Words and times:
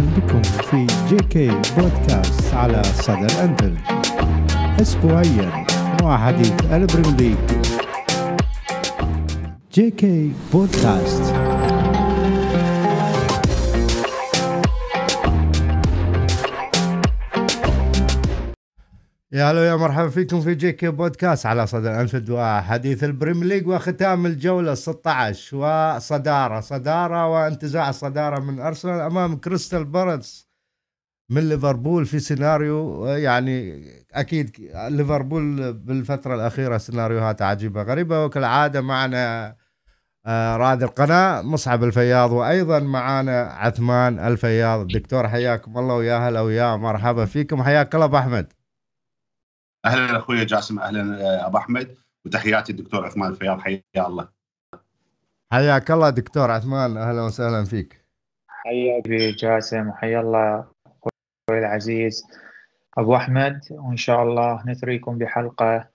بكم 0.00 0.42
في 0.42 0.86
جي 1.08 1.16
كي 1.16 1.48
بودكاست 1.78 2.54
على 2.54 2.82
صدى 2.82 3.26
الأنفيلد 3.26 3.74
أسبوعيا 4.80 5.66
مع 6.02 6.26
حديث 6.26 6.52
البريمير 6.72 7.16
ليج 7.16 7.36
جي 9.74 9.90
كي 9.90 10.32
بودكاست 10.52 11.34
يا 19.40 19.50
هلا 19.50 19.68
يا 19.68 19.76
مرحبا 19.76 20.08
فيكم 20.08 20.40
في 20.40 20.54
جي 20.54 20.72
كي 20.72 20.88
بودكاست. 20.88 21.46
على 21.46 21.66
صدى 21.66 21.88
الانفيلد 21.90 22.30
وحديث 22.30 23.04
البريمير 23.04 23.44
ليج 23.44 23.68
وختام 23.68 24.26
الجولة 24.26 24.74
16 24.74 25.56
وصدارة 25.56 26.60
صدارة 26.60 27.26
وانتزاع 27.26 27.88
الصدارة 27.88 28.40
من 28.40 28.60
أرسنال 28.60 29.00
أمام 29.00 29.36
كريستال 29.36 29.84
بالاس 29.84 30.48
من 31.30 31.48
ليفربول 31.48 32.06
في 32.06 32.18
سيناريو 32.18 33.06
يعني 33.06 33.84
أكيد 34.12 34.56
ليفربول 34.88 35.72
بالفترة 35.72 36.34
الأخيرة 36.34 36.78
سيناريوهات 36.78 37.42
عجيبة 37.42 37.82
غريبة 37.82 38.24
وكالعادة 38.24 38.80
معنا 38.80 39.56
آه، 40.26 40.56
رائد 40.56 40.82
القناة 40.82 41.42
مصعب 41.42 41.84
الفياض 41.84 42.32
وأيضا 42.32 42.78
معنا 42.78 43.40
عثمان 43.42 44.18
الفياض. 44.18 44.80
الدكتور 44.80 45.28
حياكم 45.28 45.78
الله 45.78 45.94
ويا 45.94 46.28
هلا 46.28 46.40
ويا 46.40 46.76
مرحبا 46.76 47.24
فيكم. 47.24 47.62
حياك 47.62 47.94
الله 47.94 48.06
أبو 48.06 48.16
أحمد. 48.16 48.59
أهلا 49.84 50.16
أخوي 50.16 50.44
جاسم 50.44 50.78
أهلا 50.78 51.46
أبو 51.46 51.58
أحمد 51.58 51.96
وتحياتي 52.24 52.72
الدكتور 52.72 53.06
عثمان 53.06 53.30
الفياض 53.30 53.60
حيا 53.60 53.82
الله. 53.96 54.28
حياك 55.52 55.90
الله 55.90 56.10
دكتور 56.10 56.50
عثمان 56.50 56.96
أهلا 56.96 57.22
وسهلا 57.22 57.64
فيك. 57.64 58.04
حياك 58.48 59.08
جاسم 59.38 59.88
وحيا 59.88 60.20
الله 60.20 60.64
أخوي 60.86 61.58
العزيز. 61.58 62.24
أبو 62.98 63.16
أحمد 63.16 63.60
وإن 63.70 63.96
شاء 63.96 64.22
الله 64.22 64.62
نثريكم 64.66 65.18
بحلقة 65.18 65.88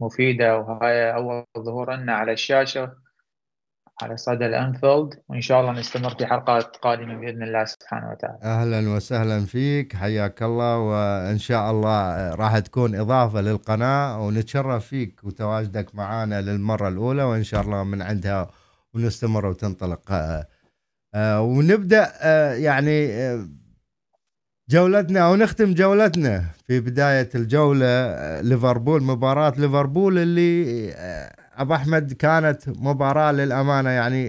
مفيدة 0.00 0.58
وهاي 0.58 1.14
أول 1.14 1.44
ظهور 1.58 1.94
لنا 1.94 2.14
على 2.14 2.32
الشاشة. 2.32 3.07
على 4.02 4.16
صدى 4.16 4.46
الأنفيلد 4.46 5.14
وإن 5.28 5.40
شاء 5.40 5.60
الله 5.60 5.72
نستمر 5.72 6.10
في 6.10 6.26
حلقات 6.26 6.76
قادمة 6.76 7.14
بإذن 7.20 7.42
الله 7.42 7.64
سبحانه 7.64 8.10
وتعالى. 8.10 8.38
أهلا 8.42 8.90
وسهلا 8.90 9.40
فيك 9.40 9.96
حياك 9.96 10.42
الله 10.42 10.78
وإن 10.78 11.38
شاء 11.38 11.70
الله 11.70 12.34
راح 12.34 12.58
تكون 12.58 12.94
إضافة 12.94 13.40
للقناة 13.40 14.20
ونتشرف 14.20 14.86
فيك 14.86 15.20
وتواجدك 15.24 15.94
معنا 15.94 16.40
للمرة 16.40 16.88
الأولى 16.88 17.22
وإن 17.22 17.44
شاء 17.44 17.60
الله 17.60 17.84
من 17.84 18.02
عندها 18.02 18.50
ونستمر 18.94 19.46
وتنطلق 19.46 20.12
آه، 21.14 21.40
ونبدأ 21.40 22.12
آه، 22.20 22.52
يعني 22.52 23.12
آه، 23.12 23.48
جولتنا 24.70 25.20
أو 25.20 25.36
نختم 25.36 25.74
جولتنا 25.74 26.44
في 26.66 26.80
بداية 26.80 27.28
الجولة 27.34 28.40
ليفربول 28.40 29.02
مباراة 29.02 29.52
ليفربول 29.58 30.18
اللي 30.18 31.37
أبو 31.58 31.74
أحمد 31.74 32.12
كانت 32.12 32.68
مباراة 32.68 33.32
للأمانة 33.32 33.90
يعني 33.90 34.28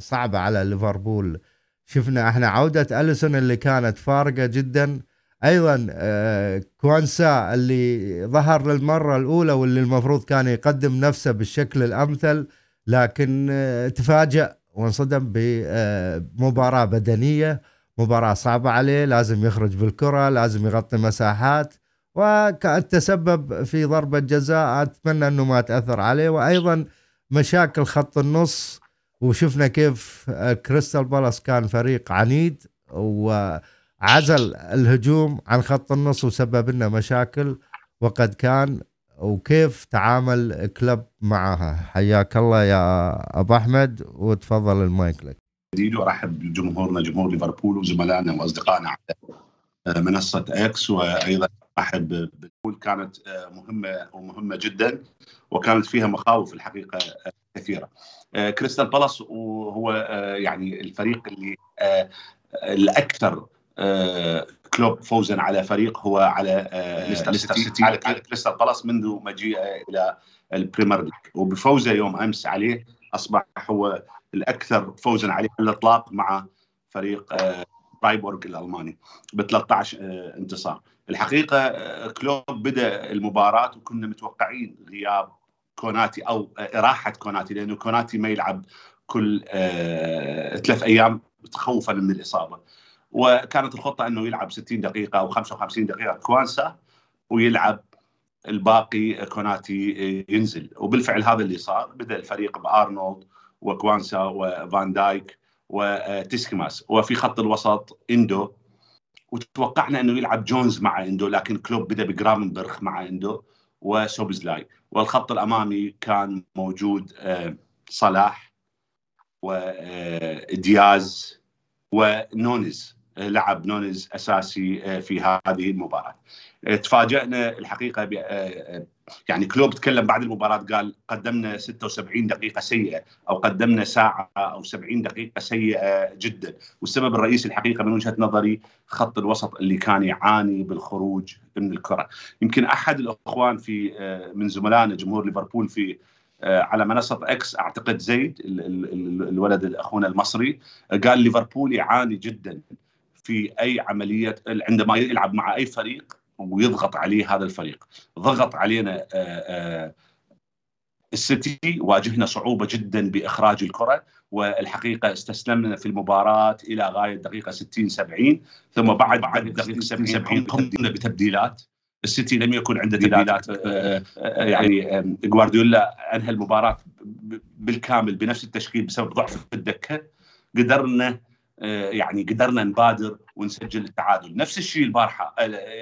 صعبة 0.00 0.38
على 0.38 0.64
ليفربول. 0.64 1.40
شفنا 1.86 2.28
إحنا 2.28 2.48
عودة 2.48 3.00
أليسون 3.00 3.36
اللي 3.36 3.56
كانت 3.56 3.98
فارقة 3.98 4.46
جدا. 4.46 5.00
أيضا 5.44 5.86
كوانسا 6.80 7.54
اللي 7.54 8.26
ظهر 8.26 8.72
للمرة 8.72 9.16
الأولى 9.16 9.52
واللي 9.52 9.80
المفروض 9.80 10.24
كان 10.24 10.46
يقدم 10.48 11.00
نفسه 11.00 11.30
بالشكل 11.30 11.82
الأمثل 11.82 12.46
لكن 12.86 13.92
تفاجأ 13.96 14.56
وانصدم 14.74 15.32
بمباراة 15.32 16.84
بدنية. 16.84 17.62
مباراة 17.98 18.34
صعبة 18.34 18.70
عليه 18.70 19.04
لازم 19.04 19.46
يخرج 19.46 19.76
بالكرة 19.76 20.28
لازم 20.28 20.66
يغطي 20.66 20.96
مساحات. 20.96 21.74
وكأن 22.14 22.88
تسبب 22.88 23.64
في 23.64 23.84
ضربة 23.84 24.18
جزاء 24.18 24.82
أتمنى 24.82 25.28
أنه 25.28 25.44
ما 25.44 25.60
تأثر 25.60 26.00
عليه. 26.00 26.28
وأيضا 26.28 26.84
مشاكل 27.30 27.84
خط 27.84 28.18
النص 28.18 28.80
وشفنا 29.20 29.66
كيف 29.66 30.30
كريستال 30.66 31.04
بالاس 31.04 31.40
كان 31.40 31.66
فريق 31.66 32.12
عنيد 32.12 32.62
وعزل 32.92 34.54
الهجوم 34.56 35.40
عن 35.46 35.62
خط 35.62 35.92
النص 35.92 36.24
وسبب 36.24 36.70
لنا 36.70 36.88
مشاكل 36.88 37.58
وقد 38.00 38.34
كان 38.34 38.80
وكيف 39.18 39.84
تعامل 39.84 40.66
كلوب 40.66 41.04
معها. 41.20 41.76
حياك 41.76 42.36
الله 42.36 42.64
يا 42.64 43.12
أبو 43.40 43.56
أحمد 43.56 44.02
وتفضل 44.14 44.84
المايك 44.84 45.24
لك. 45.24 45.36
جديد 45.74 45.94
وارحب 45.94 46.38
بجمهورنا 46.38 47.00
جمهور 47.00 47.30
ليفربول 47.30 47.78
وزملائنا 47.78 48.32
وأصدقائنا 48.32 48.96
على 49.86 50.02
منصة 50.02 50.44
إكس 50.48 50.90
وأيضا 50.90 51.48
ارحب 51.80 52.08
بالبول 52.08 52.80
كانت 52.80 53.16
مهمة 53.52 54.08
ومهمة 54.12 54.56
جدا 54.56 55.04
وكانت 55.50 55.86
فيها 55.86 56.06
مخاوف 56.06 56.54
الحقيقة 56.54 56.98
كثيرة. 57.54 57.88
كريستال 58.34 58.86
بالاس 58.86 59.20
وهو 59.20 59.92
يعني 60.38 60.80
الفريق 60.80 61.28
اللي 61.28 61.56
الأكثر 62.62 63.46
كلوب 64.74 65.02
فوزا 65.02 65.40
على 65.40 65.62
فريق 65.62 65.98
هو 65.98 66.18
على 66.18 66.68
ليستر 67.08 67.32
سيتي. 67.32 67.84
على 67.84 67.96
كريستال 67.96 68.56
بالاس 68.56 68.86
منذ 68.86 69.18
مجيئه 69.22 69.82
إلى 69.88 70.16
البريمير 70.54 71.02
ليج. 71.02 71.12
وبفوزه 71.34 71.92
يوم 71.92 72.16
أمس 72.16 72.46
عليه 72.46 72.86
أصبح 73.14 73.44
هو 73.70 74.02
الأكثر 74.34 74.94
فوزا 74.96 75.32
عليه 75.32 75.48
على 75.58 75.70
الإطلاق 75.70 76.12
مع 76.12 76.46
فريق 76.90 77.34
فرايبورغ 78.02 78.38
الألماني. 78.44 78.98
ب 79.32 79.42
13 79.42 79.98
انتصار. 80.38 80.80
الحقيقة 81.10 82.10
كلوب 82.10 82.44
بدأ 82.50 83.12
المباراة 83.12 83.70
وكنا 83.76 84.06
متوقعين 84.06 84.76
غياب 84.90 85.28
كوناتي 85.74 86.20
أو 86.22 86.52
إراحة 86.58 87.10
كوناتي 87.10 87.54
لأنه 87.54 87.76
كوناتي 87.76 88.18
ما 88.18 88.28
يلعب 88.28 88.64
كل 89.06 89.44
ثلاث 90.64 90.82
أيام 90.82 91.20
تخوفا 91.52 91.92
من 91.92 92.10
الإصابة. 92.10 92.60
وكانت 93.12 93.74
الخطة 93.74 94.06
أنه 94.06 94.26
يلعب 94.26 94.52
60 94.52 94.80
دقيقة 94.80 95.18
أو 95.18 95.28
55 95.28 95.86
دقيقة 95.86 96.14
كوانسا 96.14 96.76
ويلعب 97.30 97.84
الباقي 98.48 99.26
كوناتي 99.26 100.24
ينزل. 100.28 100.70
وبالفعل 100.76 101.22
هذا 101.22 101.42
اللي 101.42 101.58
صار. 101.58 101.92
بدأ 101.94 102.16
الفريق 102.16 102.58
بأرنولد 102.58 103.24
وكوانسا 103.60 104.22
وفان 104.22 104.92
دايك 104.92 105.38
وتسيميكاس 105.68 106.84
وفي 106.88 107.14
خط 107.14 107.40
الوسط 107.40 107.98
إندو 108.10 108.52
وتوقعنا 109.32 110.00
إنه 110.00 110.18
يلعب 110.18 110.44
جونز 110.44 110.80
مع 110.80 111.04
اندو 111.04 111.28
لكن 111.28 111.56
كلوب 111.56 111.88
بدأ 111.88 112.04
بجرافنبرخ 112.04 112.78
مع 112.82 113.02
اندو 113.02 113.42
وسوبزلاي. 113.80 114.68
والخط 114.90 115.32
الأمامي 115.32 115.94
كان 116.00 116.44
موجود 116.56 117.12
صلاح 117.88 118.52
ودياز 119.42 121.40
ونونز 121.92 122.96
لعب 123.16 123.66
نونز 123.66 124.08
أساسي 124.12 125.00
في 125.02 125.20
هذه 125.20 125.70
المباراة. 125.70 126.14
تفاجئنا 126.66 127.58
الحقيقة 127.58 128.08
يعني 129.28 129.46
كلوب 129.46 129.74
تكلم 129.74 130.06
بعد 130.06 130.22
المباراة 130.22 130.56
قال 130.56 130.94
قدمنا 131.08 131.56
76 131.56 132.26
دقيقة 132.26 132.60
سيئة 132.60 133.02
أو 133.28 133.36
قدمنا 133.36 133.84
ساعة 133.84 134.30
أو 134.36 134.62
70 134.62 135.02
دقيقة 135.02 135.38
سيئة 135.38 136.14
جدا. 136.14 136.54
والسبب 136.80 137.14
الرئيسي 137.14 137.48
الحقيقة 137.48 137.84
من 137.84 137.92
وجهة 137.92 138.14
نظري 138.18 138.60
خط 138.86 139.18
الوسط 139.18 139.54
اللي 139.56 139.76
كان 139.76 140.02
يعاني 140.02 140.62
بالخروج 140.62 141.34
من 141.56 141.72
الكرة. 141.72 142.08
يمكن 142.42 142.64
أحد 142.64 143.00
الأخوان 143.00 143.56
في 143.56 143.92
من 144.34 144.48
زملائنا 144.48 144.94
جمهور 144.94 145.26
ليفربول 145.26 145.68
في 145.68 145.98
على 146.42 146.84
منصة 146.84 147.20
إكس 147.22 147.56
أعتقد 147.56 147.98
زيد 147.98 148.40
الولد 148.44 149.74
أخونا 149.74 150.06
المصري 150.06 150.58
قال 151.04 151.18
ليفربول 151.18 151.72
يعاني 151.72 152.16
جدا 152.16 152.60
في 153.24 153.52
أي 153.60 153.80
عملية 153.80 154.34
عندما 154.46 154.96
يلعب 154.96 155.34
مع 155.34 155.56
أي 155.56 155.66
فريق 155.66 156.19
ويضغط 156.40 156.96
عليه 156.96 157.34
هذا 157.36 157.44
الفريق. 157.44 157.88
ضغط 158.18 158.54
علينا 158.54 159.06
السيتي 161.12 161.78
واجهنا 161.80 162.26
صعوبة 162.26 162.68
جدا 162.70 163.10
بإخراج 163.10 163.64
الكرة 163.64 164.04
والحقيقة 164.30 165.12
استسلمنا 165.12 165.76
في 165.76 165.86
المباراة 165.86 166.56
إلى 166.68 166.88
غاية 166.88 167.14
دقيقة 167.14 167.50
60 167.50 167.88
70 167.88 168.40
ثم 168.72 168.94
بعد 168.94 169.20
بعد 169.20 169.48
دقيقة 169.48 169.80
60 169.80 170.06
70 170.06 170.44
قمنا 170.44 170.90
بتبديلات. 170.90 171.62
السيتي 172.04 172.38
لم 172.38 172.52
يكن 172.52 172.78
عنده 172.78 172.96
تبديلات. 172.96 173.46
يعني 174.36 175.02
جوارديولا 175.24 176.16
أنهى 176.16 176.30
المباراة 176.30 176.76
بالكامل 177.58 178.14
بنفس 178.14 178.44
التشكيل 178.44 178.86
بسبب 178.86 179.12
ضعف 179.14 179.46
الدكة. 179.52 180.02
قدرنا 180.56 181.20
يعني 181.60 182.22
قدرنا 182.22 182.64
نبادر 182.64 183.18
ونسجل 183.36 183.84
التعادل. 183.84 184.36
نفس 184.36 184.58
الشيء 184.58 184.82
البارحة 184.82 185.34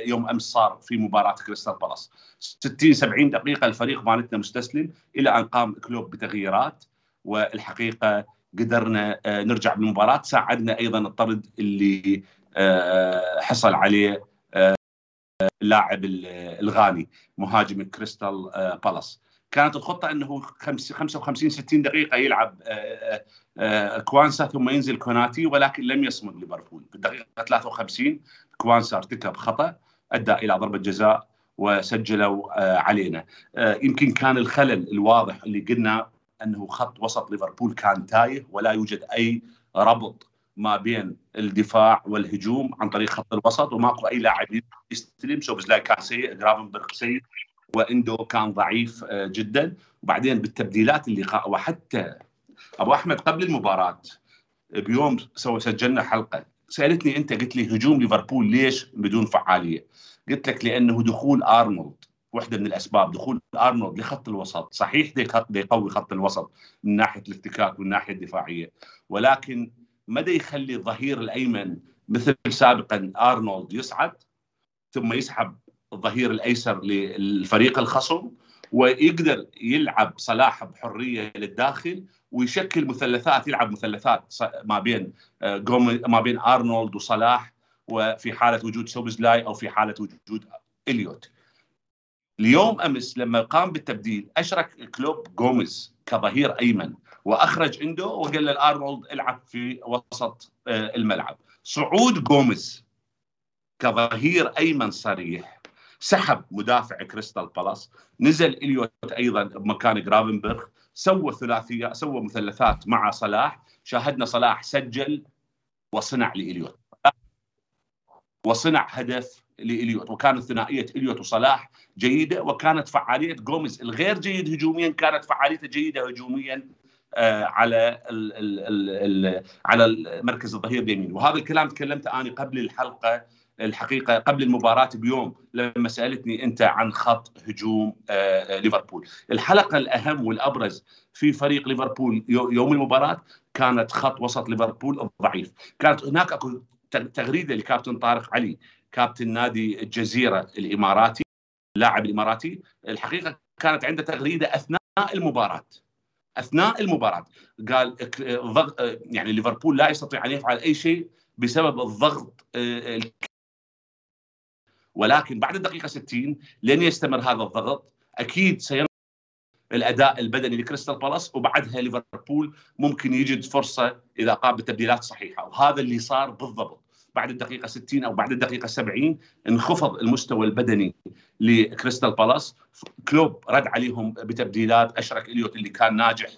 يوم 0.06 0.28
أمس 0.28 0.42
صار 0.42 0.78
في 0.82 0.96
مباراة 0.96 1.34
كريستال 1.46 1.74
بالاس. 1.80 2.10
60 2.38 2.92
70 2.92 3.30
دقيقة 3.30 3.66
الفريق 3.66 4.02
مالتنا 4.02 4.38
مستسلم 4.38 4.92
إلى 5.16 5.30
أن 5.30 5.44
قام 5.44 5.74
كلوب 5.74 6.10
بتغييرات 6.10 6.84
والحقيقة 7.24 8.24
قدرنا 8.58 9.20
نرجع 9.26 9.74
بالمباراة. 9.74 10.22
ساعدنا 10.22 10.78
أيضا 10.78 10.98
الطرد 10.98 11.46
اللي 11.58 12.22
حصل 13.40 13.74
عليه 13.74 14.24
اللاعب 15.62 16.04
الغاني 16.04 17.08
مهاجم 17.38 17.82
كريستال 17.82 18.50
بالاس. 18.84 19.20
كانت 19.50 19.76
الخطة 19.76 20.10
إنه 20.10 20.40
55 20.40 21.50
60 21.50 21.82
دقيقة 21.82 22.16
يلعب 22.16 22.62
كوانسا 24.04 24.46
ثم 24.46 24.68
ينزل 24.68 24.96
كوناتي 24.96 25.46
ولكن 25.46 25.82
لم 25.82 26.04
يصمد 26.04 26.36
ليفربول. 26.36 26.84
في 26.90 26.94
الدقيقة 26.94 27.26
53 27.36 28.20
كوانسا 28.56 28.96
ارتكب 28.96 29.36
خطأ 29.36 29.76
أدى 30.12 30.32
إلى 30.32 30.54
ضربة 30.54 30.78
جزاء 30.78 31.28
وسجلوا 31.58 32.60
علينا. 32.80 33.24
يمكن 33.58 34.12
كان 34.12 34.38
الخلل 34.38 34.92
الواضح 34.92 35.42
اللي 35.42 35.60
قلنا 35.60 36.10
إنه 36.42 36.66
خط 36.66 37.02
وسط 37.02 37.30
ليفربول 37.30 37.74
كان 37.74 38.06
تايه 38.06 38.46
ولا 38.50 38.70
يوجد 38.70 39.04
أي 39.12 39.42
ربط 39.76 40.30
ما 40.56 40.76
بين 40.76 41.16
الدفاع 41.36 42.02
والهجوم 42.06 42.70
عن 42.80 42.90
طريق 42.90 43.10
خط 43.10 43.34
الوسط 43.34 43.72
وماكو 43.72 44.06
أي 44.06 44.18
لاعب 44.18 44.46
يستلم. 44.90 45.40
سوبزلاي 45.40 45.80
كان 45.80 46.00
سيء 46.00 46.34
جرافنبرغ 46.34 46.86
سيء 46.92 47.20
وإندو 47.76 48.16
كان 48.16 48.52
ضعيف 48.52 49.04
جدا. 49.12 49.76
وبعدين 50.02 50.38
بالتبديلات 50.38 51.08
اللي 51.08 51.24
خ... 51.24 51.48
وحتى 51.48 52.14
أبو 52.78 52.94
أحمد 52.94 53.20
قبل 53.20 53.42
المباراة 53.42 54.02
بيوم 54.70 55.16
سوى 55.34 55.60
سجلنا 55.60 56.02
حلقة. 56.02 56.44
سألتني 56.68 57.16
أنت 57.16 57.32
قلت 57.32 57.56
لي 57.56 57.76
هجوم 57.76 58.00
ليفربول 58.00 58.50
ليش 58.50 58.84
بدون 58.94 59.26
فعالية؟ 59.26 59.86
قلت 60.28 60.48
لك 60.48 60.64
لأنه 60.64 61.02
دخول 61.02 61.42
أرنولد 61.42 62.04
واحدة 62.32 62.58
من 62.58 62.66
الأسباب 62.66 63.12
دخول 63.12 63.40
أرنولد 63.56 63.98
لخط 63.98 64.28
الوسط. 64.28 64.74
صحيح 64.74 65.12
يقوي 65.60 65.90
خط 65.90 66.12
الوسط 66.12 66.52
من 66.84 66.96
ناحية 66.96 67.22
الافتكاك 67.28 67.78
والناحيه 67.78 68.12
الناحيه 68.12 68.12
الدفاعية. 68.12 68.70
ولكن 69.08 69.70
مدى 70.08 70.36
يخلي 70.36 70.74
الظهير 70.74 71.20
الأيمن 71.20 71.76
مثل 72.08 72.34
سابقا 72.48 73.12
أرنولد 73.16 73.72
يصعد 73.72 74.12
ثم 74.90 75.12
يسحب 75.12 75.56
الظهير 75.92 76.30
الأيسر 76.30 76.84
للفريق 76.84 77.78
الخصم 77.78 78.30
ويقدر 78.72 79.46
يلعب 79.60 80.14
صلاح 80.16 80.64
بحرية 80.64 81.32
للداخل 81.36 82.04
ويشكل 82.32 82.86
مثلثات 82.86 83.48
يلعب 83.48 83.70
مثلثات 83.72 84.34
ما 84.64 84.78
بين 84.78 85.12
ما 86.08 86.20
بين 86.20 86.38
أرنولد 86.38 86.94
وصلاح 86.94 87.52
وفي 87.88 88.32
حالة 88.32 88.66
وجود 88.66 88.88
سوبزلاي 88.88 89.46
أو 89.46 89.54
في 89.54 89.68
حالة 89.68 89.94
وجود 90.00 90.44
إليوت. 90.88 91.30
اليوم 92.40 92.80
أمس 92.80 93.18
لما 93.18 93.40
قام 93.40 93.72
بالتبديل 93.72 94.28
أشرك 94.36 94.90
كلوب 94.90 95.34
جوميز 95.36 95.94
كظهير 96.06 96.50
أيمن 96.60 96.94
وأخرج 97.24 97.82
عنده 97.82 98.06
وقال 98.06 98.44
لارنولد 98.44 99.04
العب 99.12 99.42
في 99.46 99.80
وسط 99.86 100.52
الملعب. 100.68 101.38
صعود 101.62 102.24
جوميز 102.24 102.84
كظهير 103.78 104.48
أيمن 104.48 104.90
صريح 104.90 105.57
سحب 106.00 106.44
مدافع 106.50 106.96
كريستال 106.96 107.46
بالاس 107.46 107.90
نزل 108.20 108.54
إليوت 108.54 108.92
أيضا 109.16 109.42
بمكان 109.42 110.02
جرافنبرغ 110.02 110.64
سوى 110.94 111.32
ثلاثية 111.32 111.92
سوى 111.92 112.20
مثلثات 112.24 112.88
مع 112.88 113.10
صلاح 113.10 113.62
شاهدنا 113.84 114.24
صلاح 114.24 114.62
سجل 114.62 115.24
وصنع 115.92 116.32
لإليوت. 116.36 116.78
وصنع 118.46 118.86
هدف 118.90 119.44
لإليوت 119.58 120.10
وكانت 120.10 120.42
ثنائية 120.42 120.86
إليوت 120.96 121.20
وصلاح 121.20 121.70
جيدة 121.98 122.42
وكانت 122.42 122.88
فعالية 122.88 123.34
جوميز 123.34 123.80
الغير 123.82 124.18
جيد 124.18 124.48
هجوميا 124.54 124.88
كانت 124.88 125.24
فعاليته 125.24 125.66
جيدة 125.66 126.08
هجوميا 126.08 126.68
على 127.16 128.02
ال 128.10 128.32
ال 128.36 129.26
ال 129.26 129.44
على 129.66 130.20
مركز 130.22 130.54
الظهير 130.54 130.82
اليمين 130.82 131.12
وهذا 131.12 131.34
الكلام 131.36 131.68
تكلمت 131.68 132.06
أنا 132.06 132.30
قبل 132.30 132.58
الحلقة 132.58 133.22
الحقيقة 133.60 134.18
قبل 134.18 134.42
المباراة 134.42 134.90
بيوم 134.94 135.34
لما 135.54 135.88
سألتني 135.88 136.44
أنت 136.44 136.62
عن 136.62 136.92
خط 136.92 137.32
هجوم 137.48 137.96
ليفربول. 138.50 139.06
الحلقة 139.30 139.78
الأهم 139.78 140.26
والأبرز 140.26 140.84
في 141.12 141.32
فريق 141.32 141.68
ليفربول 141.68 142.24
يوم 142.28 142.72
المباراة 142.72 143.22
كانت 143.54 143.92
خط 143.92 144.20
وسط 144.20 144.48
ليفربول 144.48 145.00
الضعيف. 145.00 145.52
كانت 145.78 146.04
هناك 146.04 146.32
أكو 146.32 146.62
تغريدة 146.90 147.54
لكابتن 147.54 147.98
طارق 147.98 148.34
علي 148.34 148.58
كابتن 148.92 149.28
نادي 149.28 149.82
الجزيرة 149.82 150.50
الإماراتي 150.58 151.24
اللاعب 151.76 152.06
الإماراتي. 152.06 152.60
الحقيقة 152.88 153.38
كانت 153.60 153.84
عنده 153.84 154.02
تغريدة 154.02 154.46
أثناء 154.46 154.78
المباراة. 155.14 155.64
أثناء 156.36 156.80
المباراة. 156.80 157.24
قال 157.68 157.96
يعني 159.04 159.32
ليفربول 159.32 159.76
لا 159.76 159.90
يستطيع 159.90 160.24
أن 160.24 160.30
يفعل 160.30 160.58
أي 160.58 160.74
شيء 160.74 161.08
بسبب 161.38 161.80
الضغط 161.80 162.46
ولكن 164.98 165.38
بعد 165.38 165.54
الدقيقة 165.56 165.86
60 165.86 166.36
لن 166.62 166.82
يستمر 166.82 167.20
هذا 167.20 167.42
الضغط. 167.42 167.92
أكيد 168.18 168.60
سينقص 168.60 168.88
الأداء 169.72 170.20
البدني 170.20 170.56
لكريستال 170.56 170.98
بالاس 170.98 171.34
وبعدها 171.34 171.80
ليفربول 171.80 172.54
ممكن 172.78 173.14
يجد 173.14 173.44
فرصة 173.44 173.96
إذا 174.18 174.34
قام 174.34 174.56
بتبديلات 174.56 175.04
صحيحة 175.04 175.48
وهذا 175.48 175.80
اللي 175.80 175.98
صار 175.98 176.30
بالضبط. 176.30 176.84
بعد 177.14 177.30
الدقيقة 177.30 177.66
60 177.66 178.04
أو 178.04 178.12
بعد 178.12 178.32
الدقيقة 178.32 178.66
70 178.66 179.18
انخفض 179.48 179.94
المستوى 179.96 180.46
البدني 180.46 180.94
لكريستال 181.40 182.10
بالاس. 182.10 182.56
كلوب 183.08 183.44
رد 183.50 183.66
عليهم 183.66 184.12
بتبديلات 184.12 184.98
أشرك 184.98 185.28
إليوت 185.28 185.56
اللي 185.56 185.68
كان 185.68 185.96
ناجح 185.96 186.30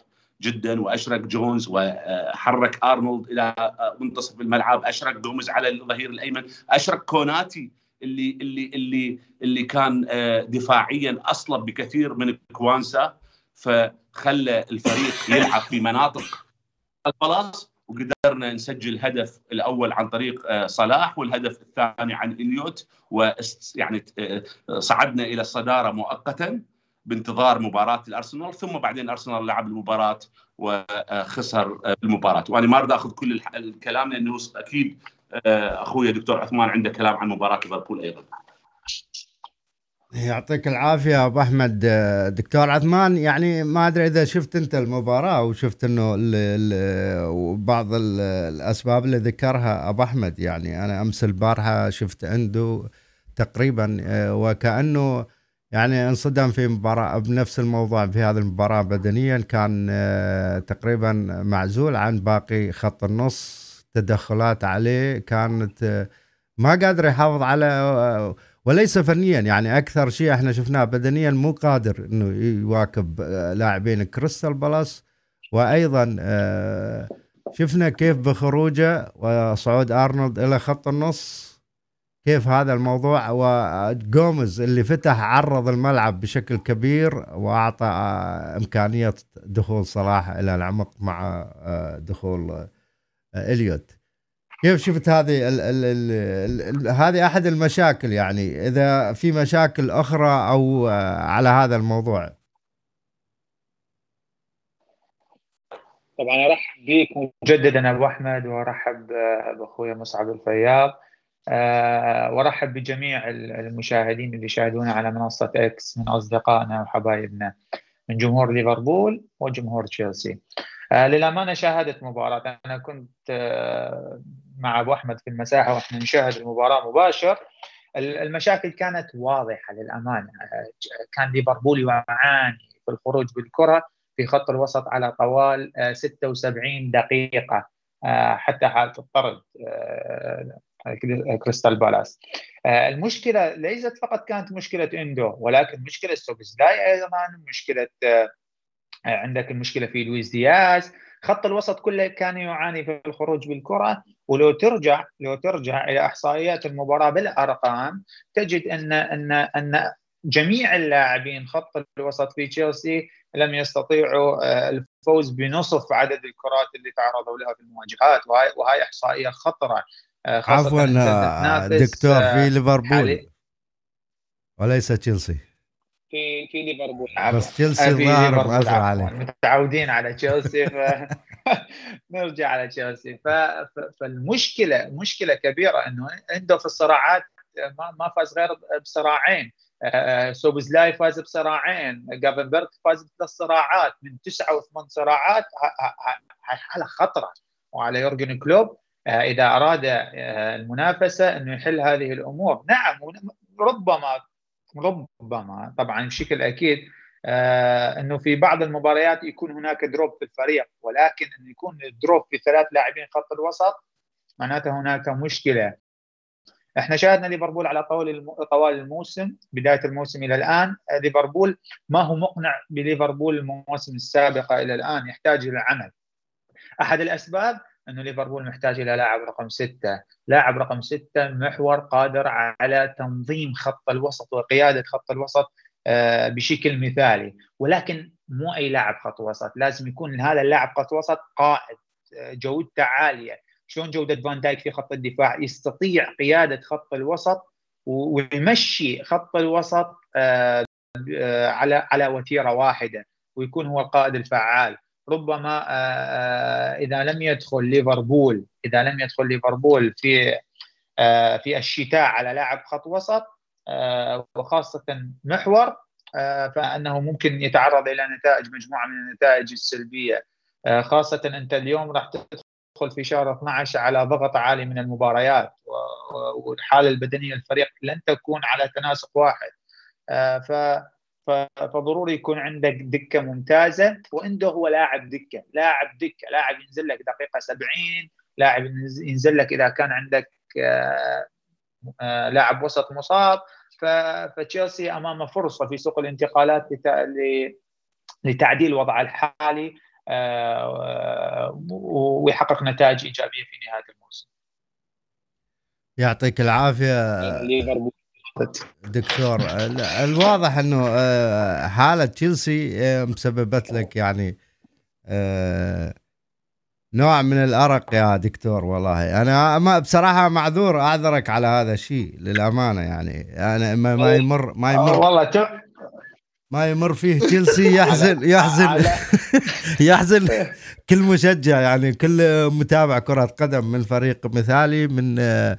جدا 0.42 0.80
وأشرك 0.80 1.20
جونز 1.20 1.68
وحرك 1.68 2.84
أرنولد 2.84 3.30
إلى 3.30 3.54
منتصف 4.00 4.40
الملعب 4.40 4.84
أشرك 4.84 5.16
جوميز 5.16 5.50
على 5.50 5.68
الظهير 5.68 6.10
الأيمن 6.10 6.44
أشرك 6.70 7.04
كوناتي 7.04 7.79
اللي 8.02 8.38
اللي 8.40 8.70
اللي 8.74 9.18
اللي 9.42 9.62
كان 9.62 10.06
دفاعيا 10.48 11.18
اصلب 11.24 11.64
بكثير 11.64 12.14
من 12.14 12.36
كوانسا 12.52 13.16
فخلى 13.54 14.64
الفريق 14.72 15.14
يلعب 15.38 15.60
في 15.60 15.80
مناطق 15.80 16.46
البلاص 17.06 17.70
وقدرنا 17.88 18.52
نسجل 18.52 18.94
الهدف 18.94 19.40
الأول 19.52 19.92
عن 19.92 20.08
طريق 20.08 20.66
صلاح 20.66 21.18
والهدف 21.18 21.62
الثاني 21.62 22.14
عن 22.14 22.32
إليوت 22.32 22.86
ويعني 23.10 24.04
صعدنا 24.78 25.22
إلى 25.24 25.40
الصدارة 25.40 25.90
مؤقتا 25.90 26.62
بانتظار 27.06 27.58
مباراة 27.58 28.02
الأرسنال 28.08 28.54
ثم 28.54 28.78
بعدين 28.78 29.04
الارسنال 29.04 29.46
لعب 29.46 29.66
المباراة 29.66 30.18
وخسر 30.58 31.94
المباراة. 32.04 32.44
وأنا 32.48 32.66
ما 32.66 32.78
أريد 32.78 32.92
أخذ 32.92 33.10
كل 33.10 33.40
الكلام 33.54 34.12
لأنه 34.12 34.36
أكيد 34.56 34.98
أخوي 35.82 36.12
دكتور 36.12 36.40
عثمان 36.40 36.68
عنده 36.68 36.90
كلام 36.90 37.16
عن 37.16 37.28
مباراة 37.28 37.60
ليفربول 37.64 38.00
أيضا. 38.00 38.22
يعطيك 40.14 40.68
العافية 40.68 41.26
أبو 41.26 41.40
أحمد. 41.40 41.78
دكتور 42.36 42.70
عثمان 42.70 43.16
يعني 43.16 43.64
ما 43.64 43.86
أدري 43.86 44.06
إذا 44.06 44.24
شفت 44.24 44.56
أنت 44.56 44.74
المباراة 44.74 45.42
وشفت 45.42 45.84
إنه 45.84 46.16
بعض 47.54 47.86
الأسباب 47.94 49.04
اللي 49.04 49.16
ذكرها 49.16 49.88
أبو 49.88 50.02
أحمد. 50.02 50.38
يعني 50.38 50.84
أنا 50.84 51.02
أمس 51.02 51.24
البارحة 51.24 51.90
شفت 51.90 52.24
عنده 52.24 52.88
تقريبا 53.36 53.98
وكأنه 54.32 55.26
يعني 55.72 56.08
انصدم 56.08 56.50
في 56.50 56.68
مباراة 56.68 57.18
بنفس 57.18 57.60
الموضوع 57.60 58.06
في 58.06 58.18
هذه 58.22 58.38
المباراة 58.38 58.82
بدنيا. 58.82 59.38
كان 59.38 59.86
تقريبا 60.66 61.12
معزول 61.44 61.96
عن 61.96 62.20
باقي 62.20 62.72
خط 62.72 63.04
النص. 63.04 63.59
تدخلات 63.94 64.64
عليه 64.64 65.18
كانت 65.18 66.08
ما 66.58 66.70
قادر 66.70 67.04
يحافظ 67.04 67.42
على 67.42 68.34
وليس 68.64 68.98
فنيا. 68.98 69.40
يعني 69.40 69.78
أكثر 69.78 70.10
شيء 70.10 70.34
إحنا 70.34 70.52
شفناه 70.52 70.84
بدنيا 70.84 71.30
مو 71.30 71.52
قادر 71.52 72.04
إنه 72.04 72.26
يواكب 72.60 73.20
لاعبين 73.54 74.02
كريستال 74.02 74.54
بالاس. 74.54 75.04
وأيضا 75.52 76.04
شفنا 77.52 77.88
كيف 77.88 78.16
بخروجه 78.16 79.12
وصعود 79.16 79.92
أرنولد 79.92 80.38
إلى 80.38 80.58
خط 80.58 80.88
النص 80.88 81.50
كيف 82.26 82.48
هذا 82.48 82.72
الموضوع. 82.72 83.30
وجوميز 83.30 84.60
اللي 84.60 84.84
فتح 84.84 85.20
عرض 85.20 85.68
الملعب 85.68 86.20
بشكل 86.20 86.56
كبير 86.56 87.14
وأعطى 87.34 87.86
إمكانية 88.56 89.14
دخول 89.46 89.86
صلاح 89.86 90.28
إلى 90.28 90.54
العمق 90.54 90.90
مع 91.00 91.46
دخول 91.98 92.68
إليوت. 93.36 93.96
كيف 94.62 94.80
شفت 94.80 95.08
هذه 95.08 95.48
ال 95.48 95.60
ال 95.60 95.84
ال 95.84 96.86
ال 96.86 96.88
هذه 96.88 97.26
أحد 97.26 97.46
المشاكل 97.46 98.12
يعني؟ 98.12 98.66
إذا 98.66 99.12
في 99.12 99.32
مشاكل 99.32 99.90
أخرى 99.90 100.50
أو 100.50 100.86
على 101.18 101.48
هذا 101.48 101.76
الموضوع؟ 101.76 102.30
طبعا 106.18 106.46
أرحب 106.46 106.86
بك 106.86 107.32
مجددا 107.42 107.90
أبو 107.90 108.06
أحمد 108.06 108.46
وأرحب 108.46 109.06
باخوي 109.58 109.94
مصعب 109.94 110.30
الفياض 110.30 110.90
وأرحب 112.32 112.72
بجميع 112.72 113.28
المشاهدين 113.28 114.34
اللي 114.34 114.44
يشاهدونا 114.44 114.92
على 114.92 115.10
منصة 115.10 115.52
إكس 115.56 115.98
من 115.98 116.08
أصدقائنا 116.08 116.82
وحبايبنا 116.82 117.54
من 118.08 118.16
جمهور 118.16 118.52
ليفربول 118.52 119.24
وجمهور 119.40 119.86
تشيلسي. 119.86 120.38
للأمانة 120.92 121.54
شاهدت 121.54 122.02
مباراة. 122.02 122.60
أنا 122.66 122.78
كنت 122.78 123.30
مع 124.58 124.80
أبو 124.80 124.92
أحمد 124.92 125.20
في 125.20 125.30
المساحة 125.30 125.74
وإحنا 125.74 125.98
نشاهد 125.98 126.36
المباراة 126.36 126.88
مباشر. 126.88 127.38
المشاكل 127.96 128.68
كانت 128.68 129.06
واضحة 129.14 129.74
للأمانة. 129.74 130.30
كان 131.12 131.32
ليفربول 131.32 131.88
يعاني 131.88 132.68
في 132.84 132.90
الخروج 132.92 133.26
بالكرة 133.36 133.82
في 134.16 134.26
خط 134.26 134.50
الوسط 134.50 134.88
على 134.88 135.12
طوال 135.12 135.72
76 135.92 136.90
دقيقة 136.90 137.68
حتى 138.36 138.68
حالة 138.68 138.92
الطرد 138.98 139.40
كريستال 141.42 141.76
بالاس. 141.76 142.20
المشكلة 142.66 143.54
ليست 143.54 143.98
فقط 143.98 144.24
كانت 144.28 144.52
مشكلة 144.52 144.90
اندو 144.94 145.34
ولكن 145.38 145.82
مشكلة 145.82 146.14
سوبزلاي 146.14 146.92
أيضا 146.92 147.08
مشكلة 147.48 147.88
عندك 149.04 149.50
المشكلة 149.50 149.86
في 149.86 150.04
لويس 150.04 150.30
دياز. 150.30 150.92
خط 151.22 151.46
الوسط 151.46 151.80
كله 151.80 152.06
كان 152.06 152.36
يعاني 152.36 152.84
في 152.84 153.00
الخروج 153.06 153.48
بالكرة. 153.48 154.02
ولو 154.28 154.50
ترجع 154.50 155.04
لو 155.20 155.34
ترجع 155.34 155.84
إلى 155.84 156.06
إحصائيات 156.06 156.66
المباراة 156.66 157.10
بالأرقام 157.10 158.04
تجد 158.34 158.68
ان 158.68 158.92
ان 158.92 159.32
أن 159.32 159.92
جميع 160.24 160.76
اللاعبين 160.76 161.46
خط 161.46 161.86
الوسط 161.98 162.32
في 162.32 162.46
تشيلسي 162.46 163.08
لم 163.34 163.54
يستطيعوا 163.54 164.68
الفوز 164.68 165.30
بنصف 165.30 165.92
عدد 165.92 166.24
الكرات 166.24 166.68
اللي 166.76 166.90
تعرضوا 166.96 167.38
لها 167.38 167.54
في 167.54 167.60
المواجهات. 167.60 168.26
وهي, 168.26 168.52
وهي 168.56 168.82
إحصائية 168.82 169.30
خطرة 169.30 169.84
عفوا 170.26 170.86
دكتور 171.68 172.20
في 172.20 172.50
ليفربول. 172.50 173.30
وليس 174.60 174.88
تشيلسي. 174.88 175.49
في 176.10 176.46
في 176.46 176.62
ليفربول. 176.62 177.08
بس 177.34 177.54
تشيلسي 177.54 177.90
ظاهر 177.90 178.48
مأثر 178.48 178.68
عليه. 178.68 179.04
متعودين 179.04 179.90
على 179.90 180.14
تشيلسي 180.14 180.66
ف... 180.66 180.76
نرجع 182.10 182.48
على 182.48 182.68
تشيلسي. 182.68 183.18
ف... 183.24 183.28
فالمشكلة 184.00 184.90
مشكلة 184.92 185.34
كبيرة 185.34 185.78
إنه 185.86 186.08
عنده 186.30 186.58
في 186.58 186.66
الصراعات 186.66 187.22
ما, 187.58 187.94
ما 187.98 188.12
فاز 188.16 188.38
غير 188.38 188.48
بصراعين. 188.82 189.52
سوبزلاي 190.32 190.92
فاز 190.92 191.20
بصراعين 191.20 192.06
جرافنبرغ 192.12 192.66
فاز 192.84 193.02
بثلاث 193.02 193.30
صراعات. 193.30 193.92
من 194.02 194.20
تسعة 194.20 194.56
وثمان 194.56 194.88
صراعات 194.88 195.44
هاي 196.48 196.56
حالة 196.56 196.86
خطرة 196.86 197.32
وعلى 197.72 198.00
يورجن 198.00 198.38
كلوب. 198.38 198.76
إذا 199.08 199.46
أراد 199.46 199.80
المنافسة 199.84 201.36
إنه 201.36 201.54
يحل 201.54 201.80
هذه 201.80 202.12
الأمور. 202.12 202.64
نعم 202.68 202.98
ربما 203.60 204.20
ربما 204.76 205.74
طبعا 205.78 206.06
بشكل 206.06 206.42
أكيد 206.42 206.78
آه 207.24 208.00
إنه 208.00 208.18
في 208.18 208.36
بعض 208.36 208.62
المباريات 208.62 209.24
يكون 209.24 209.50
هناك 209.50 209.84
drop 209.84 210.16
في 210.18 210.24
الفريق 210.24 210.66
ولكن 210.82 211.26
إنه 211.40 211.50
يكون 211.50 211.78
drop 212.02 212.24
في 212.30 212.38
ثلاث 212.38 212.66
لاعبين 212.72 213.06
خط 213.10 213.32
الوسط 213.32 213.84
معناته 214.38 214.80
هناك 214.80 215.08
مشكلة. 215.08 215.74
إحنا 216.78 216.96
شاهدنا 216.96 217.26
ليفربول 217.26 217.66
على 217.66 217.82
طول 217.82 218.26
طوال 218.50 218.74
الموسم 218.74 219.36
بداية 219.52 219.84
الموسم 219.84 220.22
إلى 220.22 220.34
الآن. 220.34 220.76
ليفربول 221.02 221.58
ما 221.88 222.00
هو 222.02 222.16
مقنع 222.16 222.54
بليفربول 222.70 223.38
المواسم 223.38 223.94
السابقة 223.94 224.62
إلى 224.62 224.74
الآن 224.74 225.08
يحتاج 225.08 225.48
إلى 225.48 225.58
عمل. 225.58 225.90
أحد 226.80 227.00
الأسباب 227.00 227.60
انه 227.90 228.02
ليفربول 228.02 228.44
محتاج 228.44 228.80
إلى 228.80 228.96
لاعب 228.96 229.20
رقم 229.20 229.48
ستة، 229.48 230.02
لاعب 230.28 230.58
رقم 230.58 230.80
ستة 230.80 231.28
محور 231.28 231.78
قادر 231.78 232.28
على 232.60 232.94
تنظيم 232.98 233.52
خط 233.54 233.90
الوسط 233.90 234.32
وقيادة 234.32 234.82
خط 234.86 235.10
الوسط 235.10 235.52
بشكل 236.28 236.78
مثالي، 236.78 237.34
ولكن 237.58 238.12
مو 238.28 238.54
أي 238.54 238.68
لاعب 238.68 238.94
خط 239.04 239.20
وسط، 239.20 239.52
لازم 239.56 239.88
يكون 239.88 240.20
هذا 240.20 240.40
اللاعب 240.40 240.72
خط 240.76 240.92
وسط 240.92 241.18
قائد 241.36 241.76
جودته 242.32 242.82
عالية، 242.82 243.40
شلون 243.66 243.90
جودة 243.90 244.16
فان 244.16 244.40
دايك 244.40 244.58
في 244.58 244.70
خط 244.70 244.92
الدفاع؟ 244.92 245.36
يستطيع 245.40 246.14
قيادة 246.18 246.60
خط 246.60 246.94
الوسط 246.94 247.54
ويمشي 247.86 249.04
خط 249.04 249.36
الوسط 249.36 249.96
على 250.16 251.88
على 251.92 252.06
وتيرة 252.06 252.52
واحدة 252.52 253.06
ويكون 253.36 253.66
هو 253.66 253.80
القائد 253.80 254.14
الفعال. 254.14 254.76
ربما 255.12 255.64
إذا 256.78 257.04
لم 257.04 257.22
يدخل 257.22 257.64
ليفربول 257.64 258.44
إذا 258.64 258.82
لم 258.82 259.00
يدخل 259.00 259.28
ليفربول 259.28 259.94
في 259.96 260.38
في 261.42 261.58
الشتاء 261.58 262.02
على 262.02 262.32
لاعب 262.32 262.62
خط 262.64 262.86
وسط 262.86 263.26
وخاصة 264.36 264.84
محور 265.24 265.76
فإنه 266.54 267.00
ممكن 267.00 267.42
يتعرض 267.42 267.88
إلى 267.88 268.06
نتائج 268.18 268.46
مجموعة 268.54 268.86
من 268.86 268.94
النتائج 268.94 269.52
السلبية. 269.52 270.26
خاصة 270.80 271.20
أنت 271.24 271.54
اليوم 271.54 271.90
راح 271.90 272.10
تدخل 272.10 272.90
في 272.94 273.04
شهر 273.04 273.32
12 273.32 273.78
على 273.78 274.04
ضغط 274.04 274.36
عالي 274.36 274.64
من 274.64 274.78
المباريات 274.78 275.52
والحالة 276.36 276.88
البدنية 276.88 277.34
للفريق 277.34 277.68
لن 277.82 278.00
تكون 278.06 278.40
على 278.44 278.68
تناسق 278.68 279.10
واحد. 279.14 279.50
ف 280.48 280.52
فضروري 281.56 282.14
يكون 282.14 282.38
عندك 282.38 282.78
دكة 282.80 283.20
ممتازة 283.20 284.02
وعنده 284.12 284.48
هو 284.48 284.68
لاعب 284.68 285.08
دكة 285.08 285.42
لاعب 285.54 285.98
دكة 285.98 286.28
لاعب 286.30 286.60
ينزل 286.60 286.88
لك 286.88 286.98
دقيقة 286.98 287.38
70 287.38 287.68
لاعب 288.38 288.64
ينزل 289.06 289.36
لك 289.36 289.52
إذا 289.52 289.68
كان 289.68 289.92
عندك 289.92 290.30
لاعب 292.32 292.62
وسط 292.62 292.92
مصاب. 292.92 293.40
فتشيلسي 294.36 294.92
أمامه 294.92 295.26
فرصة 295.26 295.66
في 295.66 295.76
سوق 295.76 295.98
الانتقالات 295.98 296.68
لتعديل 298.24 298.74
وضعه 298.74 299.00
الحالي 299.00 299.74
ويحقق 301.70 302.62
نتائج 302.62 303.04
إيجابية 303.04 303.44
في 303.44 303.66
نهاية 303.66 303.84
الموسم. 303.94 304.28
يعطيك 305.98 306.40
العافية. 306.40 307.42
ليفربول. 307.42 307.92
دكتور 308.84 309.38
الواضح 310.04 310.58
إنه 310.58 310.86
حالة 311.68 312.04
تشيلسي 312.04 313.04
مسببت 313.04 313.72
لك 313.72 313.96
يعني 313.96 314.38
نوع 316.94 317.22
من 317.22 317.36
الأرق 317.36 317.94
يا 317.94 318.16
دكتور 318.16 318.64
والله. 318.64 319.22
أنا 319.22 319.58
ما 319.58 319.78
بصراحة 319.78 320.28
معذور 320.28 320.80
أعذرك 320.80 321.30
على 321.30 321.46
هذا 321.46 321.72
الشيء 321.72 322.14
للأمانة 322.18 322.80
يعني. 322.80 323.34
أنا 323.36 323.74
ما, 323.74 323.96
ما 323.96 324.14
يمر 324.14 324.52
ما 324.54 324.72
يمر. 324.72 325.00
والله 325.00 325.30
ما 326.50 326.70
يمر 326.70 326.94
فيه 326.94 327.18
تشيلسي 327.18 327.74
يحزن 327.78 328.28
يحزن. 328.28 328.84
يحزن. 329.88 330.28
كل 330.90 330.98
مشجع 330.98 331.60
يعني 331.60 331.92
كل 331.92 332.46
متابع 332.52 332.98
كرة 332.98 333.24
قدم 333.24 333.70
من 333.72 333.82
فريق 333.82 334.26
مثالي 334.34 334.86
من 334.86 335.16
آه 335.18 335.58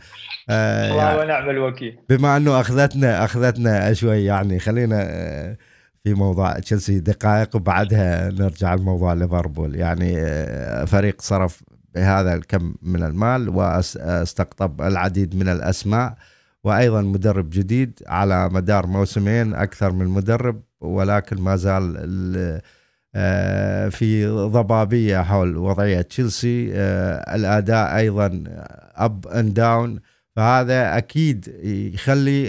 الله 0.50 1.20
ونعم 1.20 1.50
الوكيل. 1.50 1.98
بما 2.10 2.38
أنه 2.38 2.60
أخذتنا 2.60 3.26
أخذتنا 3.26 3.94
شوي 3.94 4.26
يعني 4.26 4.60
خلينا 4.60 4.98
آه 5.02 5.58
في 6.04 6.14
موضوع 6.14 6.60
تشيلسي 6.60 7.00
دقائق 7.00 7.56
وبعدها 7.56 8.30
نرجع 8.30 8.76
لموضوع 8.76 9.14
ليفربول. 9.14 9.76
يعني 9.76 10.14
آه 10.18 10.86
فريق 10.86 11.22
صرف 11.22 11.64
بهذا 11.96 12.34
الكم 12.34 12.74
من 12.82 13.04
المال 13.04 13.50
واستقطب 13.50 14.82
العديد 14.82 15.36
من 15.36 15.50
الأسماء 15.50 16.16
وأيضا 16.64 17.02
مدرب 17.02 17.50
جديد 17.50 18.00
على 18.08 18.50
مدار 18.50 18.88
موسمين 18.88 19.54
أكثر 19.54 19.92
من 19.92 20.06
مدرب. 20.06 20.62
ولكن 20.82 21.42
ما 21.42 21.56
زال 21.56 22.62
في 23.92 24.28
ضبابية 24.28 25.22
حول 25.22 25.58
وضعية 25.58 26.02
تشيلسي. 26.02 26.72
الأداء 27.36 27.98
أيضا 27.98 28.44
up 28.96 29.28
and 29.28 29.54
down 29.54 30.00
فهذا 30.36 30.98
أكيد 30.98 31.48
يخلي 31.94 32.44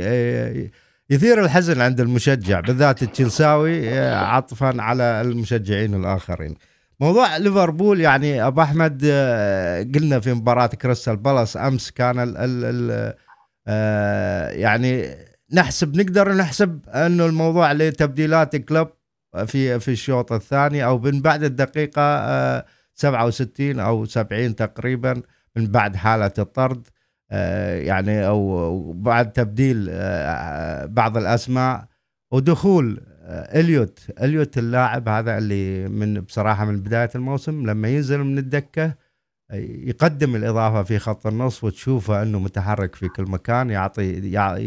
يثير 1.11 1.45
الحزن 1.45 1.81
عند 1.81 2.01
المشجع 2.01 2.61
بالذات 2.61 3.03
التشيلساوي 3.03 3.99
عطفا 4.09 4.83
على 4.83 5.21
المشجعين 5.21 5.95
الآخرين. 5.95 6.55
موضوع 7.01 7.37
ليفربول 7.37 8.01
يعني 8.01 8.47
أبو 8.47 8.63
أحمد 8.63 9.05
قلنا 9.95 10.21
في 10.21 10.35
مباراة 10.35 10.67
كريستال 10.67 11.17
بالاس 11.17 11.57
أمس 11.57 11.91
كان 11.91 12.19
ال 12.19 12.37
ال 12.37 12.65
ال 12.65 14.61
يعني 14.61 15.15
نحسب 15.55 15.97
نقدر 15.97 16.35
نحسب 16.35 16.81
انه 16.89 17.27
الموضوع 17.27 17.73
لتبديلات 17.73 18.57
كلوب 18.57 18.89
في 19.47 19.81
في 19.81 19.91
الشوط 19.91 20.33
الثاني 20.33 20.85
أو 20.85 20.99
من 20.99 21.21
بعد 21.23 21.43
الدقيقة 21.43 22.65
67 22.95 23.81
أو 23.81 24.05
70 24.05 24.57
تقريبا 24.57 25.23
من 25.57 25.67
بعد 25.67 25.97
حالة 25.97 26.33
الطرد 26.39 26.87
يعني 27.81 28.27
أو 28.27 28.93
بعد 28.93 29.33
تبديل 29.33 29.87
بعض 30.89 31.17
الأسماء 31.17 31.85
ودخول 32.31 33.01
إليوت 33.29 33.99
إليوت 34.23 34.59
اللاعب 34.59 35.09
هذا 35.09 35.39
اللي 35.39 35.89
من 35.89 36.21
بصراحة 36.21 36.65
من 36.65 36.81
بداية 36.81 37.11
الموسم 37.15 37.67
لما 37.67 37.89
ينزل 37.89 38.19
من 38.19 38.39
الدكة 38.39 38.95
يقدم 39.53 40.37
الإضافة 40.37 40.83
في 40.83 40.99
خط 40.99 41.27
النص 41.27 41.65
وتشوفه 41.65 42.23
أنه 42.23 42.39
متحرك 42.39 42.95
في 42.95 43.09
كل 43.09 43.23
مكان 43.23 43.71
يعطي 43.71 44.03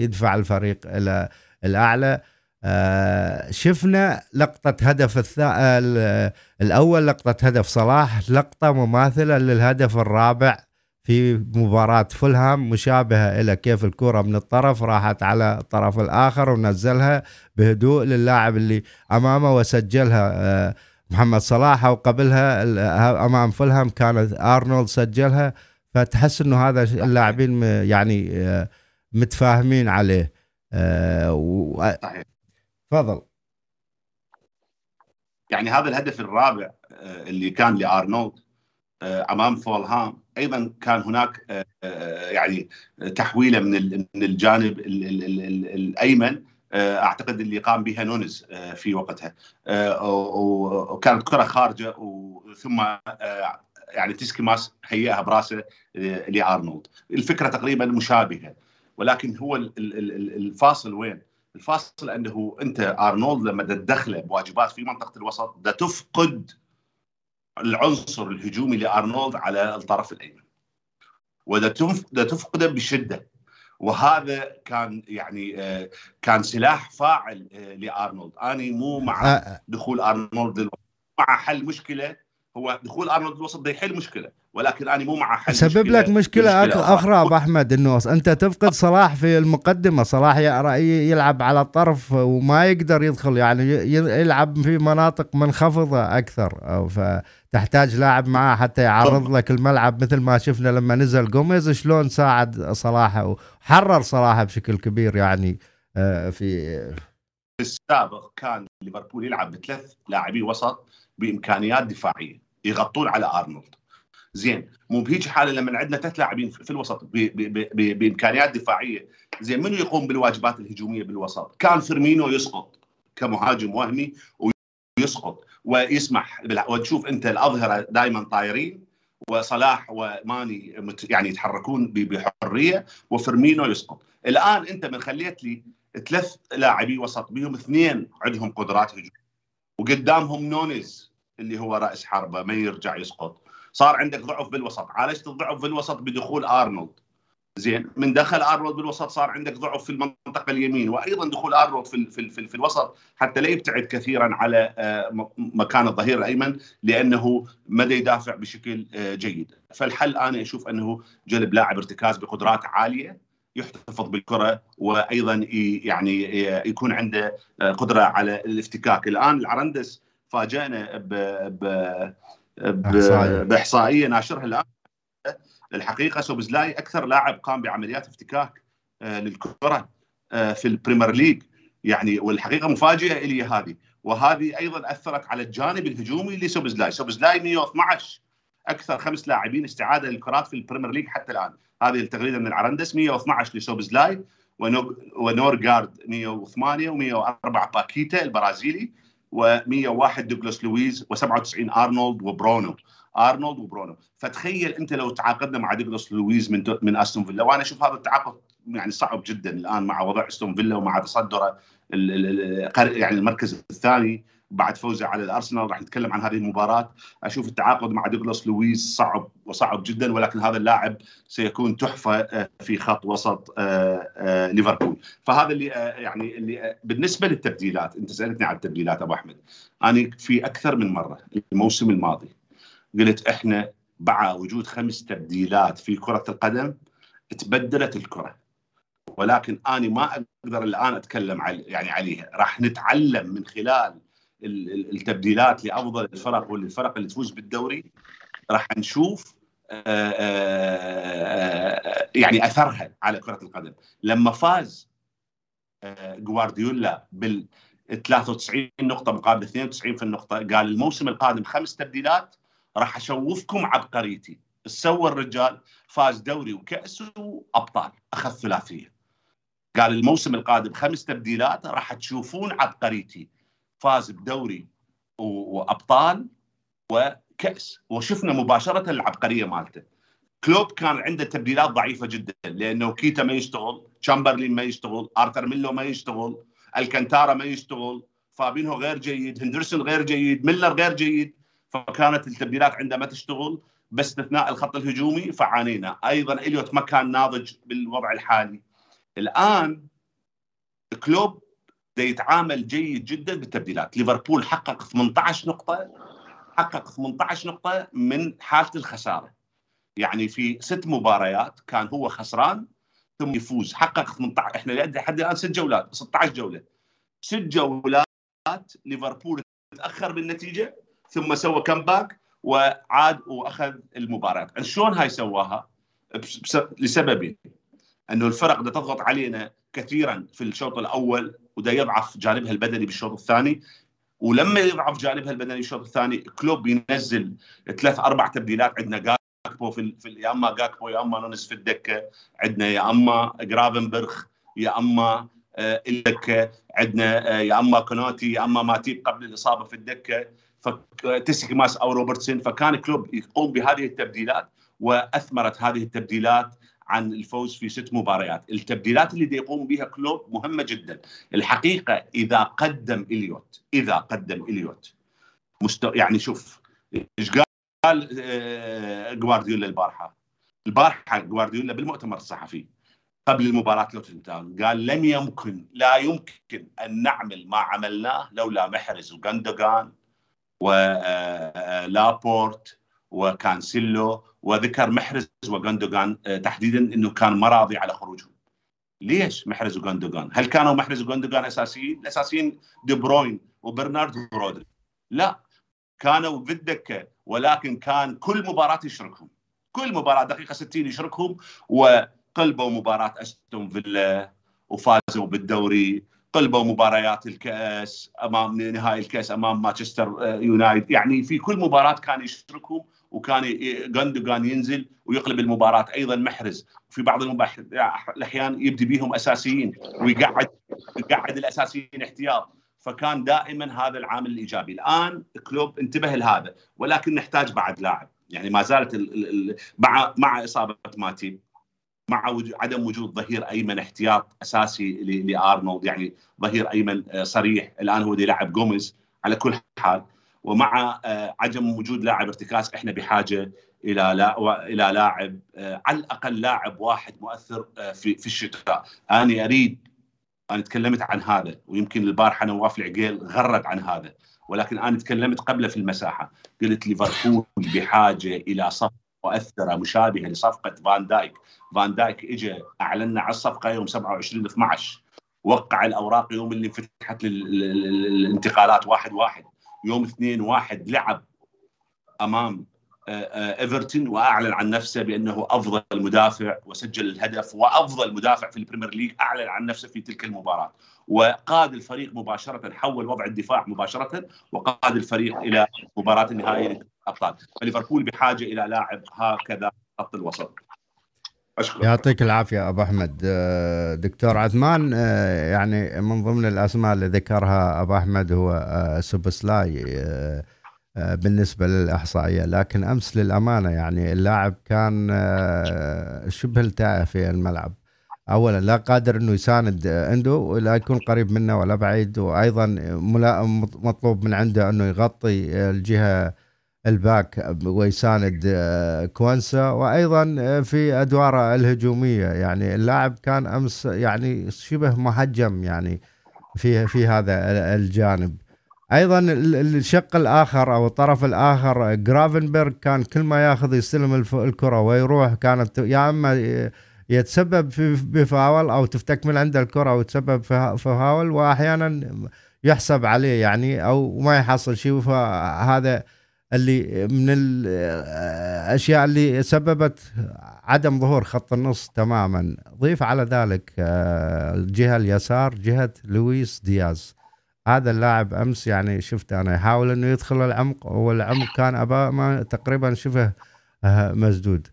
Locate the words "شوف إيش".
366.19-367.31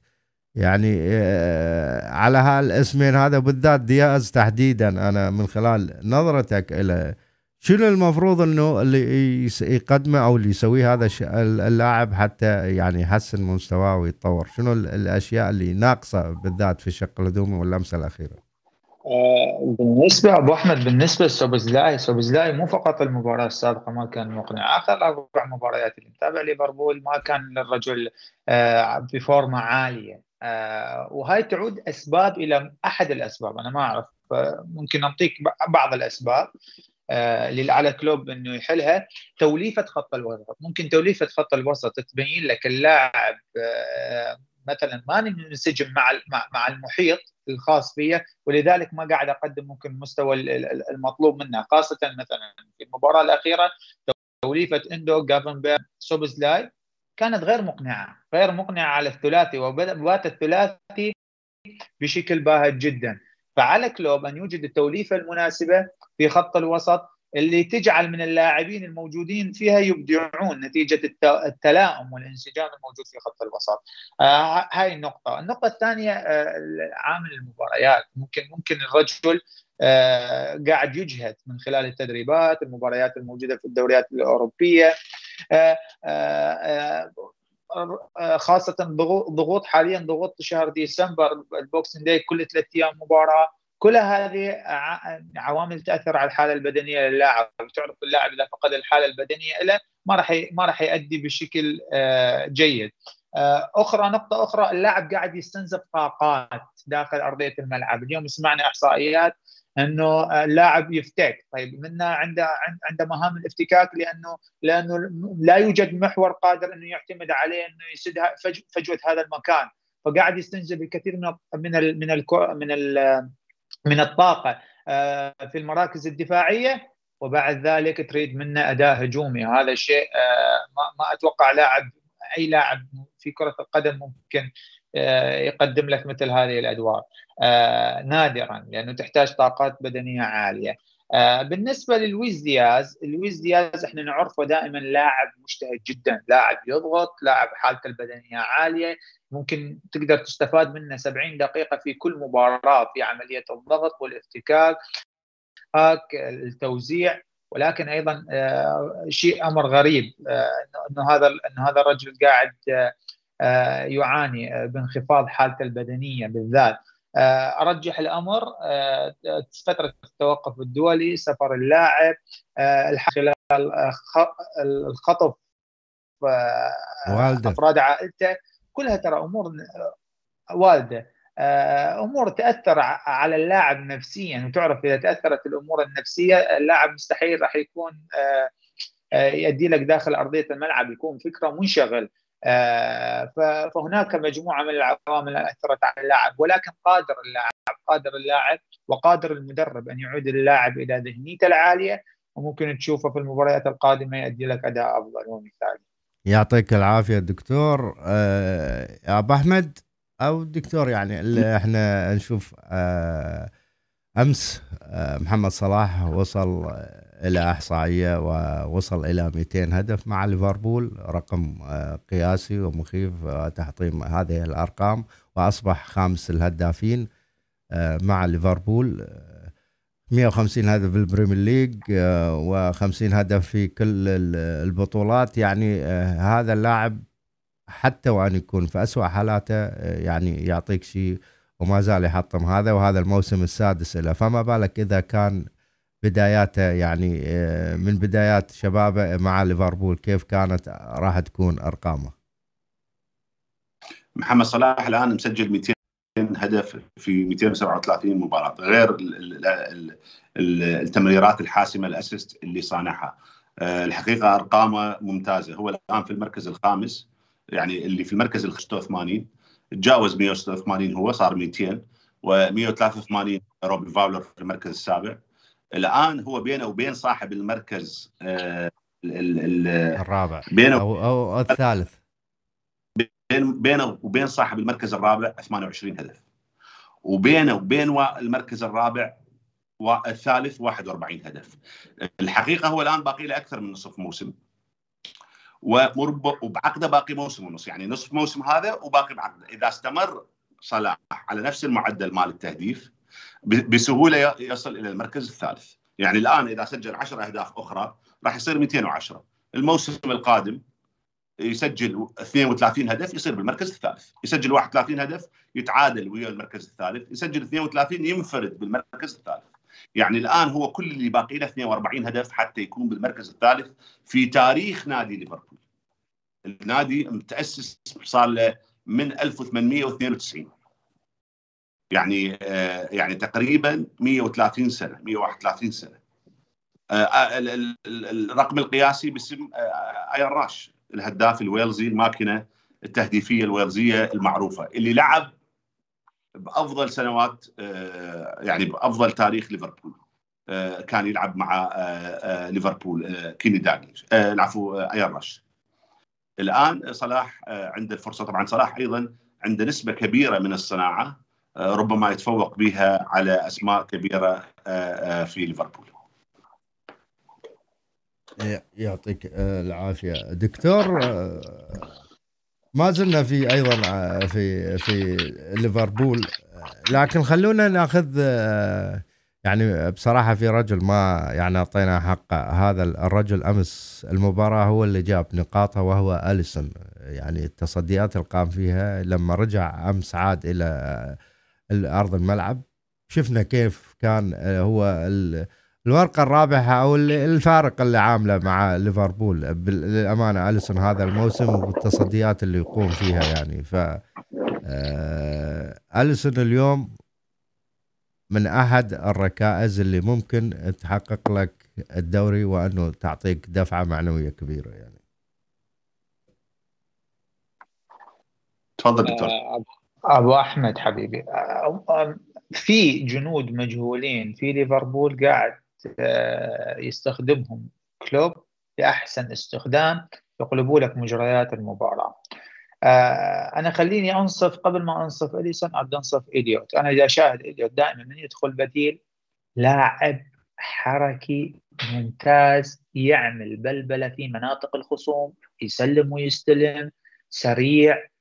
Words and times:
يعني 0.54 0.96
آه، 1.00 2.10
على 2.10 2.38
هالاسمين 2.38 3.14
هذا 3.14 3.38
بالذات 3.38 3.80
دياز 3.80 4.30
تحديدا. 4.30 4.88
أنا 4.88 5.30
من 5.30 5.46
خلال 5.46 6.00
نظرتك 6.04 6.72
إلى 6.72 7.14
شنو 7.64 7.88
المفروض 7.88 8.40
إنه 8.40 8.82
اللي 8.82 9.44
يقدمه 9.60 10.18
أو 10.18 10.36
اللي 10.36 10.48
يسويه 10.48 10.94
هذا 10.94 11.08
اللاعب 11.68 12.12
حتى 12.12 12.76
يعني 12.76 13.00
يحسن 13.02 13.42
مستواه 13.42 13.96
ويتطور؟ 13.96 14.46
شنو 14.56 14.72
الأشياء 14.72 15.50
اللي 15.50 15.72
ناقصة 15.72 16.30
بالذات 16.30 16.80
في 16.80 16.86
الشق 16.86 17.20
الهجومي 17.20 17.58
واللمسة 17.58 17.98
الأخيرة؟ 17.98 18.36
آه، 19.06 19.76
بالنسبة 19.78 20.38
أبو 20.38 20.54
أحمد 20.54 20.84
بالنسبة 20.84 21.26
لسوبزلاي 21.26 21.98
سوبزلاي 21.98 22.52
مو 22.52 22.66
فقط 22.66 23.02
المباراة 23.02 23.46
السابقة 23.46 23.92
ما 23.92 24.06
كان 24.06 24.30
مقنع. 24.30 24.78
آخر 24.78 24.92
أربع 24.92 25.46
مباريات 25.46 25.98
اللي 25.98 26.10
متابع 26.10 26.40
ليفربول 26.40 27.02
ما 27.02 27.18
كان 27.18 27.40
للرجل 27.56 28.10
آه، 28.48 29.06
بفورمة 29.12 29.58
عالية. 29.58 30.20
آه، 30.42 31.08
وهاي 31.10 31.42
تعود 31.42 31.80
أسباب 31.88 32.38
إلى 32.38 32.72
أحد 32.84 33.10
الأسباب. 33.10 33.58
أنا 33.58 33.70
ما 33.70 33.80
أعرف 33.80 34.04
ممكن 34.74 35.04
أعطيك 35.04 35.32
بعض 35.68 35.94
الأسباب. 35.94 36.48
على 37.70 37.92
كلوب 37.92 38.30
إنه 38.30 38.54
يحلها. 38.54 39.06
توليفة 39.38 39.84
خط 39.84 40.14
الوسط. 40.14 40.56
ممكن 40.60 40.88
توليفة 40.88 41.26
خط 41.26 41.54
الوسط 41.54 42.00
تبين 42.00 42.44
لك 42.44 42.66
اللاعب 42.66 43.38
مثلا 44.66 45.02
ما 45.08 45.20
ننسجم 45.20 45.92
مع 45.92 46.10
مع 46.54 46.68
المحيط 46.68 47.18
الخاص 47.48 47.94
فيه 47.94 48.24
ولذلك 48.46 48.94
ما 48.94 49.08
قاعد 49.10 49.28
أقدم 49.28 49.66
ممكن 49.66 49.90
المستوى 49.90 50.56
المطلوب 50.90 51.42
منه. 51.42 51.66
خاصة 51.70 51.98
مثلا 52.18 52.54
في 52.78 52.84
المباراة 52.84 53.22
الأخيرة 53.22 53.70
توليفة 54.44 54.82
إندو 54.92 55.26
جافنبرغ 55.26 55.78
سوبزلاي 55.98 56.70
كانت 57.16 57.44
غير 57.44 57.62
مقنعة. 57.62 58.16
غير 58.34 58.52
مقنعة 58.52 58.86
على 58.86 59.08
الثلاثي 59.08 59.58
وبات 59.58 60.26
الثلاثي 60.26 61.12
بشكل 62.00 62.40
باهت 62.40 62.74
جدا. 62.74 63.20
فعلى 63.56 63.90
كلوب 63.90 64.26
أن 64.26 64.36
يوجد 64.36 64.64
التوليفة 64.64 65.16
المناسبة 65.16 65.88
في 66.18 66.28
خط 66.28 66.56
الوسط 66.56 67.08
اللي 67.36 67.64
تجعل 67.64 68.10
من 68.10 68.20
اللاعبين 68.20 68.84
الموجودين 68.84 69.52
فيها 69.52 69.78
يبدعون 69.78 70.60
نتيجة 70.64 71.00
التلاؤم 71.24 72.12
والانسجام 72.12 72.66
الموجود 72.76 73.06
في 73.06 73.18
خط 73.20 73.42
الوسط. 73.42 73.84
آه 74.20 74.68
هاي 74.72 74.94
النقطة، 74.94 75.38
النقطة 75.38 75.66
الثانية 75.66 76.12
آه 76.12 76.54
عامل 76.94 77.32
المباريات، 77.32 78.04
ممكن 78.16 78.42
ممكن 78.50 78.76
الرجل 78.76 79.40
آه 79.80 80.60
قاعد 80.68 80.96
يجهد 80.96 81.36
من 81.46 81.58
خلال 81.58 81.84
التدريبات، 81.84 82.62
المباريات 82.62 83.16
الموجودة 83.16 83.56
في 83.56 83.64
الدوريات 83.64 84.12
الأوروبية. 84.12 84.94
آه 85.52 85.78
آه, 86.04 86.52
آه، 86.52 87.12
خاصة 88.36 88.76
ضغوط 89.30 89.66
حاليا 89.66 89.98
ضغوط 89.98 90.36
شهر 90.40 90.68
ديسمبر 90.68 91.28
ال 91.58 91.65
Boxing 91.65 92.04
Day 92.04 92.18
كل 92.18 92.46
ثلاث 92.46 92.64
أيام 92.76 92.98
مباراة. 93.02 93.48
كل 93.78 93.96
هذه 93.96 94.56
عوامل 95.36 95.82
تأثر 95.82 96.16
على 96.16 96.26
الحالة 96.26 96.52
البدنية 96.52 97.08
للاعب. 97.08 97.50
تعرف 97.74 97.96
اللاعب 98.02 98.32
إذا 98.32 98.48
فقد 98.52 98.72
الحالة 98.72 99.06
البدنية 99.06 99.62
له 99.62 99.80
ما 100.06 100.16
راح 100.16 100.44
ما 100.52 100.66
راح 100.66 100.82
يؤدي 100.82 101.18
بشكل 101.18 101.80
آه، 101.92 102.46
جيد. 102.46 102.90
آه، 103.36 103.70
أخرى 103.76 104.10
نقطة 104.10 104.44
أخرى 104.44 104.70
اللاعب 104.70 105.10
قاعد 105.10 105.34
يستنزف 105.34 105.80
طاقات 105.92 106.62
داخل 106.86 107.16
أرضية 107.16 107.54
الملعب. 107.58 108.02
اليوم 108.02 108.26
سمعنا 108.26 108.66
إحصائيات 108.66 109.34
إنه 109.78 110.44
اللاعب 110.44 110.92
يفتك 110.92 111.46
طيب 111.52 111.80
منا 111.80 112.04
عنده 112.04 112.48
عنده 112.90 113.04
مهام 113.04 113.36
الافتكاك 113.36 113.90
لأنه 113.94 114.36
لأنه 114.62 115.10
لا 115.38 115.56
يوجد 115.56 115.94
محور 115.94 116.32
قادر 116.32 116.72
إنه 116.74 116.86
يعتمد 116.86 117.30
عليه 117.30 117.66
إنه 117.66 117.84
يسد 117.94 118.14
فجوة 118.74 118.98
هذا 119.06 119.20
المكان. 119.20 119.68
فقاعد 120.04 120.38
يستنزف 120.38 120.80
الكثير 120.80 121.16
من 121.16 121.32
من 121.54 121.76
ال 121.76 121.98
من 121.98 122.10
ال 122.10 122.24
من 122.54 122.72
ال 122.72 123.28
من 123.86 124.00
الطاقة 124.00 124.60
آه، 124.88 125.34
في 125.52 125.58
المراكز 125.58 126.06
الدفاعية. 126.06 126.92
وبعد 127.20 127.66
ذلك 127.66 128.10
تريد 128.10 128.36
منه 128.36 128.70
أداء 128.70 129.04
هجومي. 129.04 129.46
هذا 129.46 129.72
الشيء 129.72 130.04
آه، 130.14 130.66
ما 130.98 131.12
أتوقع 131.12 131.52
لاعب 131.52 131.90
أي 132.38 132.46
لاعب 132.46 132.78
في 133.18 133.32
كرة 133.32 133.54
القدم 133.60 133.98
ممكن 133.98 134.40
آه، 134.40 134.50
يقدم 134.94 135.88
لك 135.88 136.06
مثل 136.06 136.30
هذه 136.30 136.58
الأدوار. 136.58 137.02
نادرا 138.04 138.66
لأنه 138.70 138.92
تحتاج 138.92 139.34
طاقات 139.34 139.76
بدنية 139.80 140.22
عالية. 140.22 140.76
بالنسبة 141.42 141.96
للويز 141.96 142.42
دياز 142.42 142.98
لويز 143.02 143.40
دياز 143.40 143.84
إحنا 143.84 144.02
نعرفه 144.02 144.44
دائما 144.44 144.78
لاعب 144.78 145.28
مجتهد 145.38 145.80
جدا 145.86 146.22
لاعب 146.28 146.58
يضغط 146.68 147.16
لاعب 147.22 147.48
حالته 147.54 147.86
البدنية 147.86 148.36
عالية 148.36 148.96
ممكن 149.30 149.78
تقدر 149.92 150.18
تستفاد 150.18 150.74
منه 150.74 150.96
70 150.96 151.38
دقيقة 151.38 151.76
في 151.76 151.94
كل 151.94 152.18
مباراة 152.18 152.90
في 152.94 153.02
عملية 153.02 153.44
الضغط 153.50 153.96
والافتكاك 154.00 154.76
التوزيع. 156.24 157.20
ولكن 157.52 157.88
أيضا 157.88 158.26
آه، 158.30 159.06
شيء 159.08 159.46
أمر 159.46 159.66
غريب 159.66 160.14
آه، 160.28 160.48
إنه 160.90 161.10
هذا 161.10 161.26
إنه 161.26 161.68
هذا 161.68 161.80
الرجل 161.80 162.14
قاعد 162.22 162.52
آه، 162.68 162.92
يعاني 163.84 164.68
بانخفاض 164.68 165.26
حالته 165.26 165.62
البدنية 165.62 166.26
بالذات. 166.26 166.78
أرجح 167.60 167.98
الأمر 167.98 168.42
فترة 169.66 169.92
التوقف 170.04 170.60
الدولي 170.60 171.16
سفر 171.16 171.54
اللاعب 171.54 172.14
خلال 173.14 173.34
الخطف 174.64 175.34
أفراد 177.46 177.78
عائلته. 177.78 178.36
كلها 178.72 178.96
ترى 178.96 179.18
أمور 179.20 179.52
والدة. 180.54 181.12
آه، 181.38 182.04
أمور 182.04 182.28
تأثر 182.28 182.78
على 183.06 183.36
اللاعب 183.36 183.76
نفسيا. 183.76 184.46
وتعرف 184.46 184.84
إذا 184.84 184.96
تأثرت 184.96 185.46
الأمور 185.46 185.82
النفسية 185.82 186.36
اللاعب 186.36 186.90
مستحيل 186.90 187.42
راح 187.42 187.56
يكون 187.56 187.92
آه، 188.14 188.50
آه، 189.12 189.28
يؤدي 189.28 189.68
لك 189.68 189.80
داخل 189.80 190.14
أرضية 190.14 190.46
الملعب 190.50 190.90
يكون 190.90 191.18
فكرة 191.18 191.50
منشغل. 191.50 192.10
فهناك 193.74 194.14
مجموعة 194.14 194.62
من 194.62 194.70
العوامل 194.70 195.36
أثرت 195.36 195.84
على 195.84 195.94
اللاعب 196.04 196.34
ولكن 196.38 196.70
قادر 196.84 197.14
اللاعب 197.26 197.50
قادر 197.88 198.10
اللاعب 198.16 198.58
وقادر 198.88 199.32
المدرب 199.32 199.88
أن 199.88 200.00
يعود 200.00 200.26
اللاعب 200.26 200.78
إلى 200.78 201.02
ذهنيته 201.06 201.46
العالية 201.46 202.02
وممكن 202.36 202.76
تشوفه 202.78 203.10
في 203.10 203.18
المباريات 203.18 203.66
القادمة 203.66 204.18
يؤدي 204.18 204.46
لك 204.46 204.64
أداء 204.64 204.98
أفضل 204.98 205.24
ومثالي. 205.28 205.84
يعطيك 206.24 206.74
العافية 206.74 207.18
دكتور 207.18 207.96
آه 208.04 208.98
أبو 209.04 209.34
أحمد 209.34 209.78
أو 210.20 210.42
الدكتور 210.42 210.88
يعني 210.90 211.20
اللي 211.20 211.56
إحنا 211.56 212.14
نشوف 212.14 212.54
آه 212.64 213.50
أمس 214.18 214.62
آه 214.82 215.18
محمد 215.18 215.50
صلاح 215.50 216.02
وصل 216.04 216.72
إلى 217.24 217.50
إحصائية 217.50 218.18
ووصل 218.18 219.06
إلى 219.06 219.30
200 219.34 219.64
هدف 219.78 220.06
مع 220.06 220.24
ليفربول 220.24 220.96
رقم 221.08 221.58
آه 221.62 222.00
قياسي 222.10 222.60
ومخيف 222.60 223.12
آه 223.26 223.48
تحطيم 223.48 224.02
هذه 224.02 224.42
الأرقام 224.42 225.04
وأصبح 225.36 225.86
خامس 225.86 226.30
الهدافين 226.30 227.08
آه 227.70 227.98
مع 228.02 228.24
ليفربول 228.24 229.06
150 230.10 230.68
هدف 230.68 230.90
في 230.90 230.96
البريمير 230.96 231.36
ليج 231.36 231.74
و50 231.84 233.14
هدف 233.14 233.46
في 233.48 233.68
كل 233.68 234.08
البطولات. 234.38 235.38
يعني 235.38 235.84
هذا 236.18 236.52
اللاعب 236.52 236.98
حتى 237.68 238.10
وأن 238.10 238.34
يكون 238.34 238.66
في 238.66 238.82
اسوء 238.82 239.04
حالاته 239.04 239.66
يعني 239.82 240.44
يعطيك 240.44 240.84
شيء 240.84 241.18
وما 241.60 241.80
زال 241.80 242.04
يحطم 242.04 242.44
هذا 242.44 242.72
وهذا 242.72 242.98
الموسم 242.98 243.42
السادس 243.42 243.96
له 243.96 244.12
فما 244.12 244.42
بالك 244.42 244.80
إذا 244.80 245.00
كان 245.00 245.44
بداياته 246.02 246.62
يعني 246.62 247.22
آه، 247.26 247.76
من 247.76 247.98
بدايات 247.98 248.50
شبابه 248.50 249.16
مع 249.16 249.42
ليفربول 249.42 249.96
كيف 249.96 250.22
كانت 250.22 250.68
راح 250.98 251.20
تكون 251.20 251.58
أرقامه؟ 251.58 252.12
محمد 254.16 254.44
صلاح 254.46 254.86
الآن 254.86 255.14
مسجل 255.14 255.52
200 255.52 255.72
هدف 256.18 256.82
في 256.96 257.24
237 257.24 258.16
مباراة 258.16 258.54
غير 258.60 258.96
التمريرات 260.36 261.40
الحاسمة 261.40 261.86
الأسيست 261.86 262.38
اللي 262.42 262.62
صانعها. 262.62 263.16
آه، 263.58 263.84
الحقيقة 263.84 264.34
أرقامه 264.34 264.96
ممتازة. 265.00 265.54
هو 265.54 265.68
الآن 265.68 266.04
في 266.04 266.10
المركز 266.10 266.48
الخامس 266.48 267.08
يعني 267.48 267.86
اللي 267.86 268.04
في 268.04 268.12
المركز 268.12 268.44
ال 268.44 268.52
86 268.52 269.26
تجاوز 269.70 270.16
186 270.16 270.94
هو 270.94 271.12
صار 271.12 271.34
200 271.34 271.82
و183 272.26 273.40
روبي 273.64 273.90
فاولر 273.90 274.20
في 274.20 274.32
المركز 274.38 274.70
السابع. 274.70 275.16
الآن 275.74 276.20
هو 276.20 276.40
بينه 276.40 276.66
وبين 276.66 276.94
صاحب 276.94 277.32
المركز 277.32 278.12
آه، 278.22 278.70
الرابع. 279.04 280.42
بينه 280.52 280.80
أو 280.80 281.04
أو 281.04 281.40
الثالث. 281.40 281.94
بين 283.30 283.62
بينه 283.62 283.98
وبين 284.02 284.26
صاحب 284.26 284.58
المركز 284.58 284.94
الرابع 284.94 285.30
28 285.30 286.00
هدف. 286.00 286.22
وبينه 287.02 287.54
وبين 287.54 287.98
المركز 287.98 288.62
الرابع 288.62 289.14
والثالث 289.78 290.60
41 290.60 291.26
هدف. 291.26 291.56
الحقيقة 292.20 292.68
هو 292.68 292.82
الآن 292.82 293.02
باقي 293.02 293.26
له 293.26 293.36
أكثر 293.36 293.60
من 293.60 293.72
نصف 293.72 293.98
موسم. 293.98 294.32
وبعقده 296.42 296.86
باقي 296.86 297.14
موسم 297.14 297.46
ونص. 297.46 297.68
يعني 297.68 297.86
نصف 297.86 298.12
موسم 298.12 298.42
هذا 298.42 298.72
وباقي 298.72 299.14
بعقده. 299.14 299.46
إذا 299.46 299.68
استمر 299.68 300.24
صلاح 300.60 300.98
على 301.10 301.42
نفس 301.42 301.64
المعدل 301.64 302.14
مال 302.14 302.28
التهديف 302.28 302.92
بسهولة 303.44 304.34
يصل 304.40 304.76
إلى 304.76 304.90
المركز 304.90 305.28
الثالث. 305.28 305.72
يعني 305.98 306.18
الآن 306.18 306.48
إذا 306.48 306.64
سجل 306.64 306.94
10 306.94 307.26
أهداف 307.26 307.52
أخرى 307.56 307.96
راح 308.24 308.36
يصير 308.36 308.58
210 308.58 309.24
الموسم 309.54 310.10
القادم 310.10 310.60
يسجل 311.38 312.08
32 312.20 312.90
هدف 312.90 313.14
يصير 313.14 313.34
بالمركز 313.34 313.70
الثالث. 313.70 314.10
يسجل 314.24 314.52
31 314.52 315.00
هدف 315.00 315.24
يتعادل 315.54 316.08
ويا 316.08 316.28
المركز 316.28 316.68
الثالث. 316.68 317.12
يسجل 317.12 317.42
32 317.42 318.06
ينفرد 318.06 318.58
بالمركز 318.58 319.14
الثالث. 319.14 319.44
يعني 319.94 320.18
الآن 320.18 320.48
هو 320.48 320.72
كل 320.72 320.90
اللي 320.90 321.08
باقي 321.08 321.38
له 321.38 321.46
42 321.46 322.06
هدف 322.06 322.32
حتى 322.32 322.60
يكون 322.60 322.88
بالمركز 322.88 323.28
الثالث 323.30 323.70
في 324.06 324.26
تاريخ 324.26 324.88
نادي 324.88 325.16
ليفربول. 325.16 325.58
النادي 326.46 327.04
متأسس 327.04 327.80
صار 328.04 328.26
له 328.26 328.54
من 328.86 329.12
1892 329.20 330.50
يعني 331.92 332.38
آه 332.42 332.88
يعني 332.92 333.14
تقريبا 333.14 333.86
130 334.00 334.68
سنة 334.70 334.98
131 335.02 335.70
سنة. 335.70 336.02
الرقم 337.86 338.58
القياسي 338.58 339.10
باسم 339.10 339.48
آيان 340.14 340.28
راش 340.28 340.72
الهداف 340.94 341.42
الويلزي 341.42 341.88
الماكينة 341.88 342.46
التهديفية 342.84 343.44
الويلزية 343.44 344.10
المعروفة 344.14 344.68
اللي 344.74 344.92
لعب 344.92 345.32
بأفضل 346.34 346.90
سنوات 346.90 347.46
يعني 348.38 348.64
بأفضل 348.64 349.12
تاريخ 349.12 349.52
ليفربول. 349.52 349.94
كان 350.86 351.06
يلعب 351.06 351.36
مع 351.36 351.70
ليفربول 352.50 353.30
كيني 353.30 353.58
داجلش 353.58 354.06
العفو 354.12 354.78
آيان 354.78 355.12
راش. 355.12 355.44
الآن 356.38 356.92
صلاح 356.92 357.40
عنده 357.48 357.94
الفرصة. 357.94 358.24
طبعا 358.24 358.46
صلاح 358.46 358.76
أيضا 358.76 359.14
عنده 359.44 359.64
نسبة 359.64 359.92
كبيرة 359.92 360.38
من 360.38 360.52
الصناعة. 360.52 361.20
ربما 361.56 362.10
يتفوق 362.10 362.58
بها 362.58 363.06
على 363.08 363.46
أسماء 363.46 363.82
كبيرة 363.82 364.44
في 365.24 365.46
ليفربول. 365.46 365.86
يعطيك 368.76 369.30
العافية. 369.36 370.32
دكتور 370.32 371.00
ما 372.74 372.90
زلنا 372.90 373.22
في 373.22 373.52
أيضا 373.52 373.76
في 374.26 374.78
في 374.78 375.16
ليفربول 375.56 376.26
لكن 376.90 377.22
خلونا 377.22 377.68
نأخذ 377.68 378.18
يعني 379.44 379.90
بصراحة 379.90 380.34
في 380.34 380.48
رجل 380.48 380.84
ما 380.84 381.28
يعني 381.32 381.58
أعطينا 381.58 382.00
حق 382.00 382.34
هذا 382.34 382.82
الرجل. 382.82 383.44
أمس 383.44 384.06
المباراة 384.10 384.64
هو 384.64 384.84
اللي 384.84 385.02
جاب 385.02 385.26
نقاطه 385.32 385.82
وهو 385.82 386.24
أليسون. 386.26 386.70
يعني 387.00 387.44
التصديات 387.44 388.16
اللي 388.16 388.26
قام 388.30 388.48
فيها 388.48 389.02
لما 389.02 389.34
رجع 389.34 389.90
أمس 389.90 390.14
عاد 390.14 390.46
إلى 390.46 391.16
أرض 391.72 392.14
الملعب 392.14 392.62
شفنا 393.08 393.42
كيف 393.42 393.94
كان 394.00 394.34
هو 394.58 394.84
الورقة 395.86 396.22
الرابحة 396.22 396.72
أو 396.82 396.96
الفارق 396.96 397.80
اللي 397.80 397.98
عامله 397.98 398.38
مع 398.38 398.76
ليفربول 398.76 399.54
بالأمانة 399.54 400.48
أليسون 400.48 400.78
هذا 400.78 401.04
الموسم 401.04 401.48
والتصديات 401.48 402.42
اللي 402.42 402.58
يقوم 402.58 402.88
فيها 402.88 403.22
يعني 403.24 403.62
ف 403.62 403.76
أليسون 405.96 406.32
اليوم 406.38 406.94
من 408.30 408.46
أحد 408.46 408.92
الركائز 408.92 409.80
اللي 409.80 410.00
ممكن 410.00 410.72
تحقق 410.80 411.32
لك 411.32 411.70
الدوري 411.96 412.44
وأنه 412.44 412.90
تعطيك 412.90 413.46
دفعة 413.48 413.84
معنوية 413.84 414.28
كبيرة 414.28 414.70
يعني. 414.70 415.02
تفضل 418.78 419.04
دكتور. 419.04 419.28
أبو 420.04 420.34
أحمد 420.34 420.78
حبيبي 420.78 421.24
في 422.52 422.98
جنود 422.98 423.52
مجهولين 423.52 424.32
في 424.32 424.52
ليفربول 424.52 425.26
قاعد 425.26 425.54
يستخدمهم 426.78 427.68
كلوب 428.10 428.32
باحسن 428.78 429.32
استخدام 429.32 430.08
يقلبوا 430.40 430.80
لك 430.80 430.96
مجريات 430.96 431.52
المباراة. 431.52 432.14
آه 432.82 433.52
أنا 433.56 433.70
خليني 433.70 434.14
أنصف 434.14 434.56
قبل 434.56 434.82
ما 434.82 435.04
أنصف 435.04 435.34
إليسون 435.34 435.70
ابدا 435.74 435.96
أنصف 435.96 436.28
اليوت 436.28 436.74
أنا 436.74 436.90
إذا 436.90 437.06
شاهد 437.06 437.40
اليوت 437.40 437.72
دائما 437.72 438.04
من 438.04 438.18
يدخل 438.18 438.52
بديل 438.52 439.00
لاعب 439.56 440.20
حركي 440.56 441.60
ممتاز 441.92 442.84
يعمل 442.94 443.56
بلبلة 443.56 444.08
في 444.08 444.28
مناطق 444.28 444.76
الخصوم 444.76 445.34
يسلم 445.62 446.12
ويستلم 446.12 446.90
سريع 447.30 447.96
آه 447.96 448.11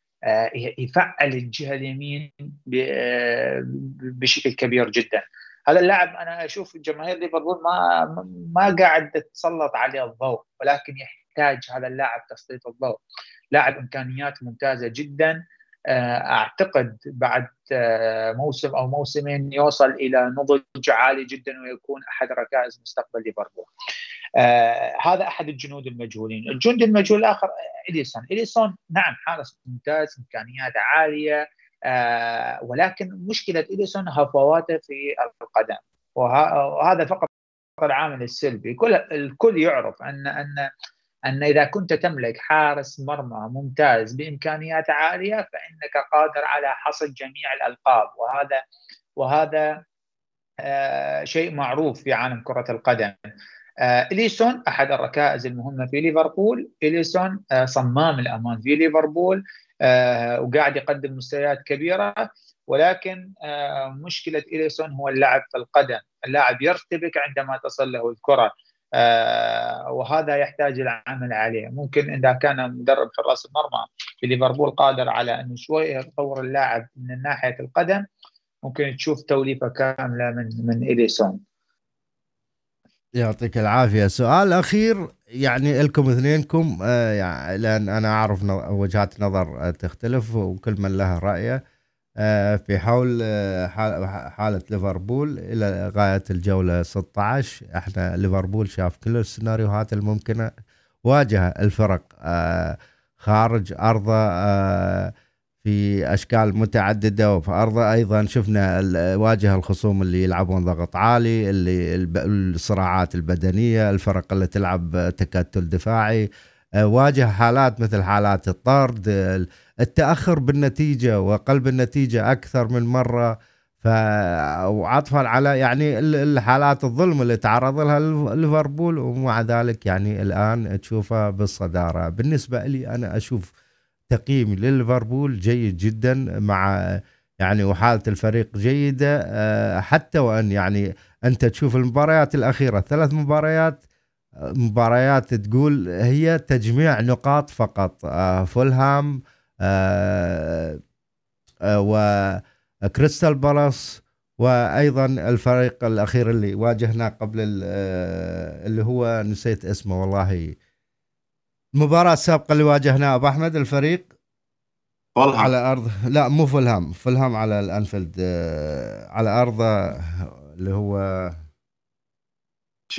يفعل 0.77 1.27
الجهة 1.33 1.73
اليمين 1.73 2.31
بشكل 4.01 4.53
كبير 4.53 4.89
جدا. 4.89 5.21
هذا 5.67 5.79
اللاعب 5.79 6.15
أنا 6.15 6.45
أشوف 6.45 6.77
جماهير 6.77 7.17
ليفربول 7.17 7.61
ما 7.63 8.25
ما 8.53 8.75
قاعد 8.79 9.11
تسلط 9.11 9.71
عليه 9.75 10.05
الضوء 10.05 10.43
ولكن 10.61 10.93
يحتاج 10.97 11.59
هذا 11.75 11.87
اللاعب 11.87 12.21
تسليط 12.29 12.67
الضوء. 12.67 12.97
لاعب 13.51 13.77
إمكانيات 13.77 14.43
ممتازة 14.43 14.87
جدا. 14.87 15.45
أعتقد 15.87 16.97
بعد 17.05 17.47
موسم 18.37 18.75
أو 18.75 18.87
موسمين 18.87 19.53
يوصل 19.53 19.91
إلى 19.91 20.33
نضج 20.37 20.89
عالي 20.89 21.25
جدا 21.25 21.61
ويكون 21.61 22.01
أحد 22.03 22.31
ركائز 22.31 22.81
مستقبل 22.81 23.23
ليفربول. 23.25 23.65
آه 24.35 24.97
هذا 25.01 25.27
أحد 25.27 25.49
الجنود 25.49 25.87
المجهولين، 25.87 26.49
الجند 26.49 26.83
المجهول 26.83 27.19
الآخر 27.19 27.49
إليسون، 27.89 28.27
إليسون 28.31 28.75
نعم 28.89 29.15
حارس 29.25 29.59
ممتاز 29.65 30.15
إمكانيات 30.19 30.73
عالية 30.75 31.49
آه 31.83 32.59
ولكن 32.63 33.09
مشكلة 33.29 33.59
إليسون 33.59 34.07
هفواته 34.09 34.77
في 34.77 35.15
القدم. 35.41 35.77
وهذا 36.15 37.05
فقط 37.05 37.29
العامل 37.83 38.23
السلبي، 38.23 38.73
كل 38.73 38.93
الكل 38.93 39.61
يعرف 39.61 40.01
ان 40.01 40.27
ان 40.27 40.69
أن 41.25 41.43
إذا 41.43 41.63
كنت 41.65 41.93
تملك 41.93 42.37
حارس 42.37 42.99
مرمى 42.99 43.49
ممتاز 43.53 44.13
بإمكانيات 44.13 44.89
عالية 44.89 45.35
فإنك 45.35 46.05
قادر 46.11 46.45
على 46.45 46.67
حصد 46.67 47.13
جميع 47.13 47.53
الألقاب. 47.53 48.07
وهذا 48.17 48.63
وهذا 49.15 49.85
آه 50.59 51.23
شيء 51.23 51.53
معروف 51.53 52.03
في 52.03 52.13
عالم 52.13 52.41
كرة 52.43 52.65
القدم. 52.69 53.13
آه 53.79 54.07
إليسون 54.11 54.63
أحد 54.67 54.91
الركائز 54.91 55.45
المهمة 55.45 55.85
في 55.85 56.01
ليفربول، 56.01 56.71
إليسون 56.83 57.39
آه 57.51 57.65
صمام 57.65 58.19
الأمان 58.19 58.61
في 58.61 58.75
ليفربول 58.75 59.43
آه 59.81 60.41
وقاعد 60.41 60.75
يقدم 60.75 61.17
مستويات 61.17 61.61
كبيرة. 61.65 62.13
ولكن 62.67 63.31
مشكلة 64.05 64.43
إليسون 64.53 64.91
هو 64.91 65.09
اللعب 65.09 65.41
في 65.51 65.57
القدم، 65.57 65.99
اللاعب 66.25 66.61
يرتبك 66.61 67.17
عندما 67.17 67.59
تصل 67.63 67.91
له 67.91 68.09
الكرة. 68.09 68.51
آه 68.93 69.91
وهذا 69.91 70.35
يحتاج 70.35 70.79
العمل 70.79 71.33
عليه. 71.33 71.67
ممكن 71.67 72.13
إذا 72.13 72.33
كان 72.33 72.71
مدرب 72.71 73.09
حراس 73.17 73.45
المرمى 73.45 73.85
في 74.19 74.27
ليفربول 74.27 74.71
قادر 74.71 75.09
على 75.09 75.39
انه 75.39 75.55
شوية 75.55 75.97
يطور 75.97 76.41
اللاعب 76.41 76.87
من 76.95 77.21
ناحية 77.21 77.57
القدم 77.59 78.05
ممكن 78.63 78.95
تشوف 78.95 79.21
توليفة 79.21 79.67
كاملة 79.67 80.31
من 80.31 80.49
من 80.65 80.83
إليسون. 80.83 81.39
يعطيك 83.13 83.57
العافية. 83.57 84.07
سؤال 84.07 84.53
أخير 84.53 85.07
يعني 85.27 85.81
لكم 85.81 86.09
اثنينكم 86.09 86.79
آه 86.83 87.13
يعني 87.13 87.57
لأن 87.57 87.89
أنا 87.89 88.07
أعرف 88.07 88.43
وجهات 88.69 89.21
نظر 89.21 89.71
تختلف 89.71 90.35
وكل 90.35 90.81
من 90.81 90.97
له 90.97 91.19
رأيه 91.19 91.63
آه 92.17 92.55
في 92.55 92.79
حول 92.79 93.23
حالة 94.31 94.61
ليفربول 94.69 95.39
إلى 95.39 95.91
غاية 95.95 96.23
الجولة 96.31 96.83
16 96.83 97.65
إحنا 97.75 98.17
ليفربول 98.17 98.69
شاف 98.69 98.97
كل 98.97 99.17
السيناريوهات 99.17 99.93
الممكنة 99.93 100.51
واجه 101.03 101.47
الفرق 101.47 102.03
آه 102.19 102.77
خارج 103.17 103.73
أرضه 103.79 104.13
آه 104.15 105.13
في 105.63 106.05
أشكال 106.13 106.57
متعددة 106.57 107.35
وفي 107.35 107.51
أرضه 107.51 107.93
أيضا 107.93 108.25
شفنا 108.25 108.79
واجه 109.15 109.55
الخصوم 109.55 110.01
اللي 110.01 110.23
يلعبون 110.23 110.65
ضغط 110.65 110.95
عالي 110.95 111.49
اللي 111.49 111.95
الصراعات 112.55 113.15
البدنية 113.15 113.89
الفرق 113.89 114.33
اللي 114.33 114.47
تلعب 114.47 115.13
تكتل 115.17 115.69
دفاعي 115.69 116.29
واجه 116.75 117.25
حالات 117.25 117.81
مثل 117.81 118.03
حالات 118.03 118.47
الطرد 118.47 119.03
التأخر 119.79 120.39
بالنتيجة 120.39 121.21
وقلب 121.21 121.67
النتيجة 121.67 122.31
أكثر 122.31 122.67
من 122.67 122.83
مرة. 122.83 123.39
ف 123.83 123.87
وعطفا 124.67 125.19
على 125.19 125.59
يعني 125.59 125.99
الحالات 125.99 126.83
الظلم 126.83 127.21
اللي 127.21 127.37
تعرض 127.37 127.79
لها 127.79 128.35
ليفربول 128.35 128.97
ومع 128.97 129.41
ذلك 129.41 129.85
يعني 129.85 130.21
الآن 130.21 130.81
تشوفها 130.81 131.29
بالصدارة. 131.29 132.09
بالنسبة 132.09 132.63
لي 132.63 132.87
أنا 132.87 133.17
أشوف 133.17 133.51
تقييم 134.11 134.53
لليفربول 134.53 135.39
جيد 135.39 135.77
جدا 135.77 136.39
مع 136.39 136.99
يعني 137.39 137.63
وحالة 137.63 138.03
الفريق 138.07 138.57
جيدة 138.57 139.81
حتى 139.81 140.19
وأن 140.19 140.51
يعني 140.51 140.95
أنت 141.23 141.45
تشوف 141.45 141.75
المباريات 141.75 142.35
الأخيرة 142.35 142.79
ثلاث 142.79 143.13
مباريات 143.13 143.83
مباريات 144.41 145.33
تقول 145.33 145.89
هي 145.89 146.39
تجميع 146.39 147.01
نقاط 147.01 147.49
فقط 147.49 148.05
فولهام 148.47 149.21
آه، 149.61 150.79
آه، 151.61 151.79
وكريستال 152.85 153.35
بالاس 153.35 154.01
وأيضا 154.39 155.05
الفريق 155.05 155.83
الأخير 155.83 156.29
اللي 156.29 156.55
واجهناه 156.55 157.09
قبل 157.09 157.61
آه، 157.63 158.67
اللي 158.67 158.83
هو 158.83 159.23
نسيت 159.25 159.65
اسمه 159.65 160.01
والله. 160.01 160.55
المباراة 161.75 162.13
السابقة 162.13 162.53
اللي 162.53 162.63
واجهناه 162.63 163.15
أبو 163.15 163.27
أحمد 163.27 163.55
الفريق 163.55 164.13
فولهام. 165.15 165.39
على 165.39 165.57
ارض 165.71 165.91
لا 166.07 166.27
مو 166.27 166.45
فولهام. 166.45 166.91
فولهام 166.91 167.35
على 167.35 167.59
الأنفيلد 167.59 168.21
على 169.09 169.29
ارضه 169.29 169.65
اللي 170.53 170.73
هو 170.73 171.29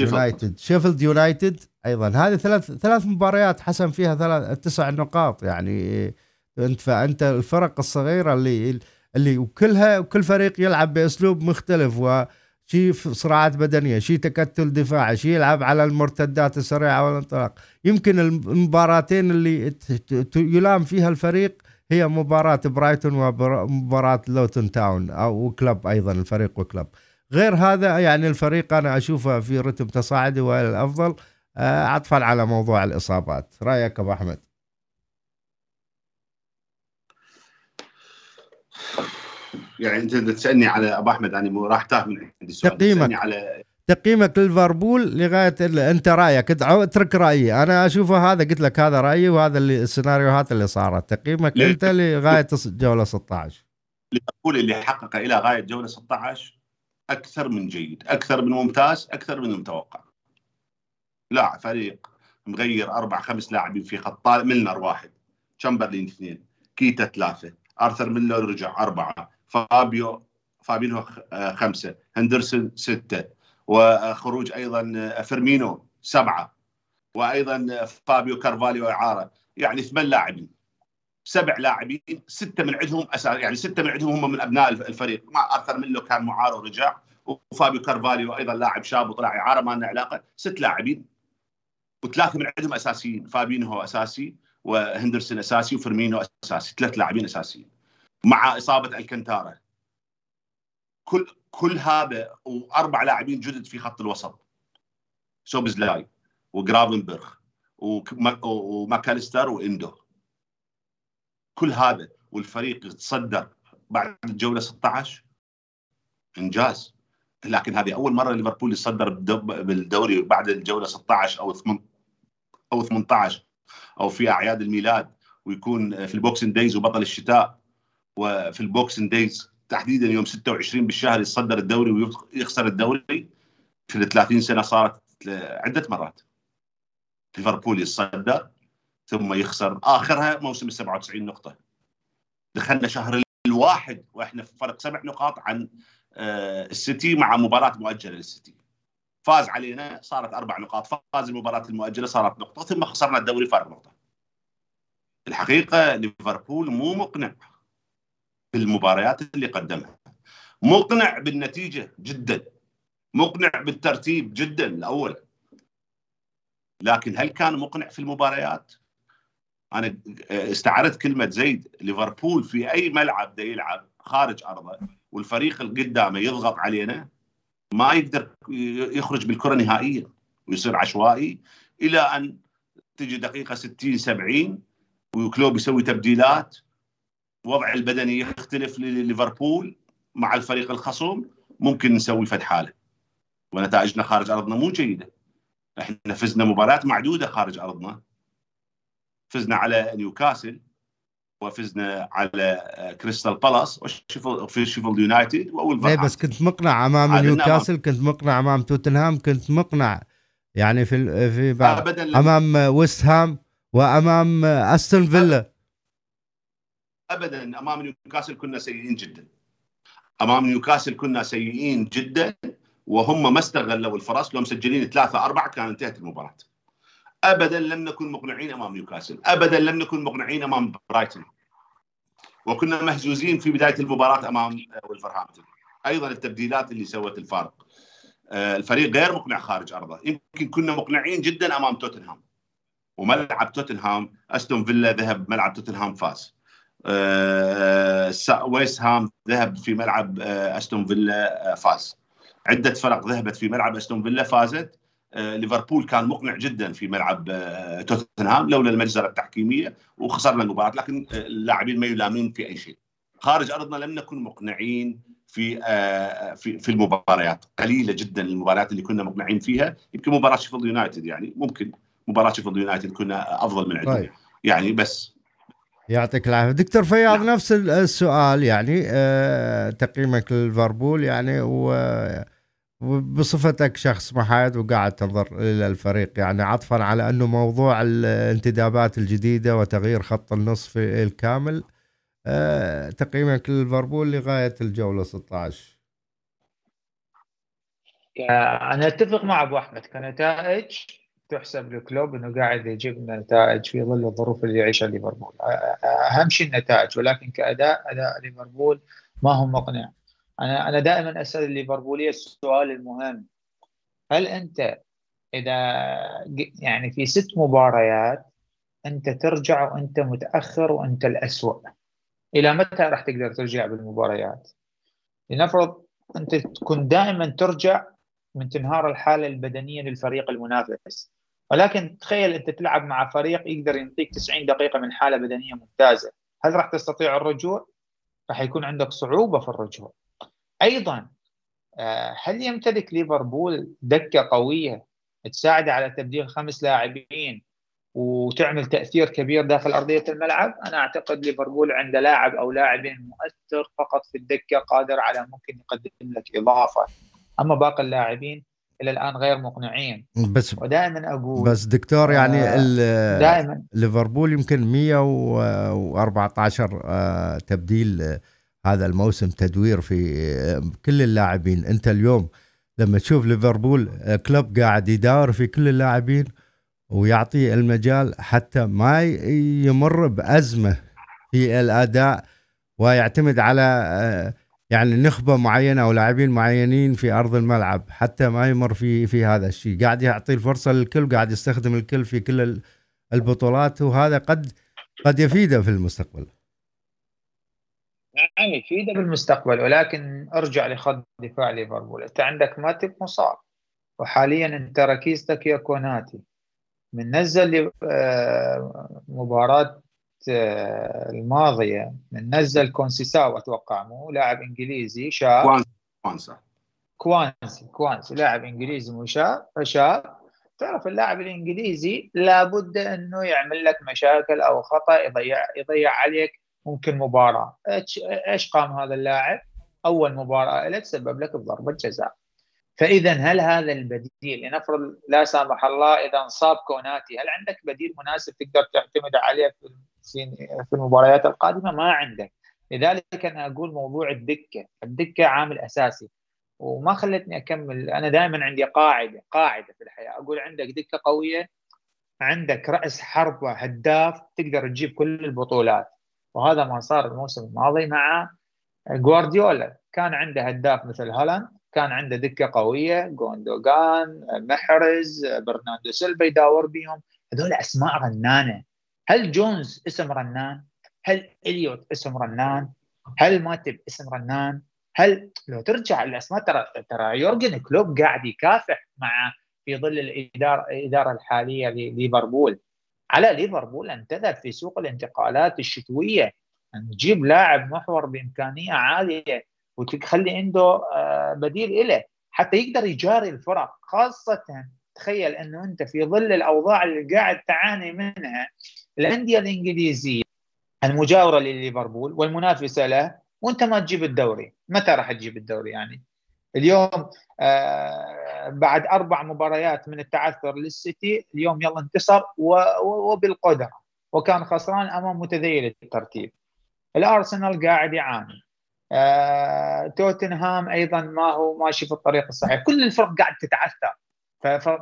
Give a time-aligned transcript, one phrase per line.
[0.00, 0.58] يونايتد.
[0.58, 2.08] شيفيلد يونايتد أيضا.
[2.08, 5.42] هذه ثلاث ثلاث مباريات حسم فيها ثلاث تسع نقاط.
[5.42, 6.06] يعني
[6.58, 8.80] انت فأنت الفرق الصغيرة اللي
[9.16, 12.24] اللي وكلها وكل فريق يلعب بأسلوب مختلف و
[12.66, 17.54] شيء صراعات بدنية شيء تكتل دفاعي شيء يلعب على المرتدات السريعة والانطلاق
[17.84, 19.74] يمكن المباراتين اللي
[20.36, 26.86] يلام فيها الفريق هي مباراة برايتون ومباراة لوتون تاون أو كلب أيضا الفريق وكلب
[27.32, 31.14] غير هذا يعني الفريق أنا أشوفه في رتم تصاعدي والأفضل
[31.56, 33.54] آه، عطفا على موضوع الإصابات.
[33.62, 34.51] رأيك أبو أحمد؟
[39.80, 43.14] يعني انت تسألني على أبو أحمد يعني راح تاه من عندي سؤال تقييمك.
[43.14, 45.54] على تقييمك لليفربول لغاية
[45.90, 46.50] أنت رأيك.
[46.62, 47.62] اترك رأيي.
[47.62, 52.46] أنا أشوفه هذا قلت لك هذا رأيي وهذا اللي السيناريوهات اللي صارت تقييمك؟ أنت لغاية
[52.66, 53.64] جولة 16
[54.12, 56.58] ليفربول اللي حقق إلى غاية جولة 16
[57.10, 60.00] أكثر من جيد أكثر من ممتاز أكثر من المتوقع
[61.30, 62.06] لا فريق
[62.46, 65.10] مغير أربع خمس لاعبين في خط ميلنر واحد
[65.58, 66.44] تشامبرلين اثنين
[66.76, 70.26] كيتا ثلاثة أرثر ميلو رجع أربعة فابيو
[70.62, 73.24] فابينو آه، خمسة هندرسون ستة
[73.66, 76.56] وخروج أيضا آه، فيرمينو سبعة
[77.14, 79.30] وأيضا فابيو كارفاليو إعارة.
[79.56, 80.48] يعني ثمان لاعبين
[81.24, 85.24] سبع لاعبين ستة من عندهم أساس يعني ستة من عندهم هم من أبناء الفريق.
[85.30, 86.96] مع ارثر ميلو كان معار ورجع
[87.26, 90.22] وفابيو كارفاليو أيضا لاعب شاب وطلع إعارة ما لنا علاقة.
[90.36, 91.04] ست لاعبين
[92.04, 93.26] وثلاثة من عندهم أساسيين.
[93.26, 94.34] فابينو هو أساسي
[94.64, 96.74] وهندرسون أساسي وفيرمينو أساسي.
[96.78, 97.81] ثلاث لاعبين أساسيين.
[98.26, 99.58] مع إصابة الكنتارا.
[101.04, 104.46] كل كل هذا وأربع لاعبين جدد في خط الوسط.
[105.44, 106.08] سوبزلاي
[106.52, 107.34] وجرافنبرغ
[108.42, 109.94] وماكاليستر وإندو.
[111.54, 113.48] كل هذا والفريق يتصدر
[113.90, 115.24] بعد الجولة 16
[116.38, 116.94] إنجاز.
[117.44, 119.08] لكن هذه أول مرة ليفربول يتصدر
[119.62, 121.54] بالدوري بعد الجولة 16 أو
[122.72, 123.44] أو 18
[124.00, 125.14] أو في أعياد الميلاد
[125.44, 127.61] ويكون في ال Boxing Days وبطل الشتاء.
[128.16, 133.28] وفي ال Boxing Days تحديدا يوم 26 بالشهر يتصدر الدوري ويخسر الدوري.
[133.88, 136.20] في ال 30 سنة صارت عدة مرات.
[137.38, 138.50] ليفربول يتصدر
[139.06, 141.56] ثم يخسر آخرها موسم ال 97 نقطة.
[142.54, 145.68] دخلنا شهر الواحد وإحنا في فرق سبع نقاط عن
[146.14, 148.54] آه، السيتي مع مباراة مؤجلة للسيتي.
[149.22, 150.86] فاز علينا صارت أربع نقاط.
[150.86, 153.92] فاز المباراة المؤجلة صارت نقطة ثم خسرنا الدوري فارق نقطة.
[155.28, 157.34] الحقيقة ليفربول مو مقنع.
[158.52, 159.98] بالمباريات اللي قدمها.
[160.62, 162.44] مقنع بالنتيجة جدا.
[163.14, 165.16] مقنع بالترتيب جدا الأول.
[166.82, 168.72] لكن هل كان مقنع في المباريات؟
[169.72, 169.96] أنا
[170.30, 171.68] استعرت كلمة زيد.
[171.80, 174.78] ليفربول في أي ملعب ده يلعب خارج أرضه
[175.12, 177.08] والفريق اللي قدامه يضغط علينا
[177.74, 178.30] ما يقدر
[178.98, 180.06] يخرج بالكرة نهائيا
[180.46, 181.38] ويصير عشوائي
[181.82, 182.36] إلى أن
[182.96, 184.62] تجي دقيقة 60 70
[185.16, 186.56] وكلوب يسوي تبديلات.
[187.44, 189.76] وضع البدني يختلف لليفربول
[190.14, 191.24] مع الفريق الخصم
[191.60, 192.72] ممكن نسوي فد حاله.
[193.52, 195.10] ونتائجنا خارج أرضنا مو جيدة.
[195.78, 198.00] إحنا فزنا مباريات معدودة خارج أرضنا.
[199.28, 200.60] فزنا على نيوكاسل
[201.42, 203.80] وفزنا على كريستال بالاس
[204.26, 205.52] وفي شيفيلد يونايتد
[205.86, 210.02] اي بس كنت مقنع أمام نيوكاسل كنت مقنع أمام توتنهام كنت مقنع.
[210.54, 213.38] يعني في في بعض أمام ويست هام
[213.72, 215.51] وأمام أستون فيلا.
[217.12, 219.26] ابدا أمام نيوكاسل كنا سيئين جدا.
[220.22, 222.34] أمام نيوكاسل كنا سيئين جدا
[222.86, 226.36] وهم ما استغلوا الفرص لو مسجلين ثلاثة أربعة كان انتهت المباراة.
[227.24, 229.18] أبدا لم نكن مقنعين أمام نيوكاسل.
[229.24, 231.24] أبدا لم نكن مقنعين أمام برايتون.
[232.46, 235.44] وكنا مهزوزين في بداية المباراة أمام ولفرهامبتون
[235.86, 237.66] أيضا التبديلات اللي سوت الفارق.
[238.30, 240.00] آه، الفريق غير مقنع خارج أرضه.
[240.04, 242.22] يمكن كنا مقنعين جدا أمام توتنهام.
[242.96, 246.34] وملعب توتنهام أستون فيلا ذهب ملعب توتنهام فاز.
[248.46, 251.96] ويست هام ذهب في ملعب آه، أستون فيلا آه، فاز.
[252.46, 254.78] عدة فرق ذهبت في ملعب أستون فيلا فازت.
[255.16, 257.24] ليفربول كان مقنع جدا في ملعب
[257.86, 262.78] توتنهام لولا المجزرة التحكيمية وخسرنا المباراة لكن اللاعبين ما يلامون في أي شيء.
[263.18, 265.56] خارج أرضنا لم نكن مقنعين في
[266.36, 267.44] في في المباريات.
[267.58, 269.76] قليلة جدا المباريات اللي كنا مقنعين فيها.
[269.94, 271.72] يمكن مباراة شيفيلد يونايتد يعني ممكن
[272.08, 274.10] مباراة شيفيلد يونايتد كنا أفضل من عندهم طيب.
[274.44, 275.11] يعني بس
[275.88, 276.52] يعطيك العافية.
[276.52, 277.30] دكتور فياض نعم.
[277.30, 281.40] نفس السؤال يعني آه تقييمك لليفربول يعني
[282.80, 290.02] وبصفتك شخص محايد وقاعد تنظر إلى الفريق يعني عطفا على أنه موضوع الانتدابات الجديدة وتغيير
[290.02, 291.64] خط النصف الكامل
[292.26, 295.78] آه تقييمك لليفربول لغاية الجولة 16
[298.30, 299.86] أنا أتفق مع أبو أحمد.
[299.86, 300.76] كنتائج؟
[301.32, 305.34] تحسب لكلوب إنه قاعد يجيب نتائج في ظل الظروف اللي يعيشها ليفربول.
[306.10, 308.80] أهم شيء النتائج ولكن كأداء أداء ليفربول
[309.22, 309.92] ما هو مقنع.
[310.40, 313.26] أنا أنا دائما أسأل الليفربولية السؤال المهم.
[314.12, 314.78] هل أنت
[315.34, 315.56] إذا
[316.60, 318.26] يعني في ست مباريات
[318.86, 321.62] أنت ترجع وأنت متأخر وأنت الاسوء
[322.34, 324.50] إلى متى راح تقدر ترجع بالمباريات؟
[325.30, 325.82] لنفرض
[326.16, 327.84] أنت تكون دائما ترجع
[328.34, 331.12] من تنهار الحالة البدنية للفريق المنافس.
[331.52, 336.12] ولكن تخيل انت تلعب مع فريق يقدر يعطيك 90 دقيقة من حالة بدنية ممتازة.
[336.44, 337.66] هل راح تستطيع الرجوع؟
[338.30, 339.92] راح يكون عندك صعوبة في الرجوع.
[340.62, 341.08] أيضا
[341.78, 344.84] آه، هل يمتلك ليفربول دكة قوية
[345.32, 347.42] تساعد على تبديل خمس لاعبين
[347.94, 354.06] وتعمل تأثير كبير داخل أرضية الملعب؟ أنا أعتقد ليفربول عنده لاعب أو لاعبين مؤثر فقط
[354.06, 356.86] في الدكة قادر على ممكن يقدم لك إضافة.
[357.40, 358.51] أما باقي اللاعبين
[358.82, 360.06] إلى الآن غير مقنعين.
[360.16, 363.62] بس ودائما أقول بس دكتور يعني آه دائما.
[363.74, 368.18] ليفربول يمكن 114 آه تبديل
[368.66, 371.64] هذا الموسم تدوير في آه كل اللاعبين.
[371.64, 372.28] أنت اليوم
[372.78, 373.88] لما تشوف ليفربول
[374.26, 376.24] كلوب قاعد يداور في كل اللاعبين
[376.90, 379.02] ويعطي المجال حتى ما
[379.64, 380.76] يمر بأزمة
[381.30, 382.24] في الأداء
[382.78, 384.32] ويعتمد على
[384.72, 389.46] يعني نخبة معينة أو لاعبين معينين في أرض الملعب حتى ما يمر في في هذا
[389.46, 389.80] الشيء.
[389.84, 392.60] قاعد يعطي الفرصة للكل قاعد يستخدم الكل في كل
[393.12, 394.52] البطولات وهذا قد
[395.04, 396.26] قد يفيده في المستقبل.
[398.14, 402.02] نعم يفيده بالمستقبل ولكن أرجع لخط دفاع ليفربول.
[402.02, 403.36] أنت عندك ماتيب مصاب
[403.98, 406.20] وحاليا أنت ركيزتك يا كوناتي
[406.92, 409.82] من نزل آه، مباراة
[410.28, 415.64] الماضية من نزل كونسيساو أتوقع مو؟ لاعب إنجليزي شاب.
[416.02, 416.38] كوانسا
[416.96, 420.16] كوانسي كوانسي لاعب إنجليزي مشاب شاب
[420.58, 427.56] تعرف اللاعب الإنجليزي لابد إنه يعمل لك مشاكل أو خطأ يضيع يضيع عليك ممكن مباراة.
[428.28, 429.40] إيش قام هذا اللاعب؟
[429.86, 432.14] أول مباراة له تسبب لك بضربة جزاء.
[432.78, 438.32] فاذا هل هذا البديل لنفرض لا سامح الله إذا انصاب كوناتي هل عندك بديل مناسب
[438.32, 439.66] تقدر تعتمد عليه في
[440.70, 442.32] في المباريات القادمة ما عندك.
[442.70, 444.66] لذلك أنا أقول موضوع الدكة.
[444.82, 446.08] الدكة عامل أساسي.
[446.58, 447.90] وما خلتني أكمل.
[447.90, 450.10] أنا دائما عندي قاعدة قاعدة في الحياة.
[450.10, 451.48] أقول عندك دكة قوية
[452.20, 455.88] عندك رأس حربة هداف تقدر تجيب كل البطولات.
[456.34, 458.30] وهذا ما صار الموسم الماضي مع
[458.90, 459.76] جوارديولا.
[459.92, 467.02] كان عنده هداف مثل هالاند كان عنده دكة قوية جوندوغان محرز برناردو سيلفا يداور بهم
[467.34, 468.64] هذول أسماء رنانه
[469.08, 470.64] هل جونز اسم رنان؟
[471.04, 472.68] هل إليوت اسم رنان؟
[473.18, 474.62] هل ماتب اسم رنان؟
[474.94, 479.32] هل لو ترجع الاسماء ترى ترى يورجن كلوب قاعد يكافح مع
[479.64, 482.58] في ظل الإدارة الإدارة الحالية لليفربول
[483.10, 486.32] على ليفربول ان تذهب في سوق الانتقالات الشتوية
[486.74, 489.44] ان تجيب لاعب محور بإمكانية عالية
[489.76, 494.42] وتخلي عنده آه، بديل له حتى يقدر يجاري الفرق خاصة
[494.94, 498.48] تخيل إنه أنت في ظل الأوضاع اللي قاعد تعاني منها
[498.98, 500.22] الأندية الإنجليزية
[500.84, 504.52] المجاورة لليفربول والمنافسة له وأنت ما تجيب الدوري.
[504.68, 506.02] متى راح تجيب الدوري يعني؟
[506.56, 512.22] اليوم آه بعد أربع مباريات من التعثر للسيتي اليوم يلا انتصر
[512.82, 513.70] وبالقدرة.
[514.12, 516.32] وكان خسران أمام متذيل الترتيب.
[516.96, 518.42] الأرسنال قاعد يعاني.
[518.92, 522.62] آه توتنهام أيضا ما هو ماشي في الطريق الصحيح.
[522.66, 523.94] كل الفرق قاعد تتعثر.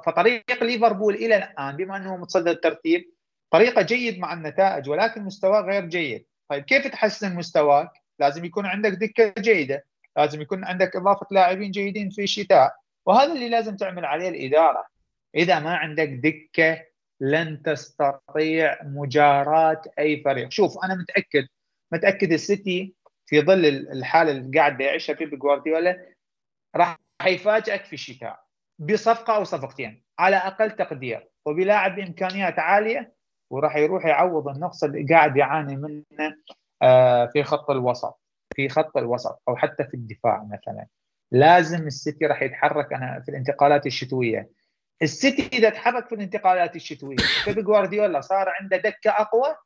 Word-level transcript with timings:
فطريق 0.06 0.62
ليفربول 0.62 1.14
إلى 1.14 1.36
الآن 1.36 1.76
بما 1.76 1.96
أنه 1.96 2.16
متصدر 2.16 2.50
الترتيب 2.50 3.10
طريقة 3.50 3.82
جيد 3.82 4.18
مع 4.18 4.32
النتائج 4.32 4.88
ولكن 4.88 5.22
مستواه 5.22 5.60
غير 5.60 5.86
جيد. 5.86 6.26
طيب 6.48 6.64
كيف 6.64 6.86
تحسن 6.86 7.36
مستواك؟ 7.36 7.90
لازم 8.18 8.44
يكون 8.44 8.66
عندك 8.66 8.92
دكة 8.92 9.34
جيدة 9.38 9.84
لازم 10.16 10.40
يكون 10.40 10.64
عندك 10.64 10.96
إضافة 10.96 11.26
لاعبين 11.30 11.70
جيدين 11.70 12.10
في 12.10 12.22
الشتاء 12.22 12.74
وهذا 13.06 13.32
اللي 13.32 13.48
لازم 13.48 13.76
تعمل 13.76 14.04
عليه 14.04 14.28
الإدارة. 14.28 14.84
إذا 15.34 15.58
ما 15.58 15.76
عندك 15.76 16.08
دكة 16.08 16.82
لن 17.20 17.62
تستطيع 17.62 18.78
مجاراه 18.82 19.82
أي 19.98 20.22
فريق. 20.22 20.50
شوف 20.50 20.84
أنا 20.84 20.94
متأكد 20.94 21.46
متأكد 21.92 22.32
السيتي 22.32 22.94
في 23.26 23.40
ظل 23.40 23.66
الحالة 23.66 24.30
اللي 24.30 24.58
قاعد 24.58 24.80
يعيشها 24.80 25.12
بيب 25.12 25.38
جوارديولا 25.38 26.06
راح 26.76 26.98
يفاجئك 27.26 27.84
في 27.84 27.92
الشتاء 27.92 28.44
بصفقة 28.78 29.36
أو 29.36 29.44
صفقتين 29.44 30.02
على 30.18 30.36
أقل 30.36 30.70
تقدير 30.70 31.28
وبلاعب 31.46 31.96
بإمكانيات 31.96 32.58
عالية 32.58 33.14
وراح 33.50 33.76
يروح 33.76 34.04
يعوض 34.06 34.48
النقص 34.48 34.84
اللي 34.84 35.06
قاعد 35.14 35.36
يعاني 35.36 35.76
منه 35.76 36.36
آه، 36.82 37.26
في 37.26 37.42
خط 37.42 37.70
الوسط 37.70 38.20
في 38.54 38.68
خط 38.68 38.96
الوسط 38.96 39.42
أو 39.48 39.56
حتى 39.56 39.84
في 39.84 39.94
الدفاع 39.94 40.44
مثلا. 40.44 40.86
لازم 41.32 41.86
السيتي 41.86 42.26
راح 42.26 42.42
يتحرك 42.42 42.92
أنا 42.92 43.20
في 43.20 43.30
الانتقالات 43.30 43.86
الشتوية. 43.86 44.50
السيتي 45.02 45.58
إذا 45.58 45.70
تحرك 45.70 46.08
في 46.08 46.14
الانتقالات 46.14 46.76
الشتوية 46.76 47.16
بيب 47.46 47.64
جوارديولا 47.64 48.20
صار 48.20 48.48
عنده 48.48 48.76
دكة 48.76 49.10
أقوى. 49.10 49.56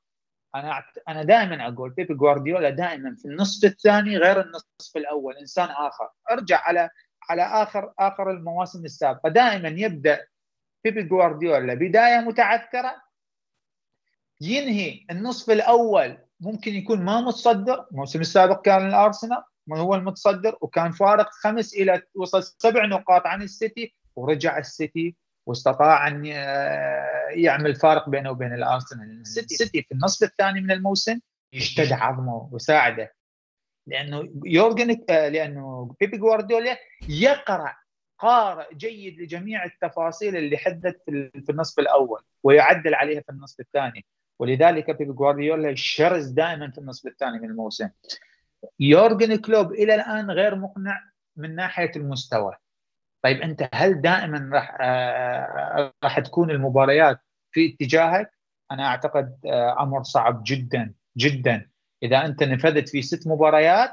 أنا 0.55 0.85
أنا 1.09 1.23
دائما 1.23 1.69
أقول 1.69 1.91
بيب 1.91 2.17
جوارديولا 2.17 2.71
دائما 2.71 3.17
في 3.19 3.25
النصف 3.25 3.65
الثاني 3.65 4.17
غير 4.17 4.41
النصف 4.41 4.97
الأول 4.97 5.37
إنسان 5.37 5.69
آخر. 5.69 6.11
أرجع 6.31 6.61
على 6.61 6.91
على 7.31 7.43
آخر 7.43 7.93
آخر 7.99 8.31
المواسم 8.31 8.85
السابقة. 8.85 9.29
دائما 9.29 9.69
يبدأ 9.69 10.27
بيب 10.85 11.09
جوارديولا 11.09 11.75
بداية 11.75 12.19
متعثرة 12.21 13.04
ينهي 14.41 15.07
النصف 15.11 15.51
الأول 15.51 16.19
ممكن 16.41 16.75
يكون 16.75 17.05
ما 17.05 17.21
متصدر 17.21 17.87
الموسم 17.93 18.21
السابق 18.21 18.63
كان 18.63 18.87
الأرسنال 18.87 19.43
هو 19.73 19.95
المتصدر 19.95 20.59
وكان 20.61 20.93
فارق 20.93 21.31
خمس 21.31 21.75
إلى 21.75 22.03
وصل 22.15 22.43
سبع 22.43 22.87
نقاط 22.87 23.27
عن 23.27 23.43
السيتي 23.43 23.95
ورجع 24.17 24.59
السيتي 24.59 25.17
واستطاع 25.47 26.09
أن 26.09 26.27
آه، 26.27 27.29
يعمل 27.31 27.75
فارق 27.75 28.09
بينه 28.09 28.31
وبين 28.31 28.55
الأرسنال. 28.55 29.21
السيتي 29.21 29.83
في 29.83 29.93
النصف 29.93 30.23
الثاني 30.23 30.61
من 30.61 30.71
الموسم 30.71 31.21
يشتد 31.53 31.93
عظمه 31.93 32.49
وساعده 32.53 33.15
لأنه 33.87 34.33
يورجن 34.45 35.05
آه، 35.11 35.29
لأنه 35.29 35.95
بيبي 36.01 36.17
جوارديولا 36.17 36.79
يقرأ 37.09 37.77
قارئ 38.19 38.75
جيد 38.75 39.21
لجميع 39.21 39.65
التفاصيل 39.65 40.37
اللي 40.37 40.57
حدثت 40.57 41.03
في 41.07 41.51
النصف 41.51 41.79
الأول 41.79 42.23
ويعدل 42.43 42.95
عليها 42.95 43.21
في 43.21 43.33
النصف 43.33 43.61
الثاني. 43.61 44.05
ولذلك 44.39 44.91
بيبي 44.91 45.13
جوارديولا 45.13 45.75
شرس 45.75 46.25
دائما 46.25 46.71
في 46.71 46.79
النصف 46.79 47.07
الثاني 47.07 47.39
من 47.39 47.51
الموسم. 47.51 47.89
يورجن 48.81 49.37
كلوب 49.37 49.73
إلى 49.73 49.95
الآن 49.95 50.31
غير 50.31 50.57
مقنع 50.57 51.01
من 51.37 51.55
ناحية 51.55 51.93
المستوى. 51.97 52.57
طيب 53.23 53.43
أنت 53.43 53.69
هل 53.75 54.01
دائما 54.01 54.51
راح 54.53 54.77
آه، 54.81 55.93
راح 56.05 56.21
تكون 56.21 56.51
المباريات 56.51 57.21
في 57.51 57.75
اتجاهك؟ 57.75 58.31
أنا 58.73 58.87
أعتقد 58.87 59.39
آه، 59.47 59.83
أمر 59.83 60.03
صعب 60.03 60.43
جدا 60.47 60.95
جدا. 61.17 61.71
إذا 62.03 62.25
أنت 62.25 62.43
نفذت 62.43 62.89
في 62.89 63.03
ست 63.03 63.27
مباريات 63.27 63.91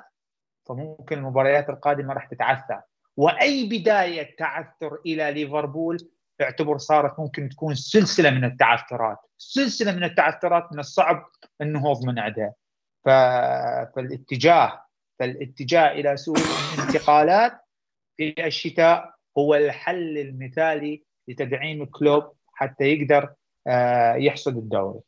فممكن 0.68 1.18
المباريات 1.18 1.70
القادمة 1.70 2.14
راح 2.14 2.26
تتعثر. 2.26 2.82
وأي 3.18 3.70
بداية 3.70 4.36
تعثر 4.36 4.98
إلى 5.06 5.32
ليفربول 5.32 5.98
اعتبر 6.42 6.78
صارت 6.78 7.20
ممكن 7.20 7.50
تكون 7.50 7.76
سلسلة 7.76 8.30
من 8.30 8.44
التعثرات. 8.44 9.18
سلسلة 9.38 9.92
من 9.92 10.04
التعثرات 10.04 10.74
من 10.74 10.80
الصعب 10.80 11.26
النهوض 11.62 12.06
من 12.06 12.20
عندها 12.20 12.54
فالاتجاه 13.06 14.82
فالاتجاه 15.20 15.92
إلى 15.92 16.18
سوق 16.18 16.38
الانتقالات 16.78 17.54
في 18.18 18.48
الشتاء 18.48 19.14
هو 19.38 19.56
الحل 19.56 20.18
المثالي 20.18 21.04
لتدعيم 21.28 21.86
كلوب 21.86 22.24
حتى 22.54 22.84
يقدر 22.84 23.34
آه، 23.68 24.16
يحصد 24.16 24.58
الدوري. 24.58 25.00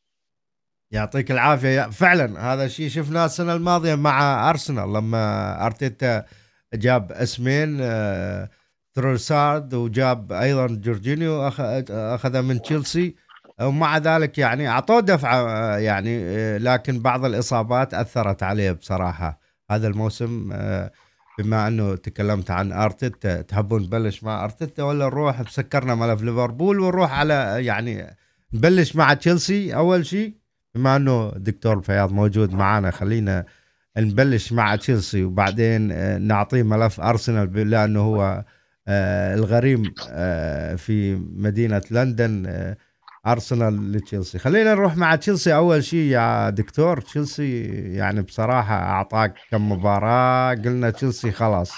يعطيك 0.92 1.32
العافية. 1.32 1.90
فعلا 1.90 2.54
هذا 2.54 2.66
الشيء 2.66 2.90
شفناه 2.90 3.26
السنة 3.26 3.54
الماضية 3.54 3.96
مع 3.96 4.50
أرسنال 4.50 4.94
لما 4.94 5.66
أرتيتا 5.66 6.26
جاب 6.74 7.12
اسمين 7.12 7.78
آه، 7.82 8.50
تروسارد 8.94 9.74
وجاب 9.74 10.32
أيضا 10.32 10.68
جورجينيو 10.68 11.48
أخذه 11.90 12.42
من 12.42 12.62
تشيلسي. 12.62 13.16
ومع 13.62 13.98
ذلك 13.98 14.38
يعني 14.38 14.70
أعطوه 14.70 15.00
دفعه 15.00 15.78
يعني 15.78 16.18
لكن 16.58 17.00
بعض 17.00 17.26
الإصابات 17.26 17.94
أثرت 17.94 18.44
عليه 18.44 18.72
بصراحة 18.72 19.40
هذا 19.72 19.88
الموسم. 19.88 20.54
بما 21.40 21.68
أنه 21.68 21.96
تكلمت 21.96 22.52
عن 22.52 22.72
أرتيتا 22.72 23.42
تحبون 23.42 23.82
نبلش 23.84 24.24
مع 24.24 24.44
أرتيتا 24.44 24.84
ولا 24.84 25.06
نروح؟ 25.06 25.50
سكرنا 25.50 25.96
ملف 25.96 26.22
ليفربول 26.22 26.80
ونروح 26.80 27.20
على 27.20 27.66
يعني 27.66 28.16
نبلش 28.54 28.96
مع 28.96 29.14
تشيلسي 29.14 29.76
أول 29.76 30.06
شيء. 30.06 30.34
بما 30.76 30.96
أنه 30.96 31.32
دكتور 31.36 31.82
فياض 31.82 32.12
موجود 32.12 32.54
معنا 32.54 32.92
خلينا 32.92 33.46
نبلش 33.98 34.54
مع 34.54 34.76
تشيلسي 34.76 35.24
وبعدين 35.24 35.92
آه، 35.92 36.18
نعطيه 36.18 36.64
ملف 36.64 37.02
أرسنال 37.02 37.70
لأنه 37.70 38.00
هو 38.00 38.46
الغريم 38.88 39.94
آه، 40.10 40.76
في 40.76 41.16
مدينة 41.16 41.82
لندن 41.92 42.76
أرسنال 43.28 43.92
لتشيلسي. 43.92 44.40
خلينا 44.40 44.74
نروح 44.74 44.98
مع 44.98 45.16
تشيلسي. 45.16 45.56
أول 45.56 45.84
شيء 45.84 46.00
يا 46.12 46.50
دكتور 46.50 47.02
تشيلسي 47.02 47.64
يعني 47.94 48.22
بصراحة 48.22 48.76
أعطاك 48.76 49.34
كم 49.52 49.72
مباراة. 49.72 50.54
قلنا 50.56 50.90
تشيلسي 50.90 51.32
خلاص 51.32 51.72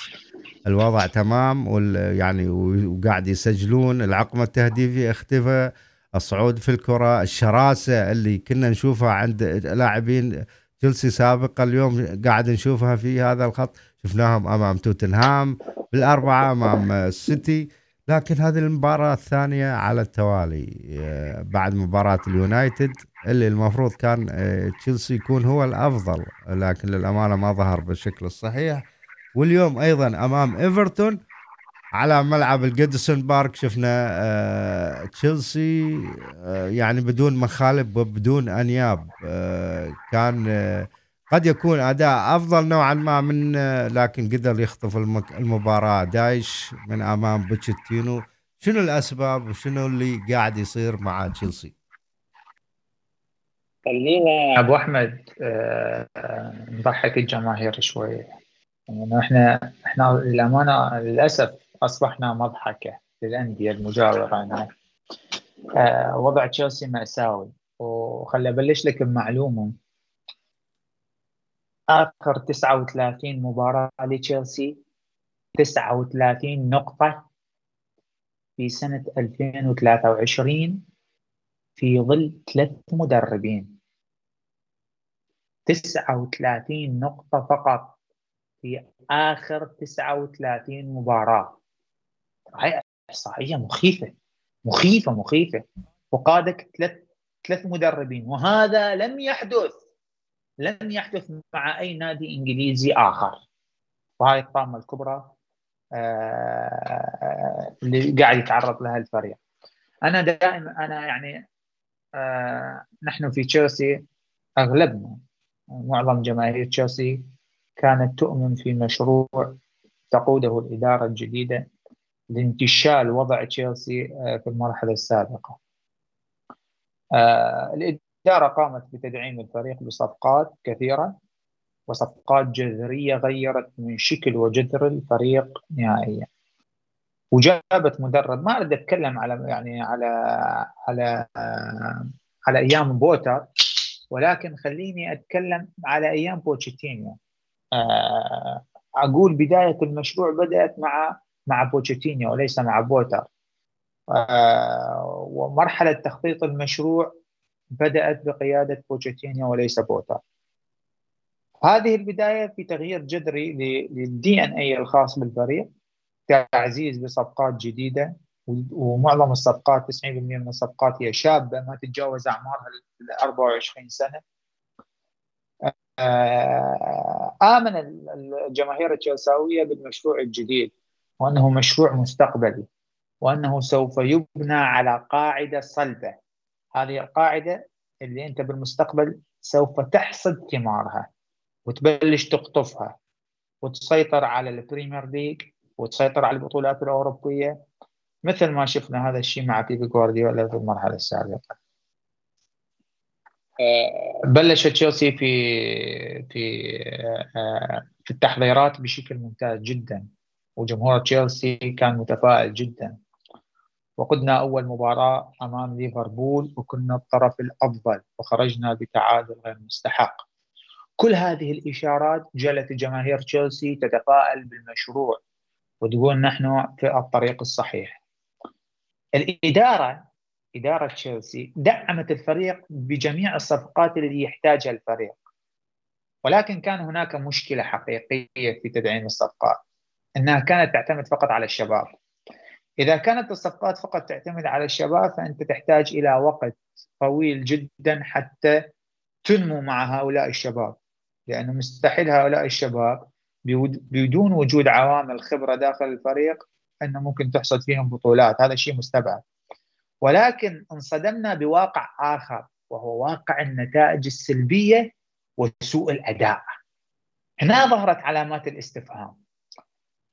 الوضع 0.67 1.05
تمام 1.05 1.67
وال 1.67 1.95
يعني 2.17 2.47
وقاعد 2.49 3.27
يسجلون. 3.27 4.01
العقم 4.01 4.41
التهديفي 4.41 5.11
اختفى 5.11 5.71
الصعود 6.15 6.59
في 6.59 6.69
الكرة 6.69 7.21
الشراسة 7.21 8.11
اللي 8.11 8.37
كنا 8.37 8.69
نشوفها 8.69 9.09
عند 9.09 9.43
لاعبين 9.43 10.43
تشيلسي 10.79 11.09
سابقا 11.09 11.63
اليوم 11.63 12.21
قاعد 12.25 12.49
نشوفها 12.49 12.95
في 12.95 13.21
هذا 13.21 13.45
الخط. 13.45 13.75
شفناهم 14.05 14.47
أمام 14.47 14.77
توتنهام 14.77 15.57
بالأربعة 15.93 16.51
أمام 16.51 16.91
السيتي 16.91 17.69
لكن 18.07 18.35
هذه 18.35 18.57
المباراة 18.57 19.13
الثانية 19.13 19.71
على 19.71 20.01
التوالي 20.01 20.97
آه، 20.99 21.41
بعد 21.41 21.75
مباراة 21.75 22.19
اليونايتد 22.27 22.91
اللي 23.27 23.47
المفروض 23.47 23.91
كان 23.91 24.27
آه، 24.29 24.71
تشيلسي 24.79 25.15
يكون 25.15 25.45
هو 25.45 25.63
الأفضل 25.63 26.25
لكن 26.47 26.87
للأمانة 26.87 27.35
ما 27.35 27.53
ظهر 27.53 27.79
بالشكل 27.79 28.25
الصحيح. 28.25 28.83
واليوم 29.35 29.77
أيضا 29.77 30.07
أمام 30.07 30.55
إيفرتون 30.55 31.19
على 31.93 32.23
ملعب 32.23 32.63
الجيدسون 32.63 33.21
بارك 33.21 33.55
شفنا 33.55 34.07
آه، 34.11 35.05
تشيلسي 35.05 35.99
يعني 36.67 37.01
بدون 37.01 37.35
مخالب 37.35 37.97
وبدون 37.97 38.49
أنياب 38.49 39.09
كان 40.11 40.47
قد 41.31 41.45
يكون 41.45 41.79
أداء 41.79 42.35
أفضل 42.35 42.67
نوعا 42.67 42.93
ما 42.93 43.21
من 43.21 43.51
لكن 43.87 44.29
قدر 44.29 44.59
يخطف 44.59 44.97
المباراة. 45.37 46.03
دايش 46.03 46.75
من 46.87 47.01
أمام 47.01 47.47
بوتشيتينو. 47.47 48.21
شنو 48.59 48.79
الأسباب 48.79 49.47
وشنو 49.47 49.85
اللي 49.85 50.19
قاعد 50.33 50.57
يصير 50.57 50.97
مع 50.97 51.27
تشيلسي؟ 51.27 51.73
خلينا 53.85 54.59
أبو 54.59 54.75
أحمد 54.75 55.19
آه، 55.41 56.07
نضحك 56.71 57.17
الجماهير 57.17 57.81
شوي. 57.81 58.23
يعني 58.87 59.19
إحنا 59.19 59.71
إحنا 59.85 60.21
للأمانة 60.25 60.99
للأسف 60.99 61.51
أصبحنا 61.83 62.33
مضحكة 62.33 62.99
للأندية 63.21 63.71
المجاورة 63.71 64.43
هنا. 64.43 64.67
آه، 65.77 66.17
وضع 66.17 66.47
تشيلسي 66.47 66.87
مأساوي. 66.87 67.49
وخلي 67.79 68.49
أبلش 68.49 68.85
لك 68.85 69.03
بمعلومة. 69.03 69.71
آخر 71.89 72.37
39 72.47 73.41
مباراة 73.41 73.89
لتشيلسي 74.01 74.77
39 75.57 76.69
نقطة 76.69 77.29
في 78.57 78.69
سنة 78.69 79.03
2023 79.17 80.85
في 81.75 81.99
ظل 81.99 82.41
ثلاث 82.53 82.71
مدربين. 82.91 83.79
39 85.65 86.99
نقطة 86.99 87.47
فقط 87.49 87.99
في 88.61 88.85
آخر 89.09 89.65
39 89.65 90.85
مباراة. 90.85 91.59
هاي 92.55 92.81
إحصائية 93.09 93.55
مخيفة 93.55 94.13
مخيفة 94.65 95.11
مخيفة. 95.11 95.63
وقادك 96.11 96.69
ثلاث 96.77 97.03
ثلاث 97.47 97.65
مدربين 97.65 98.25
وهذا 98.25 98.95
لم 98.95 99.19
يحدث 99.19 99.84
لم 100.57 100.91
يحدث 100.91 101.31
مع 101.53 101.79
أي 101.79 101.97
نادي 101.97 102.35
إنجليزي 102.35 102.93
آخر 102.93 103.47
وهاي 104.19 104.39
الطامة 104.39 104.77
الكبرى 104.77 105.31
آه، 105.93 107.77
اللي 107.83 108.11
قاعد 108.23 108.37
يتعرض 108.37 108.83
لها 108.83 108.97
الفريق 108.97 109.37
أنا 110.03 110.21
دائما 110.21 110.85
أنا 110.85 111.05
يعني 111.05 111.49
آه، 112.15 112.85
نحن 113.03 113.31
في 113.31 113.43
تشيلسي 113.43 114.05
أغلبنا 114.57 115.17
معظم 115.67 116.21
جماهير 116.21 116.65
تشيلسي 116.65 117.23
كانت 117.75 118.19
تؤمن 118.19 118.55
في 118.55 118.73
مشروع 118.73 119.55
تقوده 120.11 120.59
الإدارة 120.59 121.05
الجديدة 121.05 121.67
لانتشال 122.29 123.09
وضع 123.09 123.43
تشيلسي 123.43 124.13
آه، 124.13 124.37
في 124.37 124.49
المرحلة 124.49 124.91
السابقة. 124.91 125.59
الإدارة 128.25 128.47
قامت 128.47 128.83
بتدعيم 128.93 129.39
الفريق 129.39 129.83
بصفقات 129.83 130.53
كثيرة 130.63 131.15
وصفقات 131.87 132.47
جذرية 132.47 133.15
غيرت 133.15 133.69
من 133.77 133.97
شكل 133.97 134.35
وجذر 134.35 134.87
الفريق 134.87 135.63
نهائيا. 135.77 136.27
وجابت 137.31 138.01
مدرب 138.01 138.43
ما 138.43 138.57
أريد 138.57 138.73
أتكلم 138.73 139.19
على 139.19 139.49
يعني 139.49 139.81
على 139.81 140.05
على 140.87 141.25
على 142.47 142.59
أيام 142.59 142.99
بوتر 142.99 143.45
ولكن 144.09 144.55
خليني 144.55 145.11
أتكلم 145.11 145.67
على 145.85 146.11
أيام 146.11 146.39
بوتشيتينو. 146.39 147.17
آه، 147.73 148.65
أقول 148.95 149.33
بداية 149.33 149.77
المشروع 149.81 150.31
بدأت 150.31 150.75
مع 150.79 151.19
مع 151.47 151.63
بوتشيتينو 151.63 152.31
وليس 152.31 152.59
مع 152.59 152.79
بوتر. 152.79 153.23
آه، 154.09 155.27
ومرحلة 155.29 155.93
تخطيط 155.93 156.43
المشروع 156.43 157.24
بدأت 157.69 158.25
بقيادة 158.25 158.83
بوتشيتينو 158.89 159.51
وليس 159.51 159.79
بوتر. 159.79 160.19
هذه 161.63 161.95
البداية 161.95 162.53
في 162.55 162.63
تغيير 162.63 163.01
جذري 163.01 163.53
للدي 163.91 164.43
ان 164.43 164.53
اي 164.53 164.77
الخاص 164.77 165.19
بالفريق 165.19 165.69
تعزيز 166.27 166.97
بصفقات 166.97 167.53
جديدة 167.53 168.15
ومعظم 168.71 169.31
الصفقات 169.31 169.87
90% 169.87 170.37
من 170.37 170.47
الصفقات 170.47 171.01
هي 171.01 171.13
شابة 171.13 171.61
ما 171.61 171.79
تتجاوز 171.81 172.27
أعمارها 172.27 172.67
ال 173.01 173.11
24 173.21 173.89
سنة. 173.89 174.21
آه، 175.99 177.37
آمن 177.41 177.75
الجماهير 178.47 178.93
التشيلساوية 178.93 179.63
بالمشروع 179.63 180.19
الجديد 180.19 180.71
وأنه 181.19 181.49
مشروع 181.49 181.93
مستقبلي 181.93 182.65
وأنه 183.21 183.59
سوف 183.59 183.97
يبنى 183.97 184.53
على 184.53 185.07
قاعدة 185.09 185.59
صلبة. 185.59 186.24
هذه 186.75 186.99
القاعدة 186.99 187.69
اللي 188.01 188.25
أنت 188.25 188.41
بالمستقبل 188.41 189.19
سوف 189.41 189.79
تحصد 189.79 190.47
ثمارها 190.51 191.09
وتبلش 191.65 192.29
تقطفها 192.29 192.97
وتسيطر 193.61 194.23
على 194.23 194.49
البريمير 194.49 195.05
ليج 195.05 195.41
وتسيطر 195.77 196.25
على 196.25 196.37
البطولات 196.37 196.83
الأوروبية 196.83 197.65
مثل 198.23 198.51
ما 198.51 198.65
شفنا 198.65 199.09
هذا 199.09 199.19
الشيء 199.19 199.45
مع 199.45 199.61
بيبي 199.61 199.87
جوارديولا 199.87 200.47
في 200.47 200.55
المرحلة 200.55 200.95
السابقة. 200.95 201.57
بلش 204.25 204.67
تشيلسي 204.67 205.11
في 205.11 206.23
في 206.23 206.77
في 208.05 208.11
التحضيرات 208.11 208.81
بشكل 208.81 209.17
ممتاز 209.17 209.59
جدا 209.59 210.07
وجمهور 210.55 210.99
تشيلسي 210.99 211.55
كان 211.55 211.97
متفائل 211.97 212.53
جدا. 212.53 212.97
وخضنا 213.97 214.39
أول 214.39 214.65
مباراة 214.65 215.33
أمام 215.41 215.77
ليفربول 215.77 216.53
وكنا 216.57 216.95
الطرف 216.95 217.39
الأفضل 217.39 218.01
وخرجنا 218.19 218.73
بتعادل 218.73 219.35
غير 219.45 219.59
مستحق. 219.59 220.17
كل 220.95 221.15
هذه 221.15 221.51
الإشارات 221.51 222.29
جعلت 222.35 222.73
جماهير 222.73 223.21
تشيلسي 223.21 223.75
تتفائل 223.75 224.45
بالمشروع 224.45 225.19
وتقول 225.81 226.21
نحن 226.21 226.67
في 226.79 226.97
الطريق 226.97 227.41
الصحيح. 227.41 228.01
الإدارة 229.15 230.03
إدارة 230.55 230.87
تشيلسي 230.87 231.53
دعمت 231.55 232.11
الفريق 232.11 232.65
بجميع 232.69 233.35
الصفقات 233.35 233.97
اللي 233.97 234.21
يحتاجها 234.21 234.71
الفريق. 234.71 235.13
ولكن 236.23 236.61
كان 236.61 236.79
هناك 236.79 237.15
مشكلة 237.15 237.63
حقيقية 237.63 238.61
في 238.61 238.69
تدعيم 238.69 239.05
الصفقات. 239.05 239.57
أنها 240.17 240.39
كانت 240.39 240.73
تعتمد 240.73 241.07
فقط 241.07 241.29
على 241.29 241.45
الشباب. 241.45 241.85
إذا 242.79 242.97
كانت 242.97 243.31
الصفقات 243.31 243.77
فقط 243.77 244.01
تعتمد 244.05 244.45
على 244.45 244.65
الشباب 244.65 245.13
فأنت 245.13 245.43
تحتاج 245.43 245.95
إلى 245.95 246.15
وقت 246.15 246.57
طويل 246.99 247.45
جدا 247.45 248.03
حتى 248.03 248.63
تنمو 249.23 249.61
مع 249.61 249.99
هؤلاء 249.99 250.29
الشباب. 250.29 250.75
لأنه 251.27 251.53
مستحيل 251.53 252.09
هؤلاء 252.09 252.45
الشباب 252.45 253.07
بدون 253.91 254.33
وجود 254.33 254.67
عوامل 254.67 255.21
خبرة 255.21 255.55
داخل 255.55 255.85
الفريق 255.85 256.43
أنه 256.81 256.99
ممكن 256.99 257.31
تحصد 257.31 257.61
فيهم 257.61 257.89
بطولات. 257.89 258.41
هذا 258.41 258.55
شيء 258.55 258.75
مستبعد. 258.75 259.21
ولكن 260.01 260.65
انصدمنا 260.71 261.33
بواقع 261.33 261.89
آخر 261.99 262.45
وهو 262.69 263.03
واقع 263.03 263.41
النتائج 263.41 264.05
السلبية 264.05 264.91
وسوء 265.37 265.91
الأداء. 265.91 266.41
هنا 267.41 267.69
ظهرت 267.69 267.97
علامات 267.97 268.47
الاستفهام. 268.47 269.24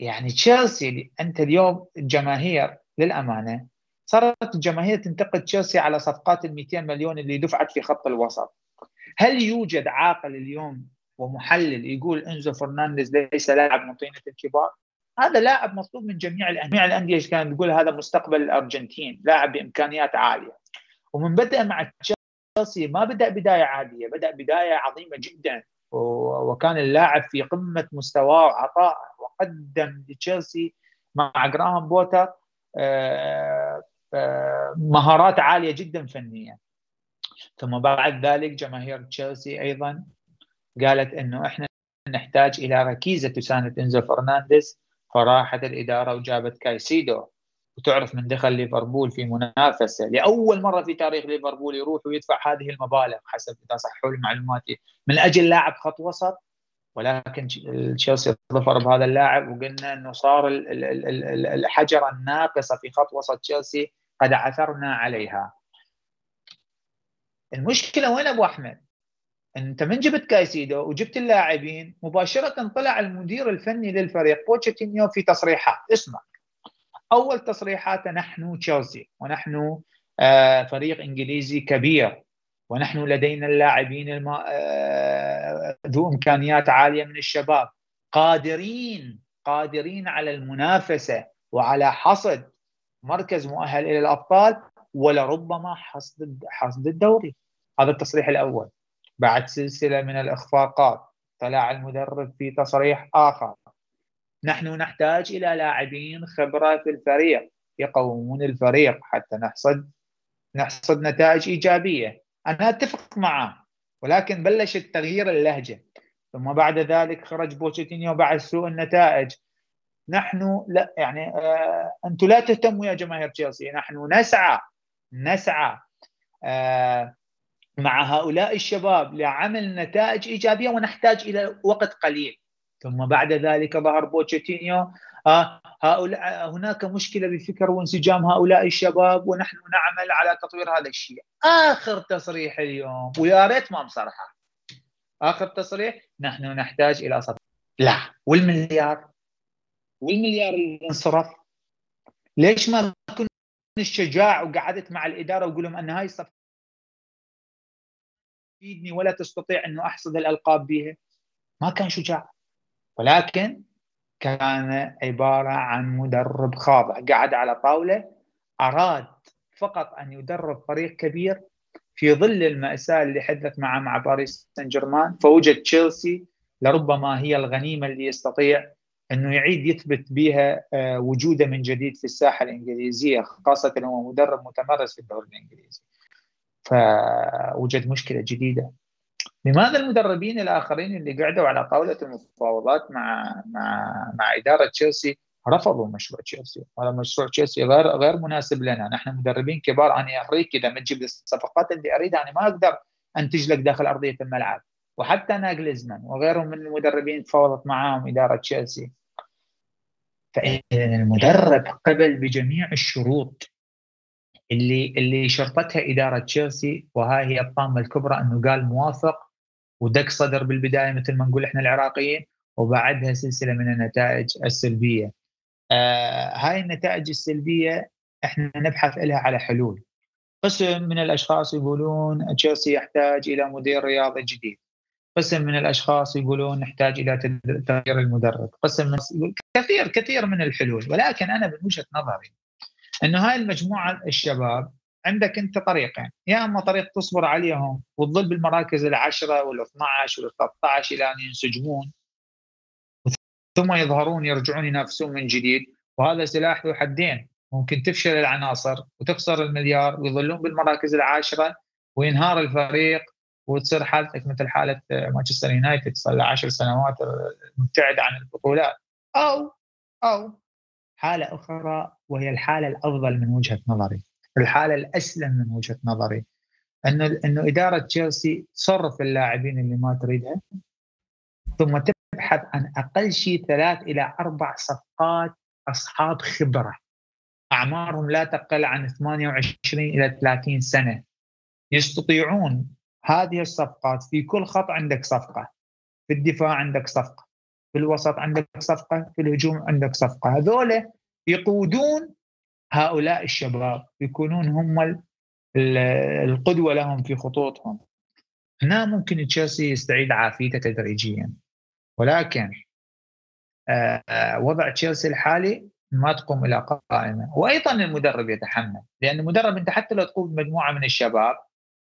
يعني 0.00 0.28
تشيلسي 0.28 1.12
أنت 1.20 1.40
اليوم 1.40 1.86
الجماهير 1.96 2.76
للأمانة 2.98 3.66
صارت 4.06 4.54
الجماهير 4.54 4.98
تنتقد 4.98 5.44
تشيلسي 5.44 5.78
على 5.78 5.98
صفقات 5.98 6.44
ال 6.44 6.54
200 6.54 6.80
مليون 6.80 7.18
اللي 7.18 7.38
دفعت 7.38 7.72
في 7.72 7.82
خط 7.82 8.06
الوسط. 8.06 8.56
هل 9.18 9.42
يوجد 9.42 9.88
عاقل 9.88 10.36
اليوم 10.36 10.86
ومحلل 11.18 11.86
يقول 11.86 12.18
إنزو 12.18 12.52
فرنانديز 12.52 13.16
ليس 13.16 13.50
لاعب 13.50 13.80
من 13.80 13.94
طينه 13.94 14.20
الكبار؟ 14.26 14.70
هذا 15.18 15.40
لاعب 15.40 15.74
مطلوب 15.74 16.04
من 16.04 16.18
جميع 16.18 16.50
الأندية، 16.50 16.70
جميع 16.70 16.84
الأندية 16.84 17.28
كانت 17.30 17.54
تقول؟ 17.54 17.70
هذا 17.70 17.90
مستقبل 17.90 18.42
الأرجنتين، 18.42 19.22
لاعب 19.24 19.52
بإمكانيات 19.52 20.16
عالية. 20.16 20.58
ومن 21.12 21.34
بدا 21.34 21.62
مع 21.62 21.90
تشيلسي 22.00 22.86
ما 22.86 23.04
بدأ 23.04 23.28
بداية 23.28 23.62
عادية، 23.62 24.08
بدأ 24.08 24.30
بداية 24.30 24.74
عظيمة 24.74 25.16
جدا. 25.18 25.62
وكان 25.92 26.78
اللاعب 26.78 27.22
في 27.22 27.42
قمة 27.42 27.88
مستواه 27.92 28.46
وعطائه 28.46 28.96
وقدم 29.18 30.04
لتشيلسي 30.08 30.74
مع 31.14 31.46
جراهام 31.46 31.88
بوتر 31.88 32.28
آه، 32.76 33.82
مهارات 34.76 35.40
عالية 35.40 35.72
جدا 35.72 36.06
فنيا. 36.06 36.58
ثم 37.56 37.78
بعد 37.78 38.26
ذلك 38.26 38.50
جماهير 38.50 39.02
تشيلسي 39.02 39.60
أيضا 39.60 40.04
قالت 40.80 41.14
إنه 41.14 41.46
إحنا 41.46 41.66
نحتاج 42.08 42.60
إلى 42.60 42.82
ركيزة 42.82 43.28
تساند 43.28 43.78
إنزو 43.78 44.02
فرنانديز 44.02 44.80
فراحت 45.14 45.64
الإدارة 45.64 46.14
وجابت 46.14 46.58
كايسيدو 46.58 47.26
وتعرف 47.78 48.14
من 48.14 48.28
دخل 48.28 48.52
ليفربول 48.52 49.10
في 49.10 49.24
منافسة 49.24 50.08
لأول 50.08 50.62
مرة 50.62 50.82
في 50.82 50.94
تاريخ 50.94 51.26
ليفربول 51.26 51.74
يروح 51.74 52.06
ويدفع 52.06 52.52
هذه 52.52 52.70
المبالغ 52.70 53.18
حسب 53.24 53.56
إذا 53.70 53.76
صحوا 53.76 54.10
لي 54.10 54.18
معلوماتي 54.18 54.80
من 55.06 55.18
أجل 55.18 55.48
لاعب 55.48 55.74
خط 55.74 56.00
وسط 56.00 56.38
ولكن 56.96 57.48
تشيلسي 57.96 58.34
ظفر 58.52 58.78
بهذا 58.78 59.04
اللاعب 59.04 59.48
وقلنا 59.48 59.92
إنه 59.92 60.12
صار 60.12 60.48
الحجره 60.48 62.10
الناقصة 62.12 62.76
في 62.76 62.90
خط 62.90 63.12
وسط 63.12 63.38
تشيلسي 63.38 63.92
قد 64.20 64.32
عثرنا 64.32 64.94
عليها. 64.94 65.52
المشكلة 67.54 68.14
وين 68.14 68.26
أبو 68.26 68.44
أحمد؟ 68.44 68.80
أنت 69.56 69.82
من 69.82 70.00
جبت 70.00 70.26
كايسيدو 70.26 70.88
وجبت 70.88 71.16
اللاعبين 71.16 71.96
مباشرة 72.02 72.68
طلع 72.68 73.00
المدير 73.00 73.50
الفني 73.50 73.92
للفريق 73.92 74.46
بوتشيتينو 74.46 75.08
في 75.08 75.22
تصريحات 75.22 75.78
اسمع 75.92 76.20
أول 77.12 77.40
تصريحاته 77.40 78.10
نحن 78.10 78.58
تشيلسي 78.58 79.10
ونحن 79.20 79.78
آه، 80.20 80.62
فريق 80.62 81.00
إنجليزي 81.00 81.60
كبير 81.60 82.22
ونحن 82.70 82.98
لدينا 82.98 83.46
اللاعبين 83.46 84.08
الم... 84.08 84.28
آه، 84.28 85.76
ذو 85.86 86.08
إمكانيات 86.08 86.68
عالية 86.68 87.04
من 87.04 87.16
الشباب. 87.16 87.68
قادرين 88.12 89.22
قادرين 89.44 90.08
على 90.08 90.34
المنافسة 90.34 91.26
وعلى 91.52 91.92
حصد 91.92 92.50
مركز 93.02 93.46
مؤهل 93.46 93.84
إلى 93.84 93.98
الأبطال 93.98 94.62
ولربما 94.94 95.74
حصد 95.74 96.38
حصد 96.48 96.86
الدوري. 96.86 97.34
هذا 97.80 97.90
التصريح 97.90 98.28
الأول. 98.28 98.68
بعد 99.18 99.46
سلسلة 99.46 100.02
من 100.02 100.16
الإخفاقات 100.16 101.00
طلع 101.38 101.70
المدرب 101.70 102.32
في 102.38 102.50
تصريح 102.50 103.08
آخر. 103.14 103.54
نحن 104.44 104.66
نحتاج 104.66 105.32
إلى 105.32 105.56
لاعبين 105.56 106.26
خبرة 106.26 106.82
في 106.84 106.90
الفريق 106.90 107.52
يقومون 107.78 108.42
الفريق 108.42 108.98
حتى 109.02 109.36
نحصد 109.36 109.90
نحصد 110.54 111.02
نتائج 111.02 111.48
إيجابية. 111.48 112.22
أنا 112.46 112.68
أتفق 112.68 113.18
معه 113.18 113.66
ولكن 114.02 114.42
بلش 114.42 114.76
التغيير 114.76 115.30
اللهجة. 115.30 115.84
ثم 116.32 116.52
بعد 116.52 116.78
ذلك 116.78 117.24
خرج 117.24 117.54
بوتشيتينيو 117.54 118.14
بعد 118.14 118.36
سوء 118.36 118.68
النتائج. 118.68 119.32
نحن 120.08 120.64
لا 120.68 120.94
يعني 120.98 121.28
آه 121.28 121.92
أنتم 122.04 122.26
لا 122.26 122.40
تهتموا 122.40 122.86
يا 122.86 122.94
جماهير 122.94 123.28
تشيلسي. 123.28 123.70
نحن 123.70 124.08
نسعى 124.12 124.58
نسعى 125.12 125.78
آه 126.44 127.14
مع 127.78 128.02
هؤلاء 128.02 128.54
الشباب 128.54 129.14
لعمل 129.14 129.74
نتائج 129.74 130.28
إيجابية 130.28 130.68
ونحتاج 130.68 131.28
إلى 131.28 131.60
وقت 131.64 131.92
قليل. 131.92 132.41
ثم 132.82 133.06
بعد 133.06 133.32
ذلك 133.32 133.76
ظهر 133.76 134.04
بوتشيتينيو. 134.04 134.92
آه 135.26 135.62
هؤلاء 135.82 136.50
هناك 136.50 136.84
مشكلة 136.84 137.28
بفكر 137.28 137.70
وانسجام 137.70 138.26
هؤلاء 138.26 138.66
الشباب 138.66 139.28
ونحن 139.28 139.56
نعمل 139.56 140.10
على 140.10 140.38
تطوير 140.42 140.78
هذا 140.78 140.88
الشيء. 140.88 141.24
آخر 141.44 142.00
تصريح 142.00 142.58
اليوم 142.58 143.12
ويا 143.18 143.46
ريت 143.46 143.72
ما 143.72 143.82
مصرحه. 143.82 144.36
آخر 145.22 145.46
تصريح 145.46 146.08
نحن 146.20 146.44
نحتاج 146.44 147.04
إلى 147.04 147.22
صفقه 147.22 147.40
لا 147.78 147.96
والمليار. 148.26 149.10
والمليار 150.00 150.54
اللي 150.54 150.80
انصرف. 150.90 151.26
ليش 152.36 152.68
ما 152.68 152.94
كنت 153.18 153.28
الشجاع 153.78 154.42
وقعدت 154.42 154.92
مع 154.92 155.06
الإدارة 155.06 155.46
وقول 155.46 155.64
لهم 155.64 155.76
أن 155.76 155.90
هاي 155.90 156.04
الصفقة 156.04 156.32
تفيدني 158.60 158.92
ولا 158.92 159.12
تستطيع 159.12 159.64
انه 159.64 159.86
أحصد 159.86 160.16
الألقاب 160.16 160.66
بها؟ 160.66 160.96
ما 161.60 161.70
كان 161.70 161.88
شجاع. 161.88 162.31
ولكن 162.98 163.62
كان 164.20 164.96
عبارة 165.02 165.50
عن 165.50 165.96
مدرب 165.96 166.54
خاضع. 166.54 166.94
قعد 166.94 167.34
على 167.34 167.54
طاولة 167.54 168.04
أراد 168.60 169.06
فقط 169.56 169.94
أن 169.94 170.12
يدرب 170.12 170.62
فريق 170.68 170.96
كبير 170.96 171.40
في 171.94 172.14
ظل 172.14 172.42
المأساة 172.42 173.02
اللي 173.02 173.20
حدثت 173.20 173.58
معه 173.58 173.80
مع 173.80 173.98
باريس 173.98 174.48
سان 174.56 174.68
جيرمان 174.68 175.16
فوجد 175.22 175.62
تشيلسي 175.62 176.24
لربما 176.62 177.20
هي 177.20 177.36
الغنيمة 177.36 177.86
اللي 177.86 178.06
يستطيع 178.06 178.72
أنه 179.12 179.34
يعيد 179.34 179.66
يثبت 179.66 180.12
بها 180.12 180.64
آه، 180.72 181.00
وجوده 181.00 181.46
من 181.46 181.62
جديد 181.62 181.96
في 181.96 182.04
الساحة 182.04 182.44
الإنجليزية 182.44 183.20
خاصة 183.20 183.74
هو 183.78 184.10
مدرب 184.10 184.46
متمرس 184.46 184.94
في 184.94 185.00
الدوري 185.00 185.28
الإنجليزي. 185.28 185.82
فوجد 186.62 187.88
مشكلة 187.88 188.20
جديدة. 188.20 188.70
لماذا 189.44 189.78
المدربين 189.78 190.40
الآخرين 190.40 190.96
اللي 190.96 191.22
قعدوا 191.22 191.48
على 191.48 191.68
طاولة 191.68 191.98
المفاوضات 192.02 192.90
مع 192.90 193.42
مع 193.46 193.92
مع 194.18 194.36
إدارة 194.36 194.68
تشيلسي 194.68 195.18
رفضوا 195.48 195.88
مشروع 195.88 196.20
تشيلسي؟ 196.20 196.64
هذا 196.80 196.90
مشروع 196.90 197.28
تشيلسي 197.28 197.64
غير 197.64 197.86
غير 197.86 198.16
مناسب 198.16 198.62
لنا. 198.62 198.88
نحن 198.92 199.16
مدربين 199.16 199.60
كبار. 199.60 199.96
أنا 199.96 200.28
اريك 200.28 200.54
إذا 200.54 200.68
ما 200.68 200.80
تجيب 200.80 201.02
الصفقات 201.02 201.72
اللي 201.72 201.96
أريدها 201.96 202.22
أنا 202.22 202.32
ما 202.32 202.42
أقدر 202.42 202.78
أنتج 203.18 203.52
لك 203.52 203.58
داخل 203.58 203.86
أرضية 203.86 204.16
الملعب. 204.20 204.62
وحتى 204.98 205.38
ناجلزمان 205.38 206.00
وغيرهم 206.04 206.46
من 206.46 206.66
المدربين 206.66 207.24
تفاوضت 207.24 207.66
معاهم 207.66 208.08
إدارة 208.08 208.36
تشيلسي. 208.36 208.90
فاذا 210.34 210.62
المدرب 210.72 211.64
قبل 211.86 212.16
بجميع 212.16 212.72
الشروط 212.72 213.50
اللي 214.52 214.94
اللي 214.96 215.28
شرطتها 215.28 215.92
إدارة 215.92 216.18
تشيلسي 216.18 216.86
وهاي 216.94 217.26
هي 217.26 217.40
الطامة 217.40 217.80
الكبرى 217.80 218.20
أنه 218.20 218.50
قال 218.50 218.64
موافق 218.64 219.31
ودق 219.82 220.08
صدر 220.08 220.44
بالبداية 220.44 220.92
مثل 220.92 221.16
ما 221.16 221.24
نقول 221.24 221.44
إحنا 221.44 221.60
العراقيين 221.60 222.24
وبعدها 222.56 223.14
سلسلة 223.14 223.52
من 223.52 223.72
النتائج 223.72 224.30
السلبية. 224.44 225.12
آه 225.70 226.36
هاي 226.36 226.60
النتائج 226.60 227.08
السلبية 227.08 227.90
إحنا 228.24 228.52
نبحث 228.56 228.98
لها 228.98 229.18
على 229.18 229.38
حلول. 229.38 229.82
قسم 230.44 230.82
من 230.82 230.98
الأشخاص 230.98 231.54
يقولون 231.54 232.36
تشيلسي 232.36 232.72
يحتاج 232.72 233.28
إلى 233.28 233.44
مدير 233.50 233.84
رياضي 233.84 234.22
جديد. 234.22 234.58
قسم 235.16 235.42
من 235.42 235.58
الأشخاص 235.58 236.16
يقولون 236.16 236.60
نحتاج 236.60 237.00
إلى 237.00 237.40
تغيير 237.66 237.98
المدرب، 237.98 238.50
قسم 238.62 238.90
من 238.90 238.98
كثير 239.56 239.88
كثير 239.88 240.26
من 240.26 240.42
الحلول، 240.42 240.86
ولكن 240.90 241.30
أنا 241.30 241.46
من 241.46 241.58
وجهة 241.62 241.84
نظري 241.94 242.32
إنه 243.04 243.18
هاي 243.18 243.36
المجموعة 243.36 244.00
الشباب 244.06 244.72
عندك 245.06 245.38
أنت 245.38 245.58
طريقين. 245.58 246.10
يا 246.26 246.44
أما 246.44 246.60
طريق 246.60 246.88
تصبر 246.94 247.24
عليهم 247.24 247.82
وتظل 247.96 248.28
بالمراكز 248.28 248.84
العشرة 248.84 249.44
وال 249.44 249.60
12 249.60 250.24
وال 250.24 250.36
13 250.36 250.94
إلى 250.94 251.12
أن 251.12 251.20
ينسجمون 251.20 251.92
ثم 253.56 253.72
يظهرون 253.72 254.26
يرجعون 254.26 254.64
ينافسون 254.64 255.12
من 255.12 255.26
جديد 255.26 255.66
وهذا 255.98 256.24
سلاح 256.24 256.66
ذو 256.66 256.74
حدين. 256.74 257.28
ممكن 257.52 257.82
تفشل 257.82 258.10
العناصر 258.10 258.76
وتخسر 259.00 259.42
المليار 259.42 260.00
ويظلون 260.00 260.38
بالمراكز 260.38 260.94
العاشرة 260.94 261.56
وينهار 261.96 262.40
الفريق 262.40 263.02
وتصير 263.46 263.84
حالتك 263.84 264.26
مثل 264.26 264.48
حالة 264.48 264.80
مانشستر 264.90 265.50
يونايتد 265.50 265.96
صار 265.96 266.14
له 266.14 266.24
10 266.24 266.48
سنوات 266.48 266.94
مبتعد 267.58 267.98
عن 267.98 268.16
البطولات. 268.16 268.76
أو 269.16 269.52
أو 270.04 270.32
حالة 270.96 271.34
أخرى 271.34 271.92
وهي 272.08 272.30
الحالة 272.30 272.68
الأفضل 272.68 273.20
من 273.20 273.28
وجهة 273.28 273.60
نظري. 273.68 274.02
الحالة 274.38 274.74
الأسلم 274.74 275.30
من 275.32 275.56
وجهة 275.56 275.78
نظري. 275.84 276.24
إنه 276.86 277.20
إنه 277.24 277.48
إدارة 277.48 277.78
تشيلسي 277.78 278.46
تصرف 278.54 279.00
اللاعبين 279.00 279.58
اللي 279.58 279.76
ما 279.76 279.98
تريدها 280.02 280.40
ثم 281.58 281.78
تبحث 281.78 282.40
عن 282.54 282.72
أقل 282.76 283.12
شيء 283.12 283.46
ثلاث 283.46 283.82
إلى 283.82 284.14
أربع 284.20 284.54
صفقات 284.56 285.34
أصحاب 285.68 286.22
خبرة. 286.22 286.76
أعمارهم 287.52 288.10
لا 288.10 288.24
تقل 288.24 288.64
عن 288.64 288.88
28 288.88 289.84
إلى 289.84 290.18
30 290.20 290.60
سنة. 290.60 291.02
يستطيعون 291.72 292.76
هذه 293.04 293.40
الصفقات 293.40 294.02
في 294.02 294.22
كل 294.22 294.44
خط 294.44 294.70
عندك 294.70 295.04
صفقة 295.04 295.48
في 296.08 296.14
الدفاع 296.14 296.54
عندك 296.54 296.88
صفقة 296.88 297.26
في 297.72 297.78
الوسط 297.78 298.14
عندك 298.18 298.48
صفقة 298.58 299.12
في 299.16 299.22
الهجوم 299.22 299.62
عندك 299.68 299.94
صفقة. 299.94 300.36
هذول 300.36 300.90
يقودون 301.26 302.14
هؤلاء 302.72 303.24
الشباب 303.24 303.86
يكونون 304.00 304.48
هم 304.48 305.02
القدوة 306.24 306.74
لهم 306.74 307.02
في 307.02 307.16
خطوطهم. 307.16 307.80
هنا 308.62 308.84
ممكن 308.84 309.26
تشيلسي 309.26 309.70
يستعيد 309.70 310.12
عافيته 310.12 310.58
تدريجيا. 310.58 311.32
ولكن 311.98 312.50
آه، 313.68 314.38
وضع 314.38 314.70
تشيلسي 314.70 315.08
الحالي 315.08 315.68
ما 315.92 316.12
تقوم 316.12 316.44
إلى 316.44 316.66
قائمة. 316.90 317.38
وأيضا 317.38 317.72
المدرب 317.72 318.30
يتحمل. 318.30 318.82
لأن 319.02 319.20
المدرب 319.20 319.56
أنت 319.56 319.70
حتى 319.70 319.94
لو 319.94 320.04
تقوم 320.04 320.34
بمجموعه 320.34 320.72
من 320.72 320.84
الشباب 320.84 321.36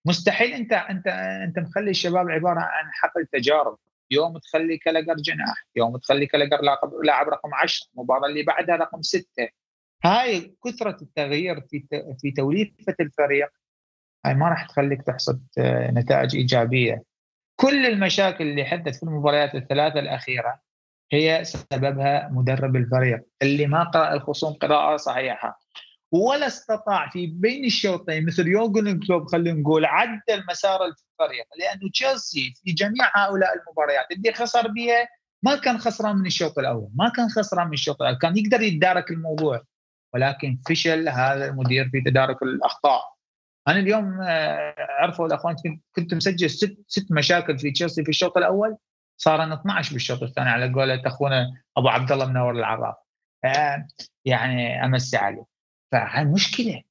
مستحيل 0.06 0.54
أنت 0.54 0.74
أنت 0.74 1.08
أنت 1.48 1.60
مخلي 1.60 1.90
الشباب 1.90 2.30
عبارة 2.30 2.60
عن 2.60 2.92
حقل 2.94 3.26
تجارب. 3.26 3.78
يوم 4.12 4.38
تخلي 4.38 4.78
كلاجر 4.78 5.16
جناح 5.16 5.68
يوم 5.76 5.98
تخلي 5.98 6.28
كلاجر 6.28 6.62
لاعب 7.04 7.30
رقم 7.30 7.54
10 7.54 7.88
المباراه 7.96 8.28
اللي 8.28 8.44
بعدها 8.44 8.76
رقم 8.76 9.02
6 9.02 9.50
هاي 10.04 10.56
كثرة 10.66 10.98
التغيير 11.02 11.62
في 11.62 11.88
في 12.22 12.32
توليفة 12.32 12.96
الفريق 13.00 13.50
هاي 14.26 14.34
ما 14.34 14.50
راح 14.50 14.68
تخليك 14.68 15.02
تحصد 15.02 15.44
آه، 15.58 15.92
نتائج 15.92 16.36
إيجابية. 16.36 17.04
كل 17.56 17.86
المشاكل 17.86 18.48
اللي 18.48 18.66
حدثت 18.66 19.00
في 19.00 19.04
المباريات 19.04 19.56
الثلاثة 19.56 20.00
الأخيرة 20.00 20.60
هي 21.12 21.44
سببها 21.44 22.30
مدرب 22.32 22.76
الفريق 22.76 23.20
اللي 23.42 23.68
ما 23.68 23.84
قرأ 23.84 24.14
الخصوم 24.14 24.54
قراءة 24.54 24.98
صحيحة 24.98 25.60
ولا 26.12 26.48
استطاع 26.48 27.10
في 27.10 27.28
بين 27.28 27.66
الشوطين 27.66 28.26
مثل 28.26 28.48
يوغن 28.48 29.00
كلوب 29.00 29.28
خلينا 29.28 29.60
نقول 29.60 29.86
عدل 29.86 30.44
مسار 30.50 30.80
الفريق 30.86 31.46
لأنه 31.60 31.90
تشيلسي 31.94 32.54
في 32.64 32.72
جميع 32.72 33.12
هؤلاء 33.16 33.50
المباريات 33.56 34.06
اللي 34.12 34.34
خسر 34.34 34.68
بها 34.68 35.08
ما 35.44 35.56
كان 35.56 35.78
خسران 35.78 36.16
من 36.16 36.26
الشوط 36.26 36.60
الأول، 36.60 36.90
ما 36.96 37.10
كان 37.10 37.30
خسران 37.30 37.68
من 37.68 37.74
الشوط 37.74 38.02
الأول، 38.02 38.18
كان 38.18 38.38
يقدر 38.38 38.62
يتدارك 38.62 39.12
الموضوع. 39.12 39.64
ولكن 40.14 40.60
فشل 40.70 41.10
هذا 41.10 41.46
المدير 41.46 41.90
في 41.90 42.02
تدارك 42.02 42.44
الأخطاء. 42.44 43.02
أنا 43.68 43.80
اليوم 43.80 44.22
آه، 44.22 44.76
عرفوا 44.80 45.28
الأخوان 45.28 45.56
كنت 45.96 46.14
مسجل 46.14 46.50
ست 46.50 46.78
ست 46.88 47.12
مشاكل 47.12 47.60
في 47.60 47.72
تشيلسي 47.72 48.04
في 48.04 48.10
الشوط 48.10 48.38
الأول 48.38 48.78
صار 49.18 49.54
12 49.54 49.94
بالشوط 49.94 50.24
الثاني 50.24 50.50
على 50.50 50.74
قولة 50.74 51.02
أخونا 51.06 51.48
أبو 51.78 51.88
عبد 51.88 52.12
الله 52.12 52.26
منور 52.26 52.52
العراف. 52.52 52.96
آه، 53.46 53.88
يعني 54.26 54.86
أمسي 54.86 55.18
عليه. 55.18 55.46
فهاي 55.92 56.26
مشكلة 56.26 56.82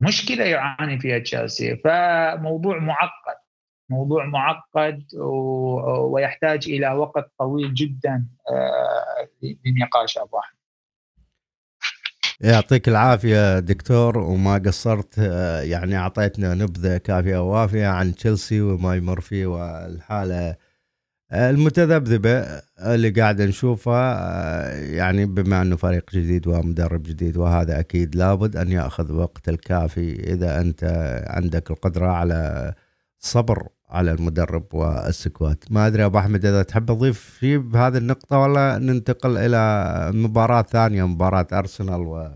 مشكله 0.00 0.44
يعاني 0.44 0.98
فيها 1.00 1.18
تشيلسي 1.18 1.76
فموضوع 1.76 2.78
معقد 2.78 3.36
موضوع 3.90 4.26
معقد 4.26 5.06
ويحتاج 6.10 6.68
إلى 6.68 6.90
وقت 6.90 7.32
طويل 7.38 7.74
جدا 7.74 8.26
آه، 8.50 9.28
لنقاش 9.64 10.18
أبو 10.18 10.38
أحمد 10.38 10.58
يعطيك 12.40 12.88
العافية 12.88 13.58
دكتور 13.58 14.18
وما 14.18 14.58
قصرت 14.58 15.14
آه، 15.18 15.60
يعني 15.60 15.96
أعطيتنا 15.96 16.54
نبذة 16.54 16.96
كافية 16.96 17.42
ووافية 17.42 17.86
عن 17.86 18.14
تشيلسي 18.14 18.60
وما 18.60 18.96
يمر 18.96 19.20
فيه 19.20 19.46
والحالة 19.46 20.56
المتذبذبة 21.32 22.38
اللي 22.78 23.10
قاعد 23.10 23.42
نشوفها 23.42 24.74
يعني 24.74 25.26
بما 25.26 25.62
أنه 25.62 25.76
فريق 25.76 26.10
جديد 26.14 26.46
ومدرب 26.46 27.02
جديد 27.02 27.36
وهذا 27.36 27.80
أكيد 27.80 28.16
لابد 28.16 28.56
أن 28.56 28.72
يأخذ 28.72 29.12
وقت 29.12 29.48
الكافي 29.48 30.32
إذا 30.32 30.60
أنت 30.60 30.84
عندك 31.26 31.70
القدرة 31.70 32.06
على 32.06 32.74
صبر. 33.18 33.68
على 33.88 34.12
المدرب 34.12 34.74
وال 34.74 35.00
squad 35.00 35.64
ما 35.70 35.86
أدري 35.86 36.04
أبو 36.04 36.18
أحمد 36.18 36.46
إذا 36.46 36.62
تحب 36.62 36.86
تضيف 36.86 37.36
شيء 37.40 37.58
بهذه 37.58 37.96
النقطة 37.96 38.38
ولا 38.38 38.78
ننتقل 38.78 39.36
إلى 39.36 40.10
مباراة 40.14 40.62
ثانية 40.62 41.06
مباراة 41.06 41.46
أرسنال 41.52 42.00
و 42.00 42.30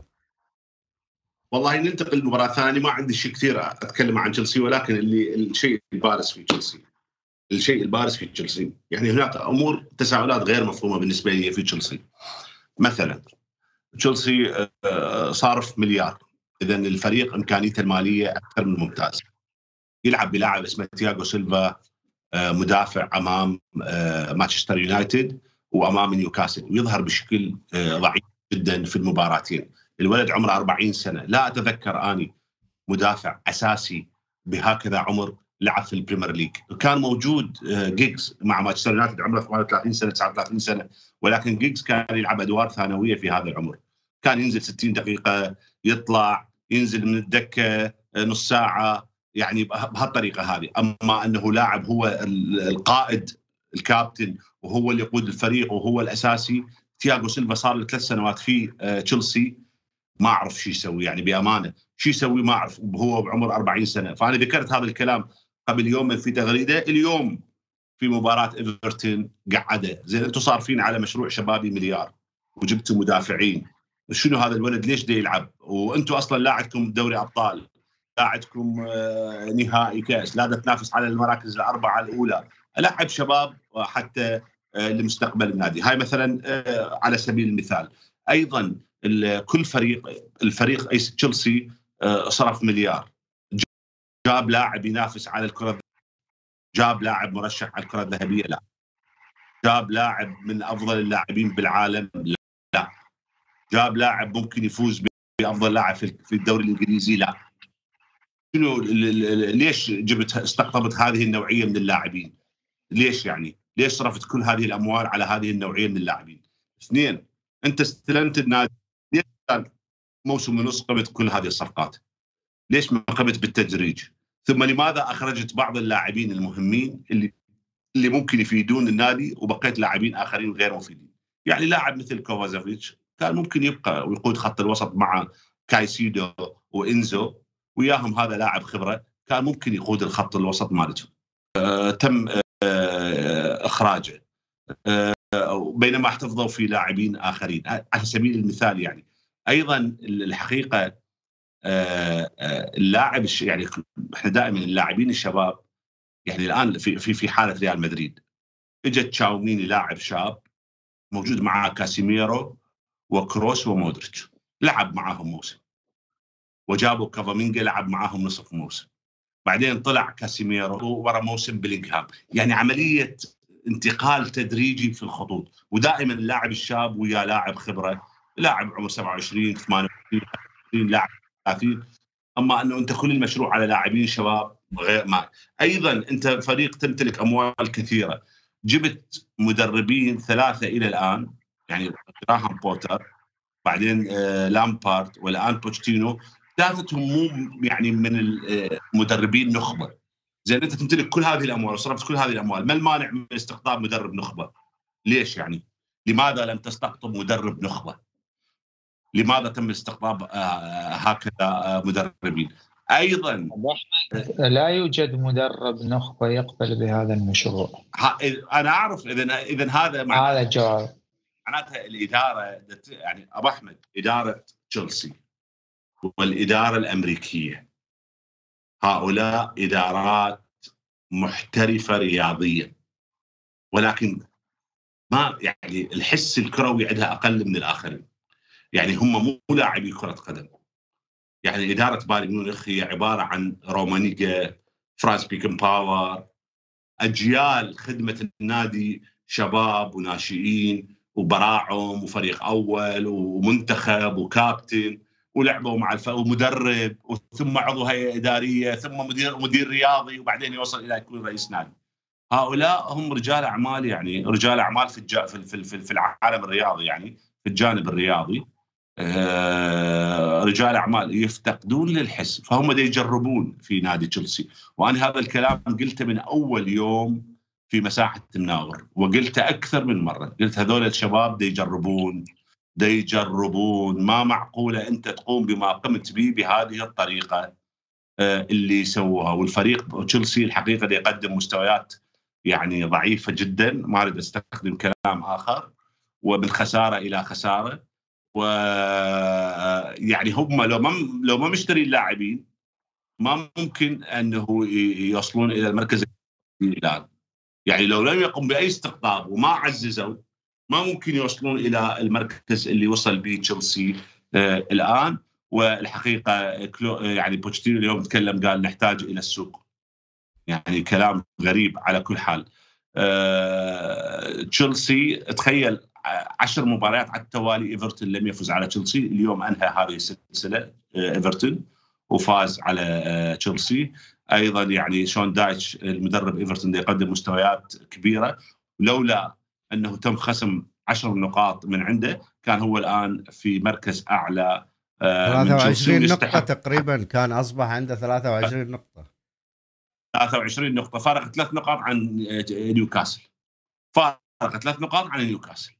والله 1.52 1.76
ننتقل 1.76 2.18
لمباراة 2.18 2.46
ثانية. 2.46 2.80
ما 2.80 2.90
عندي 2.90 3.14
شيء 3.14 3.32
كثير 3.32 3.70
أتكلم 3.70 4.18
عن 4.18 4.32
تشيلسي 4.32 4.60
ولكن 4.60 4.96
اللي 4.96 5.34
الشيء 5.34 5.82
البارز 5.92 6.30
في 6.30 6.42
تشيلسي. 6.42 6.80
الشيء 7.52 7.82
البارز 7.82 8.16
في 8.16 8.26
تشيلسي. 8.26 8.72
يعني 8.90 9.10
هناك 9.10 9.36
أمور 9.36 9.84
تساؤلات 9.98 10.42
غير 10.42 10.64
مفهومة 10.64 10.98
بالنسبة 10.98 11.32
لي 11.32 11.52
في 11.52 11.62
تشيلسي. 11.62 12.00
مثلا 12.78 13.22
تشيلسي 13.98 14.68
آه، 14.84 15.32
صارف 15.32 15.78
مليار. 15.78 16.18
اذا 16.62 16.76
الفريق 16.76 17.34
إمكانيته 17.34 17.80
المالية 17.80 18.30
أكثر 18.30 18.64
من 18.64 18.80
ممتاز 18.80 19.20
يلعب 20.04 20.30
بلاعب 20.30 20.64
اسمه 20.64 20.84
تياغو 20.96 21.24
سيلفا 21.24 21.76
آه، 22.34 22.52
مدافع 22.52 23.08
أمام 23.14 23.60
آه، 23.82 24.32
مانشستر 24.32 24.78
يونايتد 24.78 25.40
وأمام 25.72 26.14
نيوكاسل. 26.14 26.64
ويظهر 26.64 27.02
بشكل 27.02 27.56
ضعيف 27.74 28.24
جدا 28.52 28.84
في 28.84 28.96
المباراتين. 28.96 29.70
الولد 30.00 30.30
عمره 30.30 30.56
40 30.56 30.92
سنة. 30.92 31.22
لا 31.22 31.46
أتذكر 31.46 32.12
أني 32.12 32.34
مدافع 32.88 33.40
أساسي 33.46 34.08
بهكذا 34.46 34.98
عمر 34.98 35.36
لعب 35.60 35.84
في 35.84 35.92
البريمير 35.92 36.32
ليج. 36.32 36.50
كان 36.80 36.98
موجود 36.98 37.56
جيجز 37.94 38.36
آه، 38.42 38.46
مع 38.46 38.60
مانشستر 38.60 38.90
يونايتد 38.90 39.20
عمره 39.20 39.40
38 39.40 39.92
سنة 39.92 40.10
39 40.10 40.58
سنة. 40.58 40.88
ولكن 41.22 41.58
جيجز 41.58 41.82
كان 41.82 42.06
يلعب 42.10 42.40
أدوار 42.40 42.68
ثانوية 42.68 43.14
في 43.14 43.30
هذا 43.30 43.44
العمر. 43.44 43.78
كان 44.22 44.40
ينزل 44.40 44.62
60 44.62 44.92
دقيقة 44.92 45.56
يطلع 45.84 46.48
ينزل 46.70 47.06
من 47.06 47.18
الدكة 47.18 47.84
آه، 48.16 48.24
نص 48.24 48.48
ساعة. 48.48 49.09
يعني 49.34 49.64
بهالطريقة 49.64 50.42
هذه. 50.42 50.68
أما 50.78 51.24
أنه 51.24 51.52
لاعب 51.52 51.86
هو 51.86 52.20
القائد 52.68 53.30
الكابتن 53.74 54.36
وهو 54.62 54.90
اللي 54.90 55.02
يقود 55.02 55.26
الفريق 55.26 55.72
وهو 55.72 56.00
الأساسي 56.00 56.64
تياغو 56.98 57.28
سيلفا 57.28 57.54
صار 57.54 57.74
له 57.74 57.86
ثلاث 57.86 58.02
سنوات 58.02 58.38
في 58.38 58.72
آه، 58.80 59.00
تشيلسي. 59.00 59.56
ما 60.20 60.28
أعرف 60.28 60.54
شو 60.54 60.70
يسوي 60.70 61.04
يعني 61.04 61.22
بأمانة. 61.22 61.72
شو 61.96 62.10
يسوي؟ 62.10 62.42
ما 62.42 62.52
أعرف. 62.52 62.80
وهو 62.80 63.22
بعمر 63.22 63.54
40 63.54 63.84
سنة. 63.84 64.14
فأنا 64.14 64.36
ذكرت 64.36 64.72
هذا 64.72 64.84
الكلام 64.84 65.28
قبل 65.68 65.86
يومين 65.86 66.18
في 66.18 66.30
تغريدة. 66.30 66.78
اليوم 66.78 67.40
في 67.98 68.08
مباراة 68.08 68.56
إيفرتون 68.56 69.30
قعدة. 69.52 70.02
زين 70.04 70.24
أنتم 70.24 70.40
صارفين 70.40 70.80
على 70.80 70.98
مشروع 70.98 71.28
شبابي 71.28 71.70
مليار 71.70 72.12
وجبتوا 72.56 72.96
مدافعين. 72.96 73.66
شنو 74.12 74.38
هذا 74.38 74.56
الولد؟ 74.56 74.86
ليش 74.86 75.04
دا 75.04 75.14
يلعب؟ 75.14 75.50
وأنتم 75.60 76.14
أصلا 76.14 76.38
لا 76.38 76.52
عندكم 76.52 76.92
دوري 76.92 77.16
أبطال. 77.16 77.68
لا 78.20 78.26
عندكم 78.26 78.86
آه، 78.88 79.44
نهائي 79.44 80.02
كاس. 80.02 80.36
لا 80.36 80.56
تنافس 80.56 80.94
على 80.94 81.06
المراكز 81.06 81.56
الأربعة 81.56 82.00
الأولى. 82.00 82.48
ألعب 82.78 83.08
شباب 83.08 83.56
حتى 83.76 84.40
آه، 84.74 84.88
لمستقبل 84.88 85.50
النادي. 85.50 85.82
هاي 85.82 85.96
مثلا 85.96 86.40
آه، 86.44 86.98
على 87.02 87.18
سبيل 87.18 87.48
المثال. 87.48 87.90
أيضا 88.30 88.76
كل 89.46 89.64
فريق 89.64 90.08
الفريق 90.42 90.90
أي 90.90 90.98
تشيلسي 90.98 91.70
صرف 92.28 92.62
مليار. 92.62 93.10
جاب 94.26 94.50
لاعب 94.50 94.86
ينافس 94.86 95.28
على 95.28 95.44
الكرة 95.44 95.78
جاب 96.76 97.02
لاعب 97.02 97.32
مرشح 97.32 97.70
على 97.74 97.84
الكرة 97.84 98.02
الذهبية. 98.02 98.42
لا. 98.42 98.60
جاب 99.64 99.90
لاعب 99.90 100.36
من 100.44 100.62
أفضل 100.62 100.98
اللاعبين 100.98 101.48
بالعالم. 101.54 102.10
لا. 102.74 102.90
جاب 103.72 103.96
لاعب 103.96 104.36
ممكن 104.36 104.64
يفوز 104.64 105.02
بأفضل 105.40 105.74
لاعب 105.74 105.94
في 105.96 106.32
الدوري 106.32 106.64
الإنجليزي. 106.64 107.16
لا. 107.16 107.49
شنو 108.56 108.80
ليش 108.80 109.90
جبت 109.90 110.36
استقطبت 110.36 110.94
هذه 110.94 111.22
النوعية 111.24 111.64
من 111.64 111.76
اللاعبين؟ 111.76 112.34
ليش 112.90 113.26
يعني؟ 113.26 113.56
ليش 113.76 113.92
صرفت 113.92 114.24
كل 114.24 114.42
هذه 114.42 114.64
الأموال 114.64 115.06
على 115.06 115.24
هذه 115.24 115.50
النوعية 115.50 115.88
من 115.88 115.96
اللاعبين؟ 115.96 116.42
اثنين 116.82 117.26
أنت 117.64 117.80
استلمت 117.80 118.38
النادي 118.38 118.72
موسم 120.26 120.58
ونص 120.58 120.82
قمت 120.82 121.12
كل 121.12 121.30
هذه 121.30 121.46
الصفقات؟ 121.46 121.96
ليش 122.70 122.92
ما 122.92 122.98
قمت 122.98 123.38
بالتدريج؟ 123.38 124.04
ثم 124.44 124.64
لماذا 124.64 125.02
أخرجت 125.02 125.54
بعض 125.54 125.76
اللاعبين 125.76 126.32
المهمين 126.32 127.04
اللي 127.10 127.32
اللي 127.96 128.08
ممكن 128.08 128.40
يفيدون 128.40 128.88
النادي 128.88 129.34
وبقيت 129.36 129.78
لاعبين 129.78 130.14
آخرين 130.14 130.52
غير 130.52 130.74
مفيدين؟ 130.74 131.10
يعني 131.46 131.66
لاعب 131.66 131.98
مثل 131.98 132.18
كوفازافيتش 132.18 132.96
كان 133.18 133.34
ممكن 133.34 133.62
يبقى 133.62 134.08
ويقود 134.08 134.36
خط 134.36 134.60
الوسط 134.60 134.94
مع 134.94 135.28
كايسيدو 135.68 136.32
وإنزو 136.70 137.34
وياهم 137.80 138.18
هذا 138.18 138.36
لاعب 138.36 138.62
خبرة 138.62 139.04
كان 139.26 139.44
ممكن 139.44 139.74
يقود 139.74 140.02
الخط 140.02 140.36
الوسط 140.36 140.72
مالتهم. 140.72 141.08
آه 141.56 141.90
تم 141.90 142.28
آه 142.28 143.66
إخراجه. 143.66 144.24
آه 144.86 145.14
بينما 145.76 146.08
احتفظوا 146.08 146.48
في 146.48 146.66
لاعبين 146.66 147.16
آخرين 147.16 147.62
على 147.66 148.04
سبيل 148.04 148.34
المثال 148.34 148.80
يعني 148.80 149.06
أيضا 149.48 149.96
الحقيقة 150.02 151.00
آه، 151.64 152.30
آه، 152.38 152.76
اللاعب 152.76 153.26
يعني 153.42 153.66
إحنا 154.14 154.30
دائما 154.30 154.58
اللاعبين 154.58 155.10
الشباب 155.10 155.58
يعني 156.26 156.46
الآن 156.46 156.78
في 156.78 156.98
في 156.98 157.14
في 157.14 157.28
حالة 157.28 157.58
ريال 157.58 157.80
مدريد 157.80 158.20
إجا 158.86 159.06
تشواميني 159.06 159.62
لاعب 159.62 159.96
شاب 159.96 160.42
موجود 161.12 161.40
معاه 161.40 161.68
كاسيميرو 161.68 162.58
وكروس 163.10 163.66
ومودريتش 163.66 164.30
لعب 164.60 164.94
معاهم 164.94 165.26
موسم 165.26 165.58
وجابوا 166.70 167.08
كافامينجا 167.08 167.62
لعب 167.62 167.88
معاهم 167.88 168.22
نصف 168.22 168.52
موسم. 168.52 168.86
بعدين 169.46 169.80
طلع 169.80 170.10
كاسيميرو 170.10 170.88
ورا 170.88 171.20
موسم 171.20 171.58
بلينغهام 171.58 172.06
يعني 172.34 172.52
عملية 172.52 173.16
انتقال 173.68 174.30
تدريجي 174.30 174.92
في 174.92 175.02
الخطوط. 175.02 175.66
ودائما 175.70 176.12
اللاعب 176.12 176.50
الشاب 176.50 176.96
ويا 176.96 177.24
لاعب 177.24 177.54
خبرة 177.56 178.02
لاعب 178.36 178.72
عمره 178.74 178.88
27 178.88 179.54
28 179.54 180.22
لاعب 180.72 181.08
30 181.46 181.82
أما 182.38 182.62
أنه 182.62 182.78
أنت 182.78 182.92
كل 182.92 183.10
المشروع 183.10 183.54
على 183.54 183.66
لاعبين 183.66 184.06
شباب 184.06 184.56
غير 184.80 185.06
ما. 185.06 185.28
أيضا 185.60 185.92
أنت 185.92 186.28
فريق 186.28 186.76
تمتلك 186.76 187.20
أموال 187.20 187.70
كثيرة. 187.72 188.22
جبت 188.64 189.26
مدربين 189.38 190.18
ثلاثة 190.18 190.66
إلى 190.66 190.88
الآن 190.88 191.30
يعني 191.68 191.92
جراهام 192.28 192.56
بوتر 192.56 193.02
بعدين 193.64 194.08
آه 194.10 194.48
لامبارد 194.48 195.18
والآن 195.18 195.56
بوتشيتينو 195.56 196.18
ثلاثتهم 196.60 197.00
مو 197.00 197.28
يعني 197.62 197.90
من 197.90 198.18
المدربين 198.94 199.48
نخبة. 199.48 199.90
زين 200.44 200.62
أنت 200.62 200.74
تمتلك 200.74 201.08
كل 201.08 201.24
هذه 201.24 201.44
الأموال 201.44 201.74
وصرفت 201.74 202.08
كل 202.08 202.16
هذه 202.16 202.32
الأموال 202.32 202.66
ما 202.66 202.72
المانع 202.72 203.10
من 203.10 203.26
استقطاب 203.32 203.80
مدرب 203.80 204.14
نخبة؟ 204.14 204.50
ليش 205.06 205.36
يعني؟ 205.36 205.64
لماذا 206.06 206.44
لم 206.44 206.58
تستقطب 206.58 207.16
مدرب 207.16 207.64
نخبة؟ 207.64 207.96
لماذا 209.14 209.48
تم 209.48 209.70
استقطاب 209.70 210.22
آه، 210.22 210.94
هكذا 210.94 211.32
آه، 211.40 211.82
مدربين؟ 211.84 212.48
أيضا 212.90 213.48
لا 214.38 214.68
يوجد 214.68 215.14
مدرب 215.14 215.82
نخبة 215.82 216.28
يقبل 216.28 216.78
بهذا 216.78 217.14
المشروع. 217.14 217.84
أنا 218.52 218.68
أعرف 218.68 219.06
اذا 219.06 219.42
اذا 219.42 219.70
هذا 219.70 220.14
هذا 220.14 220.40
الجواب 220.40 220.96
معناتها 221.48 221.84
الإدارة 221.84 222.60
يعني 222.90 223.28
أبو 223.32 223.48
أحمد 223.48 223.76
إدارة 223.96 224.44
تشيلسي. 224.70 225.20
والاداره 226.02 226.76
الأمريكية. 226.76 227.68
هؤلاء 228.82 229.54
إدارات 229.58 230.44
محترفة 231.10 231.96
رياضيا. 231.98 232.72
ولكن 233.72 234.20
ما 235.12 235.38
يعني 235.40 235.82
الحس 235.92 236.38
الكروي 236.38 236.88
عندها 236.88 237.12
أقل 237.12 237.48
من 237.48 237.56
الآخرين. 237.56 238.06
يعني 238.72 238.94
هم 238.94 239.24
مو 239.24 239.40
لاعبي 239.56 239.92
كرة 239.92 240.12
قدم. 240.12 240.48
يعني 241.44 241.72
إدارة 241.72 242.04
بايرن 242.04 242.28
ميونخ 242.28 242.68
هي 242.68 242.82
عبارة 242.82 243.22
عن 243.22 243.56
رومينيجه 243.68 244.60
فرانز 244.96 245.24
بيكنباور 245.24 246.26
أجيال 247.00 247.78
خدمة 247.78 248.30
النادي 248.40 249.02
شباب 249.26 249.94
وناشئين 249.94 250.96
وبراعم 251.14 252.04
وفريق 252.04 252.44
أول 252.44 253.06
ومنتخب 253.06 254.16
وكابتن. 254.16 255.02
ولعبوا 255.34 255.78
مع 255.78 255.92
الف... 255.92 256.08
ومدرب 256.08 256.96
ثم 257.32 257.58
عضو 257.58 257.84
هيئة 257.84 258.16
إدارية 258.16 258.74
ثم 258.74 258.96
مدير 258.98 259.38
مدير 259.38 259.68
رياضي 259.68 260.18
وبعدين 260.18 260.52
يوصل 260.52 260.84
إلى 260.84 260.96
يكون 260.96 261.26
رئيس 261.26 261.50
نادي. 261.50 261.72
هؤلاء 262.32 262.92
هم 262.92 263.12
رجال 263.12 263.44
أعمال 263.44 263.84
يعني 263.84 264.24
رجال 264.24 264.60
أعمال 264.60 264.88
في 264.88 264.98
الج... 264.98 265.26
في 265.26 265.64
في 265.64 265.78
في 265.78 265.90
العالم 265.90 266.44
الرياضي 266.44 266.84
يعني 266.84 267.16
في 267.44 267.50
الجانب 267.50 267.88
الرياضي. 267.88 268.44
آه، 268.98 270.44
رجال 270.44 270.76
أعمال 270.76 271.24
يفتقدون 271.24 271.88
للحس 271.88 272.40
فهم 272.40 272.70
يجربون 272.78 273.58
في 273.62 273.80
نادي 273.80 274.06
تشيلسي. 274.06 274.48
وأنا 274.78 275.08
هذا 275.08 275.18
الكلام 275.18 275.62
قلته 275.80 276.04
من 276.04 276.18
أول 276.18 276.68
يوم 276.68 277.36
في 277.68 277.80
مساحة 277.80 278.28
الناور 278.36 278.86
وقلته 278.94 279.48
أكثر 279.48 279.84
من 279.84 280.04
مرة. 280.04 280.36
قلت 280.40 280.58
هذول 280.58 280.86
الشباب 280.86 281.38
دي 281.38 281.46
يجربون 281.46 282.24
دي 282.84 282.98
يجربون. 282.98 284.02
ما 284.02 284.24
معقولة 284.24 284.88
أنت 284.88 285.08
تقوم 285.08 285.46
بما 285.46 285.72
قمت 285.72 286.12
به 286.12 286.30
بهذه 286.36 286.84
الطريقة 286.84 287.52
آه، 288.18 288.46
اللي 288.50 288.84
سووها. 288.84 289.32
والفريق 289.32 290.04
تشيلسي 290.04 290.44
الحقيقة 290.44 290.86
دي 290.86 290.94
يقدم 290.94 291.34
مستويات 291.36 291.94
يعني 292.44 292.84
ضعيفة 292.84 293.32
جدا. 293.32 293.72
ما 293.72 294.02
أريد 294.02 294.16
أستخدم 294.18 294.76
كلام 294.76 295.22
آخر. 295.22 295.70
ومن 296.22 296.48
خسارة 296.48 296.96
إلى 296.96 297.24
خسارة. 297.24 297.90
و 298.34 298.44
يعني 299.98 300.30
هم 300.30 300.62
لو 300.62 300.78
ما 300.78 300.90
لو 301.22 301.38
ما 301.38 301.48
مشتري 301.48 301.82
اللاعبين 301.82 302.44
ما 303.20 303.50
ممكن 303.58 304.04
أنه 304.04 304.66
يوصلون 304.98 305.50
إلى 305.50 305.68
المركز 305.68 306.04
الان 306.62 307.06
يعني 307.66 307.86
لو 307.86 308.02
لم 308.02 308.20
يقم 308.20 308.48
بأي 308.48 308.66
استقطاب 308.66 309.26
وما 309.30 309.48
عززوا 309.48 310.16
ما 310.70 310.84
ممكن 310.84 311.14
يوصلون 311.14 311.58
إلى 311.58 311.96
المركز 312.00 312.68
اللي 312.68 312.86
وصل 312.86 313.18
به 313.18 313.36
تشيلسي 313.36 313.96
آه 314.34 314.66
الآن. 314.72 315.18
والحقيقة 315.50 316.66
كلو 316.66 316.96
يعني 316.96 317.36
بوتشيتينو 317.36 317.78
اليوم 317.78 318.02
تكلم 318.02 318.40
قال 318.40 318.62
نحتاج 318.62 319.02
إلى 319.02 319.18
السوق. 319.18 319.60
يعني 320.46 320.82
كلام 320.82 321.24
غريب 321.42 321.78
على 321.78 322.00
كل 322.00 322.18
حال. 322.18 322.44
آه 322.96 324.42
تشيلسي 324.42 325.16
تخيل 325.16 325.80
عشر 326.40 326.64
مباريات 326.64 327.10
على 327.10 327.22
التوالي 327.22 327.70
إيفرتون 327.70 328.08
لم 328.08 328.26
يفز 328.26 328.50
على 328.50 328.66
تشيلسي. 328.66 328.98
اليوم 328.98 329.42
أنهى 329.42 329.68
هذه 329.76 329.94
السلسلة 329.94 330.58
آه، 330.96 331.14
إيفرتون 331.16 331.64
وفاز 332.10 332.60
على 332.60 332.80
آه، 332.80 333.34
تشيلسي. 333.34 333.92
أيضا 334.32 334.62
يعني 334.62 335.06
شون 335.06 335.32
دايتش 335.32 335.76
المدرب 335.82 336.38
إيفرتون 336.38 336.74
يقدم 336.74 337.10
مستويات 337.10 337.74
كبيرة. 337.90 338.38
لولا 338.80 339.39
أنه 339.72 339.96
تم 339.96 340.16
خصم 340.16 340.62
عشر 340.88 341.14
نقاط 341.14 341.66
من 341.66 341.82
عنده 341.82 342.20
كان 342.42 342.60
هو 342.60 342.78
الآن 342.78 343.24
في 343.30 343.58
مركز 343.58 344.04
أعلى 344.10 344.66
23 345.00 346.02
آه، 346.02 346.06
نقطة 346.06 346.40
تقريبا 346.40 347.02
كان 347.02 347.32
أصبح 347.32 347.64
عنده 347.64 347.94
23 347.94 348.70
نقطة. 348.70 349.06
23 350.16 350.74
نقطة. 350.74 350.98
فارق 350.98 351.28
ثلاث 351.28 351.54
نقاط 351.54 351.78
عن 351.78 352.26
نيوكاسل. 352.50 353.22
فارق 353.96 354.56
ثلاث 354.62 354.80
نقاط 354.80 355.06
عن 355.06 355.20
نيوكاسل. 355.20 355.72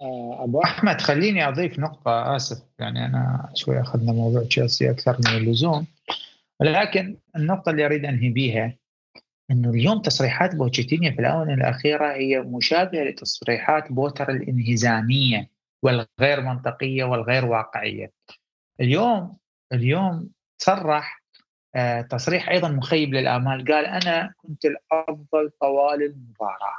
آه، 0.00 0.44
أبو 0.44 0.62
أحمد 0.62 1.00
خليني 1.00 1.48
أضيف 1.48 1.78
نقطة 1.78 2.36
آسف 2.36 2.62
يعني 2.78 3.06
أنا 3.06 3.52
شوي 3.54 3.80
أخذنا 3.80 4.12
موضوع 4.12 4.44
تشيلسي 4.44 4.90
أكثر 4.90 5.16
من 5.18 5.36
اللزوم. 5.36 5.86
ولكن 6.60 7.16
النقطة 7.36 7.70
اللي 7.70 7.86
أريد 7.86 8.04
أنهي 8.04 8.28
بها 8.30 8.76
إنه 9.50 9.70
اليوم 9.70 10.02
تصريحات 10.02 10.54
بوتشيتينو 10.54 11.10
في 11.10 11.18
الآونة 11.18 11.54
الأخيرة 11.54 12.12
هي 12.12 12.40
مشابهة 12.40 13.04
لتصريحات 13.04 13.92
بوتر 13.92 14.30
الإنهزامية 14.30 15.50
والغير 15.82 16.40
منطقية 16.40 17.04
والغير 17.04 17.44
واقعية. 17.44 18.12
اليوم 18.80 19.36
اليوم 19.72 20.30
صرح 20.58 21.24
آه، 21.76 22.00
تصريح 22.00 22.48
أيضا 22.48 22.68
مخيب 22.68 23.14
للآمال. 23.14 23.64
قال 23.64 23.86
أنا 23.86 24.32
كنت 24.36 24.64
الأفضل 24.64 25.50
طوال 25.60 26.02
المباراة. 26.02 26.78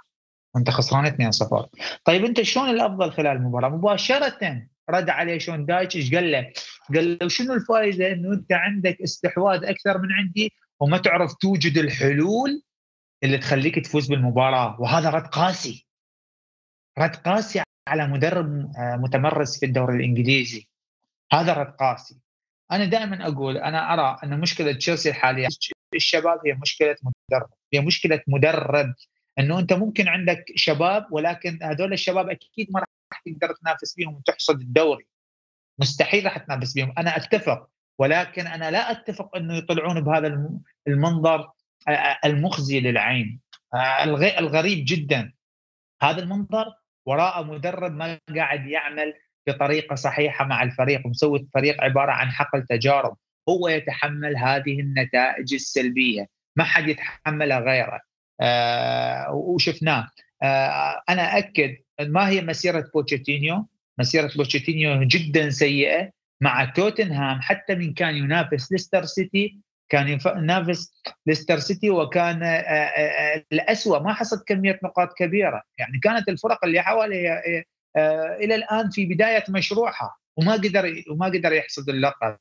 وأنت 0.55 0.69
خسران 0.69 1.05
2-0 1.05 1.67
طيب 2.05 2.25
أنت 2.25 2.41
شلون 2.41 2.69
الأفضل 2.69 3.11
خلال 3.11 3.37
المباراة؟ 3.37 3.69
مباشرة 3.69 4.67
رد 4.89 5.09
عليه 5.09 5.37
شون 5.37 5.65
دايتش 5.65 5.95
إيش 5.95 6.15
قال 6.15 6.31
له؟ 6.31 6.51
قال 6.95 7.17
له 7.21 7.27
شنو 7.27 7.53
الفائده 7.53 8.11
إنه 8.11 8.33
أنت 8.33 8.51
عندك 8.51 9.01
استحواذ 9.01 9.65
أكثر 9.65 9.97
من 9.97 10.11
عندي. 10.11 10.53
وما 10.85 10.97
تعرف 10.97 11.33
توجد 11.33 11.77
الحلول 11.77 12.63
اللي 13.23 13.37
تخليك 13.37 13.79
تفوز 13.79 14.07
بالمباراة. 14.07 14.81
وهذا 14.81 15.09
رد 15.09 15.27
قاسي. 15.27 15.87
رد 16.99 17.15
قاسي 17.15 17.61
على 17.87 18.07
مدرب 18.07 18.71
آه، 18.77 18.95
متمرس 18.95 19.59
في 19.59 19.65
الدوري 19.65 19.95
الإنجليزي. 19.95 20.67
هذا 21.33 21.53
رد 21.53 21.71
قاسي. 21.71 22.19
أنا 22.71 22.85
دائما 22.85 23.27
أقول 23.27 23.57
أنا 23.57 23.93
أرى 23.93 24.17
أن 24.23 24.39
مشكلة 24.39 24.73
تشيلسي 24.73 25.09
الحاليه 25.09 25.47
الشباب 25.95 26.39
هي 26.45 26.53
مشكلة 26.53 26.95
مدرب. 27.03 27.49
هي 27.73 27.81
مشكلة 27.81 28.21
مدرب. 28.27 28.93
أنه 29.39 29.59
أنت 29.59 29.73
ممكن 29.73 30.07
عندك 30.07 30.45
شباب 30.55 31.07
ولكن 31.11 31.59
هذول 31.63 31.93
الشباب 31.93 32.29
أكيد 32.29 32.71
ما 32.71 32.79
راح 32.79 33.21
تقدر 33.25 33.55
تنافس 33.55 33.95
بهم 33.95 34.15
وتحصد 34.15 34.61
الدوري. 34.61 35.05
مستحيل 35.79 36.25
راح 36.25 36.37
تنافس 36.37 36.73
بهم. 36.73 36.93
أنا 36.97 37.17
أتفق. 37.17 37.69
ولكن 37.99 38.47
أنا 38.47 38.71
لا 38.71 38.91
أتفق 38.91 39.35
أنه 39.35 39.57
يطلعون 39.57 40.01
بهذا 40.01 40.27
المنظر 40.87 41.51
المخزي 42.25 42.79
للعين 42.79 43.39
الغريب 44.39 44.85
جدا. 44.87 45.33
هذا 46.01 46.23
المنظر 46.23 46.65
وراء 47.05 47.43
مدرب 47.43 47.95
ما 47.95 48.19
قاعد 48.35 48.67
يعمل 48.67 49.13
بطريقة 49.47 49.95
صحيحة 49.95 50.45
مع 50.45 50.63
الفريق 50.63 51.05
ومسوي 51.05 51.39
الفريق 51.39 51.83
عبارة 51.83 52.11
عن 52.11 52.31
حقل 52.31 52.65
تجارب. 52.65 53.17
هو 53.49 53.67
يتحمل 53.67 54.37
هذه 54.37 54.79
النتائج 54.79 55.53
السلبية 55.53 56.27
ما 56.55 56.63
حد 56.63 56.87
يتحملها 56.87 57.59
غيره. 57.59 58.01
آه 58.41 59.31
وشفناه. 59.33 60.09
آه 60.43 61.01
أنا 61.09 61.37
اكد 61.37 61.77
ما 62.01 62.29
هي 62.29 62.41
مسيرة 62.41 62.89
بوتشيتينيو. 62.93 63.67
مسيرة 63.99 64.31
بوتشيتينو 64.35 65.03
جدا 65.03 65.49
سيئة 65.49 66.11
مع 66.41 66.65
توتنهام 66.65 67.41
حتى 67.41 67.75
من 67.75 67.93
كان 67.93 68.15
ينافس 68.15 68.71
ليستر 68.71 69.05
سيتي 69.05 69.59
كان 69.89 70.19
ينافس 70.37 70.93
ليستر 71.25 71.59
سيتي 71.59 71.89
وكان 71.89 72.43
آه، 72.43 72.47
آه، 72.47 73.43
الأسوأ. 73.51 73.99
ما 73.99 74.13
حصد 74.13 74.43
كمية 74.47 74.79
نقاط 74.83 75.13
كبيرة. 75.13 75.63
يعني 75.77 75.99
كانت 76.03 76.29
الفرق 76.29 76.65
اللي 76.65 76.81
حوالي 76.81 77.29
آه، 77.97 78.35
إلى 78.35 78.55
الآن 78.55 78.89
في 78.89 79.05
بداية 79.05 79.43
مشروعها 79.49 80.15
وما 80.37 80.53
قدر 80.53 81.03
وما 81.11 81.25
قدر 81.25 81.53
يحصد 81.53 81.89
اللقب. 81.89 82.37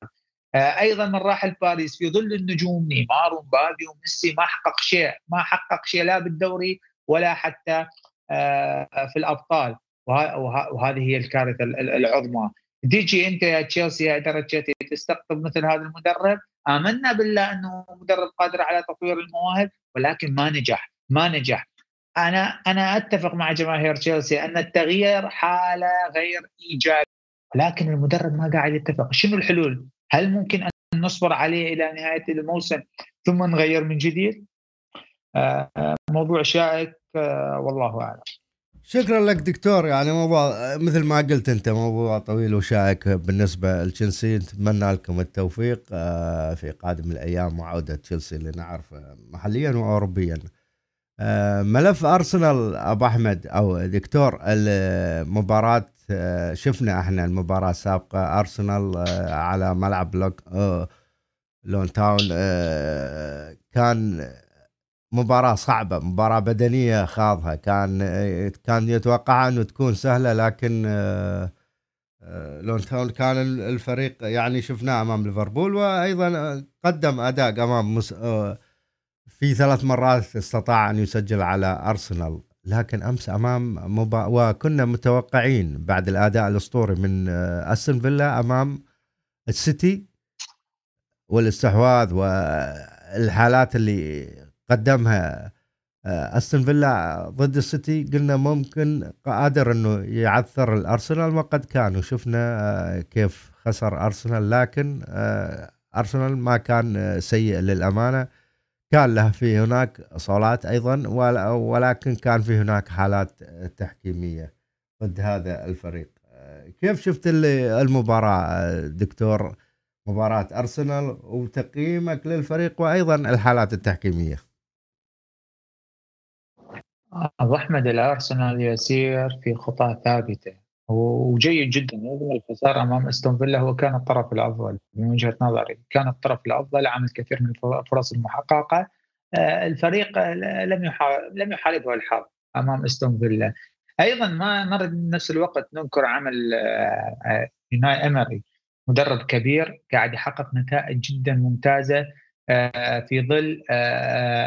أيضا 0.55 1.07
من 1.07 1.17
راح 1.17 1.47
باريس 1.61 1.97
في 1.99 2.11
ظل 2.11 2.33
النجوم 2.33 2.89
نيمار 2.89 3.35
ومبابي 3.35 3.87
وميسي 3.87 4.35
ما 4.39 4.47
حقق 4.47 4.81
شيء 4.81 5.13
ما 5.29 5.43
حقق 5.43 5.87
شيء 5.87 6.03
لا 6.03 6.19
بالدوري 6.19 6.81
ولا 7.09 7.35
حتى 7.35 7.87
في 9.13 9.17
الأبطال. 9.17 9.77
وهذه 10.07 10.99
هي 10.99 11.17
الكارثة 11.17 11.65
العظمى. 11.65 12.51
تجي 12.83 13.29
أنت 13.29 13.43
يا 13.43 13.63
تشيلسي 13.63 14.05
يا 14.05 14.19
درجتي 14.19 14.73
تستقطب 14.91 15.43
مثل 15.43 15.65
هذا 15.65 15.83
المدرب؟ 15.83 16.39
آمنا 16.69 17.13
بالله 17.13 17.53
أنه 17.53 17.85
مدرب 18.01 18.29
قادر 18.39 18.63
على 18.63 18.83
تطوير 18.83 19.19
المواهب 19.21 19.71
ولكن 19.97 20.35
ما 20.35 20.51
نجح 20.51 20.93
ما 21.11 21.29
نجح. 21.29 21.69
أنا 22.19 22.61
أنا 22.67 22.97
أتفق 22.97 23.35
مع 23.35 23.53
جماهير 23.53 23.97
تشيلسي 23.97 24.45
أن 24.45 24.59
التغيير 24.59 25.29
حالة 25.29 25.89
غير 26.17 26.41
إيجابية 26.71 27.05
لكن 27.55 27.89
المدرب 27.93 28.35
ما 28.35 28.51
قاعد 28.53 28.75
يتفق. 28.75 29.09
شنو 29.13 29.37
الحلول؟ 29.37 29.87
هل 30.11 30.31
ممكن 30.31 30.63
أن 30.63 31.01
نصبر 31.01 31.33
عليه 31.33 31.75
إلى 31.75 31.93
نهاية 31.93 32.25
الموسم 32.29 32.83
ثم 33.27 33.45
نغير 33.45 33.85
من 33.85 33.99
جديد؟ 33.99 34.47
آه، 35.37 35.71
آه، 35.77 35.95
موضوع 36.11 36.43
شائك 36.43 36.93
آه، 37.17 37.61
والله 37.61 38.01
أعلم. 38.03 38.21
شكرا 38.87 39.21
لك 39.21 39.37
دكتور 39.37 39.87
يعني 39.87 40.13
موضوع 40.13 40.77
مثل 40.77 41.05
ما 41.05 41.17
قلت 41.19 41.49
أنت 41.49 41.69
موضوع 41.69 42.19
طويل 42.19 42.55
وشائك 42.55 43.09
بالنسبة 43.09 43.85
لتشيلسي 43.85 44.37
نتمنى 44.39 44.93
لكم 44.93 45.21
التوفيق 45.21 45.83
آه، 45.93 46.55
في 46.55 46.71
قادم 46.71 47.11
الأيام 47.13 47.61
وعوده 47.61 47.97
تشيلسي 47.97 48.37
اللي 48.37 48.51
نعرفه 48.57 49.17
محليا 49.31 49.71
واوروبيا. 49.71 50.39
آه، 51.21 51.63
ملف 51.63 52.05
أرسنال 52.05 52.77
أبو 52.77 53.07
أحمد 53.07 53.47
أو 53.47 53.87
دكتور 53.87 54.39
المباراة 54.43 55.87
آه، 56.11 56.55
شفنا 56.55 57.01
إحنا 57.01 57.25
المباراة 57.25 57.71
السابقة 57.71 58.41
أرسنال 58.41 58.97
على 59.29 59.75
ملعب 59.75 60.35
لوتون 61.65 61.93
تاون 61.93 62.29
كان 63.73 64.31
مباراة 65.15 65.55
صعبة 65.55 65.99
مباراة 65.99 66.39
بدنية 66.39 67.05
خاضها. 67.05 67.55
كان 67.55 67.99
كان 68.65 68.89
يتوقع 68.89 69.49
انه 69.49 69.63
تكون 69.63 69.95
سهلة 69.95 70.33
لكن 70.33 70.85
آه، 70.87 71.53
آه، 72.23 72.61
لوتون 72.61 72.81
تاون 72.81 73.11
كان 73.11 73.37
الفريق 73.61 74.17
يعني 74.23 74.63
شفناه 74.63 75.03
أمام 75.03 75.25
ليفربول 75.25 75.75
وأيضا 75.75 76.65
قدم 76.85 77.21
أداء 77.21 77.65
أمام 77.65 77.95
مس... 77.95 78.13
آه، 78.13 78.59
في 79.27 79.55
ثلاث 79.55 79.85
مرات 79.85 80.37
استطاع 80.37 80.91
أن 80.91 80.99
يسجل 80.99 81.43
على 81.43 81.83
أرسنال. 81.87 82.41
لكن 82.65 83.03
أمس 83.03 83.29
أمام 83.29 83.75
مبا... 83.99 84.27
وكنا 84.27 84.85
متوقعين 84.85 85.85
بعد 85.85 86.09
الأداء 86.09 86.49
الأسطوري 86.49 86.95
من 86.95 87.29
أستون 87.29 88.01
فيلا 88.01 88.41
أمام 88.41 88.83
السيتي 89.49 90.07
والإستحواذ 91.29 92.15
والحالات 92.15 93.77
اللي 93.77 94.45
قدمها 94.71 95.53
آه، 96.07 96.37
استون 96.37 96.65
فيلا 96.65 97.27
ضد 97.31 97.57
السيتي 97.57 98.05
قلنا 98.13 98.37
ممكن 98.37 99.11
قادر 99.27 99.73
إنه 99.73 100.05
يعثر 100.05 100.75
الأرسنال 100.75 101.35
وقد 101.37 101.65
كان 101.65 101.97
وشفنا 101.97 102.39
آه، 102.61 103.01
كيف 103.01 103.51
خسر 103.65 104.07
أرسنال. 104.07 104.51
لكن 104.51 105.03
آه، 105.09 105.71
أرسنال 105.97 106.37
ما 106.39 106.57
كان 106.57 107.21
سيء 107.21 107.59
للأمانة. 107.59 108.29
كان 108.93 109.15
له 109.15 109.31
في 109.31 109.59
هناك 109.59 110.01
صولات 110.17 110.67
أيضا 110.67 111.09
ولكن 111.55 112.15
كان 112.15 112.43
في 112.43 112.57
هناك 112.59 112.89
حالات 112.89 113.43
تحكيمية 113.77 114.55
ضد 115.03 115.21
هذا 115.21 115.67
الفريق. 115.67 116.11
كيف 116.81 117.01
شفت 117.01 117.23
المباراة 117.27 118.81
دكتور؟ 118.87 119.57
مباراة 120.09 120.49
أرسنال 120.53 121.19
وتقييمك 121.23 122.27
للفريق 122.27 122.81
وأيضا 122.81 123.15
الحالات 123.15 123.73
التحكيمية. 123.73 124.39
ابو 127.41 127.57
أحمد 127.57 127.87
الأرسنال 127.87 128.61
يسير 128.61 129.29
في 129.43 129.55
خطى 129.55 129.97
ثابته 130.05 130.55
وجيد 130.89 131.71
جدا 131.71 131.97
رغم 131.97 132.33
الخسارة 132.33 132.83
أمام 132.83 133.09
استون 133.09 133.39
فيلا 133.39 133.59
هو 133.59 133.77
كان 133.77 133.95
الطرف 133.95 134.33
الأفضل 134.33 134.79
من 134.95 135.11
وجهة 135.11 135.37
نظري 135.41 135.79
كان 135.91 136.09
الطرف 136.09 136.41
الأفضل 136.47 136.87
عمل 136.87 137.09
كثير 137.09 137.43
من 137.43 137.51
الفرص 137.81 138.13
المحققة. 138.13 138.89
آه، 139.35 139.67
الفريق 139.67 140.19
لم 140.65 140.93
لم 141.35 141.53
يحاربه 141.53 141.95
الحظ 141.95 142.25
أمام 142.57 142.85
استون 142.85 143.19
فيلا 143.19 143.53
أيضا 144.01 144.29
ما 144.29 144.65
نرد 144.65 145.15
نفس 145.15 145.31
الوقت 145.31 145.69
ننكر 145.75 146.05
عمل 146.05 146.55
آه، 146.55 147.49
يوناي 147.73 148.07
امري 148.07 148.43
مدرب 148.89 149.27
كبير 149.27 149.83
قاعد 149.93 150.15
يحقق 150.15 150.55
نتائج 150.55 151.01
جدا 151.01 151.33
ممتازة 151.33 152.07
آه، 152.49 153.01
في 153.01 153.27
ظل 153.29 153.63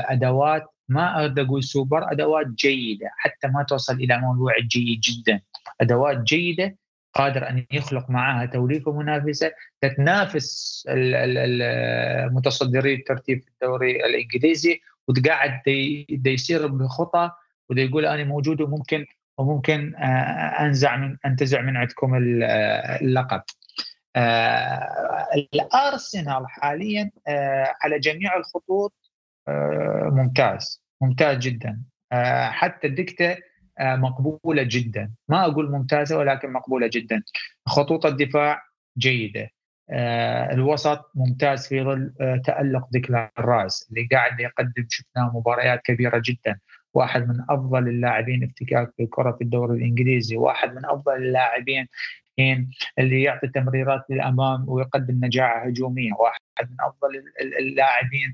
أدوات 0.10 0.77
ما 0.90 1.22
أقدر 1.22 1.42
أقول 1.42 1.64
سوبر 1.64 2.12
أدوات 2.12 2.48
جيدة 2.48 3.10
حتى 3.18 3.48
ما 3.48 3.64
توصل 3.64 3.94
إلى 3.94 4.18
موضوع 4.18 4.54
جيد 4.60 5.00
جدا 5.00 5.42
أدوات 5.82 6.18
جيدة 6.18 6.78
قادر 7.14 7.50
أن 7.50 7.66
يخلق 7.72 8.10
معها 8.10 8.46
توليفه 8.46 8.92
منافسه 8.92 9.52
تتنافس 9.82 10.84
المتصدري 10.90 12.94
الترتيب 12.94 13.42
في 13.42 13.50
الدوري 13.50 14.06
الإنجليزي 14.06 14.82
وتقعد 15.08 15.62
يسير 16.26 16.68
بخطى 16.68 17.32
وده 17.70 17.82
يقول 17.82 18.06
أنا 18.06 18.24
موجود 18.24 18.62
وممكن 18.62 19.06
وممكن 19.38 19.96
آه، 19.96 20.66
أنزع 20.66 20.98
من 20.98 21.18
أنتزع 21.26 21.62
من 21.62 21.78
عندكم 21.78 22.16
اللقب. 23.02 23.42
آه، 24.16 25.28
الأرسنال 25.54 26.48
حاليا 26.48 27.12
آه، 27.28 27.76
على 27.82 28.00
جميع 28.00 28.38
الخطوط 28.38 28.94
آه، 29.06 29.07
ممتاز. 30.11 30.84
ممتاز 31.02 31.38
جدا. 31.38 31.82
آه، 32.11 32.49
حتى 32.49 32.88
الدكتة 32.88 33.38
آه، 33.80 33.95
مقبولة 33.95 34.64
جدا. 34.64 35.11
ما 35.30 35.45
أقول 35.45 35.72
ممتازة 35.72 36.18
ولكن 36.18 36.53
مقبولة 36.53 36.90
جدا. 36.94 37.24
خطوط 37.65 38.06
الدفاع 38.06 38.61
جيدة. 38.98 39.49
الوسط 40.52 41.11
ممتاز 41.15 41.68
في 41.68 41.84
ظل 41.84 42.14
تألق 42.45 42.88
ديكلان 42.91 43.30
رايس 43.40 43.88
اللي 43.90 44.07
قاعد 44.11 44.40
يقدم 44.40 44.86
شفناه 44.90 45.32
مباريات 45.38 45.82
كبيرة 45.82 46.22
جدا. 46.26 46.60
واحد 46.94 47.28
من 47.28 47.45
أفضل 47.49 47.88
اللاعبين 47.88 48.44
افتكاك 48.44 48.94
بالكره 48.99 49.32
في 49.32 49.44
الدوري 49.44 49.78
الإنجليزي. 49.78 50.38
واحد 50.38 50.76
من 50.76 50.86
أفضل 50.86 51.15
اللاعبين 51.15 51.88
اللي 53.00 53.24
يعطي 53.24 53.48
تمريرات 53.48 54.02
للأمام 54.10 54.70
ويقدم 54.70 55.26
نجاعة 55.26 55.66
هجومية. 55.66 56.14
واحد 56.14 56.40
من 56.62 56.78
أفضل 56.80 57.24
اللاعبين 57.60 58.34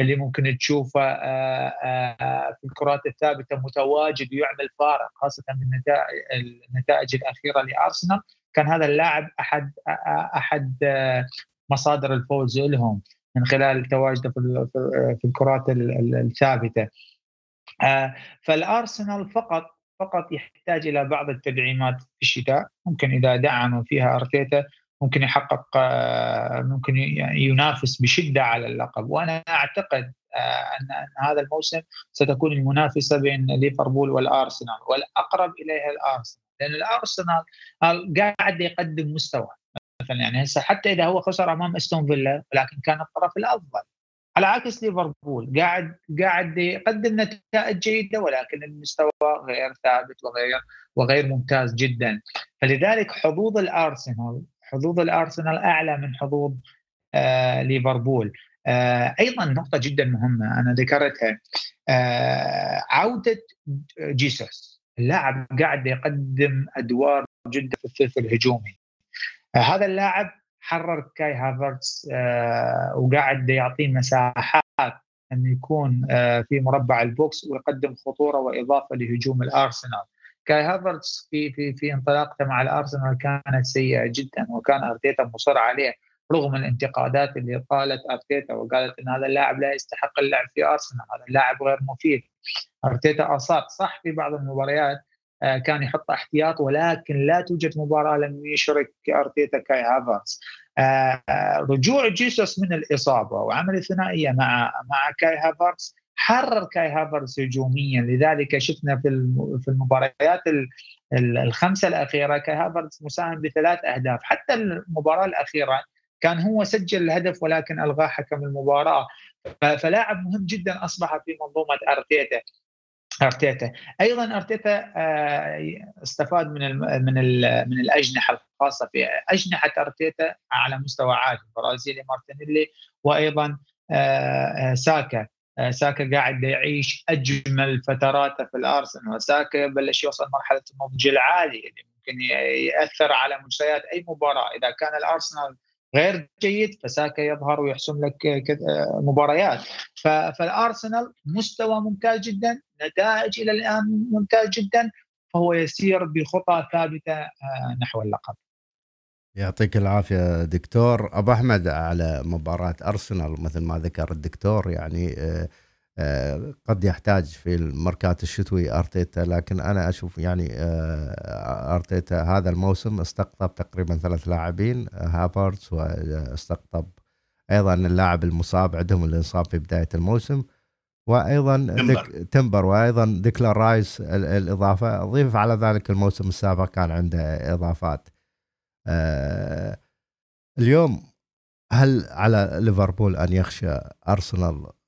اللي 0.00 0.16
ممكن 0.16 0.56
تشوفه 0.58 1.02
آه، 1.02 1.68
آه، 1.84 2.56
في 2.60 2.66
الكرات 2.66 3.00
الثابتة 3.06 3.56
متواجد 3.56 4.28
ويعمل 4.32 4.68
فارق 4.78 5.08
خاصة 5.14 5.42
بالنتائج 5.48 7.14
الأخيرة 7.14 7.62
لأرسنال. 7.62 8.20
كان 8.54 8.68
هذا 8.68 8.86
اللاعب 8.86 9.28
أحد 9.40 9.72
أحد 10.36 10.76
آه، 10.82 11.26
مصادر 11.70 12.14
الفوز 12.14 12.58
لهم 12.58 13.02
من 13.36 13.46
خلال 13.46 13.84
تواجده 13.84 14.30
في 14.30 15.24
الكرات 15.24 15.64
الثابتة. 15.68 16.88
فالأرسنال 18.42 19.30
فقط 19.30 19.81
فقط 20.04 20.32
يحتاج 20.32 20.86
إلى 20.86 21.04
بعض 21.04 21.30
التدعيمات 21.30 22.00
في 22.00 22.22
الشتاء. 22.22 22.66
ممكن 22.86 23.10
إذا 23.10 23.36
دعموا 23.36 23.82
فيها 23.86 24.16
أرتيتا 24.16 24.64
ممكن 25.02 25.22
يحقق 25.22 25.66
ممكن 26.62 26.96
ينافس 27.36 28.02
بشدة 28.02 28.42
على 28.42 28.66
اللقب. 28.66 29.10
وأنا 29.10 29.42
أعتقد 29.48 30.12
ان 30.80 30.88
هذا 31.18 31.40
الموسم 31.40 31.80
ستكون 32.12 32.52
المنافسة 32.52 33.20
بين 33.20 33.46
ليفربول 33.46 34.10
والأرسنال 34.10 34.78
والأقرب 34.90 35.52
إليها 35.60 35.90
الأرسنال. 35.90 36.42
لأن 36.60 36.74
الأرسنال 36.74 37.44
قاعد 38.16 38.60
يقدم 38.60 39.14
مستوى 39.14 39.48
مثلا 40.02 40.16
يعني 40.16 40.42
هسه 40.42 40.60
حتى 40.60 40.92
إذا 40.92 41.06
هو 41.06 41.20
خسر 41.20 41.52
أمام 41.52 41.76
أستون 41.76 42.06
فيلا 42.06 42.42
ولكن 42.54 42.76
كان 42.84 43.00
الطرف 43.00 43.36
الأفضل. 43.36 43.82
على 44.36 44.46
عكس 44.46 44.82
ليفربول 44.82 45.52
قاعد 45.56 45.96
قاعد 46.20 46.58
يقدم 46.58 47.20
نتائج 47.20 47.78
جيدة 47.78 48.20
ولكن 48.20 48.62
المستوى 48.62 49.10
غير 49.48 49.72
ثابت 49.82 50.24
وغير 50.24 50.60
وغير 50.96 51.26
ممتاز 51.26 51.74
جدا. 51.74 52.20
فلذلك 52.60 53.10
حظوظ 53.10 53.58
الأرسنال 53.58 54.42
حظوظ 54.62 55.00
الأرسنال 55.00 55.58
أعلى 55.58 55.96
من 55.96 56.16
حظوظ 56.16 56.54
آه 57.14 57.62
ليفربول. 57.62 58.32
آه 58.66 59.14
أيضا 59.20 59.44
نقطة 59.44 59.78
جدا 59.78 60.04
مهمة 60.04 60.60
أنا 60.60 60.74
ذكرتها. 60.78 61.40
آه 61.88 62.82
عودة 62.90 63.38
جيسوس 64.00 64.82
اللاعب 64.98 65.46
قاعد 65.60 65.86
يقدم 65.86 66.66
أدوار 66.76 67.24
جدا 67.48 67.76
في 67.76 67.84
الثلث 67.84 68.18
الهجومي. 68.18 68.78
آه 69.54 69.58
هذا 69.58 69.86
اللاعب 69.86 70.41
حرر 70.62 71.10
كاي 71.14 71.34
هافرتس 71.34 72.08
آه 72.12 72.96
وقاعد 72.96 73.48
يعطيه 73.50 73.88
مساحات 73.88 74.62
إنه 75.32 75.52
يكون 75.52 76.06
آه 76.10 76.40
في 76.48 76.60
مربع 76.60 77.02
ال 77.02 77.12
box 77.12 77.44
ويقدم 77.44 77.94
خطورة 78.06 78.38
وإضافة 78.38 78.96
لهجوم 78.96 79.42
الأرسنال. 79.42 80.02
كاي 80.44 80.62
هافرتس 80.62 81.28
في 81.30 81.52
في 81.52 81.72
في 81.72 81.94
انطلاقته 81.94 82.44
مع 82.44 82.62
الأرسنال 82.62 83.18
كانت 83.18 83.64
سيئة 83.64 84.06
جدا 84.06 84.46
وكان 84.50 84.84
أرتيتا 84.84 85.30
مصر 85.34 85.58
عليه 85.58 85.94
رغم 86.32 86.54
الانتقادات 86.54 87.36
اللي 87.36 87.64
قالت 87.70 88.00
أرتيتا 88.10 88.54
وقالت 88.54 88.98
إن 88.98 89.08
هذا 89.08 89.26
اللاعب 89.26 89.60
لا 89.60 89.72
يستحق 89.74 90.18
اللعب 90.18 90.46
في 90.54 90.64
أرسنال 90.64 91.06
هذا 91.14 91.24
اللاعب 91.28 91.62
غير 91.62 91.78
مفيد. 91.82 92.22
أرتيتا 92.84 93.36
أصاب 93.36 93.68
صح 93.68 94.00
في 94.02 94.12
بعض 94.12 94.34
المباريات 94.34 94.98
كان 95.66 95.82
يحط 95.82 96.10
احتياط 96.10 96.60
ولكن 96.60 97.26
لا 97.26 97.40
توجد 97.40 97.78
مباراة 97.78 98.16
لم 98.16 98.46
يشرك 98.46 98.92
أرتيتا 99.08 99.58
كاي 99.58 99.82
هافرتس. 99.82 100.40
رجوع 101.70 102.08
جيسوس 102.08 102.58
من 102.58 102.72
الإصابة 102.72 103.36
وعمل 103.36 103.76
الثنائية 103.76 104.30
مع 104.30 104.72
مع 104.90 105.10
كاي 105.18 105.36
هافرتس 105.36 105.94
حرر 106.16 106.64
كاي 106.64 106.88
هافرتس 106.88 107.40
هجوميا. 107.40 108.00
لذلك 108.00 108.58
شفنا 108.58 108.96
في 108.96 109.08
في 109.62 109.68
المباريات 109.68 110.42
الخمسة 111.18 111.88
الأخيرة 111.88 112.38
كاي 112.38 112.54
هافرتس 112.54 112.98
مساهم 113.02 113.40
بثلاث 113.40 113.84
أهداف. 113.84 114.20
حتى 114.22 114.54
المباراة 114.54 115.24
الأخيرة 115.24 115.82
كان 116.20 116.38
هو 116.38 116.64
سجل 116.64 117.02
الهدف 117.02 117.42
ولكن 117.42 117.80
ألغاه 117.80 118.06
حكم 118.06 118.44
المباراة. 118.44 119.06
فلاعب 119.78 120.16
مهم 120.16 120.46
جدا 120.46 120.84
أصبح 120.84 121.18
في 121.24 121.38
منظومة 121.40 121.78
أرتيتا. 121.96 122.40
أرتيتا. 123.22 123.72
أيضا 124.00 124.36
أرتيتا 124.36 124.92
استفاد 126.02 126.46
من 126.46 126.62
ال 126.62 127.04
من 127.04 127.18
ال 127.18 127.64
من 127.68 127.80
الأجنحة 127.80 128.46
الخاصة 128.54 128.88
في 128.92 129.08
أجنحة 129.28 129.72
أرتيتا 129.78 130.34
على 130.52 130.78
مستوى 130.78 131.14
عالي 131.14 131.38
البرازيلي 131.48 132.04
مارتينيلي 132.08 132.66
وأيضا 133.04 133.58
ساكا. 134.74 135.26
ساكا 135.70 136.10
قاعد 136.12 136.42
يعيش 136.42 137.04
أجمل 137.08 137.82
فتراته 137.82 138.44
في 138.44 138.56
الأرسنال 138.56 139.14
وساكا 139.14 139.66
بلش 139.66 140.04
يوصل 140.04 140.28
مرحلة 140.32 140.62
النضج 140.72 141.08
العالي 141.08 141.58
اللي 141.58 141.82
ممكن 141.96 142.20
يأثر 142.20 143.12
على 143.12 143.38
مجريات 143.38 143.82
أي 143.84 144.04
مباراة. 144.08 144.48
إذا 144.50 144.70
كان 144.70 144.96
الأرسنال 144.98 145.56
غير 145.94 146.30
جيد 146.42 146.78
فساكا 146.82 147.20
يظهر 147.20 147.60
ويحسم 147.60 148.04
لك 148.04 148.58
مباريات. 149.02 149.60
فالأرسنال 150.38 151.12
مستوى 151.26 151.80
ممتاز 151.80 152.20
جدا 152.20 152.60
نتائج 152.86 153.40
إلى 153.40 153.52
الآن 153.52 154.08
ممتاز 154.10 154.48
جدا 154.48 154.90
فهو 155.34 155.52
يسير 155.52 156.04
بخطى 156.04 156.66
ثابتة 156.72 157.20
نحو 157.82 158.02
اللقب. 158.02 158.34
يعطيك 159.34 159.76
العافية 159.76 160.44
دكتور. 160.44 161.18
أبو 161.18 161.32
أحمد 161.32 161.68
على 161.68 162.22
مباراة 162.24 162.76
أرسنال 162.86 163.42
مثل 163.42 163.60
ما 163.60 163.78
ذكر 163.78 164.10
الدكتور 164.10 164.70
يعني 164.70 165.16
قد 166.68 166.84
يحتاج 166.84 167.24
في 167.24 167.54
الماركات 167.54 168.22
الشتوي 168.22 168.72
أرتيتا 168.72 169.20
لكن 169.20 169.60
أنا 169.60 169.88
أشوف 169.88 170.18
يعني 170.18 170.48
أرتيتا 171.74 172.22
هذا 172.22 172.50
الموسم 172.50 173.00
استقطب 173.00 173.54
تقريبا 173.54 173.96
ثلاث 173.96 174.28
لاعبين 174.28 174.86
هافرتس 174.92 175.72
واستقطب 175.72 176.86
أيضا 177.50 177.74
اللاعب 177.74 178.24
المصاب 178.24 178.76
عندهم 178.76 179.04
اللي 179.04 179.16
انصاب 179.16 179.46
في 179.46 179.58
بداية 179.58 179.88
الموسم 179.94 180.42
وأيضا 181.08 181.56
تيمبر 181.86 182.64
وأيضا 182.64 183.18
ديكلان 183.22 183.56
رايس 183.56 184.00
الإضافة. 184.00 185.02
اضيف 185.02 185.36
على 185.36 185.54
ذلك 185.54 185.90
الموسم 185.90 186.28
السابق 186.28 186.64
كان 186.70 186.90
عنده 186.90 187.52
إضافات. 187.54 188.08
آه 188.86 189.78
اليوم 190.58 191.02
هل 191.72 192.06
على 192.10 192.58
ليفربول 192.60 193.16
أن 193.16 193.32
يخشى 193.32 193.78
أرسنال 194.08 194.66
آه 194.66 194.81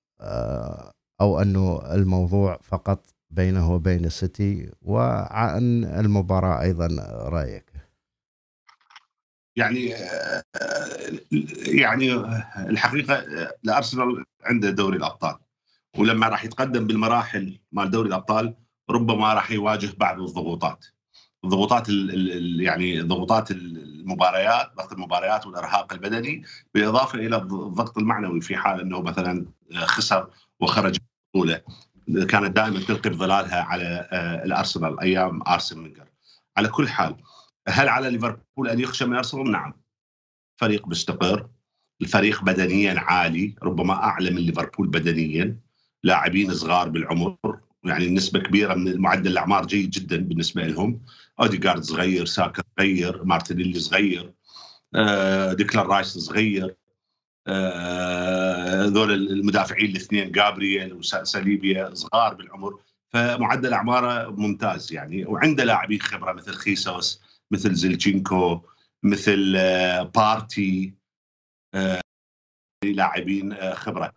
أو 1.21 1.43
أنه 1.43 1.95
الموضوع 1.95 2.59
فقط 2.63 3.15
بينه 3.31 3.73
وبين 3.73 4.05
السيتي 4.05 4.71
وعن 4.83 5.85
المباراة 5.85 6.63
أيضا 6.63 6.89
رأيك؟ 7.29 7.75
يعني 9.57 9.95
يعني 11.67 12.15
الحقيقة 12.69 13.15
الأرسنال 13.65 14.25
عنده 14.45 14.71
دوري 14.71 14.97
الأبطال 14.97 15.37
ولما 15.99 16.29
راح 16.29 16.45
يتقدم 16.45 16.87
بالمراحل 16.87 17.59
مال 17.73 17.91
دوري 17.91 18.09
الأبطال 18.09 18.55
ربما 18.91 19.35
راح 19.35 19.51
يواجه 19.51 19.91
بعض 19.97 20.21
الضغوطات 20.21 20.87
ضغوطات 21.47 21.89
يعني 22.59 23.01
ضغوطات 23.01 23.51
المباريات 24.05 24.73
ضغط 24.77 24.93
المباريات 24.93 25.47
والإرهاق 25.47 25.93
البدني 25.93 26.43
بالإضافة 26.75 27.19
إلى 27.19 27.37
الضغط 27.37 27.99
المعنوي 27.99 28.41
في 28.41 28.57
حال 28.57 28.81
إنه 28.81 29.03
مثلا 29.03 29.47
خسر 29.75 30.31
وخرج 30.61 30.97
البطوله 31.35 31.61
كانت 32.29 32.57
دائما 32.57 32.81
تلقي 32.81 33.11
بظلالها 33.11 33.63
على 33.63 34.09
الأرسنال 34.45 35.01
أيام 35.01 35.43
آرسن 35.43 35.83
فينجر 35.83 36.07
على 36.57 36.69
كل 36.69 36.89
حال 36.89 37.17
هل 37.69 37.89
على 37.89 38.11
ليفربول 38.11 38.69
أن 38.69 38.81
يخشى 38.81 39.05
من 39.05 39.17
أرسنال؟ 39.17 39.51
نعم. 39.51 39.75
فريق 40.57 40.89
مستقر 40.89 41.49
الفريق 42.03 42.43
بدنيا 42.43 43.01
عالي 43.01 43.55
ربما 43.63 43.95
أعلى 43.95 44.31
من 44.31 44.37
ليفربول 44.37 44.89
بدنيا 44.89 45.57
لاعبين 46.03 46.55
صغار 46.55 46.89
بالعمر 46.89 47.37
يعني 47.85 48.09
نسبة 48.09 48.41
كبيرة 48.41 48.75
من 48.75 48.99
معدل 48.99 49.31
الأعمار 49.31 49.67
جيد 49.67 49.91
جدا 49.91 50.17
بالنسبة 50.17 50.63
لهم. 50.63 51.01
اوديجارد 51.41 51.83
صغير 51.83 52.25
ساكا 52.27 52.63
صغير 52.79 53.25
مارتينيلي 53.25 53.81
صغير 53.81 54.33
ديكلان 55.53 55.87
رايس 55.87 56.19
صغير 56.19 56.77
هذول 58.85 59.13
المدافعين 59.13 59.91
الاثنين 59.91 60.33
جابرييل 60.33 60.93
وساليبا 60.93 61.95
صغار 61.95 62.35
بالعمر. 62.35 62.81
فمعدل 63.09 63.73
أعماره 63.73 64.31
ممتاز 64.31 64.93
يعني 64.93 65.25
وعنده 65.25 65.65
لاعبين 65.65 66.01
خبرة 66.01 66.33
مثل 66.33 66.53
خيسوس 66.53 67.23
مثل 67.51 67.75
زينتشينكو 67.75 68.61
مثل 69.03 69.53
بارتي 70.15 70.95
لاعبين 72.85 73.75
خبرة. 73.75 74.13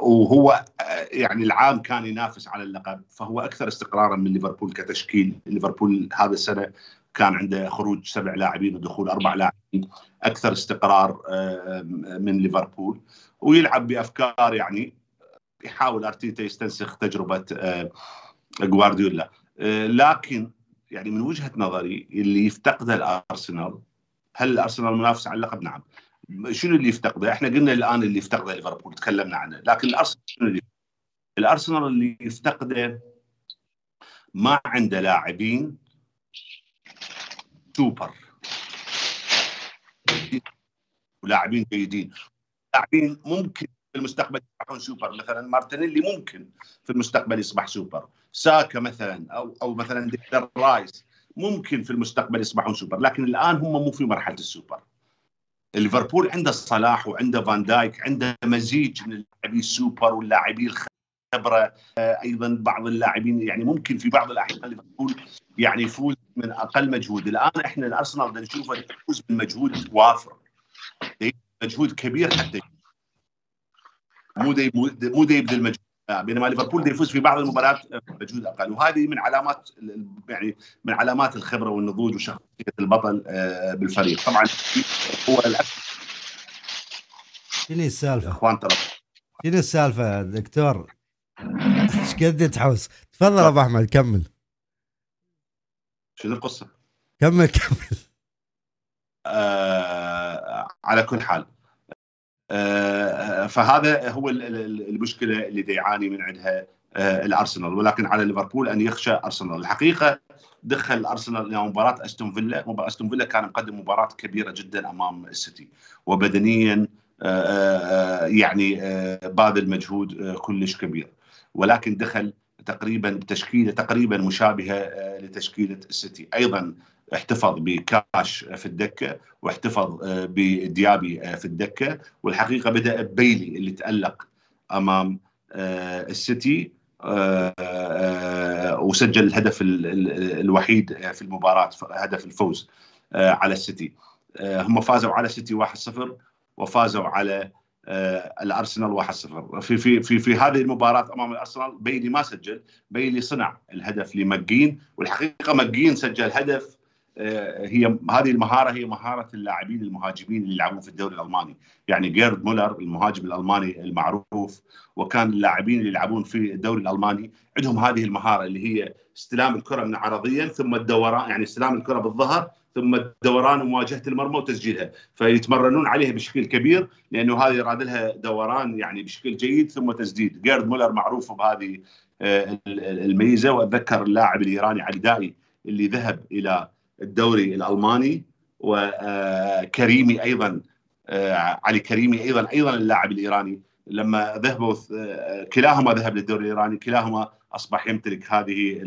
وهو 0.00 0.64
يعني 1.12 1.44
العام 1.44 1.82
كان 1.82 2.06
ينافس 2.06 2.48
على 2.48 2.62
اللقب 2.62 3.02
فهو 3.10 3.40
أكثر 3.40 3.68
استقرارا 3.68 4.16
من 4.16 4.32
ليفربول 4.32 4.72
كتشكيل. 4.72 5.38
ليفربول 5.46 6.08
هذا 6.14 6.32
السنة 6.32 6.72
كان 7.14 7.34
عنده 7.34 7.68
خروج 7.68 8.06
سبع 8.06 8.34
لاعبين 8.34 8.76
ودخول 8.76 9.08
أربع 9.08 9.34
لاعبين 9.34 9.88
أكثر 10.22 10.52
استقرار 10.52 11.22
من 12.20 12.38
ليفربول. 12.38 13.00
ويلعب 13.40 13.86
بأفكار 13.86 14.54
يعني 14.54 14.94
يحاول 15.64 16.04
أرتيتا 16.04 16.42
يستنسخ 16.42 16.96
تجربة 16.96 17.44
جوارديولا. 18.60 19.30
لكن 19.88 20.50
يعني 20.90 21.10
من 21.10 21.20
وجهة 21.20 21.50
نظري 21.56 22.08
اللي 22.12 22.46
يفتقده 22.46 22.94
الأرسنال 22.94 23.78
هل 24.34 24.50
الأرسنال 24.50 24.96
منافس 24.96 25.26
على 25.26 25.36
اللقب؟ 25.36 25.62
نعم. 25.62 25.82
شنو 26.50 26.76
اللي 26.76 26.88
يفتقده؟ 26.88 27.32
إحنا 27.32 27.48
قلنا 27.48 27.72
الآن 27.72 28.02
اللي 28.02 28.18
يفتقده 28.18 28.54
ليفربول 28.54 28.94
تكلمنا 28.94 29.36
عنه، 29.36 29.62
لكن 29.66 29.88
الأرسنال 29.88 30.22
شنو 30.26 30.48
اللي 30.48 30.60
الأرسنال 31.38 31.86
اللي 31.86 32.16
يفتقده 32.20 33.00
ما 34.34 34.60
عنده 34.64 35.00
لاعبين 35.00 35.78
سوبر. 37.76 38.14
ولاعبين 41.22 41.66
جيدين. 41.72 42.10
لاعبين 42.74 43.20
ممكن 43.24 43.66
في 43.66 43.98
المستقبل 43.98 44.40
يصبحون 44.60 44.78
سوبر. 44.78 45.16
مثلا 45.16 45.48
مارتينيلي 45.48 46.16
ممكن 46.16 46.50
في 46.84 46.92
المستقبل 46.92 47.38
يصبح 47.38 47.66
سوبر. 47.66 48.08
ساكا 48.32 48.80
مثلا 48.80 49.26
أو 49.30 49.56
أو 49.62 49.74
مثلا 49.74 50.10
ديكلان 50.10 50.50
رايس 50.56 51.06
ممكن 51.36 51.82
في 51.82 51.90
المستقبل 51.90 52.40
يصبحون 52.40 52.74
سوبر. 52.74 52.98
لكن 52.98 53.24
الآن 53.24 53.56
هم 53.56 53.72
مو 53.72 53.90
في 53.90 54.04
مرحلة 54.04 54.34
السوبر. 54.34 54.82
ليفربول 55.76 56.30
عنده 56.30 56.50
صلاح 56.50 57.08
وعنده 57.08 57.42
فان 57.42 57.62
دايك 57.62 58.00
عنده 58.06 58.36
مزيج 58.44 59.02
من 59.02 59.12
اللاعبين 59.12 59.60
السوبر 59.60 60.14
واللاعبين 60.14 60.68
الخبرة. 61.34 61.74
آه، 61.98 62.18
أيضا 62.24 62.56
بعض 62.60 62.86
اللاعبين 62.86 63.42
يعني 63.42 63.64
ممكن 63.64 63.98
في 63.98 64.08
بعض 64.08 64.30
الأحيان 64.30 64.60
ليفربول 64.64 65.14
يعني 65.58 65.82
يفوز 65.82 66.14
من 66.36 66.52
أقل 66.52 66.90
مجهود. 66.90 67.26
الآن 67.26 67.50
إحنا 67.64 67.86
الأرسنال 67.86 68.28
بدنا 68.28 68.40
نشوفه 68.40 68.74
يفوز 68.74 69.20
بمجهود 69.28 69.88
وافر. 69.92 70.36
مجهود 71.62 71.92
كبير 71.92 72.36
حتى. 72.36 72.60
مو 74.36 74.52
دي 74.52 74.70
مو 75.02 75.24
دي 75.24 75.38
يبذل 75.38 75.62
مجهود 75.62 75.85
بينما 76.10 76.46
ليفربول 76.46 76.88
يفوز 76.88 77.10
في 77.10 77.20
بعض 77.20 77.38
المباريات 77.38 77.80
مجهود 78.20 78.46
أقل 78.46 78.72
وهذه 78.72 79.06
من 79.06 79.18
علامات 79.18 79.70
يعني 80.28 80.56
من 80.84 80.94
علامات 80.94 81.36
الخبرة 81.36 81.70
والنضوج 81.70 82.14
وشخصية 82.14 82.40
البطل 82.80 83.24
آه، 83.26 83.74
بالفريق 83.74 84.26
طبعا 84.26 84.44
هو 85.28 85.42
شنو 87.50 87.82
السالفة؟ 87.84 88.30
إخوان 88.30 88.58
ترى 88.58 88.76
شنو 89.44 89.58
السالفة 89.58 90.22
دكتور؟ 90.22 90.94
إيش 91.40 92.14
قد 92.14 92.50
تحوس؟ 92.50 92.88
تفضل 93.12 93.44
أبو 93.44 93.60
أحمد 93.60 93.90
كمل 93.90 94.28
شنو 96.14 96.34
القصة؟ 96.34 96.68
كمل 97.20 97.46
كمل 97.46 97.98
آه 99.26 100.68
على 100.84 101.02
كل 101.02 101.20
حال 101.20 101.40
آه 101.40 101.46
فهذا 103.48 104.10
هو 104.10 104.28
المشكلة 104.28 105.48
اللي 105.48 105.74
يعاني 105.74 106.08
من 106.08 106.22
عندها 106.22 106.66
آه 106.96 107.24
الأرسنال. 107.24 107.74
ولكن 107.74 108.06
على 108.06 108.24
ليفربول 108.24 108.68
أن 108.68 108.80
يخشى 108.80 109.12
أرسنال. 109.24 109.60
الحقيقة 109.60 110.20
دخل 110.62 110.94
الارسنال 110.94 111.46
إلى 111.46 111.62
مباراة 111.62 112.04
أستون 112.04 112.32
فيلا. 112.32 112.64
أستون 112.68 113.08
فيلا 113.08 113.24
كان 113.24 113.44
مقدم 113.44 113.78
مباراة 113.80 114.08
كبيرة 114.18 114.50
جدا 114.56 114.90
أمام 114.90 115.26
السيتي. 115.26 115.68
وبدنيا 116.06 116.86
آه، 117.22 117.26
آه، 117.26 118.26
يعني 118.26 118.82
آه، 118.82 119.28
باذل 119.28 119.70
مجهود 119.70 120.34
كلش 120.34 120.76
كبير. 120.76 121.12
ولكن 121.54 121.96
دخل 121.96 122.32
تقريبا 122.66 123.10
بتشكيلة 123.10 123.72
تقريبا 123.72 124.16
مشابهة 124.16 124.90
لتشكيلة 125.18 125.80
السيتي. 125.90 126.28
أيضا 126.34 126.74
احتفظ 127.14 127.54
بكاش 127.58 128.44
في 128.44 128.66
الدكة 128.66 129.16
واحتفظ 129.42 129.98
بديابي 130.04 131.36
في 131.36 131.44
الدكة. 131.44 131.98
والحقيقة 132.22 132.70
بدأ 132.70 133.02
بيلي 133.02 133.58
اللي 133.58 133.70
تألق 133.70 134.28
أمام 134.72 135.20
السيتي 135.54 136.72
وسجل 138.78 139.24
الهدف 139.24 139.58
الوحيد 139.62 141.12
في 141.12 141.22
المباراة 141.22 141.70
هدف 141.90 142.24
الفوز 142.24 142.68
على 143.12 143.52
السيتي. 143.52 143.92
هم 144.40 144.80
فازوا 144.80 145.12
على 145.12 145.26
السيتي 145.26 145.54
1-0 145.54 146.10
وفازوا 146.56 147.04
على 147.04 147.50
آه، 147.88 148.34
الأرسنال 148.42 149.04
1-0 149.04 149.60
في 149.60 149.76
في 149.76 150.02
في 150.02 150.18
في 150.18 150.34
هذه 150.34 150.60
المباراة 150.60 151.12
أمام 151.14 151.32
الأرسنال 151.32 151.78
بيلي 151.80 152.08
ما 152.08 152.22
سجل 152.22 152.62
بيلي 152.90 153.20
صنع 153.20 153.58
الهدف 153.72 154.16
لمجين 154.16 154.80
والحقيقة 154.96 155.52
مجين 155.52 155.96
سجل 155.96 156.30
هدف 156.32 156.62
آه، 156.64 156.76
هي 157.18 157.98
هذه 158.10 158.30
المهارة 158.30 158.70
هي 158.70 158.84
مهارة 158.84 159.28
اللاعبين 159.34 159.82
المهاجمين 159.82 160.42
اللي 160.42 160.54
يلعبون 160.54 160.80
في 160.80 160.88
الدوري 160.88 161.14
الألماني. 161.14 161.56
يعني 161.88 162.08
جيرد 162.08 162.44
مولر 162.44 162.78
المهاجم 162.78 163.26
الألماني 163.26 163.80
المعروف 163.80 164.60
وكان 164.96 165.28
اللاعبين 165.28 165.78
اللي 165.78 165.90
يلعبون 165.90 166.22
في 166.24 166.52
الدوري 166.52 166.82
الألماني 166.82 167.30
عندهم 167.56 167.78
هذه 167.78 168.04
المهارة 168.04 168.44
اللي 168.44 168.66
هي 168.66 168.94
استلام 169.16 169.54
الكرة 169.54 169.84
من 169.84 169.94
عرضيا 169.94 170.46
ثم 170.46 170.74
الدوران 170.74 171.30
يعني 171.30 171.42
استلام 171.42 171.74
الكرة 171.74 171.98
بالظهر 171.98 172.50
ثم 172.74 172.94
الدوران 172.94 173.60
ومواجهة 173.60 174.02
المرمى 174.06 174.36
وتسجيلها. 174.38 174.90
فيتمرنون 175.14 175.86
عليها 175.86 176.12
بشكل 176.12 176.44
كبير 176.44 176.88
لأنه 177.10 177.42
هذه 177.42 177.54
يراد 177.54 177.82
لها 177.82 178.16
دوران 178.16 178.78
يعني 178.78 179.02
بشكل 179.02 179.36
جيد 179.36 179.70
ثم 179.70 179.92
تسديد. 179.92 180.42
جيرد 180.42 180.68
مولر 180.68 180.92
معروف 180.92 181.32
بهذه 181.32 181.78
آه، 182.22 182.58
الميزة 182.66 183.52
وأتذكر 183.52 184.02
اللاعب 184.02 184.42
الإيراني 184.42 184.82
علي 184.82 184.98
دائي 184.98 185.34
اللي 185.66 185.86
ذهب 185.86 186.20
إلى 186.32 186.68
الدوري 187.02 187.54
الألماني 187.54 188.24
وكريمي 188.60 190.22
أيضا 190.22 190.60
آه، 191.08 191.60
علي 191.64 191.80
كريمي 191.80 192.22
أيضا 192.22 192.48
أيضا 192.52 192.74
اللاعب 192.74 193.12
الإيراني. 193.12 193.60
لما 193.86 194.34
ذهبوا 194.36 194.74
آه، 194.94 195.44
كلاهما 195.52 195.92
ذهب 195.92 196.16
للدوري 196.16 196.42
الإيراني 196.44 196.76
كلاهما 196.76 197.28
أصبح 197.52 197.88
يمتلك 197.88 198.32
هذه 198.32 198.78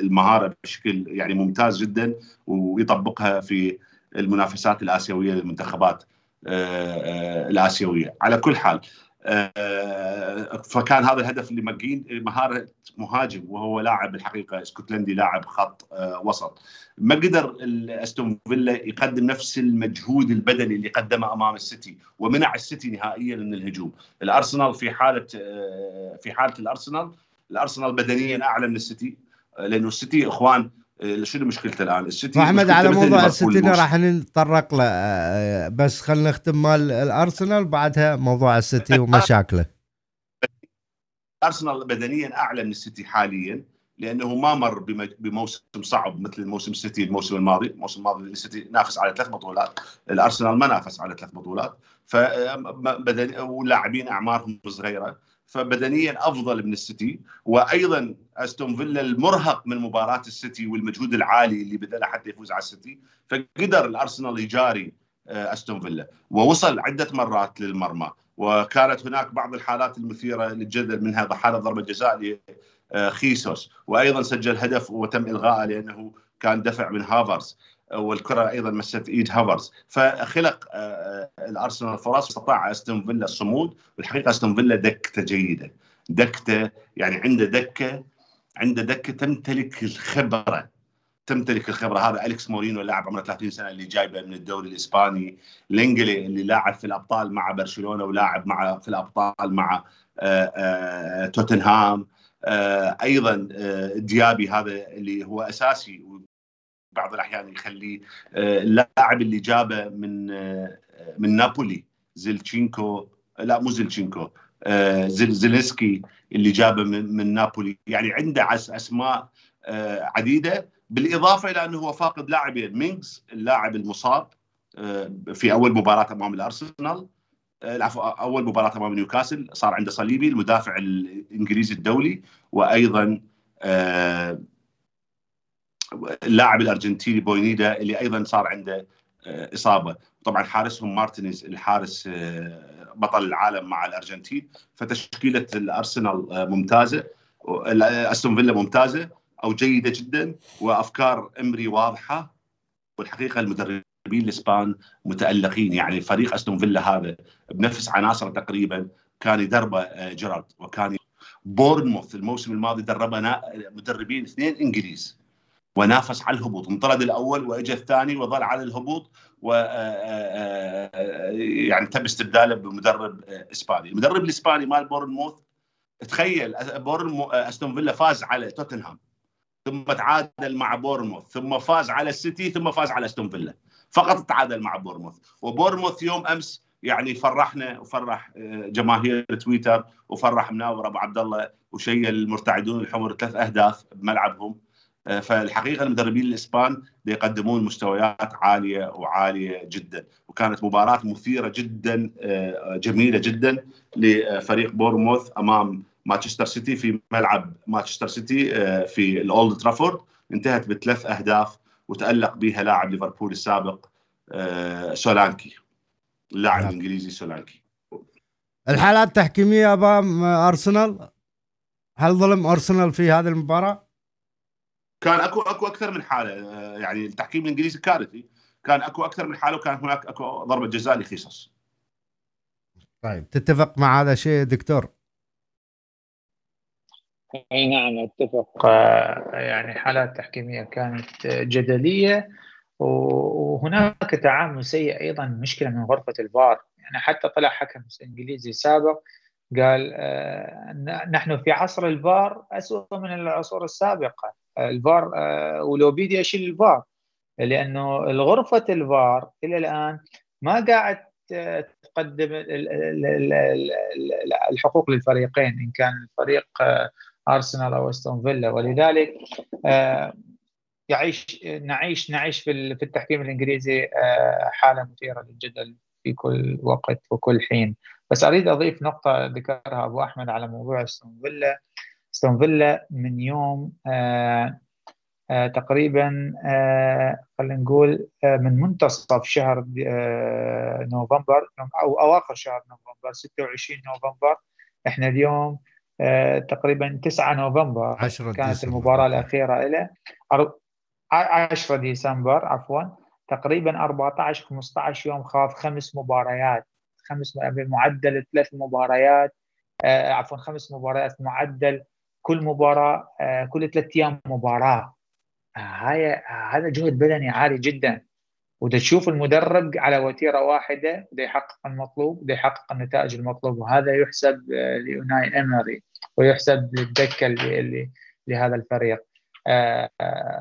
المهارة 0.00 0.54
بشكل 0.64 1.04
يعني 1.06 1.34
ممتاز 1.34 1.82
جدا 1.82 2.14
ويطبقها 2.46 3.40
في 3.40 3.78
المنافسات 4.16 4.82
الآسيوية 4.82 5.32
للمنتخبات 5.32 6.04
آه، 6.46 7.48
الآسيوية. 7.50 8.14
على 8.22 8.36
كل 8.36 8.56
حال 8.56 8.80
فكان 10.70 11.04
هذا 11.04 11.20
الهدف 11.20 11.52
لماجين 11.52 12.04
مهارة 12.10 12.66
مهاجم 12.96 13.44
وهو 13.48 13.80
لاعب 13.80 14.14
الحقيقة 14.14 14.62
اسكتلندي 14.62 15.14
لاعب 15.14 15.44
خط 15.44 15.88
آه، 15.92 16.22
وسط. 16.24 16.58
ما 16.98 17.14
قدر 17.14 17.56
استون 17.88 18.38
فيلا 18.48 18.72
يقدم 18.72 19.26
نفس 19.26 19.58
المجهود 19.58 20.30
البدني 20.30 20.74
اللي 20.74 20.88
قدمه 20.88 21.32
أمام 21.32 21.54
السيتي 21.54 21.98
ومنع 22.18 22.54
السيتي 22.54 22.90
نهائيا 22.90 23.36
من 23.36 23.54
الهجوم. 23.54 23.92
الأرسنال 24.22 24.74
في 24.74 24.90
حالة 24.90 25.26
آه، 25.36 26.18
في 26.22 26.32
حالة 26.32 26.54
الأرسنال 26.58 27.10
الأرسنال 27.50 27.92
بدنيا 27.92 28.42
أعلى 28.42 28.68
من 28.68 28.76
السيتي 28.76 29.16
لأنه 29.58 29.88
السيتي 29.88 30.28
إخوان 30.28 30.60
آه، 30.60 30.70
شنو 31.22 31.46
مشكلته 31.46 31.82
الآن؟ 31.82 32.06
السيتي 32.06 32.42
أحمد 32.42 32.70
على 32.70 32.90
موضوع 32.90 33.26
السيتي 33.26 33.60
راح 33.60 33.94
نتطرق 33.94 34.74
له 34.74 34.84
آه، 34.84 35.68
بس 35.68 36.00
خلينا 36.00 36.30
نختم 36.30 36.62
مال 36.62 36.92
الأرسنال 36.92 37.64
بعدها 37.64 38.16
موضوع 38.16 38.58
السيتي 38.58 38.98
ومشاكله. 39.02 39.66
ارسنال 41.44 41.84
بدنيا 41.86 42.36
أعلى 42.36 42.64
من 42.64 42.70
السيتي 42.70 43.04
حاليا 43.04 43.64
لأنه 43.98 44.34
ما 44.34 44.54
مر 44.54 44.78
بموسم 45.18 45.82
صعب 45.82 46.20
مثل 46.20 46.46
موسم 46.46 46.72
السيتي 46.72 47.04
الموسم 47.04 47.36
الماضي، 47.36 47.66
الموسم 47.66 48.00
الماضي 48.00 48.24
السيتي 48.24 48.68
نافس 48.72 48.98
على 48.98 49.14
ثلاث 49.16 49.28
بطولات، 49.28 49.80
الأرسنال 50.10 50.58
ما 50.58 50.66
نافس 50.66 51.00
على 51.00 51.16
ثلاث 51.18 51.34
بطولات، 51.34 51.78
ف 52.06 52.16
واللاعبين 53.38 54.08
أعمارهم 54.08 54.60
صغيرة 54.68 55.16
فبدنيا 55.52 56.28
أفضل 56.28 56.66
من 56.66 56.72
السيتي 56.72 57.20
وأيضا 57.44 58.14
أستون 58.36 58.76
فيلا 58.76 59.00
المرهق 59.00 59.66
من 59.66 59.78
مباراة 59.78 60.22
السيتي 60.26 60.66
والمجهود 60.66 61.14
العالي 61.14 61.62
اللي 61.62 61.76
بذله 61.76 62.06
حتى 62.06 62.30
يفوز 62.30 62.52
على 62.52 62.58
السيتي 62.58 62.98
فقدر 63.28 63.84
الأرسنال 63.84 64.38
يجاري 64.38 64.92
آه، 65.28 65.52
أستون 65.52 65.80
فيلا 65.80 66.10
ووصل 66.30 66.78
عدة 66.80 67.08
مرات 67.12 67.60
للمرمى 67.60 68.10
وكانت 68.36 69.06
هناك 69.06 69.34
بعض 69.34 69.54
الحالات 69.54 69.98
المثيرة 69.98 70.48
للجدل 70.48 71.04
منها 71.04 71.34
حالة 71.34 71.58
ضربة 71.58 71.82
جزاء 71.82 72.38
لخيسوس 72.94 73.70
وأيضا 73.86 74.22
سجل 74.22 74.56
هدف 74.56 74.90
وتم 74.90 75.26
الغائه 75.26 75.64
لأنه 75.64 76.12
كان 76.40 76.62
دفع 76.62 76.90
من 76.90 77.02
هافرز. 77.02 77.58
والكرة 77.94 78.50
أيضا 78.50 78.70
مست 78.70 79.08
إيد 79.08 79.30
هافرز. 79.30 79.72
فخلق 79.88 80.68
آه، 80.72 80.78
آه، 80.78 81.48
الأرسنال 81.48 81.98
فرص 81.98 82.28
استطاع 82.28 82.70
أستون 82.70 83.06
فيلا 83.06 83.24
الصمود 83.24 83.74
والحقيقة 83.98 84.30
أستون 84.30 84.54
فيلا 84.54 84.76
دكته 84.76 85.22
جيدة. 85.22 85.72
دكته 86.08 86.70
يعني 86.96 87.16
عنده 87.16 87.44
دكة 87.44 88.04
عنده 88.56 88.82
دكة 88.82 89.12
تمتلك 89.12 89.82
الخبرة. 89.82 90.68
تمتلك 91.26 91.68
الخبرة. 91.68 91.98
هذا 91.98 92.26
أليكس 92.26 92.50
مورينو 92.50 92.80
لاعب 92.80 93.08
عمره 93.08 93.22
30 93.22 93.50
سنة 93.50 93.68
اللي 93.68 93.84
جايبه 93.84 94.22
من 94.22 94.34
الدوري 94.34 94.68
الإسباني. 94.68 95.38
لينجلي 95.70 96.26
اللي 96.26 96.42
لاعب 96.42 96.74
في 96.74 96.86
الأبطال 96.86 97.32
مع 97.32 97.50
برشلونة 97.50 98.04
ولاعب 98.04 98.46
مع 98.46 98.78
في 98.78 98.88
الأبطال 98.88 99.34
مع 99.54 99.84
آه، 100.20 101.26
توتنهام. 101.26 102.06
أيضا 103.02 103.48
ديابي 103.96 104.48
هذا 104.50 104.88
اللي 104.88 105.24
هو 105.24 105.42
أساسي 105.42 106.02
بعض 106.92 107.14
الأحيان 107.14 107.48
يخليه 107.48 108.00
آه، 108.34 108.62
اللاعب 108.62 109.22
اللي 109.22 109.38
جابه 109.38 109.88
من 109.88 110.30
آه، 110.30 110.78
من 111.18 111.36
نابولي 111.36 111.84
زيلتشينكو 112.14 113.08
لا 113.38 113.60
مو 113.60 113.70
زيلتشينكو 113.70 114.28
آه، 114.62 115.08
زيلينسكي 115.08 116.02
اللي 116.32 116.50
جابه 116.50 116.84
من, 116.84 117.16
من 117.16 117.34
نابولي. 117.34 117.78
يعني 117.86 118.12
عنده 118.12 118.54
أسماء 118.54 119.28
عديدة 120.16 120.68
بالإضافة 120.90 121.50
إلى 121.50 121.64
أنه 121.64 121.78
هو 121.78 121.92
فاقد 121.92 122.30
لاعبين 122.30 122.78
مينجز 122.78 123.24
اللاعب 123.32 123.76
المصاب 123.76 124.28
في 125.34 125.52
أول 125.52 125.72
مباراة 125.72 126.12
أمام 126.12 126.34
الأرسنال 126.34 127.08
أول 127.62 128.44
مباراة 128.44 128.76
أمام 128.76 128.94
نيوكاسل 128.94 129.48
صار 129.52 129.74
عنده 129.74 129.90
صليبي 129.90 130.28
المدافع 130.28 130.76
الإنجليزي 130.76 131.74
الدولي 131.74 132.22
وأيضا 132.52 133.20
اللاعب 136.24 136.60
الأرجنتيني 136.60 137.20
بوينديا 137.20 137.80
اللي 137.80 138.00
أيضا 138.00 138.24
صار 138.24 138.46
عنده 138.46 138.86
إصابة. 139.26 139.96
طبعا 140.24 140.42
حارسهم 140.42 140.94
مارتينيز 140.94 141.44
الحارس 141.44 142.08
بطل 142.94 143.24
العالم 143.24 143.68
مع 143.68 143.86
الأرجنتين. 143.86 144.48
فتشكيلة 144.74 145.46
الأرسنال 145.54 146.26
ممتازة. 146.50 147.04
أستون 147.46 148.36
فيلا 148.36 148.52
ممتازة 148.52 149.08
أو 149.44 149.54
جيدة 149.54 149.92
جدا. 149.94 150.34
وأفكار 150.60 151.30
إمري 151.40 151.68
واضحة. 151.68 152.34
والحقيقة 152.98 153.40
المدربين 153.40 153.82
الإسبان 154.12 154.74
متألقين. 155.04 155.72
يعني 155.72 156.00
فريق 156.00 156.34
أستون 156.34 156.58
فيلا 156.58 156.96
هذا 156.96 157.16
بنفس 157.54 157.88
عناصره 157.88 158.30
تقريبا 158.30 158.88
كان 159.20 159.40
يدربه 159.40 160.12
جيرارد. 160.12 160.44
وكان 160.58 160.96
بورنموث 161.44 162.14
الموسم 162.14 162.52
الماضي 162.52 162.82
دربه 162.82 163.40
مدربين 163.70 164.24
اثنين 164.24 164.56
إنجليز. 164.56 165.21
ونافس 165.76 166.22
على 166.22 166.38
الهبوط 166.38 166.68
انطرد 166.68 167.02
الأول 167.02 167.46
واجى 167.46 167.72
الثاني 167.72 168.16
وظل 168.16 168.42
على 168.42 168.62
الهبوط 168.62 169.10
و 169.42 169.54
يعني 171.70 171.86
تم 171.86 172.04
استبداله 172.04 172.54
بمدرب 172.54 173.24
إسباني، 173.24 173.88
المدرب 173.88 174.24
الإسباني 174.24 174.66
مال 174.66 174.88
بورنموث 174.88 175.34
تخيل 176.08 176.54
بورن 176.60 177.26
أستون 177.32 177.74
فيلا 177.74 177.92
فاز 177.92 178.22
على 178.22 178.50
توتنهام 178.50 178.98
ثم 179.64 179.82
تعادل 179.82 180.56
مع 180.56 180.74
بورنموث 180.74 181.28
ثم 181.28 181.58
فاز 181.58 181.90
على 181.90 182.10
السيتي 182.10 182.50
ثم 182.50 182.70
فاز 182.70 182.90
على 182.90 183.06
أستون 183.06 183.28
فيلا. 183.28 183.54
فقط 183.90 184.28
تعادل 184.28 184.60
مع 184.60 184.76
بورنموث. 184.76 185.14
وبورنموث 185.42 186.02
يوم 186.02 186.26
أمس 186.26 186.62
يعني 186.82 187.14
فرحنا 187.14 187.80
وفرح 187.80 188.30
جماهير 188.66 189.24
تويتر 189.24 189.84
وفرح 190.08 190.52
مناور 190.52 190.86
أبو 190.86 190.98
عبد 190.98 191.18
الله 191.18 191.50
وشيل 191.72 192.06
المرتعدون 192.06 192.80
الحمر 192.80 193.16
ثلاث 193.16 193.36
أهداف 193.36 193.84
بملعبهم. 193.94 194.60
فالحقيقة 195.22 195.82
المدربين 195.82 196.24
الإسبان 196.24 196.82
يقدمون 197.06 197.64
مستويات 197.64 198.34
عالية 198.34 198.92
وعالية 198.94 199.64
جدا 199.64 200.06
وكانت 200.28 200.64
مباراة 200.64 201.00
مثيرة 201.04 201.52
جدا 201.54 202.10
جميلة 202.76 203.18
جدا 203.18 203.66
لفريق 203.96 204.70
بورنموث 204.72 205.30
أمام 205.38 205.82
مانشستر 206.06 206.44
سيتي 206.44 206.76
في 206.76 207.00
ملعب 207.12 207.52
مانشستر 207.66 208.06
سيتي 208.06 208.44
في 208.86 209.20
الأولد 209.20 209.56
ترافورد. 209.56 210.00
انتهت 210.32 210.68
بثلاث 210.68 211.06
أهداف 211.06 211.58
وتألق 211.88 212.34
بها 212.34 212.62
لاعب 212.62 212.90
ليفربول 212.90 213.32
السابق 213.32 213.86
سولانكي 214.94 215.56
اللاعب 216.32 216.64
الانجليزي 216.64 217.10
سولانكي. 217.10 217.62
الحالات 218.68 219.08
التحكيمية 219.08 219.74
أمام 219.74 220.24
أرسنال؟ 220.24 221.08
هل 221.96 222.14
ظلم 222.14 222.46
أرسنال 222.46 222.92
في 222.92 223.10
هذه 223.10 223.28
المباراة؟ 223.28 223.91
كان 225.02 225.20
اكو 225.20 225.40
أكو 225.40 225.66
أكثر 225.66 225.90
من 225.90 226.02
حالة 226.02 226.30
يعني 226.78 227.06
التحكيم 227.06 227.44
الإنجليزي 227.44 227.80
كارثي. 227.80 228.28
كان 228.64 228.82
أكو 228.82 229.04
أكثر 229.04 229.26
من 229.26 229.36
حالة 229.36 229.56
وكان 229.56 229.74
هناك 229.74 230.06
أكو 230.06 230.44
ضربة 230.44 230.66
جزاء 230.66 230.98
لخيسوس. 230.98 231.52
طيب 233.02 233.30
تتفق 233.30 233.78
مع 233.78 234.00
هذا 234.00 234.12
الشيء 234.12 234.44
دكتور؟ 234.44 234.88
أي 237.52 237.68
نعم 237.68 237.98
أتفق. 237.98 238.66
يعني 239.32 239.74
حالات 239.74 240.16
تحكيمية 240.16 240.62
كانت 240.62 241.26
جدلية 241.26 242.28
وهناك 242.78 244.10
تعامل 244.22 244.64
سيء 244.64 245.00
أيضا 245.00 245.26
مشكلة 245.26 245.70
من 245.70 245.84
غرفة 245.84 246.14
الفار. 246.18 246.60
يعني 246.78 246.98
حتى 246.98 247.28
طلع 247.28 247.48
حكم 247.48 247.82
إنجليزي 248.02 248.52
سابق 248.52 249.02
قال 249.56 249.94
نحن 251.10 251.42
في 251.42 251.52
عصر 251.52 251.86
الفار 251.86 252.46
اسوء 252.52 252.98
من 252.98 253.12
العصور 253.12 253.64
السابقة. 253.64 254.41
الفار 254.58 255.10
ولو 255.62 255.90
بيدي 255.90 256.20
أشيل 256.20 256.50
الفار 256.50 256.82
لأنه 257.38 257.96
غرفه 257.96 258.64
الفار 258.68 259.30
إلى 259.44 259.56
الآن 259.56 259.98
ما 260.42 260.64
قاعد 260.64 260.98
تقدم 261.82 262.28
الحقوق 264.50 264.90
للفريقين 264.90 265.58
إن 265.60 265.72
كان 265.74 266.06
فريق 266.16 266.46
أرسنال 267.28 267.74
أو 267.74 267.90
أستون 267.90 268.22
فيلا. 268.22 268.50
ولذلك 268.50 269.14
يعيش 270.88 271.44
نعيش 271.44 272.10
نعيش 272.10 272.40
في 272.40 272.50
التحكيم 272.82 273.22
الإنجليزي 273.22 273.88
حالة 274.52 274.88
مثيرة 274.92 275.22
للجدل 275.22 275.76
في 276.02 276.12
كل 276.12 276.58
وقت 276.62 277.06
وكل 277.10 277.40
حين. 277.40 277.76
بس 278.10 278.24
أريد 278.24 278.48
أضيف 278.48 278.82
نقطة 278.82 279.26
ذكرها 279.26 279.84
أبو 279.84 280.02
أحمد 280.02 280.28
على 280.28 280.48
موضوع 280.48 280.82
أستون 280.82 281.18
فيلا. 281.22 281.58
أستون 282.14 282.38
فيلا 282.38 282.86
من 282.90 283.20
يوم 283.20 283.72
آآ 283.86 284.58
آآ 285.30 285.48
تقريبا 285.48 286.32
خلينا 287.38 287.62
نقول 287.62 288.08
من 288.24 288.60
منتصف 288.60 289.24
شهر 289.24 289.64
نوفمبر 290.92 291.48
أو 291.82 292.00
أواخر 292.00 292.34
شهر 292.34 292.62
نوفمبر 292.70 293.12
26 293.12 293.80
نوفمبر 293.86 294.36
إحنا 294.86 295.08
اليوم 295.08 295.58
تقريبا 296.48 297.00
9 297.02 297.34
نوفمبر 297.34 297.96
10 298.00 298.32
كانت 298.32 298.48
ديسمبر. 298.48 298.72
المباراة 298.76 299.06
الأخيرة 299.06 299.64
له 299.66 299.90
10 301.12 301.76
ديسمبر 301.76 302.44
عفوا 302.46 302.82
تقريبا 303.28 303.76
14 303.84 304.44
15 304.46 305.10
يوم 305.10 305.22
خاض 305.22 305.48
خمس 305.50 305.96
مباريات 305.96 306.66
خمس 307.04 307.38
بمعدل 307.38 308.24
ثلاث 308.32 308.48
مباريات 308.52 309.34
آه 309.84 310.12
عفوا 310.12 310.36
خمس 310.36 310.72
مباريات 310.72 311.20
معدل 311.20 311.82
كل 312.22 312.44
مباراة 312.44 313.08
آه 313.20 313.44
كل 313.44 313.70
ثلاث 313.70 313.96
أيام 313.96 314.20
مباراة. 314.26 314.94
آه 315.56 315.60
هاي 315.60 316.22
هذا 316.50 316.68
جهد 316.68 316.98
بدني 316.98 317.28
عالي 317.28 317.58
جدا. 317.58 318.04
وتشوف 318.60 319.08
المدرب 319.08 319.70
على 319.76 319.98
وتيرة 319.98 320.42
واحدة 320.42 321.08
بده 321.12 321.22
يحقق 321.22 321.58
المطلوب 321.66 322.24
بده 322.24 322.34
يحقق 322.34 322.72
النتائج 322.72 323.14
المطلوبه 323.14 323.60
وهذا 323.60 323.96
يحسب 323.96 324.52
لأوناي 324.86 325.40
إمري 325.40 325.82
ويحسب 326.16 326.70
للدكه 326.78 327.26
لهذا 328.26 328.54
الفريق. 328.54 329.04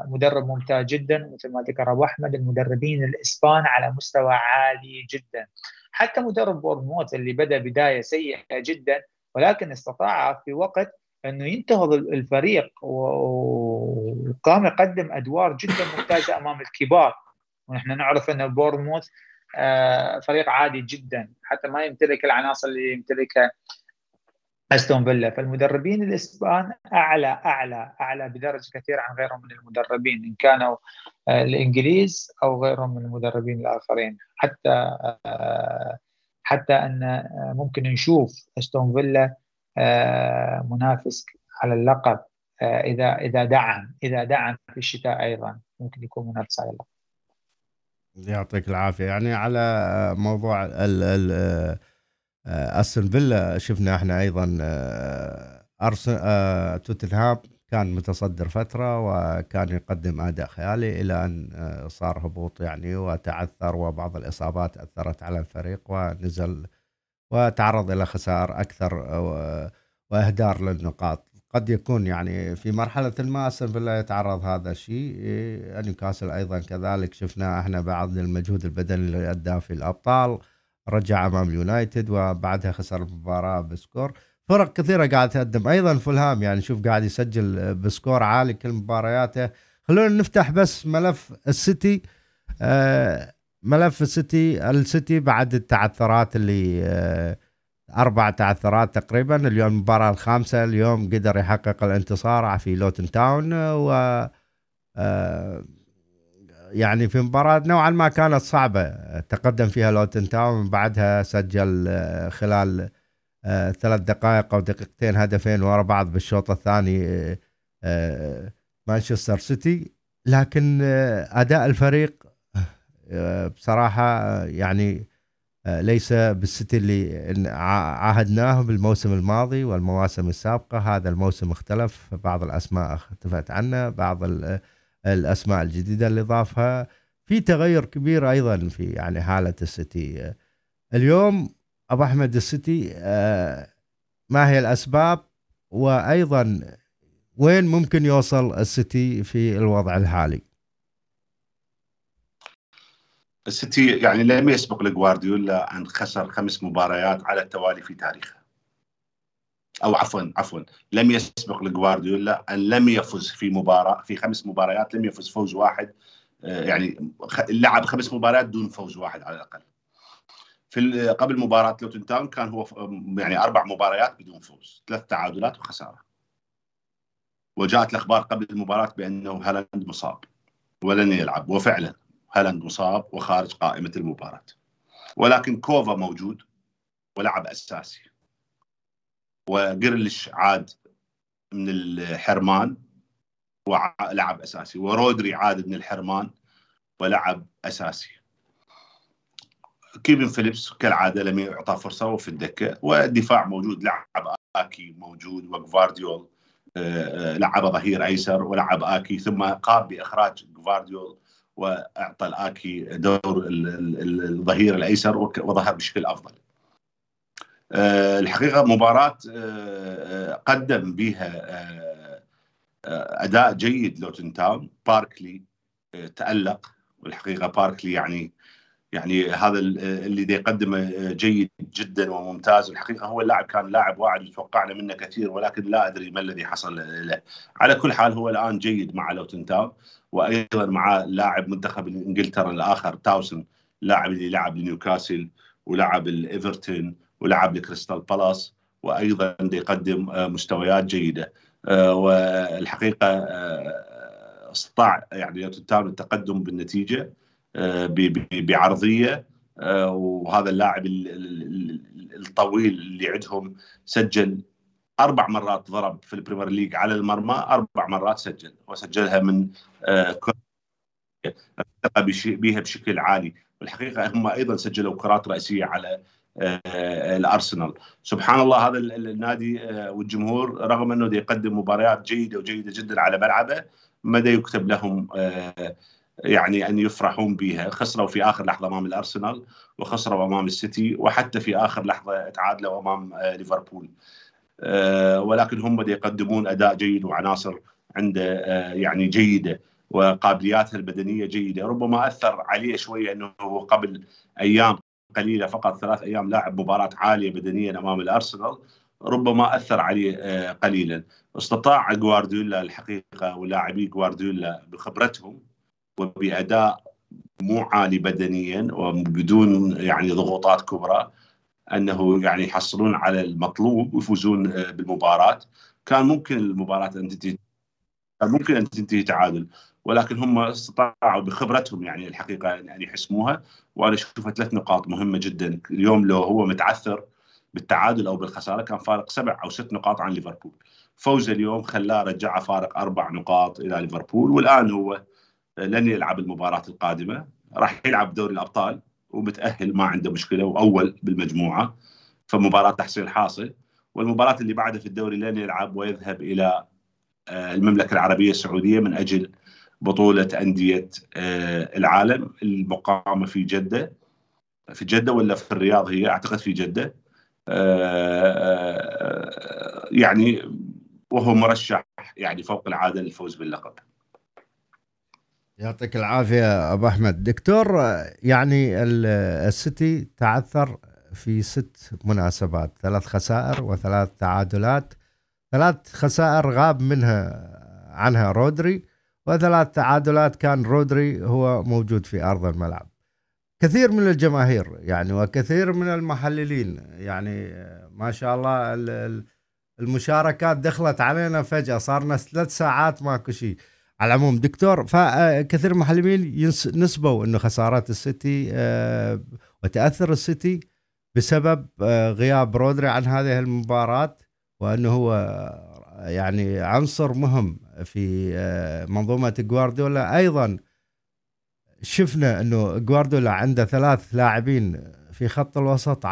مدرب 0.08 0.48
ممتاز 0.48 0.86
جدا 0.86 1.30
مثل 1.34 1.52
ما 1.52 1.62
ذكر 1.62 1.91
أبو 1.91 2.03
أحمد 2.03 2.36
المدربين 2.36 3.03
الإسبان 3.03 3.64
على 3.66 3.94
مستوى 3.98 4.34
عالي 4.34 5.08
جدا. 5.10 5.48
حتى 5.91 6.22
مدرب 6.22 6.62
بورنموث 6.62 7.14
اللي 7.14 7.34
بدأ 7.34 7.58
بداية 7.58 8.02
سيئة 8.02 8.40
جدا 8.52 9.03
ولكن 9.36 9.72
استطاع 9.72 10.41
في 10.45 10.53
وقت 10.53 11.01
أنه 11.26 11.45
ينتهض 11.45 11.93
الفريق 11.93 12.85
وقام 12.85 14.65
يقدم 14.65 15.11
أدوار 15.11 15.57
جدا 15.57 15.85
ممتازة 15.98 16.38
أمام 16.38 16.61
الكبار. 16.61 17.14
ونحن 17.68 17.98
نعرف 17.98 18.30
أن 18.30 18.53
بورنموث 18.53 19.07
فريق 20.27 20.49
عادي 20.49 20.81
جدا. 20.81 21.34
حتى 21.43 21.68
ما 21.68 21.84
يمتلك 21.84 22.26
العناصر 22.26 22.68
اللي 22.68 22.93
يمتلكها 22.93 23.52
أستون 24.72 25.03
فيلا. 25.03 25.30
فالمدربين 25.30 26.03
الإسبان 26.03 26.73
أعلى 26.93 27.27
أعلى 27.27 27.91
أعلى 28.02 28.30
بدرجة 28.30 28.69
كثير 28.73 28.99
عن 28.99 29.15
غيرهم 29.15 29.41
من 29.43 29.52
المدربين 29.52 30.23
إن 30.23 30.35
كانوا 30.39 30.77
الإنجليز 31.30 32.31
أو 32.43 32.64
غيرهم 32.65 32.95
من 32.95 33.06
المدربين 33.06 33.60
الآخرين. 33.60 34.18
حتى 34.35 34.98
حتى 36.43 36.73
أن 36.73 37.30
ممكن 37.56 37.84
نشوف 37.84 38.31
أستون 38.57 38.93
فيلا 38.93 39.35
منافس 40.69 41.26
على 41.64 41.73
اللقب 41.73 42.19
إذا 42.61 43.15
إذا 43.15 43.45
دعم 43.45 43.95
إذا 44.03 44.23
دعم 44.23 44.57
في 44.72 44.77
الشتاء 44.77 45.23
أيضا 45.23 45.60
ممكن 45.80 46.03
يكون 46.03 46.27
منافس 46.27 46.60
على 46.60 46.69
اللقب. 46.69 46.85
يعطيك 48.15 48.68
العافية. 48.68 49.06
يعني 49.06 49.34
على 49.34 50.15
موضوع 50.18 50.65
ال 50.65 51.03
ال 51.03 51.80
أستون 52.45 53.10
فيلا 53.10 53.57
شفنا 53.57 53.95
إحنا 53.95 54.22
أيضا 54.22 54.57
ارسنال 55.81 56.81
توتنهام 56.81 57.38
كان 57.68 57.95
متصدر 57.95 58.48
فترة 58.48 58.99
وكان 58.99 59.69
يقدم 59.69 60.22
أداء 60.22 60.48
خيالي 60.48 61.02
إلى 61.02 61.26
أن 61.26 61.49
صار 61.88 62.27
هبوط 62.27 62.61
يعني 62.61 62.95
وتعثر 62.95 63.76
وبعض 63.76 64.18
الإصابات 64.18 64.77
أثرت 64.77 65.23
على 65.23 65.39
الفريق 65.39 65.81
ونزل 65.89 66.68
وتعرض 67.32 67.91
إلى 67.91 68.06
خسائر 68.06 68.62
أكثر 68.62 68.94
وإهدار 70.10 70.62
للنقاط. 70.62 71.28
قد 71.53 71.70
يكون 71.70 72.08
يعني 72.08 72.56
في 72.56 72.72
مرحلة 72.72 73.14
ما 73.20 73.48
استون 73.48 73.68
فيلا 73.68 73.99
يتعرض 73.99 74.45
هذا 74.45 74.72
الشيء 74.72 75.16
نيوكاسل 75.86 76.30
أيضا 76.32 76.60
كذلك 76.60 77.14
شفنا 77.14 77.60
إحنا 77.60 77.82
بعض 77.82 78.18
المجهود 78.18 78.66
البدني 78.66 79.06
اللي 79.06 79.32
أداه 79.32 79.60
في 79.60 79.74
الأبطال 79.74 80.40
رجع 80.90 81.28
أمام 81.28 81.49
اليونايتد 81.49 82.10
وبعدها 82.10 82.72
خسر 82.72 83.03
المباراه 83.03 83.62
ب 83.62 83.69
score. 83.69 84.14
فرق 84.49 84.74
كثيرة 84.74 85.06
قاعد 85.08 85.30
تقدم. 85.30 85.68
أيضا 85.68 85.95
فولهام 85.95 86.44
يعني 86.44 86.62
شوف 86.62 86.82
قاعد 86.88 87.03
يسجل 87.03 87.76
ب 87.76 87.84
score 87.84 88.24
عالي 88.24 88.53
كل 88.53 88.72
مبارياته. 88.72 89.49
خلونا 89.84 90.08
نفتح 90.08 90.52
بس 90.52 90.86
ملف 90.86 91.34
السيتي. 91.48 92.02
آه 92.62 93.34
ملف 93.64 94.02
السيتي 94.02 94.70
السيتي 94.70 95.20
بعد 95.20 95.54
التعثرات 95.54 96.36
اللي 96.36 96.84
آه 96.86 97.38
أربع 97.98 98.30
تعثرات 98.30 98.96
تقريبا. 98.96 99.48
اليوم 99.48 99.68
المباراة 99.68 100.10
الخامسة 100.10 100.64
اليوم 100.64 101.06
قدر 101.06 101.38
يحقق 101.38 101.84
الانتصار 101.84 102.60
في 102.60 102.76
لوتن 102.76 103.12
تاون 103.12 103.54
و 103.54 103.92
آه 104.96 105.64
يعني 106.72 107.10
في 107.10 107.22
مباراة 107.22 107.64
نوعا 107.66 107.90
ما 107.90 108.08
كانت 108.10 108.42
صعبة. 108.42 108.90
تقدم 109.20 109.68
فيها 109.68 109.92
لوتن 109.92 110.30
تاون 110.30 110.70
بعدها 110.70 111.24
سجل 111.24 111.86
آه، 111.88 112.30
خلال 112.30 112.90
ثلاث 113.80 114.02
دقائق 114.02 114.54
أو 114.54 114.60
دقيقتين 114.60 115.16
هدفين 115.16 115.62
ورا 115.62 115.82
بعض 115.82 116.12
بالشوط 116.12 116.52
الثاني 116.52 117.38
مانشستر 118.88 119.38
سيتي. 119.38 119.92
لكن 120.26 120.82
أداء 121.32 121.66
الفريق 121.66 122.31
بصراحة 123.56 124.44
يعني 124.46 125.08
ليس 125.66 126.14
بالسيتي 126.14 126.78
اللي 126.78 127.50
عاهدناه 127.50 128.62
بالموسم 128.62 129.14
الماضي 129.14 129.64
والمواسم 129.64 130.30
السابقة. 130.30 130.78
هذا 130.78 131.10
الموسم 131.10 131.52
اختلف 131.52 132.16
بعض 132.16 132.44
الأسماء 132.44 132.94
اختفت 132.94 133.52
عنه 133.52 133.90
بعض 133.90 134.20
الأسماء 135.06 135.62
الجديدة 135.62 136.08
اللي 136.08 136.22
ضافها. 136.22 136.88
في 137.26 137.40
تغير 137.40 137.86
كبير 137.86 138.32
أيضا 138.32 138.58
في 138.58 138.84
يعني 138.84 139.22
حالة 139.22 139.54
السيتي. 139.62 140.34
اليوم 140.94 141.50
أبو 141.90 142.04
أحمد 142.04 142.36
السيتي 142.36 142.92
آه، 142.96 143.68
ما 144.30 144.50
هي 144.50 144.60
الأسباب؟ 144.60 145.20
وأيضا 145.72 146.60
وين 147.38 147.66
ممكن 147.66 148.06
يوصل 148.06 148.60
السيتي 148.60 149.24
في 149.24 149.58
الوضع 149.58 149.98
الحالي؟ 149.98 150.42
السيتي 153.48 153.98
يعني 153.98 154.24
لم 154.24 154.50
يسبق 154.50 154.84
لجوارديولا 154.84 155.78
أن 155.78 155.88
خسر 155.88 156.32
خمس 156.32 156.64
مباريات 156.64 157.26
على 157.26 157.42
التوالي 157.42 157.82
في 157.82 157.94
تاريخه. 157.94 158.42
أو 159.84 159.96
عفوا 159.96 160.32
عفوا 160.38 160.60
لم 160.92 161.12
يسبق 161.12 161.64
لجوارديولا 161.64 162.46
أن 162.50 162.70
لم 162.70 162.90
يفز 162.90 163.30
في 163.30 163.50
مباراة 163.50 164.02
في 164.02 164.16
خمس 164.16 164.48
مباريات 164.48 164.94
لم 164.94 165.06
يفز 165.06 165.30
فوز 165.30 165.56
واحد 165.56 165.94
آه، 166.44 166.64
يعني 166.64 167.12
لعب 167.50 167.86
خمس 167.86 168.14
مباريات 168.14 168.46
دون 168.46 168.70
فوز 168.70 168.98
واحد 168.98 169.22
على 169.22 169.36
الأقل. 169.36 169.62
في 170.70 171.10
قبل 171.10 171.40
مباراة 171.40 171.78
لوتن 171.82 172.06
تاون 172.06 172.28
كان 172.28 172.50
هو 172.50 172.68
يعني 173.18 173.40
أربع 173.40 173.64
مباريات 173.64 174.16
بدون 174.20 174.40
فوز 174.40 174.84
ثلاث 174.88 175.06
تعادلات 175.06 175.60
وخسارة. 175.60 176.00
وجاءت 177.58 177.90
الأخبار 177.90 178.22
قبل 178.22 178.48
المباراة 178.50 178.94
بأنه 178.98 179.32
هالاند 179.32 179.88
مصاب 179.88 180.24
ولن 180.84 181.12
يلعب 181.12 181.50
وفعلا 181.50 181.94
هالاند 182.34 182.64
مصاب 182.64 183.06
وخارج 183.12 183.53
قائمة 183.53 183.91
المباراة. 183.95 184.45
ولكن 185.18 185.60
كوفا 185.60 185.95
موجود 185.95 186.41
ولعب 187.18 187.48
أساسي. 187.48 188.02
وجرلش 189.49 190.30
عاد 190.34 190.70
من 191.53 191.70
الحرمان 191.70 192.78
ولعب 193.68 194.41
أساسي. 194.41 194.80
ورودري 194.80 195.34
عاد 195.34 195.68
من 195.68 195.74
الحرمان 195.74 196.30
ولعب 196.99 197.48
أساسي. 197.66 198.10
كيفن 200.03 200.28
فيليبس 200.28 200.74
كالعادة 200.74 201.24
لم 201.24 201.40
يعطى 201.40 201.78
فرصة 201.78 202.08
وفي 202.08 202.28
الدكة. 202.28 202.78
والدفاع 202.82 203.45
موجود 203.45 203.84
لعب 203.84 204.36
آكي 204.56 204.95
موجود 204.98 205.45
وجفارديول 205.45 206.28
آه، 206.78 207.34
آه، 207.34 207.38
لعب 207.38 207.66
ظهير 207.66 208.06
أيسر 208.06 208.44
ولعب 208.44 208.84
آكي 208.84 209.20
ثم 209.20 209.44
قام 209.44 209.88
بإخراج 209.88 210.45
جفارديول 210.58 211.18
وأعطى 211.56 212.28
الآكي 212.28 212.80
دور 212.84 213.48
الظهير 213.49 214.76
الأيسر 214.76 215.18
وظهر 215.18 215.76
بشكل 215.76 216.06
أفضل. 216.06 216.32
آه، 217.72 218.19
الحقيقة 218.19 218.64
مباراة 218.64 219.18
آه، 219.30 220.32
آه، 220.32 220.34
قدم 220.34 220.95
بها 220.95 221.52
أداء 222.86 223.53
جيد 223.53 223.99
لوتن 223.99 224.34
تاون 224.34 224.69
باركلي 224.88 225.41
تألق 226.15 226.72
والحقيقة 226.99 227.48
باركلي 227.48 227.91
يعني 227.91 228.32
يعني 228.94 229.30
هذا 229.30 229.60
اللي 229.60 230.26
دي 230.26 230.34
يقدمه 230.34 231.12
جيد 231.12 231.50
جدا 231.62 232.12
وممتاز. 232.12 232.70
الحقيقة 232.70 233.06
هو 233.06 233.22
اللاعب 233.22 233.46
كان 233.46 233.68
لاعب 233.68 234.00
واعد 234.00 234.22
وتوقعنا 234.22 234.74
منه 234.74 234.94
كثير 234.94 235.32
ولكن 235.32 235.64
لا 235.64 235.88
أدري 235.88 236.12
ما 236.12 236.20
الذي 236.20 236.46
حصل 236.46 236.76
له. 237.08 237.22
على 237.62 237.76
كل 237.76 237.94
حال 237.94 238.14
هو 238.14 238.30
الآن 238.30 238.60
جيد 238.60 238.96
مع 238.96 239.12
لوتن 239.12 239.46
تاون 239.46 239.72
وأيضا 240.12 240.66
مع 240.66 241.04
لاعب 241.04 241.50
منتخب 241.50 241.88
إنجلترا 241.88 242.52
الآخر 242.52 242.96
تاونسند 242.95 243.45
لاعب 243.82 244.12
اللي 244.12 244.30
لعب 244.30 244.58
لنيوكاسل 244.58 245.30
ولعب 245.66 246.08
الإيفرتون 246.08 246.96
ولعب 247.20 247.56
لكريستال 247.58 248.00
بالاس 248.02 248.54
وأيضا 248.84 249.36
يقدم 249.54 250.10
آه، 250.10 250.28
مستويات 250.28 250.84
جيدة. 250.86 251.34
آه، 251.68 251.94
والحقيقة 251.94 253.08
آه، 253.08 254.52
استطاع 254.52 255.08
يعني 255.12 255.50
توتنهام 255.50 255.88
التقدم 255.88 256.44
بالنتيجة. 256.44 257.14
بعرضية 258.32 259.26
وهذا 259.88 260.49
اللاعب 260.49 260.86
الطويل 262.15 262.73
اللي 262.73 263.10
عندهم 263.10 263.56
سجل 263.86 264.41
أربع 264.99 265.28
مرات 265.28 265.72
ضرب 265.72 266.03
في 266.03 266.14
البريمير 266.14 266.49
ليج 266.49 266.76
على 266.76 266.94
المرمى 266.94 267.34
أربع 267.34 267.88
مرات 267.88 268.19
سجل 268.19 268.53
وسجلها 268.68 269.19
من 269.19 269.48
بها 272.26 272.60
بشكل 272.60 272.99
عالي. 272.99 273.34
والحقيقة 273.61 274.07
هم 274.07 274.28
أيضا 274.28 274.56
سجلوا 274.56 274.95
كرات 274.95 275.28
راسيه 275.28 275.65
على 275.65 276.02
آه، 276.41 277.18
الأرسنال. 277.18 277.73
سبحان 278.03 278.40
الله 278.40 278.68
هذا 278.68 278.78
النادي 278.78 279.64
آه، 279.64 279.91
والجمهور 279.91 280.61
رغم 280.61 280.91
أنه 280.91 281.18
يقدم 281.18 281.57
مباريات 281.57 282.02
جيدة 282.02 282.40
وجيدة 282.40 282.72
جدا 282.76 283.02
على 283.02 283.18
ملعبه 283.18 283.64
مدى 284.03 284.34
يكتب 284.34 284.68
لهم 284.68 285.07
آه، 285.15 285.76
يعني 286.24 286.70
أن 286.70 286.80
يفرحون 286.80 287.36
بها 287.36 287.70
خسروا 287.70 288.08
في 288.08 288.24
آخر 288.24 288.46
لحظة 288.46 288.68
أمام 288.68 288.86
الأرسنال 288.86 289.44
وخسروا 289.80 290.26
أمام 290.26 290.46
السيتي 290.46 290.96
وحتى 290.96 291.40
في 291.40 291.58
آخر 291.58 291.86
لحظة 291.86 292.30
تعادلوا 292.30 292.80
أمام 292.80 293.14
ليفربول. 293.38 293.90
ولكن 295.18 295.62
هم 295.62 295.90
يقدمون 295.90 296.48
أداء 296.48 296.76
جيد 296.76 297.06
وعناصر 297.06 297.54
عنده 297.96 298.40
يعني 298.74 299.08
جيدة 299.08 299.62
وقابلياتها 299.90 300.78
البدنية 300.78 301.26
جيدة. 301.26 301.68
ربما 301.68 302.08
أثر 302.08 302.44
عليه 302.48 302.76
شوية 302.76 303.12
أنه 303.12 303.66
قبل 303.70 304.04
أيام 304.42 304.78
قليلة 305.16 305.48
فقط 305.48 305.78
ثلاث 305.78 306.02
أيام 306.04 306.30
لاعب 306.30 306.60
مباراة 306.60 306.90
عالية 306.98 307.32
بدنيا 307.32 307.80
أمام 307.80 308.02
الأرسنال 308.02 308.58
ربما 309.02 309.56
أثر 309.56 309.80
عليه 309.80 310.18
آه، 310.20 310.52
قليلا. 310.52 311.04
استطاع 311.38 311.94
جوارديولا 311.94 312.62
الحقيقة 312.62 313.38
ولاعبي 313.38 313.86
جوارديولا 313.86 314.62
بخبرتهم 314.68 315.40
وبأداء 316.02 316.84
مو 317.41 317.61
عالي 317.61 317.98
بدنيا 317.98 318.68
وبدون 318.73 319.78
يعني 319.82 320.11
ضغوطات 320.11 320.61
كبرى 320.61 321.11
أنه 321.73 322.23
يعني 322.23 322.44
يحصلون 322.44 322.95
على 322.95 323.22
المطلوب 323.22 323.94
ويفوزون 323.94 324.52
آه، 324.52 324.72
بالمباراة. 324.72 325.40
كان 325.86 326.06
ممكن 326.06 326.38
المباراة 326.38 326.91
أن 326.95 327.07
تنتهي 327.07 327.38
ممكن 328.23 328.56
أن 328.56 328.69
تنتهي 328.69 329.03
تعادل 329.03 329.48
ولكن 329.86 330.18
هم 330.18 330.40
استطاعوا 330.40 331.22
بخبرتهم 331.22 331.84
يعني 331.84 332.07
الحقيقة 332.07 332.53
ان 332.60 332.82
يحسموها. 332.82 333.44
وأنا 333.76 333.94
أشوفها 333.94 334.32
ثلاث 334.32 334.53
نقاط 334.53 334.88
مهمة 334.88 335.18
جدا. 335.18 335.60
اليوم 335.72 336.06
لو 336.06 336.23
هو 336.23 336.45
متعثر 336.45 337.03
بالتعادل 337.53 338.07
أو 338.07 338.18
بالخسارة 338.18 338.61
كان 338.61 338.78
فارق 338.78 339.10
سبع 339.10 339.40
أو 339.44 339.49
ست 339.49 339.73
نقاط 339.73 340.02
عن 340.02 340.11
ليفربول. 340.11 340.53
فوز 340.95 341.30
اليوم 341.30 341.61
خلاه 341.61 342.03
رجعه 342.03 342.40
فارق 342.44 342.78
أربع 342.78 343.11
نقاط 343.11 343.60
إلى 343.60 343.82
ليفربول 343.82 344.32
والآن 344.32 344.72
هو 344.72 345.02
لن 345.57 345.88
يلعب 345.88 346.19
المباراة 346.19 346.64
القادمة. 346.69 347.28
راح 347.57 347.82
يلعب 347.86 348.14
دوري 348.14 348.34
الأبطال 348.34 348.82
ومتأهل 349.10 349.76
ما 349.76 349.84
عنده 349.84 350.11
مشكلة 350.11 350.44
وأول 350.44 350.99
بالمجموعة. 351.03 351.78
فمباراة 352.28 352.72
تحصيل 352.72 353.10
حاصل. 353.10 353.53
والمباراة 353.95 354.36
اللي 354.41 354.53
بعدها 354.53 354.80
في 354.80 354.86
الدوري 354.86 355.18
لن 355.18 355.38
يلعب 355.38 355.76
ويذهب 355.76 356.22
إلى 356.22 356.64
آه، 357.28 357.53
المملكة 357.53 357.94
العربية 357.94 358.32
السعودية 358.32 358.80
من 358.80 358.94
أجل 358.94 359.32
بطولة 359.82 360.28
أندية 360.41 360.90
آه، 361.15 361.78
العالم. 361.78 362.34
المقامه 362.44 363.26
في 363.26 363.44
جدة. 363.44 363.94
في 364.73 364.86
جدة 364.86 365.14
ولا 365.14 365.36
في 365.36 365.52
الرياض 365.52 365.88
هي؟ 365.90 366.10
أعتقد 366.10 366.40
في 366.40 366.52
جدة. 366.52 366.95
آه، 367.48 369.32
يعني 369.91 370.41
وهو 371.11 371.34
مرشح 371.34 371.86
يعني 372.18 372.44
فوق 372.44 372.68
العادة 372.68 373.02
للفوز 373.02 373.36
باللقب. 373.36 373.73
يعطيك 375.57 375.95
العافية 375.95 376.73
أبو 376.73 376.88
أحمد. 376.88 377.23
دكتور 377.23 377.82
يعني 378.23 378.84
السيتي 379.48 380.07
تعثر 380.18 380.78
في 381.14 381.41
ست 381.41 381.91
مناسبات 382.06 382.73
ثلاث 382.82 383.06
خسائر 383.06 383.64
وثلاث 383.64 384.10
تعادلات. 384.19 384.94
ثلاث 385.52 385.76
خسائر 385.94 386.49
غاب 386.49 386.82
منها 386.82 387.49
عنها 387.91 388.32
رودري 388.32 388.86
وثلاث 389.28 389.68
تعادلات 389.72 390.36
كان 390.36 390.64
رودري 390.64 391.26
هو 391.26 391.64
موجود 391.64 392.06
في 392.06 392.23
أرض 392.23 392.45
الملعب. 392.45 392.88
كثير 393.61 393.91
من 393.91 394.07
الجماهير 394.07 394.78
يعني 394.80 395.14
وكثير 395.14 395.73
من 395.73 395.88
المحللين 395.88 396.80
يعني 396.98 397.53
ما 397.91 398.11
شاء 398.11 398.36
الله 398.36 398.73
المشاركات 399.80 400.57
دخلت 400.57 401.02
علينا 401.02 401.41
فجأة 401.41 401.78
صارنا 401.78 402.18
ثلاث 402.18 402.57
ساعات 402.57 403.03
ماكو 403.03 403.32
شيء. 403.32 403.57
على 404.02 404.14
العموم. 404.14 404.38
دكتور 404.38 404.88
فكثير 404.88 405.73
محللين 405.73 406.48
نسبوا 406.76 407.26
إنه 407.26 407.38
خسارات 407.38 407.90
السيتي 407.90 408.49
آه، 408.53 409.22
وتأثر 409.64 410.11
السيتي 410.11 410.60
بسبب 411.15 411.68
آه، 411.82 412.11
غياب 412.11 412.57
رودري 412.57 412.88
عن 412.88 413.03
هذه 413.03 413.40
المباراة 413.40 414.18
وإنه 414.60 414.90
هو 414.90 415.14
يعني 415.99 416.60
عنصر 416.60 417.14
مهم 417.14 417.60
في 417.86 418.34
منظومة 418.90 419.34
جوارديولا. 419.40 420.18
أيضا 420.18 420.57
شفنا 421.82 422.41
إنه 422.41 422.78
جوارديولا 422.78 423.32
عنده 423.32 423.65
ثلاث 423.65 424.15
لاعبين 424.15 424.91
في 425.22 425.27
خط 425.27 425.57
الوسط 425.57 426.07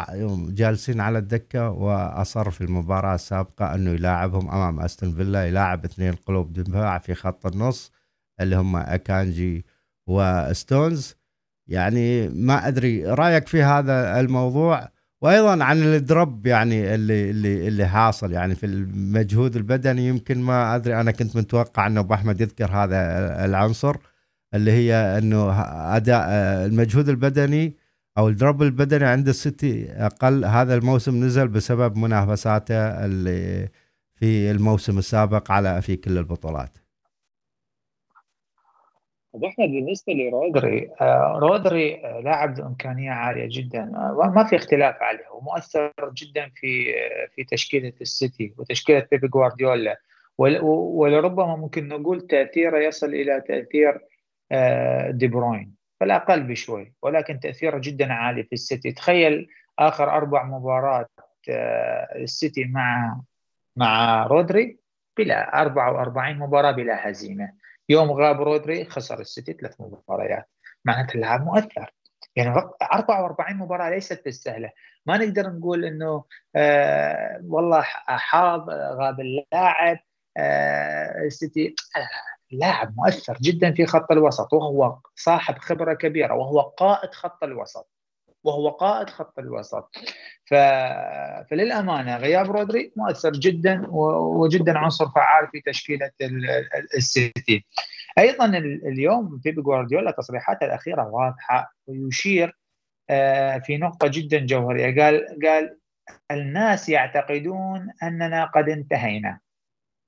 جالسين 0.50 1.00
على 1.00 1.18
الدكة 1.18 1.70
وأصر 1.70 2.50
في 2.50 2.60
المباراة 2.60 3.14
السابقة 3.14 3.74
أنه 3.74 3.90
يلاعبهم 3.90 4.50
أمام 4.50 4.80
أستون 4.80 5.14
فيلا 5.14 5.46
يلاعب 5.46 5.84
اثنين 5.84 6.12
قلوب 6.12 6.52
دفاع 6.52 6.98
في 6.98 7.14
خط 7.14 7.46
النص 7.46 7.92
اللي 8.40 8.56
هم 8.56 8.76
أكانجي 8.76 9.64
وستونز. 10.06 11.16
يعني 11.66 12.28
ما 12.28 12.68
أدري 12.68 13.06
رأيك 13.06 13.48
في 13.48 13.62
هذا 13.62 14.20
الموضوع؟ 14.20 14.88
وأيضا 15.22 15.64
عن 15.64 15.82
ال 15.82 15.95
drop 15.95 16.46
يعني 16.46 16.94
اللي 16.94 17.30
اللي 17.30 17.68
اللي 17.68 17.86
حاصل 17.88 18.32
يعني 18.32 18.54
في 18.54 18.66
المجهود 18.66 19.56
البدني 19.56 20.08
يمكن 20.08 20.38
ما 20.38 20.76
أدري. 20.76 21.00
أنا 21.00 21.10
كنت 21.10 21.36
متوقع 21.36 21.86
انه 21.86 22.00
أبو 22.00 22.14
أحمد 22.14 22.40
يذكر 22.40 22.70
هذا 22.72 22.96
العنصر 23.44 23.96
اللي 24.54 24.72
هي 24.72 25.18
أنه 25.18 25.52
أداء 25.96 26.26
المجهود 26.66 27.08
البدني 27.08 27.79
أو 28.18 28.28
ال 28.28 28.35
drop 28.35 28.62
البدني 28.62 29.04
عند 29.04 29.28
السيتي 29.28 29.92
أقل. 29.92 30.44
هذا 30.44 30.74
الموسم 30.74 31.24
نزل 31.24 31.48
بسبب 31.48 31.96
منافساته 31.96 33.04
اللي 33.04 33.68
في 34.14 34.50
الموسم 34.50 34.98
السابق 34.98 35.52
على 35.52 35.82
في 35.82 35.96
كل 35.96 36.18
البطولات. 36.18 36.78
إحنا 39.44 39.66
بالنسبة 39.66 40.12
لرودري 40.12 40.90
آه، 41.00 41.38
رودري 41.42 41.94
آه، 41.94 42.20
لاعب 42.20 42.54
ذو 42.54 42.66
امكانيه 42.66 43.10
عالية 43.10 43.48
جدا. 43.50 43.82
آه، 43.82 44.32
ما 44.36 44.44
في 44.44 44.56
اختلاف 44.56 45.02
عليه. 45.02 45.28
ومؤثر 45.32 45.92
جدا 46.14 46.50
في 46.54 46.94
في 47.34 47.44
تشكيلة 47.44 47.92
السيتي 48.00 48.54
وتشكيلة 48.58 49.06
بيبي 49.10 49.28
جوارديولا. 49.28 50.00
ولربما 50.38 51.56
ممكن 51.56 51.88
نقول 51.88 52.26
تأثيره 52.26 52.78
يصل 52.78 53.06
إلى 53.06 53.40
تأثير 53.40 54.00
دي 55.10 55.28
بروين. 55.28 55.79
فالأقل 56.00 56.42
بشوي 56.42 56.94
ولكن 57.02 57.40
تأثيره 57.40 57.78
جدا 57.78 58.12
عالي 58.12 58.42
في 58.44 58.52
السيتي. 58.52 58.92
تخيل 58.92 59.48
آخر 59.78 60.10
أربع 60.10 60.44
مباريات 60.44 61.10
السيتي 62.16 62.64
مع 62.64 63.20
مع 63.76 64.26
رودري 64.26 64.78
بلا 65.18 65.60
44 65.60 66.38
مباراة 66.38 66.70
بلا 66.70 67.10
هزيمة. 67.10 67.52
يوم 67.88 68.10
غاب 68.10 68.40
رودري 68.40 68.84
خسر 68.84 69.20
السيتي 69.20 69.52
ثلاث 69.52 69.80
مباريات. 69.80 70.48
معناته 70.84 71.14
اللاعب 71.14 71.44
مؤثر. 71.44 71.92
يعني 72.36 72.50
44 72.92 73.56
مباراة 73.56 73.90
ليست 73.90 74.24
بالسهلة. 74.24 74.70
ما 75.06 75.16
نقدر 75.16 75.50
نقول 75.50 75.84
إنه 75.84 76.24
آه 76.56 77.40
والله 77.44 77.82
حاض 78.06 78.70
غاب 78.70 79.20
اللاعب 79.20 79.98
آه 80.36 81.22
السيتي 81.26 81.74
لاعب 82.50 82.94
مؤثر 82.96 83.38
جدا 83.40 83.72
في 83.72 83.86
خط 83.86 84.12
الوسط 84.12 84.52
وهو 84.52 84.98
صاحب 85.14 85.58
خبرة 85.58 85.94
كبيرة 85.94 86.34
وهو 86.34 86.60
قائد 86.60 87.10
خط 87.10 87.44
الوسط 87.44 87.90
وهو 88.44 88.68
قائد 88.68 89.10
خط 89.10 89.38
الوسط. 89.38 89.90
ف... 90.44 90.54
فللأمانة 91.50 92.16
غياب 92.16 92.50
رودري 92.50 92.92
مؤثر 92.96 93.32
جدا 93.32 93.86
وجدا 93.90 94.78
عنصر 94.78 95.08
فعال 95.08 95.48
في 95.52 95.60
تشكيلة 95.60 96.10
السيتي. 96.96 97.64
أيضا 98.18 98.46
اليوم 98.86 99.40
بيب 99.44 99.62
جوارديولا 99.62 100.10
تصريحاته 100.10 100.66
الأخيرة 100.66 101.06
واضحة 101.06 101.74
ويشير 101.86 102.56
آه، 103.10 103.58
في 103.58 103.76
نقطة 103.76 104.08
جدا 104.08 104.46
جوهرية. 104.46 105.02
قال 105.02 105.26
قال 105.46 105.76
الناس 106.30 106.88
يعتقدون 106.88 107.88
أننا 108.02 108.44
قد 108.44 108.68
انتهينا. 108.68 109.40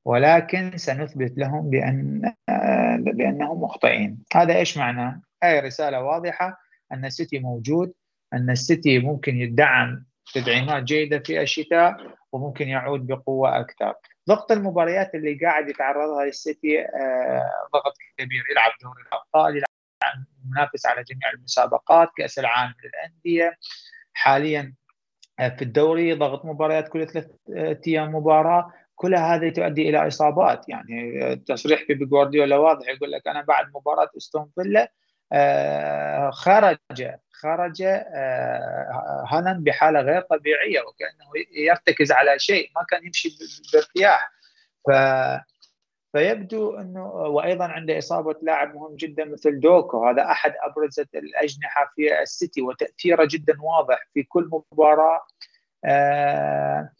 ولكن 0.05 0.77
سنثبت 0.77 1.39
لهم 1.39 1.71
بأن 1.71 2.33
آه، 2.49 2.97
بأنهم 2.97 3.63
مخطئين. 3.63 4.19
هذا 4.35 4.57
إيش 4.57 4.79
معناه 4.79 5.21
هاي 5.43 5.61
رسالة 5.61 6.03
واضحة 6.03 6.61
أن 6.93 7.05
السيتي 7.05 7.39
موجود 7.39 7.93
أن 8.33 8.51
السيتي 8.51 8.99
ممكن 8.99 9.37
يدعم 9.37 10.05
تدعيمات 10.35 10.83
جيدة 10.83 11.19
في 11.19 11.41
الشتاء 11.41 11.97
وممكن 12.33 12.69
يعود 12.69 13.07
بقوة 13.07 13.61
أكثر. 13.61 13.95
ضغط 14.29 14.53
المباريات 14.53 15.15
اللي 15.15 15.35
قاعد 15.35 15.69
يتعرضها 15.69 16.25
السيتي 16.25 16.81
آه، 16.81 17.51
ضغط 17.73 17.95
كبير. 18.19 18.45
يلعب 18.51 18.73
دوري 18.83 19.03
الأبطال 19.03 19.57
يلعب 19.57 20.25
منافس 20.51 20.87
على 20.87 21.03
جميع 21.03 21.31
المسابقات 21.35 22.09
كأس 22.17 22.39
العالم 22.39 22.75
للأندية. 22.85 23.59
حاليا 24.13 24.75
آه، 25.41 25.49
في 25.49 25.63
الدوري 25.63 26.13
ضغط 26.13 26.45
مباريات 26.45 26.89
كل 26.89 27.07
ثلاث 27.07 27.27
أيام 27.87 28.15
مباراة. 28.15 28.73
كل 29.03 29.15
هذه 29.15 29.49
تؤدي 29.49 29.89
إلى 29.89 30.07
إصابات. 30.07 30.69
يعني 30.69 31.37
تصريح 31.37 31.85
في 31.87 31.95
جوارديولا 31.95 32.57
واضح 32.57 32.89
يقول 32.89 33.13
لك 33.13 33.29
أنا 33.29 33.43
بعد 33.43 33.67
مباراة 33.75 34.11
إستون 34.17 34.51
فيلا 34.55 34.93
آه، 35.33 36.31
خرج 36.31 36.79
خرج 37.33 37.83
آه، 37.83 39.25
هالاند 39.29 39.65
بحالة 39.65 40.01
غير 40.01 40.21
طبيعية 40.21 40.81
وكأنه 40.81 41.31
يرتكز 41.57 42.13
على 42.13 42.39
شيء 42.39 42.71
ما 42.77 42.85
كان 42.89 43.07
يمشي 43.07 43.29
بارتياح. 43.73 44.33
ف 44.87 44.91
فيبدو 46.13 46.77
إنه 46.77 47.07
وأيضا 47.07 47.65
عنده 47.65 47.99
إصابة 47.99 48.35
لاعب 48.43 48.75
مهم 48.75 48.97
جدا 48.97 49.25
مثل 49.25 49.61
دوكو 49.61 50.09
هذا 50.09 50.23
أحد 50.23 50.53
ابرز 50.63 51.01
الأجنحة 51.15 51.93
في 51.97 52.23
السيتي 52.23 52.63
وتأثيره 52.63 53.29
جدا 53.31 53.55
واضح 53.63 54.09
في 54.15 54.23
كل 54.23 54.51
مباراة. 54.73 55.21
آه، 55.85 56.91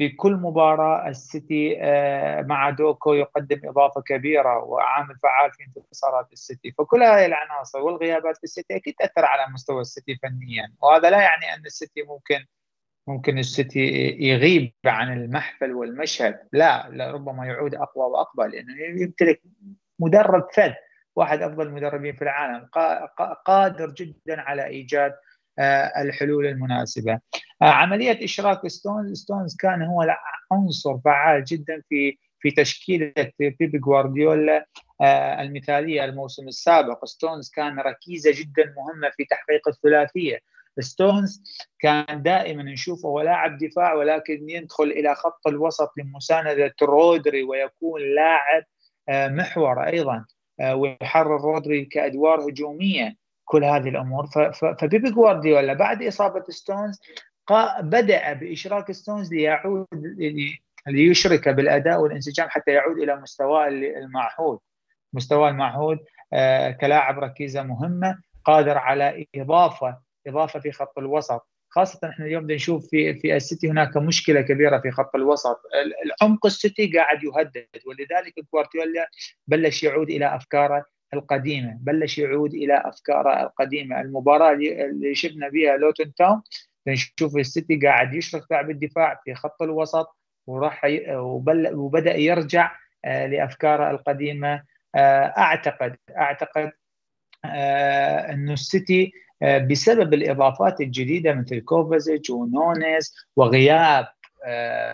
في 0.00 0.08
كل 0.08 0.32
مباراة 0.32 1.08
السيتي 1.08 1.76
آه، 1.80 2.42
مع 2.42 2.70
دوكو 2.70 3.14
يقدم 3.14 3.60
إضافة 3.68 4.00
كبيرة 4.00 4.58
وعامل 4.64 5.16
فعال 5.22 5.52
في 5.52 5.64
انتصارات 5.64 6.32
السيتي. 6.32 6.72
فكل 6.78 7.02
هذه 7.02 7.26
العناصر 7.26 7.80
والغيابات 7.80 8.36
في 8.36 8.44
السيتي 8.44 8.76
أكيد 8.76 8.94
تأثر 8.98 9.24
على 9.24 9.52
مستوى 9.52 9.80
السيتي 9.80 10.16
فنيا. 10.22 10.72
وهذا 10.82 11.10
لا 11.10 11.20
يعني 11.20 11.54
أن 11.54 11.66
السيتي 11.66 12.02
ممكن 12.02 12.46
ممكن 13.08 13.38
السيتي 13.38 13.86
يغيب 14.20 14.72
عن 14.84 15.12
المحفل 15.12 15.72
والمشهد. 15.72 16.38
لا, 16.52 16.88
لا 16.90 17.10
ربما 17.10 17.46
يعود 17.46 17.74
أقوى 17.74 18.04
وأقوى 18.04 18.48
لأنه 18.48 19.02
يمتلك 19.02 19.42
مدرب 19.98 20.46
فذ 20.52 20.72
واحد 21.16 21.42
أفضل 21.42 21.66
المدربين 21.66 22.16
في 22.16 22.22
العالم 22.22 22.68
قادر 23.46 23.90
جدا 23.90 24.40
على 24.40 24.66
إيجاد 24.66 25.12
آه، 25.12 25.29
الحلول 26.02 26.46
المناسبة. 26.46 27.12
آه، 27.62 27.64
عملية 27.64 28.24
إشراك 28.24 28.68
ستونز 28.68 29.12
ستونز 29.12 29.56
كان 29.56 29.82
هو 29.82 30.16
عنصر 30.52 30.98
فعال 31.04 31.44
جدا 31.44 31.82
في 31.88 32.18
في 32.40 32.50
تشكيلة 32.50 33.12
بيبي 33.38 33.78
جوارديولا 33.78 34.66
آه، 35.00 35.42
المثالية 35.42 36.04
الموسم 36.04 36.48
السابق. 36.48 37.04
ستونز 37.04 37.50
كان 37.50 37.78
ركيزة 37.78 38.30
جدا 38.34 38.74
مهمة 38.76 39.10
في 39.16 39.24
تحقيق 39.24 39.68
الثلاثية. 39.68 40.38
ستونز 40.80 41.42
كان 41.78 42.22
دائما 42.22 42.62
نشوفه 42.62 43.08
هو 43.08 43.20
لاعب 43.20 43.58
دفاع 43.58 43.94
ولكن 43.94 44.50
يدخل 44.50 44.84
إلى 44.84 45.14
خط 45.14 45.46
الوسط 45.46 45.92
لمساندة 45.98 46.74
رودري 46.82 47.42
ويكون 47.42 48.00
لاعب 48.14 48.64
محور 49.08 49.86
أيضا 49.86 50.24
ويحرر 50.72 51.40
رودري 51.40 51.84
كأدوار 51.84 52.48
هجومية. 52.48 53.19
كل 53.50 53.64
هذه 53.64 53.88
الأمور. 53.88 54.26
فبيبي 54.80 55.10
جوارديولا 55.10 55.74
بعد 55.74 56.02
إصابة 56.02 56.44
ستونز 56.48 57.00
بدأ 57.80 58.32
بإشراك 58.32 58.92
ستونز 58.92 59.34
ليعود 59.34 59.86
ليشرك 60.86 61.48
بالأداء 61.48 62.00
والانسجام 62.00 62.48
حتى 62.48 62.70
يعود 62.70 62.98
إلى 62.98 63.16
مستواه 63.16 63.68
المعهود. 63.68 64.58
مستواه 65.12 65.48
المعهود 65.48 65.98
آه، 66.32 66.70
كلاعب 66.70 67.18
ركيزة 67.18 67.62
مهمة 67.62 68.18
قادر 68.44 68.78
على 68.78 69.26
إضافة 69.34 69.98
إضافة 70.26 70.60
في 70.60 70.72
خط 70.72 70.98
الوسط. 70.98 71.46
خاصة 71.68 72.08
إحنا 72.08 72.26
اليوم 72.26 72.50
نشوف 72.50 72.86
في 72.90 73.14
في 73.14 73.36
السيتي 73.36 73.70
هناك 73.70 73.96
مشكلة 73.96 74.40
كبيرة 74.40 74.78
في 74.78 74.90
خط 74.90 75.14
الوسط، 75.14 75.60
العمق 76.04 76.46
السيتي 76.46 76.86
قاعد 76.86 77.24
يهدد 77.24 77.66
ولذلك 77.86 78.34
جوارديولا 78.52 79.08
بلش 79.46 79.82
يعود 79.82 80.10
إلى 80.10 80.36
أفكاره 80.36 80.84
القديمة. 81.14 81.78
بلش 81.80 82.18
يعود 82.18 82.54
إلى 82.54 82.82
افكاره 82.84 83.42
القديمة. 83.42 84.00
المباراة 84.00 84.52
اللي 84.52 85.14
شفنا 85.14 85.48
بها 85.48 85.76
لوتون 85.76 86.14
تاون 86.14 86.42
نشوف 86.86 87.36
السيتي 87.36 87.76
قاعد 87.76 88.14
يشرك 88.14 88.42
لاعب 88.50 88.70
الدفاع 88.70 89.20
في 89.24 89.34
خط 89.34 89.62
الوسط 89.62 90.16
وراح 90.46 90.82
وبدأ 91.72 92.16
يرجع 92.16 92.72
آه، 93.04 93.26
لافكاره 93.26 93.90
القديمة. 93.90 94.62
آه، 94.94 95.34
اعتقد 95.38 95.96
أعتقد 96.16 96.72
آه، 97.44 98.32
أنه 98.32 98.52
السيتي 98.52 99.12
بسبب 99.70 100.14
الإضافات 100.14 100.80
الجديدة 100.80 101.34
مثل 101.34 101.60
كوفازيتش 101.60 102.30
ونونيز 102.30 103.14
وغياب 103.36 104.06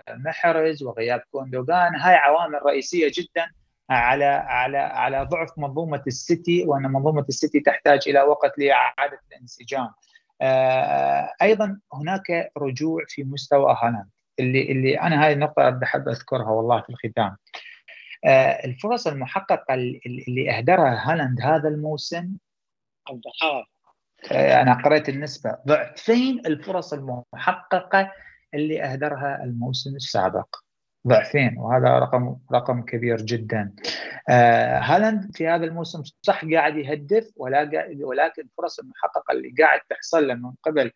محرز 0.09 0.83
وغياب 0.83 1.23
كوندوغان 1.31 1.95
هاي 1.95 2.15
عوامل 2.15 2.59
رئيسية 2.67 3.13
جدا 3.15 3.47
على 3.91 4.25
على 4.25 4.79
على 4.79 5.23
ضعف 5.23 5.59
منظومة 5.59 6.03
السيتي 6.07 6.65
وأن 6.67 6.83
منظومة 6.83 7.25
السيتي 7.29 7.61
تحتاج 7.61 8.01
إلى 8.07 8.23
وقت 8.23 8.59
لإعادة 8.59 9.21
الانسجام. 9.33 9.89
آه، 10.41 11.33
أيضا 11.43 11.79
هناك 11.93 12.53
رجوع 12.59 13.05
في 13.09 13.25
مستوى 13.25 13.77
هالاند 13.83 14.11
اللي 14.41 14.73
اللي 14.73 15.01
أنا 15.01 15.27
هذه 15.27 15.33
النقطة 15.33 15.81
أحب 15.83 16.09
أذكرها 16.09 16.51
والله 16.51 16.81
في 16.81 16.91
الختام. 16.91 17.37
آه، 18.25 18.65
الفرص 18.65 19.07
المحققة 19.07 19.75
اللي 19.75 20.51
أهدرها 20.59 21.13
هالاند 21.13 21.41
هذا 21.41 21.69
الموسم 21.69 22.37
آه، 24.33 24.63
أنا 24.63 24.83
قرأت 24.83 25.09
النسبة 25.09 25.59
ضعفين 25.67 26.47
الفرص 26.47 26.93
المحققة 26.93 28.13
اللي 28.55 28.83
أهدرها 28.83 29.45
الموسم 29.45 29.97
السابق 29.97 30.57
ضعفين 31.07 31.59
وهذا 31.59 31.99
رقم 31.99 32.37
رقم 32.53 32.83
كبير 32.83 33.17
جدا. 33.17 33.73
آه 34.29 34.79
هالاند 34.79 35.37
في 35.37 35.49
هذا 35.49 35.65
الموسم 35.65 36.03
صح 36.23 36.45
قاعد 36.45 36.77
يهدف 36.77 37.33
ولا 37.37 37.71
ولكن 38.01 38.43
الفرص 38.43 38.79
المحققة 38.79 39.33
اللي 39.33 39.55
قاعد 39.59 39.81
تحصل 39.91 40.29
له 40.29 40.35
من 40.35 40.53
قبل 40.63 40.93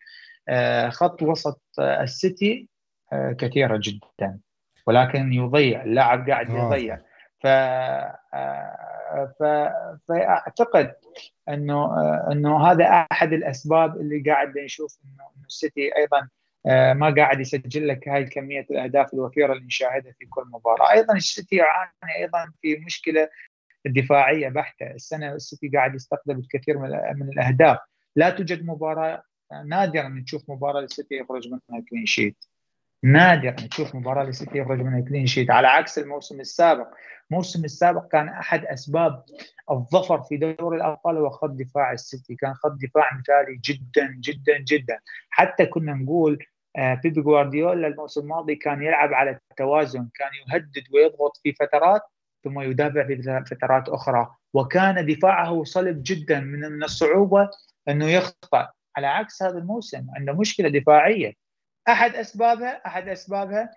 آه 0.49 0.89
خط 0.89 1.21
وسط 1.21 1.61
آه 1.79 2.03
السيتي 2.03 2.69
كثيرة 3.37 3.79
جدا. 3.83 4.39
ولكن 4.87 5.33
يضيع 5.33 5.83
اللاعب 5.83 6.29
قاعد 6.29 6.49
يضيع. 6.49 6.99
ف 7.39 7.47
ف 9.39 9.43
فأعتقد 10.07 10.93
إنه 11.49 11.95
إنه 12.31 12.67
هذا 12.71 12.85
أحد 12.85 13.33
الأسباب 13.33 13.97
اللي 13.97 14.23
قاعد 14.31 14.57
نشوف 14.57 14.97
إنه 15.05 15.45
السيتي 15.47 15.97
أيضا 15.97 16.27
ما 16.65 17.13
قاعد 17.17 17.39
يسجل 17.39 17.87
لك 17.87 18.07
هاي 18.07 18.25
كميه 18.25 18.65
الأهداف 18.71 19.13
الوفيرة 19.13 19.53
اللي 19.53 19.65
نشاهدها 19.65 20.11
في 20.19 20.25
كل 20.25 20.43
مباراة، 20.53 20.91
أيضا 20.91 21.15
السيتي 21.15 21.55
يعاني 21.55 22.15
أيضا 22.17 22.51
في 22.61 22.75
مشكلة 22.75 23.29
دفاعية 23.85 24.49
بحتة، 24.49 24.91
السنة 24.91 25.33
السيتي 25.33 25.69
قاعد 25.69 25.95
يستقبل 25.95 26.35
الكثير 26.37 26.77
من 27.15 27.29
الأهداف، 27.29 27.77
لا 28.15 28.29
توجد 28.29 28.65
مباراة 28.65 29.23
نادرا 29.65 30.07
نشوف 30.07 30.49
مباراة 30.49 30.81
للسيتي 30.81 31.15
يخرج 31.15 31.47
منها 31.47 31.83
clean 31.89 32.05
sheet. 32.05 32.45
نادرا 33.03 33.51
تشوف 33.51 33.95
مباراة 33.95 34.23
للسيتي 34.23 34.57
يخرج 34.57 34.79
منها 34.79 35.01
clean 35.01 35.27
sheet. 35.27 35.51
على 35.51 35.67
عكس 35.67 35.99
الموسم 35.99 36.39
السابق. 36.39 36.87
الموسم 37.31 37.63
السابق 37.65 38.07
كان 38.07 38.27
أحد 38.27 38.65
أسباب 38.65 39.23
الظفر 39.71 40.21
في 40.21 40.37
دوري 40.37 40.77
الأبطال 40.77 41.17
هو 41.17 41.29
خط 41.29 41.49
دفاع 41.49 41.91
السيتي. 41.91 42.35
كان 42.35 42.53
خط 42.53 42.71
دفاع 42.71 43.17
مثالي 43.19 43.59
جدا 43.65 44.19
جدا 44.19 44.57
جدا. 44.57 44.99
حتى 45.29 45.65
كنا 45.65 45.93
نقول 45.93 46.45
بيبي 46.77 47.21
جوارديولا 47.21 47.87
الموسم 47.87 48.21
الماضي 48.21 48.55
كان 48.55 48.83
يلعب 48.83 49.13
على 49.13 49.39
التوازن 49.51 50.09
كان 50.13 50.29
يهدد 50.47 50.83
ويضغط 50.93 51.37
في 51.43 51.53
فترات 51.53 52.01
ثم 52.43 52.59
يدافع 52.59 53.07
في 53.07 53.43
فترات 53.45 53.89
أخرى. 53.89 54.35
وكان 54.53 55.05
دفاعه 55.05 55.63
صلب 55.63 56.01
جدا 56.05 56.39
من 56.39 56.83
الصعوبة 56.83 57.49
أنه 57.89 58.05
يخطأ. 58.05 58.69
على 58.97 59.07
عكس 59.07 59.43
هذا 59.43 59.57
الموسم 59.57 60.07
عنده 60.15 60.33
مشكلة 60.33 60.69
دفاعية. 60.69 61.33
أحد 61.87 62.15
اسبابها 62.15 62.81
أحد 62.85 63.09
أسبابها 63.09 63.69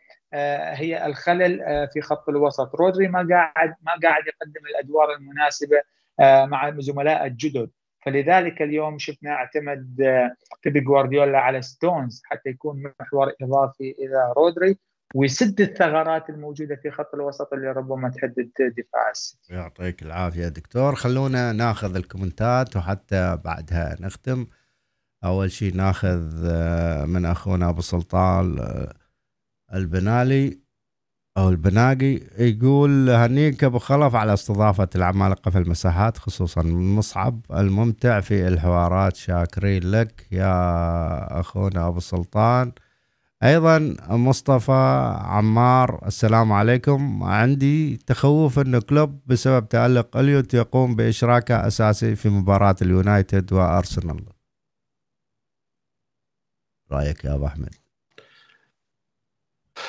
هي 0.75 1.07
الخلل 1.07 1.89
في 1.93 2.01
خط 2.01 2.29
الوسط. 2.29 2.75
رودري 2.75 3.09
ما 3.09 3.29
قاعد 3.31 3.75
ما 3.83 3.93
قاعد 4.03 4.23
يقدم 4.27 4.67
الأدوار 4.71 5.15
المناسبة 5.15 5.83
مع 6.21 6.75
زملاء 6.79 7.27
الجدد. 7.27 7.71
فلذلك 8.05 8.63
اليوم 8.63 8.99
شفنا 8.99 9.31
اعتمد 9.31 9.97
بيبي 10.65 10.81
جوارديولا 10.81 11.39
على 11.39 11.63
ستونز 11.63 12.23
حتى 12.25 12.51
يكون 12.51 12.93
محور 13.01 13.33
إضافي 13.43 13.95
إلى 13.99 14.33
رودري 14.37 14.79
ويسد 15.15 15.61
الثغرات 15.61 16.31
الموجودة 16.31 16.77
في 16.77 16.91
خط 16.91 17.15
الوسط 17.15 17.53
اللي 17.53 17.73
ربما 17.73 18.09
تهدد 18.09 18.51
دفاع 18.59 19.11
السيتي. 19.11 19.55
يعطيك 19.55 20.03
العافية 20.03 20.49
دكتور 20.49 20.95
خلونا 20.95 21.53
ناخذ 21.53 21.97
الكومنتات 21.97 22.77
وحتى 22.77 23.39
بعدها 23.45 23.97
نختم. 24.01 24.47
أول 25.25 25.51
شيء 25.51 25.75
ناخذ 25.75 26.47
من 27.07 27.25
أخونا 27.25 27.69
أبو 27.69 27.81
سلطان 27.81 28.59
البنالي 29.75 30.64
أو 31.37 31.49
البناقي 31.49 32.21
يقول 32.39 33.11
هنيك 33.11 33.65
أبو 33.65 33.79
خلف 33.79 34.15
على 34.15 34.35
استضافة 34.35 34.89
العمالقه 34.95 35.51
في 35.51 35.59
المساحات 35.59 36.19
خصوصا 36.19 36.63
مصعب 36.63 37.41
الممتع 37.53 38.21
في 38.21 38.49
الحوارات 38.49 39.17
شاكرين 39.17 39.91
لك 39.91 40.27
يا 40.33 41.41
أخونا 41.41 41.89
أبو 41.89 42.01
سلطان. 42.01 42.73
أيضا 43.43 43.97
مصطفى 44.11 44.73
عمار 45.21 46.07
السلام 46.07 46.53
عليكم. 46.53 47.23
عندي 47.23 47.97
تخوف 47.97 48.59
إن 48.59 48.79
كلوب 48.81 49.21
بسبب 49.27 49.69
تألق 49.69 50.17
إليوت 50.17 50.55
يقوم 50.55 50.97
بإشراكه 50.97 51.67
أساسي 51.67 52.17
في 52.17 52.29
مباراة 52.29 52.77
اليونايتد 52.83 53.53
وأرسنال. 53.53 54.25
رأيك 56.93 57.25
يا 57.25 57.35
أبو 57.35 57.47
أحمد؟ 57.47 57.75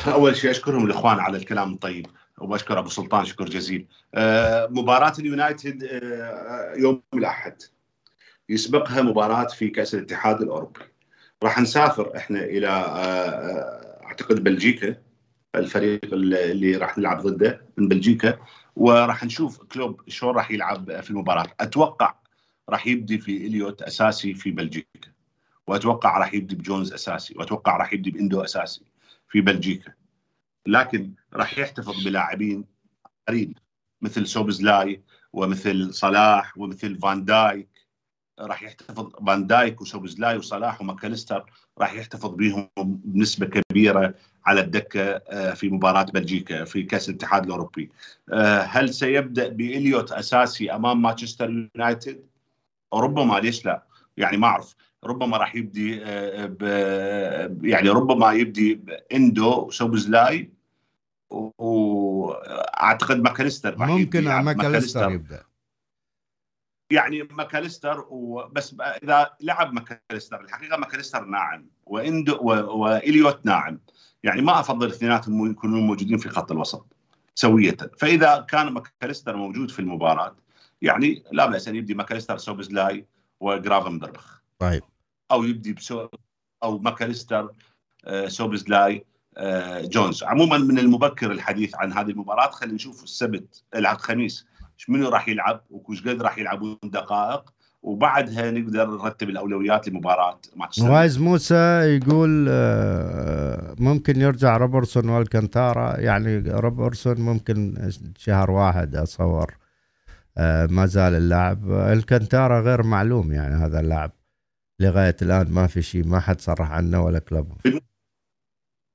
أول 0.07 0.35
شيء 0.35 0.51
أشكرهم 0.51 0.85
الإخوان 0.85 1.19
على 1.19 1.37
الكلام 1.37 1.73
الطيب 1.73 2.07
وأشكر 2.37 2.79
أبو 2.79 2.89
سلطان 2.89 3.25
شكر 3.25 3.45
جزيل. 3.45 3.87
آه 4.15 4.67
مباراة 4.67 5.13
اليونايتد 5.19 5.83
آه 5.83 6.73
يوم 6.77 7.01
الأحد. 7.13 7.61
يسبقها 8.49 9.01
مباراة 9.01 9.47
في 9.47 9.67
كأس 9.67 9.95
الاتحاد 9.95 10.41
الأوروبي. 10.41 10.79
راح 11.43 11.59
نسافر 11.59 12.17
إحنا 12.17 12.43
إلى 12.43 12.67
آه 12.67 14.03
أعتقد 14.03 14.43
بلجيكا 14.43 14.95
الفريق 15.55 16.13
اللي 16.13 16.75
راح 16.77 16.97
نلعب 16.97 17.21
ضده 17.21 17.65
من 17.77 17.87
بلجيكا. 17.87 18.39
وراح 18.75 19.23
نشوف 19.23 19.63
كلوب 19.63 20.01
شلون 20.07 20.35
راح 20.35 20.51
يلعب 20.51 21.01
في 21.01 21.09
المباراة. 21.09 21.47
أتوقع 21.59 22.15
راح 22.69 22.87
يبدي 22.87 23.17
في 23.17 23.37
إليوت 23.37 23.81
أساسي 23.81 24.33
في 24.33 24.51
بلجيكا. 24.51 25.11
وأتوقع 25.67 26.17
راح 26.17 26.33
يبدي 26.33 26.55
بجونز 26.55 26.93
أساسي. 26.93 27.33
وأتوقع 27.37 27.77
راح 27.77 27.93
يبدي 27.93 28.11
بإندو 28.11 28.41
أساسي. 28.41 28.84
في 29.35 29.41
بلجيكا 29.41 29.93
لكن 30.67 31.13
راح 31.33 31.57
يحتفظ 31.57 32.03
بلاعبين 32.03 32.65
قريب 33.27 33.57
مثل 34.01 34.27
سوبزلاي 34.27 35.03
ومثل 35.33 35.93
صلاح 35.93 36.57
ومثل 36.57 36.99
فان 36.99 37.25
دايك 37.25 37.69
راح 38.39 38.63
يحتفظ 38.63 39.25
فان 39.27 39.47
دايك 39.47 39.81
وسوبزلاي 39.81 40.37
وصلاح 40.37 40.81
وماكاليستر 40.81 41.51
راح 41.77 41.93
يحتفظ 41.93 42.29
بهم 42.29 42.69
بنسبة 42.77 43.45
كبيرة 43.45 44.13
على 44.45 44.61
الدكة 44.61 45.19
في 45.53 45.69
مباراة 45.69 46.03
بلجيكا 46.03 46.63
في 46.65 46.83
كأس 46.83 47.09
الاتحاد 47.09 47.45
الأوروبي. 47.45 47.91
هل 48.63 48.93
سيبدأ 48.93 49.47
بإليوت 49.47 50.11
أساسي 50.11 50.71
أمام 50.71 51.01
مانشستر 51.01 51.49
يونايتد؟ 51.49 52.25
ربما 52.93 53.39
ليش 53.39 53.65
لا؟ 53.65 53.83
يعني 54.17 54.37
ما 54.37 54.47
أعرف 54.47 54.75
ربما 55.05 55.37
راح 55.37 55.55
يبدي 55.55 55.99
ب 56.47 56.63
يعني 57.63 57.89
ربما 57.89 58.31
يبدي 58.31 58.73
باندو 58.73 59.65
وسوبزلاي 59.65 60.49
وأعتقد 61.29 63.21
ماكاليستر 63.21 63.79
راح 63.79 63.89
ممكن 63.89 64.23
ماكاليستر 64.23 65.11
يبدأ. 65.11 65.43
يعني 66.91 67.23
ماكاليستر 67.23 68.05
وبس 68.09 68.75
إذا 68.79 69.29
لعب 69.41 69.73
ماكاليستر 69.73 70.41
الحقيقة 70.41 70.77
ماكاليستر 70.77 71.25
ناعم 71.25 71.69
وإندو 71.85 72.37
وإليوت 72.81 73.45
ناعم. 73.45 73.79
يعني 74.23 74.41
ما 74.41 74.59
أفضل 74.59 74.87
اثنيناتهم 74.87 75.51
يكونون 75.51 75.79
موجودين 75.79 76.17
في 76.17 76.29
خط 76.29 76.51
الوسط 76.51 76.85
سوية. 77.35 77.77
فإذا 77.97 78.45
كان 78.49 78.67
ماكاليستر 78.67 79.35
موجود 79.35 79.71
في 79.71 79.79
المباراة 79.79 80.35
يعني 80.81 81.23
لا 81.31 81.45
بأس 81.45 81.67
أن 81.67 81.75
يبدي 81.75 81.93
ماكاليستر 81.93 82.37
سوبزلاي 82.37 83.05
وجرافنبرغ. 83.39 84.23
طيب. 84.59 84.83
أو 85.31 85.43
يبدي 85.43 85.73
بسو 85.73 86.07
أو 86.63 86.79
ماكاليستر 86.79 87.51
آه 88.05 88.27
سوبزلاي 88.27 89.05
آه 89.37 89.81
جونز. 89.81 90.23
عموما 90.23 90.57
من 90.57 90.79
المبكر 90.79 91.31
الحديث 91.31 91.75
عن 91.75 91.93
هذه 91.93 92.09
المباراة 92.09 92.49
خلينا 92.49 92.75
نشوف 92.75 93.03
السبت 93.03 93.63
الخميس 93.75 94.47
منو 94.87 95.09
راح 95.09 95.27
يلعب 95.27 95.61
وش 95.69 96.07
قد 96.07 96.21
راح 96.21 96.37
يلعبون 96.37 96.77
دقائق 96.83 97.53
وبعدها 97.81 98.51
نقدر 98.51 98.89
نرتب 98.89 99.29
الأولويات 99.29 99.87
لمباراة 99.87 100.39
ماتش 100.55 100.79
وايز 100.79 101.19
موسى 101.19 101.55
يقول 101.83 102.49
ممكن 103.79 104.21
يرجع 104.21 104.57
روبرتسون 104.57 105.09
والكنتارا 105.09 105.99
يعني 105.99 106.37
روبرتسون 106.37 107.21
ممكن 107.21 107.89
شهر 108.17 108.51
واحد 108.51 108.95
اتصور 108.95 109.57
ما 110.69 110.85
زال 110.85 111.13
اللاعب. 111.13 111.71
الكنتارا 111.71 112.61
غير 112.61 112.83
معلوم 112.83 113.31
يعني 113.31 113.55
هذا 113.55 113.79
اللاعب. 113.79 114.11
لغاية 114.79 115.15
الآن 115.21 115.51
ما 115.51 115.67
في 115.67 115.81
شيء 115.81 116.07
ما 116.07 116.19
حد 116.19 116.41
صرح 116.41 116.71
عنه 116.71 117.03
ولا 117.03 117.19
كلوب 117.19 117.53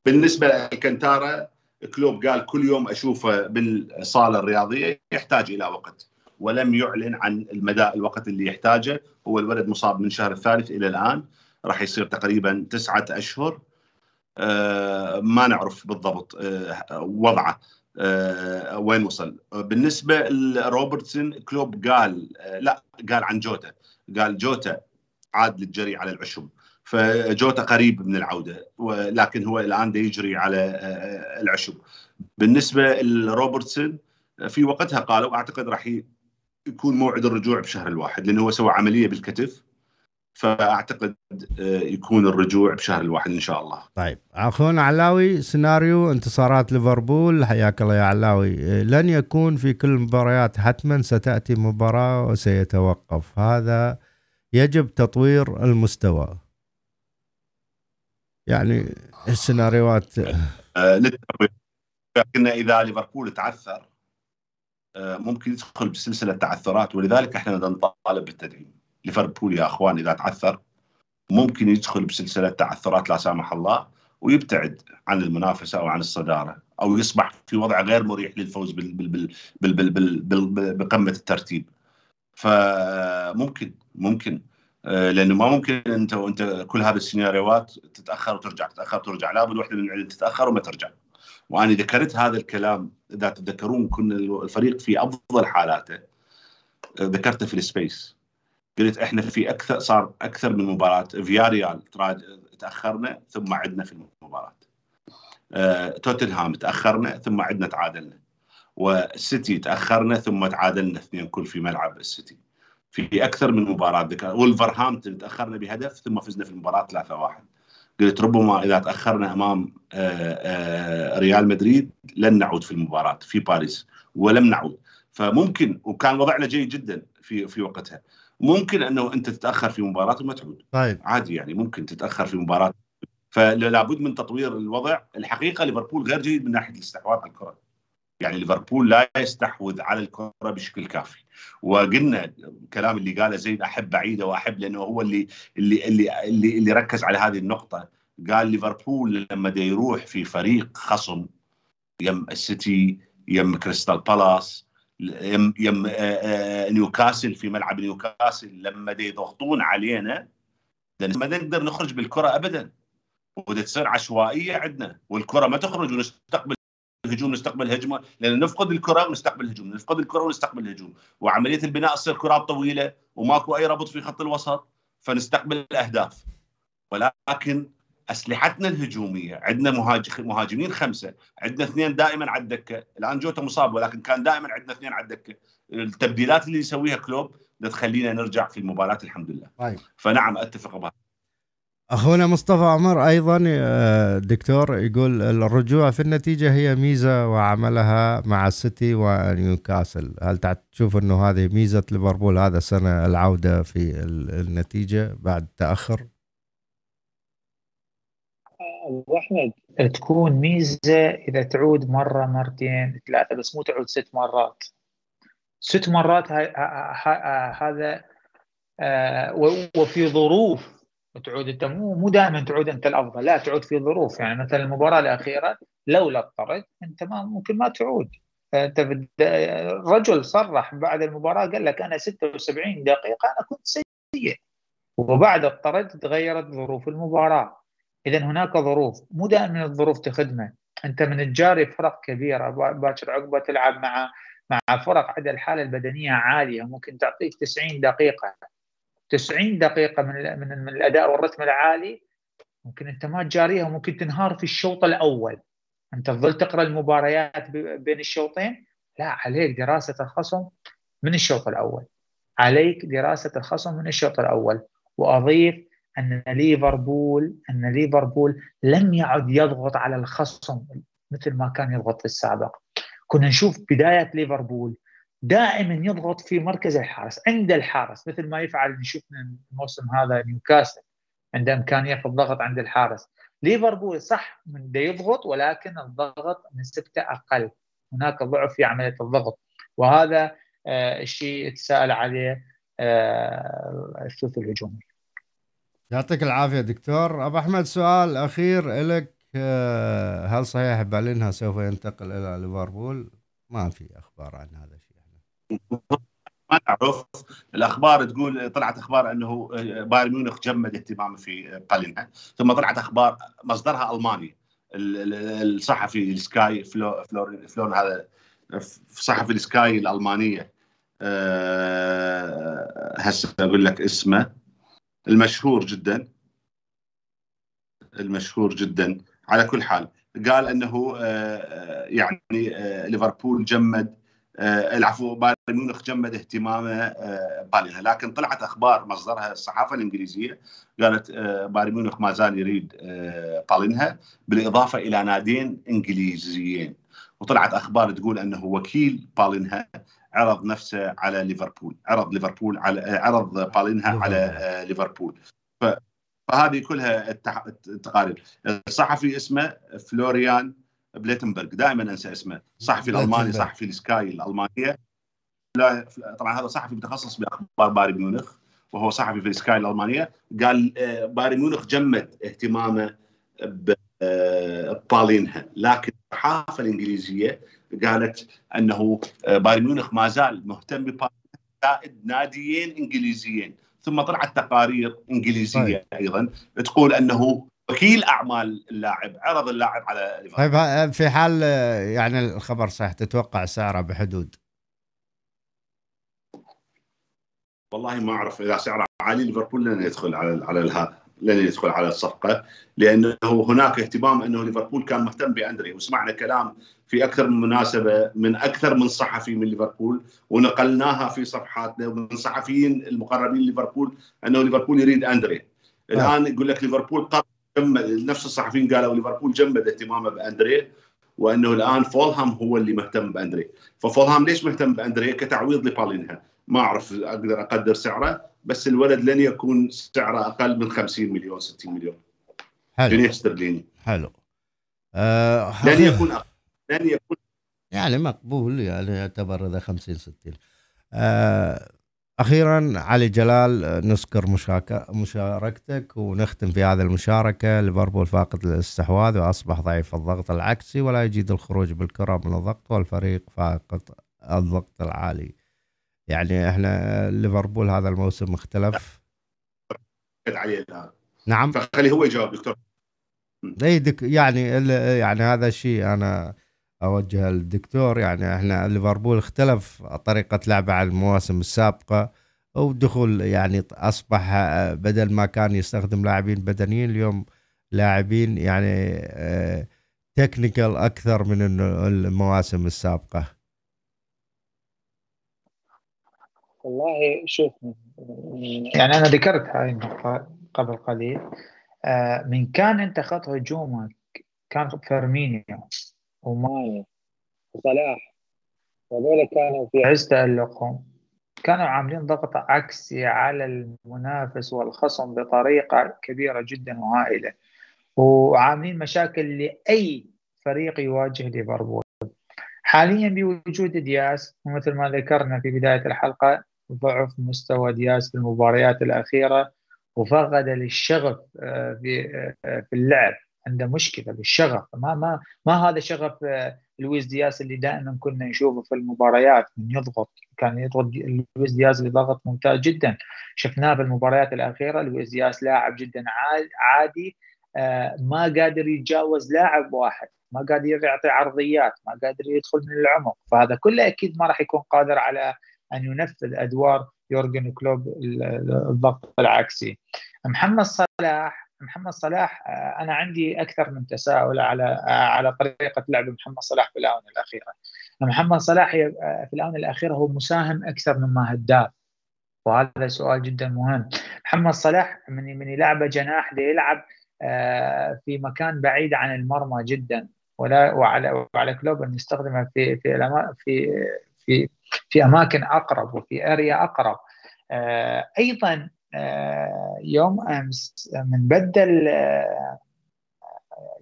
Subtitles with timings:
[0.06, 1.48] بالنسبة للكنتارا
[1.94, 8.28] كلوب قال كل يوم أشوفه بالصالة الرياضية يحتاج إلى وقت ولم يعلن عن المدى الوقت
[8.28, 9.02] اللي يحتاجه.
[9.28, 11.24] هو الولد مصاب من شهر الثالث إلى الآن
[11.64, 13.60] راح يصير تقريبا تسعة أشهر.
[14.38, 17.60] آه ما نعرف بالضبط آه وضعه
[17.98, 19.36] آه، وين وصل.
[19.52, 22.28] بالنسبة لروبرتسون كلوب قال
[22.60, 23.72] لا قال عن جوتا.
[24.18, 24.80] قال جوتا
[25.34, 26.48] عاد للجري على العشب.
[26.84, 31.74] فجوتا قريب من العودة ولكن هو الآن يجري على آه، العشب.
[32.38, 33.98] بالنسبة لروبرتسون
[34.48, 35.86] في وقتها قالوا أعتقد راح
[36.66, 39.62] يكون موعد الرجوع بشهر الواحد لأنه هو سوى عملية بالكتف.
[40.34, 41.14] فأعتقد
[41.60, 43.82] آه، يكون الرجوع بشهر الواحد إن شاء الله.
[43.94, 47.44] طيب أخونا علاوي سيناريو انتصارات ليفربول.
[47.44, 48.84] حياك الله يا علاوي.
[48.84, 53.38] لن يكون في كل المباريات حتما ستأتي مباراة وسيتوقف.
[53.38, 53.98] هذا
[54.52, 56.38] يجب تطوير المستوى.
[58.46, 58.94] يعني
[59.28, 60.18] السيناريوهات
[60.76, 60.98] آه،
[62.16, 63.88] لكن إذا ليفربول تعثر
[64.96, 68.80] ممكن يدخل بسلسلة تعثرات ولذلك إحنا نطالب بالتدعيم.
[69.04, 70.60] ليفربول يا أخوان إذا تعثر
[71.30, 73.86] ممكن يدخل بسلسلة تعثرات لا سامح الله
[74.20, 78.74] ويبتعد عن المنافسة أو عن الصدارة أو يصبح في وضع غير مريح للفوز
[79.60, 81.68] بقمة الترتيب
[82.40, 84.42] فممكن ممكن.
[84.84, 89.32] آه، لأنه ما ممكن أنت وأنت كل هذه السيناريوهات تتأخر وترجع تتأخر وترجع.
[89.32, 90.90] لابد واحدة من تتأخر وما ترجع.
[91.50, 96.00] وأنا ذكرت هذا الكلام إذا تتذكرون كنا الفريق في أفضل حالاته آه،
[97.00, 98.16] ذكرته في ال space.
[98.78, 101.04] قلت إحنا في أكثر صار أكثر من مباراة.
[101.04, 101.82] فياريال
[102.58, 103.92] تأخرنا ثم عدنا في
[104.22, 104.54] المباراة.
[105.52, 108.29] آه، توتنهام تأخرنا ثم عدنا تعادلنا.
[108.80, 112.38] والسيتي تأخرنا ثم تعادلنا اثنين كل في ملعب السيتي.
[112.90, 117.44] في أكثر من مباراة ذكر ولفرهامبتون تأخرنا بهدف ثم فزنا في المباراة 3-1
[118.00, 123.86] قلت ربما إذا تأخرنا أمام آه، آه، ريال مدريد لن نعود في المباراة في باريس
[124.14, 124.78] ولم نعود.
[125.12, 128.02] فممكن وكان وضعنا جيد جدا في في وقتها.
[128.40, 130.62] ممكن أنه أنت تتأخر في مباراة وما تعود.
[130.72, 131.00] طيب.
[131.04, 132.72] عادي يعني ممكن تتأخر في مباراة.
[133.30, 134.98] فلا بد من تطوير الوضع.
[135.16, 137.69] الحقيقة ليفربول غير جيد من ناحية الاستحواذ على الكره
[138.20, 141.24] يعني ليفربول لا يستحوذ على الكرة بشكل كافي.
[141.62, 142.24] وقلنا
[142.64, 145.26] الكلام اللي قاله زين أحب بعيده وأحب لأنه هو اللي
[145.58, 147.88] اللي اللي اللي, اللي ركز على هذه النقطة.
[148.30, 151.26] قال ليفربول لما يروح في فريق خصم
[152.02, 152.98] يم السيتي
[153.28, 154.66] يم كريستال بالاس
[155.00, 160.28] يم يم آه، آه، نيوكاسل في ملعب نيوكاسل لما يضغطون علينا
[161.00, 162.72] ما نقدر نخرج بالكرة ابدا.
[163.48, 166.54] وده تصير عشوائية عندنا والكرة ما تخرج ونستقبل
[167.12, 172.16] هجوم نستقبل هجمه لأن نفقد الكرة ونستقبل هجوم نفقد الكرة ونستقبل هجوم وعملية البناء تصير
[172.16, 174.68] كرات طويلة وماكو أي ربط في خط الوسط
[175.00, 176.24] فنستقبل الأهداف.
[176.90, 177.70] ولكن
[178.10, 179.70] أسلحتنا الهجومية عندنا
[180.18, 182.84] مهاجمين خمسة عندنا اثنين دائما على الدكة.
[182.98, 185.34] الآن جوتا مصاب ولكن كان دائما عندنا اثنين على الدكة.
[185.72, 189.50] التبديلات اللي يسويها كلوب تخلينا نرجع في المباراة الحمد لله.
[189.58, 189.78] طيب.
[189.96, 190.92] فنعم أتفق بهذا.
[191.90, 198.94] أخونا مصطفى عمر أيضا آه، دكتور يقول الرجوع في النتيجة هي ميزة وعملها مع السيتي
[198.94, 200.14] ونيوكاسل.
[200.22, 200.38] هل
[200.72, 203.78] تشوف إنه هذه ميزة ليفربول هذا السنة العودة في
[204.40, 206.06] النتيجة بعد تأخر؟
[208.86, 209.18] أبو
[209.94, 214.64] تكون ميزة إذا تعود مرة مرتين ثلاثة بس مو تعود ست مرات.
[215.60, 216.32] ست مرات
[217.62, 218.04] هذا
[218.80, 219.34] آه،
[219.76, 220.79] وفي ظروف
[221.18, 224.20] تعود أنت مو مو دائما تعود أنت الأفضل لا تعود في ظروف.
[224.20, 228.10] يعني مثلا المباراة الأخيرة لولا الطرد أنت ما ممكن ما تعود.
[228.54, 228.88] أنت
[229.20, 234.36] الرجل صرح بعد المباراة قال لك أنا 76 دقيقة أنا كنت سيء.
[234.96, 237.60] وبعد الطرد تغيرت ظروف المباراة.
[238.06, 240.52] اذا هناك ظروف مو دائما الظروف تخدمه.
[240.84, 244.10] أنت من تجاري فرق كبيرة باكر عقبة تلعب مع
[244.50, 248.34] مع فرق عندها الحالة البدنية عالية ممكن تعطيك 90 دقيقة.
[249.10, 252.02] 90 دقيقة من من, من الأداء والرتم العالي.
[252.64, 255.40] ممكن أنت ما تجاريها وممكن تنهار في الشوط الأول.
[255.94, 258.66] أنت تظل تقرأ المباريات بين الشوطين.
[258.98, 260.48] لا عليك دراسة الخصم
[261.02, 261.84] من الشوط الأول.
[262.38, 264.62] عليك دراسة الخصم من الشوط الأول.
[264.98, 265.54] وأضيف
[265.98, 270.64] أن ليفربول أن ليفربول لم يعد يضغط على الخصم
[271.10, 272.56] مثل ما كان يضغط في السابق.
[273.06, 274.74] كنا نشوف بداية ليفربول
[275.22, 280.80] دائما يضغط في مركز الحارس عند الحارس مثل ما يفعل شفنا الموسم هذا نيوكاسل
[281.34, 283.08] عنده إمكانية في الضغط عند الحارس.
[283.42, 287.50] ليفربول صح من يضغط ولكن الضغط نسبته أقل.
[287.92, 289.38] هناك ضعف في عملية الضغط.
[289.76, 290.36] وهذا
[290.66, 292.44] آه الشيء يتساءل عليه
[292.80, 294.80] آه الثلث الهجومي.
[295.90, 297.26] يعطيك العافية دكتور.
[297.26, 303.10] أبو أحمد سؤال أخير لك آه، هل صحيح بالينها سوف ينتقل إلى ليفربول؟
[303.50, 304.79] ما في أخبار عن هذا
[306.50, 307.04] ما نعرف.
[307.54, 313.16] الأخبار تقول طلعت أخبار أنه آه، بايرن ميونخ جمد اهتمامه في بالينها ثم طلعت أخبار
[313.44, 314.36] مصدرها ألماني.
[314.74, 317.04] الصحفي السكاي فلور
[317.48, 318.08] فلور هذا
[318.90, 320.52] صحفي السكاي الألمانية
[321.00, 324.32] أه هسه أقول لك اسمه.
[325.08, 326.08] المشهور جدا.
[328.00, 328.98] المشهور جدا.
[329.28, 329.88] على كل حال
[330.26, 333.99] قال أنه أه يعني أه ليفربول جمد آه،
[334.40, 340.40] العفو بايرن ميونخ جمد اهتمامه آه، بالينها لكن طلعت أخبار مصدرها الصحافة الإنجليزية
[340.80, 342.72] قالت آه، بايرن ميونخ ما زال يريد
[343.50, 343.98] بالينها
[344.28, 346.74] بالإضافة إلى نادين إنجليزيين.
[347.20, 349.68] وطلعت أخبار تقول أنه وكيل بالينها
[350.12, 355.18] عرض نفسه على ليفربول عرض ليفربول على عرض بالينها على ليفربول.
[356.28, 358.22] فهذه كلها التقارير.
[358.68, 359.56] الصحفي اسمه
[359.90, 360.54] فلوريان
[360.94, 362.40] بليتنبرغ دائما أنسى اسمه.
[362.58, 364.76] صحفي الألماني صحفي السكاي الألمانية.
[365.56, 365.88] لا
[366.18, 368.34] طبعا هذا صحفي متخصص بأخبار بايرن ميونخ
[368.72, 370.10] وهو صحفي في السكاي الألمانية.
[370.42, 372.96] قال آه، بايرن ميونخ جمد اهتمامه
[373.42, 377.40] ببالينها آه، لكن الصحافة الإنجليزية
[377.84, 381.10] قالت أنه آه، بايرن ميونخ ما زال مهتم ببالينها
[381.64, 383.54] زائد ناديين إنجليزيين.
[383.82, 386.00] ثم طلعت تقارير إنجليزية طيب.
[386.00, 386.28] أيضا
[386.64, 391.42] تقول أنه وكيل أعمال اللاعب عرض اللاعب على ليفربول طيب في حال
[391.92, 394.34] يعني الخبر صح تتوقع سعره بحدود؟
[397.72, 401.88] والله ما أعرف إذا سعره عالي ليفربول لن يدخل على على هذا لن يدخل على
[401.88, 402.44] الصفقة
[402.76, 405.72] لأنه هناك اهتمام أنه ليفربول كان مهتم بأندري.
[405.72, 406.56] وسمعنا كلام
[406.86, 412.86] في أكثر من مناسبة من أكثر من صحفي من ليفربول ونقلناها في صفحاتنا ومن صحفيين
[412.86, 413.94] المقربين ليفربول
[414.26, 415.46] أنه ليفربول يريد أندري.
[415.90, 417.22] الآن يقول لك ليفربول قرر
[417.58, 420.72] نفس الصحفيين قالوا ليفربول جمد اهتمامه بأندريه
[421.18, 423.50] وأنه الآن فولهام هو اللي مهتم بأندريه.
[423.78, 426.22] ففولهام ليش مهتم بأندريه؟ كتعويض لبالينها.
[426.48, 431.74] ما أعرف أقدر أقدر سعره بس الولد لن يكون سعره أقل من 50 مليون 60
[431.74, 431.96] مليون.
[432.72, 432.96] حلو.
[432.96, 434.12] جنيه استرليني حلو.
[434.94, 436.26] آه لن يكون أقل.
[436.70, 437.16] لن يكون
[437.70, 440.14] يعني مقبول يعني يعتبر إذا 50 60
[440.92, 441.72] آه
[442.20, 444.24] أخيرا علي جلال نذكر
[444.90, 447.60] مشاركتك ونختم في هذه المشاركة.
[447.60, 453.80] ليفربول فاقد الاستحواذ وأصبح ضعيف الضغط العكسي ولا يجيد الخروج بالكرة من الضغط والفريق فاقد
[454.30, 455.34] الضغط العالي.
[456.08, 459.00] يعني إحنا ليفربول هذا الموسم اختلف.
[460.28, 460.66] عليه
[461.26, 461.52] نعم.
[461.52, 462.54] فخلي هو يجاوب دكتور.
[463.62, 464.42] اي دك يعني
[464.98, 466.34] يعني هذا الشيء أنا
[466.82, 472.12] أوجه للدكتور يعني إحنا ليفربول اختلف طريقة لعبه عن المواسم السابقة
[472.54, 474.30] ودخول يعني أصبح
[474.72, 477.26] بدل ما كان يستخدم لاعبين بدنيين اليوم
[477.72, 478.98] لاعبين يعني
[480.16, 483.24] تكنيكال آه، أكثر من المواسم السابقة.
[486.64, 487.52] والله شوف
[488.74, 491.20] يعني أنا ذكرت هاي النقطه قبل قليل
[491.84, 493.96] آه، من كان أنت خط هجومك
[494.50, 495.68] كان فيرمينيو.
[496.22, 496.84] وماي
[497.54, 498.14] وصلاح.
[498.92, 500.84] هذول كانوا في عز تألقهم.
[501.44, 507.32] كانوا عاملين ضغط عكسي على المنافس والخصم بطريقة كبيرة جدا وهائلة.
[507.96, 510.06] وعاملين مشاكل لأي
[510.44, 511.82] فريق يواجه ليفربول.
[512.62, 519.52] حاليا بوجود دياس ومثل ما ذكرنا في بداية الحلقة ضعف مستوى دياس في المباريات الأخيرة
[519.96, 522.14] وفقد للشغف آه، في
[522.44, 523.14] آه، في اللعب.
[523.50, 524.64] عنده مشكلة بالشغف.
[524.74, 529.70] ما ما ما هذا شغف آه، لويس دياز اللي دائما كنا نشوفه في المباريات من
[529.70, 530.10] يضغط.
[530.36, 530.90] كان يضغط
[531.36, 532.96] لويس دياز اللي ضغط ممتاز جدا.
[533.36, 536.04] شفناه في المباريات الأخيرة لويس دياز لاعب جدا
[536.60, 537.16] عادي
[537.56, 540.08] آه، ما قادر يتجاوز لاعب واحد.
[540.32, 543.16] ما قادر يعطي عرضيات ما قادر يدخل من العمق.
[543.30, 545.34] فهذا كله أكيد ما راح يكون قادر على
[545.74, 547.88] أن ينفذ أدوار يورجن كلوب
[548.70, 549.78] الضغط العكسي.
[550.26, 556.08] محمد صلاح محمد صلاح آه، أنا عندي أكثر من تساؤل على آه، على طريقة لعب
[556.08, 557.52] محمد صلاح في الآونة الأخيرة.
[558.00, 561.70] محمد صلاح آه، في الآونة الأخيرة هو مساهم أكثر مما هداف
[562.46, 563.88] وهذا سؤال جدا مهم.
[564.24, 566.84] محمد صلاح من من يلعب جناح ليلعب
[568.04, 570.08] في مكان بعيد عن المرمى جدا
[570.38, 572.98] ولا وعلى وعلى كلوب أن يستخدمه في في
[573.38, 573.72] في
[574.26, 574.48] في
[574.90, 576.96] في أماكن أقرب وفي area أقرب.
[578.18, 578.70] أيضا
[579.82, 582.58] يوم أمس من بدل آه،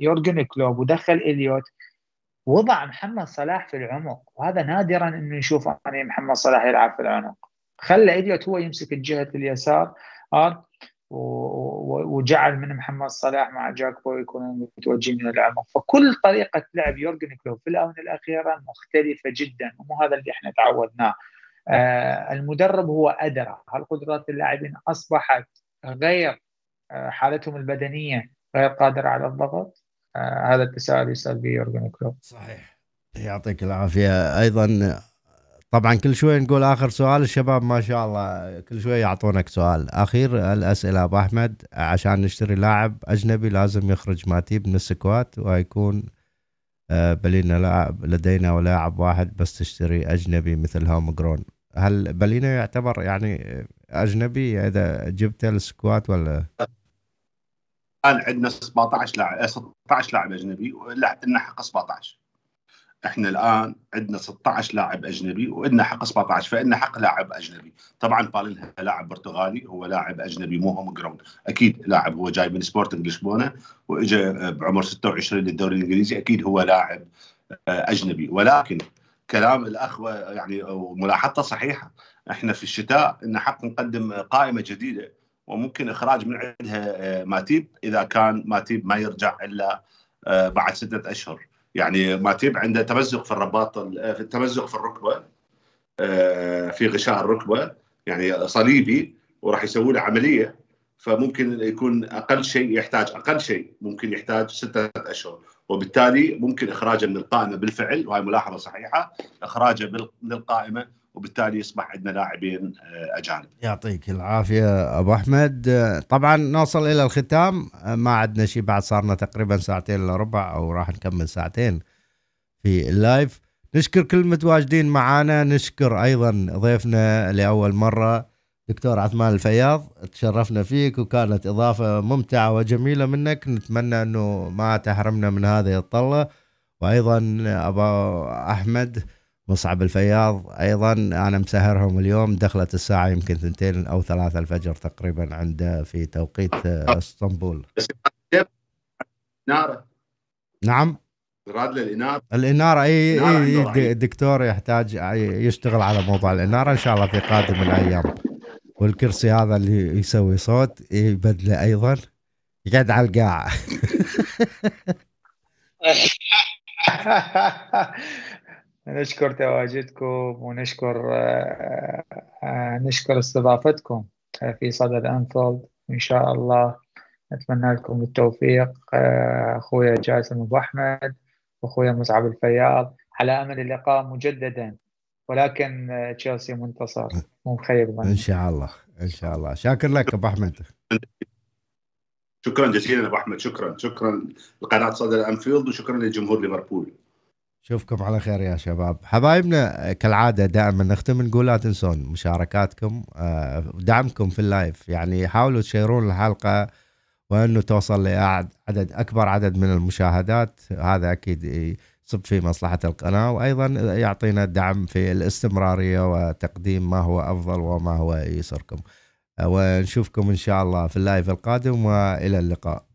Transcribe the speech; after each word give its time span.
يورجن 0.01 0.43
كلوب 0.43 0.79
ودخل 0.79 1.13
إليوت 1.13 1.63
وضع 2.47 2.85
محمد 2.85 3.27
صلاح 3.27 3.69
في 3.69 3.77
العمق. 3.77 4.23
وهذا 4.37 4.63
نادرا 4.63 5.09
إنه 5.09 5.37
نشوف 5.37 5.67
يعني 5.67 6.05
محمد 6.05 6.37
صلاح 6.37 6.65
يلعب 6.65 6.95
في 6.97 7.03
العمق. 7.03 7.37
خلى 7.79 8.19
إليوت 8.19 8.49
هو 8.49 8.59
يمسك 8.59 8.93
الجهة 8.93 9.29
اليسار 9.35 9.95
آه، 10.33 10.65
وجعل 11.11 12.57
من 12.57 12.77
محمد 12.77 13.09
صلاح 13.09 13.51
مع 13.53 13.71
جاكبو 13.71 14.19
يكونون 14.19 14.69
متوجهين 14.79 15.19
من 15.25 15.29
العمق. 15.29 15.69
فكل 15.75 16.15
طريقة 16.25 16.63
لعب 16.75 16.99
يورجن 16.99 17.37
كلوب 17.45 17.61
في 17.65 17.71
الآونة 17.71 17.95
الأخيرة 17.99 18.63
مختلفة 18.69 19.31
جدا 19.37 19.73
ومو 19.79 20.03
هذا 20.03 20.17
اللي 20.17 20.31
إحنا 20.31 20.51
تعودناه. 20.51 21.09
آه، 21.09 21.15
المدرب 22.33 22.87
هو 22.87 23.09
أدرى. 23.09 23.63
هل 23.75 23.85
قدرات 23.85 24.29
اللاعبين 24.29 24.75
أصبحت 24.89 25.49
غير 25.85 26.43
آه، 26.91 27.11
حالتهم 27.11 27.57
البدنية 27.57 28.31
غير 28.57 28.69
قادرة 28.69 29.09
على 29.09 29.27
الضغط؟ 29.27 29.85
هذا 30.17 30.63
التساؤل 30.63 31.11
يسأل 31.11 31.39
به 31.39 31.49
يورجن 31.49 31.89
كلوب. 31.89 32.19
صحيح. 32.21 32.79
يعطيك 33.17 33.63
العافية. 33.63 34.41
أيضا 34.41 34.99
طبعا 35.71 35.95
كل 35.95 36.15
شوي 36.15 36.39
نقول 36.41 36.65
آخر 36.65 36.89
سؤال. 36.89 37.23
الشباب 37.23 37.63
ما 37.63 37.81
شاء 37.81 38.07
الله 38.07 38.61
كل 38.61 38.81
شوي 38.81 39.01
يعطونك 39.01 39.49
سؤال. 39.49 39.91
آخر 39.91 40.53
الأسئلة 40.53 41.05
أبو 41.05 41.19
أحمد. 41.19 41.63
عشان 41.73 42.21
نشتري 42.21 42.55
لاعب 42.55 42.99
أجنبي 43.05 43.49
لازم 43.49 43.91
يخرج 43.91 44.29
ماتيب 44.29 44.69
من 44.69 44.75
ال 44.75 44.86
squad 44.86 45.39
ويكون 45.39 46.07
آه، 46.91 47.15
بلينا 47.15 47.59
لاعب 47.59 48.05
لدينا 48.05 48.53
ولاعب 48.53 48.99
واحد 48.99 49.37
بس 49.37 49.59
تشتري 49.59 50.07
أجنبي 50.07 50.57
مثل 50.57 50.87
homegrown. 50.87 51.45
هل 51.77 52.13
بلينا 52.13 52.57
يعتبر 52.57 53.03
يعني 53.03 53.67
أجنبي 53.91 54.61
إذا 54.67 55.09
جبت 55.09 55.45
ال 55.45 55.56
squad 55.56 56.11
ولا؟ 56.11 56.45
الآن 58.07 58.23
عندنا 58.27 58.49
17 58.49 59.19
لاعب 59.19 59.47
16 59.47 60.13
لاعب 60.13 60.33
أجنبي 60.33 60.75
لنا 61.27 61.39
حق 61.39 61.63
17 61.63 62.19
إحنا 63.07 63.29
الآن 63.29 63.75
عندنا 63.95 64.19
16 64.19 64.75
لاعب 64.75 65.05
أجنبي 65.05 65.49
وعندنا 65.49 65.83
حق 65.85 66.05
17 66.05 66.51
فإن 66.51 66.77
حق 66.77 66.99
لاعب 66.99 67.33
أجنبي. 67.33 67.73
طبعا 68.01 68.23
بالينها 68.23 68.73
لاعب 68.79 69.09
برتغالي 69.09 69.67
هو 69.67 69.87
لاعب 69.87 70.21
أجنبي 70.21 70.59
مو 70.59 70.71
homegrown 70.71 71.23
أكيد 71.47 71.83
لاعب 71.87 72.17
هو 72.17 72.31
جاي 72.31 72.49
من 72.49 72.61
سبورتنج 72.61 73.07
لشبونه 73.07 73.53
واجى 73.89 74.33
بعمر 74.33 74.83
26 74.83 75.43
للدوري 75.43 75.77
الإنجليزي 75.77 76.19
أكيد 76.19 76.45
هو 76.45 76.61
لاعب 76.61 77.03
آه، 77.51 77.91
أجنبي. 77.91 78.29
ولكن 78.29 78.79
كلام 79.31 79.67
الاخ 79.67 80.01
يعني 80.29 80.63
ملاحظته 80.97 81.43
صحيحة. 81.43 81.93
إحنا 82.31 82.53
في 82.53 82.63
الشتاء 82.63 83.19
إن 83.25 83.39
حق 83.39 83.65
نقدم 83.65 84.13
قائمة 84.13 84.65
جديدة 84.67 85.13
وممكن 85.47 85.89
إخراج 85.89 86.27
من 86.27 86.37
عندها 86.37 86.95
آه، 86.97 87.25
ماتيب 87.25 87.69
إذا 87.85 88.03
كان 88.03 88.43
ماتيب 88.47 88.87
ما 88.87 88.97
يرجع 88.97 89.37
إلا 89.43 89.85
آه، 90.27 90.49
بعد 90.49 90.75
ستة 90.75 91.11
أشهر. 91.11 91.47
يعني 91.75 92.17
ماتيب 92.17 92.57
عنده 92.57 92.83
تمزق 92.83 93.25
في 93.25 93.31
الرباط 93.31 93.79
في 93.79 94.21
التمزق 94.21 94.67
في 94.67 94.75
الركبة 94.75 95.25
آه، 96.01 96.71
في 96.71 96.87
غشاء 96.87 97.21
الركبة. 97.21 97.73
يعني 98.07 98.49
صليبي 98.49 99.15
وراح 99.43 99.65
يسوي 99.65 99.93
له 99.93 100.01
عملية. 100.01 100.55
فممكن 100.99 101.61
يكون 101.61 102.05
أقل 102.05 102.45
شيء 102.45 102.79
يحتاج 102.79 103.07
أقل 103.11 103.41
شيء 103.41 103.73
ممكن 103.81 104.13
يحتاج 104.13 104.51
ستة 104.51 104.91
أشهر. 104.97 105.39
وبالتالي 105.69 106.39
ممكن 106.41 106.69
إخراجه 106.69 107.07
من 107.07 107.17
القائمة 107.17 107.57
بالفعل 107.57 108.09
وهي 108.09 108.21
ملاحظة 108.21 108.57
صحيحة 108.57 109.13
إخراجه 109.43 109.91
من 110.23 110.33
القائمه 110.33 110.87
وبالتالي 111.15 111.59
يصبح 111.59 111.91
عندنا 111.91 112.11
لاعبين 112.11 112.73
آه، 112.83 113.19
أجانب. 113.19 113.47
يعطيك 113.63 114.11
العافية 114.11 114.99
أبو 114.99 115.15
أحمد. 115.15 115.69
طبعا 116.09 116.37
نوصل 116.37 116.87
إلى 116.87 117.03
الختام. 117.03 117.71
ما 117.87 118.11
عندنا 118.11 118.47
شيء 118.47 118.63
بعد 118.63 118.83
صارنا 118.83 119.15
تقريبا 119.15 119.57
ساعتين 119.57 120.05
الا 120.05 120.17
ربع 120.17 120.55
أو 120.55 120.73
راح 120.73 120.89
نكمل 120.89 121.29
ساعتين 121.29 121.81
في 122.63 122.89
اللايف. 122.89 123.41
نشكر 123.75 124.03
كل 124.03 124.19
المتواجدين 124.19 124.87
معنا 124.87 125.45
نشكر 125.45 126.03
أيضا 126.03 126.47
ضيفنا 126.51 127.33
لأول 127.33 127.73
مرة 127.73 128.38
دكتور 128.69 128.99
عثمان 128.99 129.33
الفياض 129.33 129.87
تشرفنا 130.13 130.63
فيك 130.63 130.99
وكانت 130.99 131.47
إضافة 131.47 132.01
ممتعة 132.01 132.53
وجميلة 132.53 133.07
منك. 133.07 133.49
نتمنى 133.49 134.03
إنه 134.03 134.49
ما 134.49 134.77
تحرمنا 134.77 135.31
من 135.31 135.45
هذه 135.45 135.79
الطلة. 135.79 136.29
وأيضا 136.81 137.37
أبو 137.47 138.25
أحمد 138.29 139.05
مصعب 139.49 139.83
الفياض 139.83 140.47
أيضا 140.61 140.93
أنا 140.93 141.39
مسهرهم 141.39 141.99
اليوم 141.99 142.37
دخلت 142.37 142.75
الساعة 142.75 143.09
يمكن 143.09 143.35
ثنتين 143.35 143.87
أو 143.87 144.03
ثلاثة 144.03 144.39
الفجر 144.39 144.75
تقريبا 144.75 145.35
عنده 145.35 145.83
في 145.83 146.07
توقيت 146.07 146.67
إسطنبول. 146.67 147.67
نعم؟ 150.65 150.97
راد 151.49 151.79
للاناره 151.79 152.23
الإنارة. 152.33 152.83
إي 152.83 153.21
إي. 153.75 153.95
دكتور 153.95 154.45
يحتاج 154.45 154.95
يشتغل 155.15 155.83
على 155.83 156.03
موضوع 156.03 156.33
الإنارة 156.33 156.73
إن 156.73 156.77
شاء 156.77 156.95
الله 156.95 157.07
في 157.07 157.19
قادم 157.19 157.63
الأيام. 157.63 158.03
والكرسي 158.81 159.31
هذا 159.31 159.57
اللي 159.57 159.99
يسوي 159.99 160.37
صوت 160.37 160.93
يبدله 160.93 161.63
أيضا. 161.63 161.97
يقعد 162.67 162.91
على 162.91 163.09
القاع. 163.09 163.49
نشكر 168.89 169.33
تواجدكم 169.33 170.37
ونشكر 170.41 171.15
آه، 171.15 172.05
آه، 172.43 172.79
نشكر 172.83 173.19
استضافتكم 173.19 174.05
في 174.61 174.71
صدى 174.71 174.99
الانفيلد 174.99 175.63
وان 175.89 175.99
شاء 175.99 176.33
الله 176.33 176.77
نتمنى 177.33 177.75
لكم 177.75 178.03
التوفيق 178.03 178.73
آه، 178.95 179.59
اخويا 179.59 179.95
جاسم 179.95 180.41
أبو 180.41 180.59
أحمد 180.59 181.15
واخويا 181.63 181.93
مصعب 181.93 182.27
الفياض. 182.27 182.97
على 183.21 183.33
أمل 183.33 183.61
اللقاء 183.61 184.05
مجددا 184.05 184.77
ولكن 185.29 185.89
تشيلسي 186.19 186.55
منتصر. 186.55 187.09
مو 187.49 187.55
مخيب 187.55 188.01
إن 188.01 188.17
شاء 188.17 188.49
الله 188.49 188.71
إن 189.01 189.09
شاء 189.09 189.37
الله. 189.37 189.55
شاكر 189.55 189.89
لك 189.89 190.15
أبو 190.15 190.27
أحمد. 190.27 190.57
شكرا 192.47 192.73
جزيلا 192.73 193.07
أبو 193.07 193.17
أحمد 193.17 193.41
شكرا 193.41 193.77
شكرا. 193.79 194.23
لقناة 194.63 194.91
صدى 194.91 195.17
الانفيلد 195.17 195.69
وشكرا 195.69 195.99
لجمهور 195.99 196.41
ليفربول. 196.41 196.93
اشوفكم 197.65 198.03
على 198.03 198.21
خير 198.21 198.41
يا 198.41 198.57
شباب. 198.57 198.97
حبايبنا 199.05 199.93
كالعادة 199.93 200.47
دائما 200.47 200.85
نختم 200.85 201.23
نقول 201.23 201.47
لا 201.47 201.57
تنسون 201.57 201.99
مشاركاتكم 201.99 203.03
ودعمكم 203.75 204.25
آه، 204.25 204.31
في 204.31 204.39
ال 204.39 204.47
live. 204.47 204.89
يعني 204.89 205.29
حاولوا 205.29 205.61
تشيرون 205.61 206.07
الحلقة 206.07 206.67
وأنه 207.31 207.61
توصل 207.61 208.05
لعدد 208.05 208.93
أكبر 208.93 209.29
عدد 209.29 209.57
من 209.57 209.73
المشاهدات. 209.73 210.61
هذا 210.73 211.13
أكيد 211.13 211.77
يصب 212.09 212.27
في 212.27 212.41
مصلحة 212.41 212.79
القناة 212.85 213.33
وأيضا 213.33 213.67
يعطينا 213.95 214.45
دعم 214.45 214.87
في 214.87 215.13
الاستمرارية 215.13 216.13
وتقديم 216.13 216.91
ما 216.91 216.99
هو 216.99 217.21
أفضل 217.21 217.61
وما 217.61 217.97
هو 217.97 218.15
يسركم. 218.17 218.77
ونشوفكم 219.43 220.31
إن 220.31 220.37
شاء 220.37 220.63
الله 220.63 220.87
في 220.87 220.97
اللايف 220.97 221.31
القادم 221.31 221.85
وإلى 221.85 222.39
اللقاء. 222.39 222.88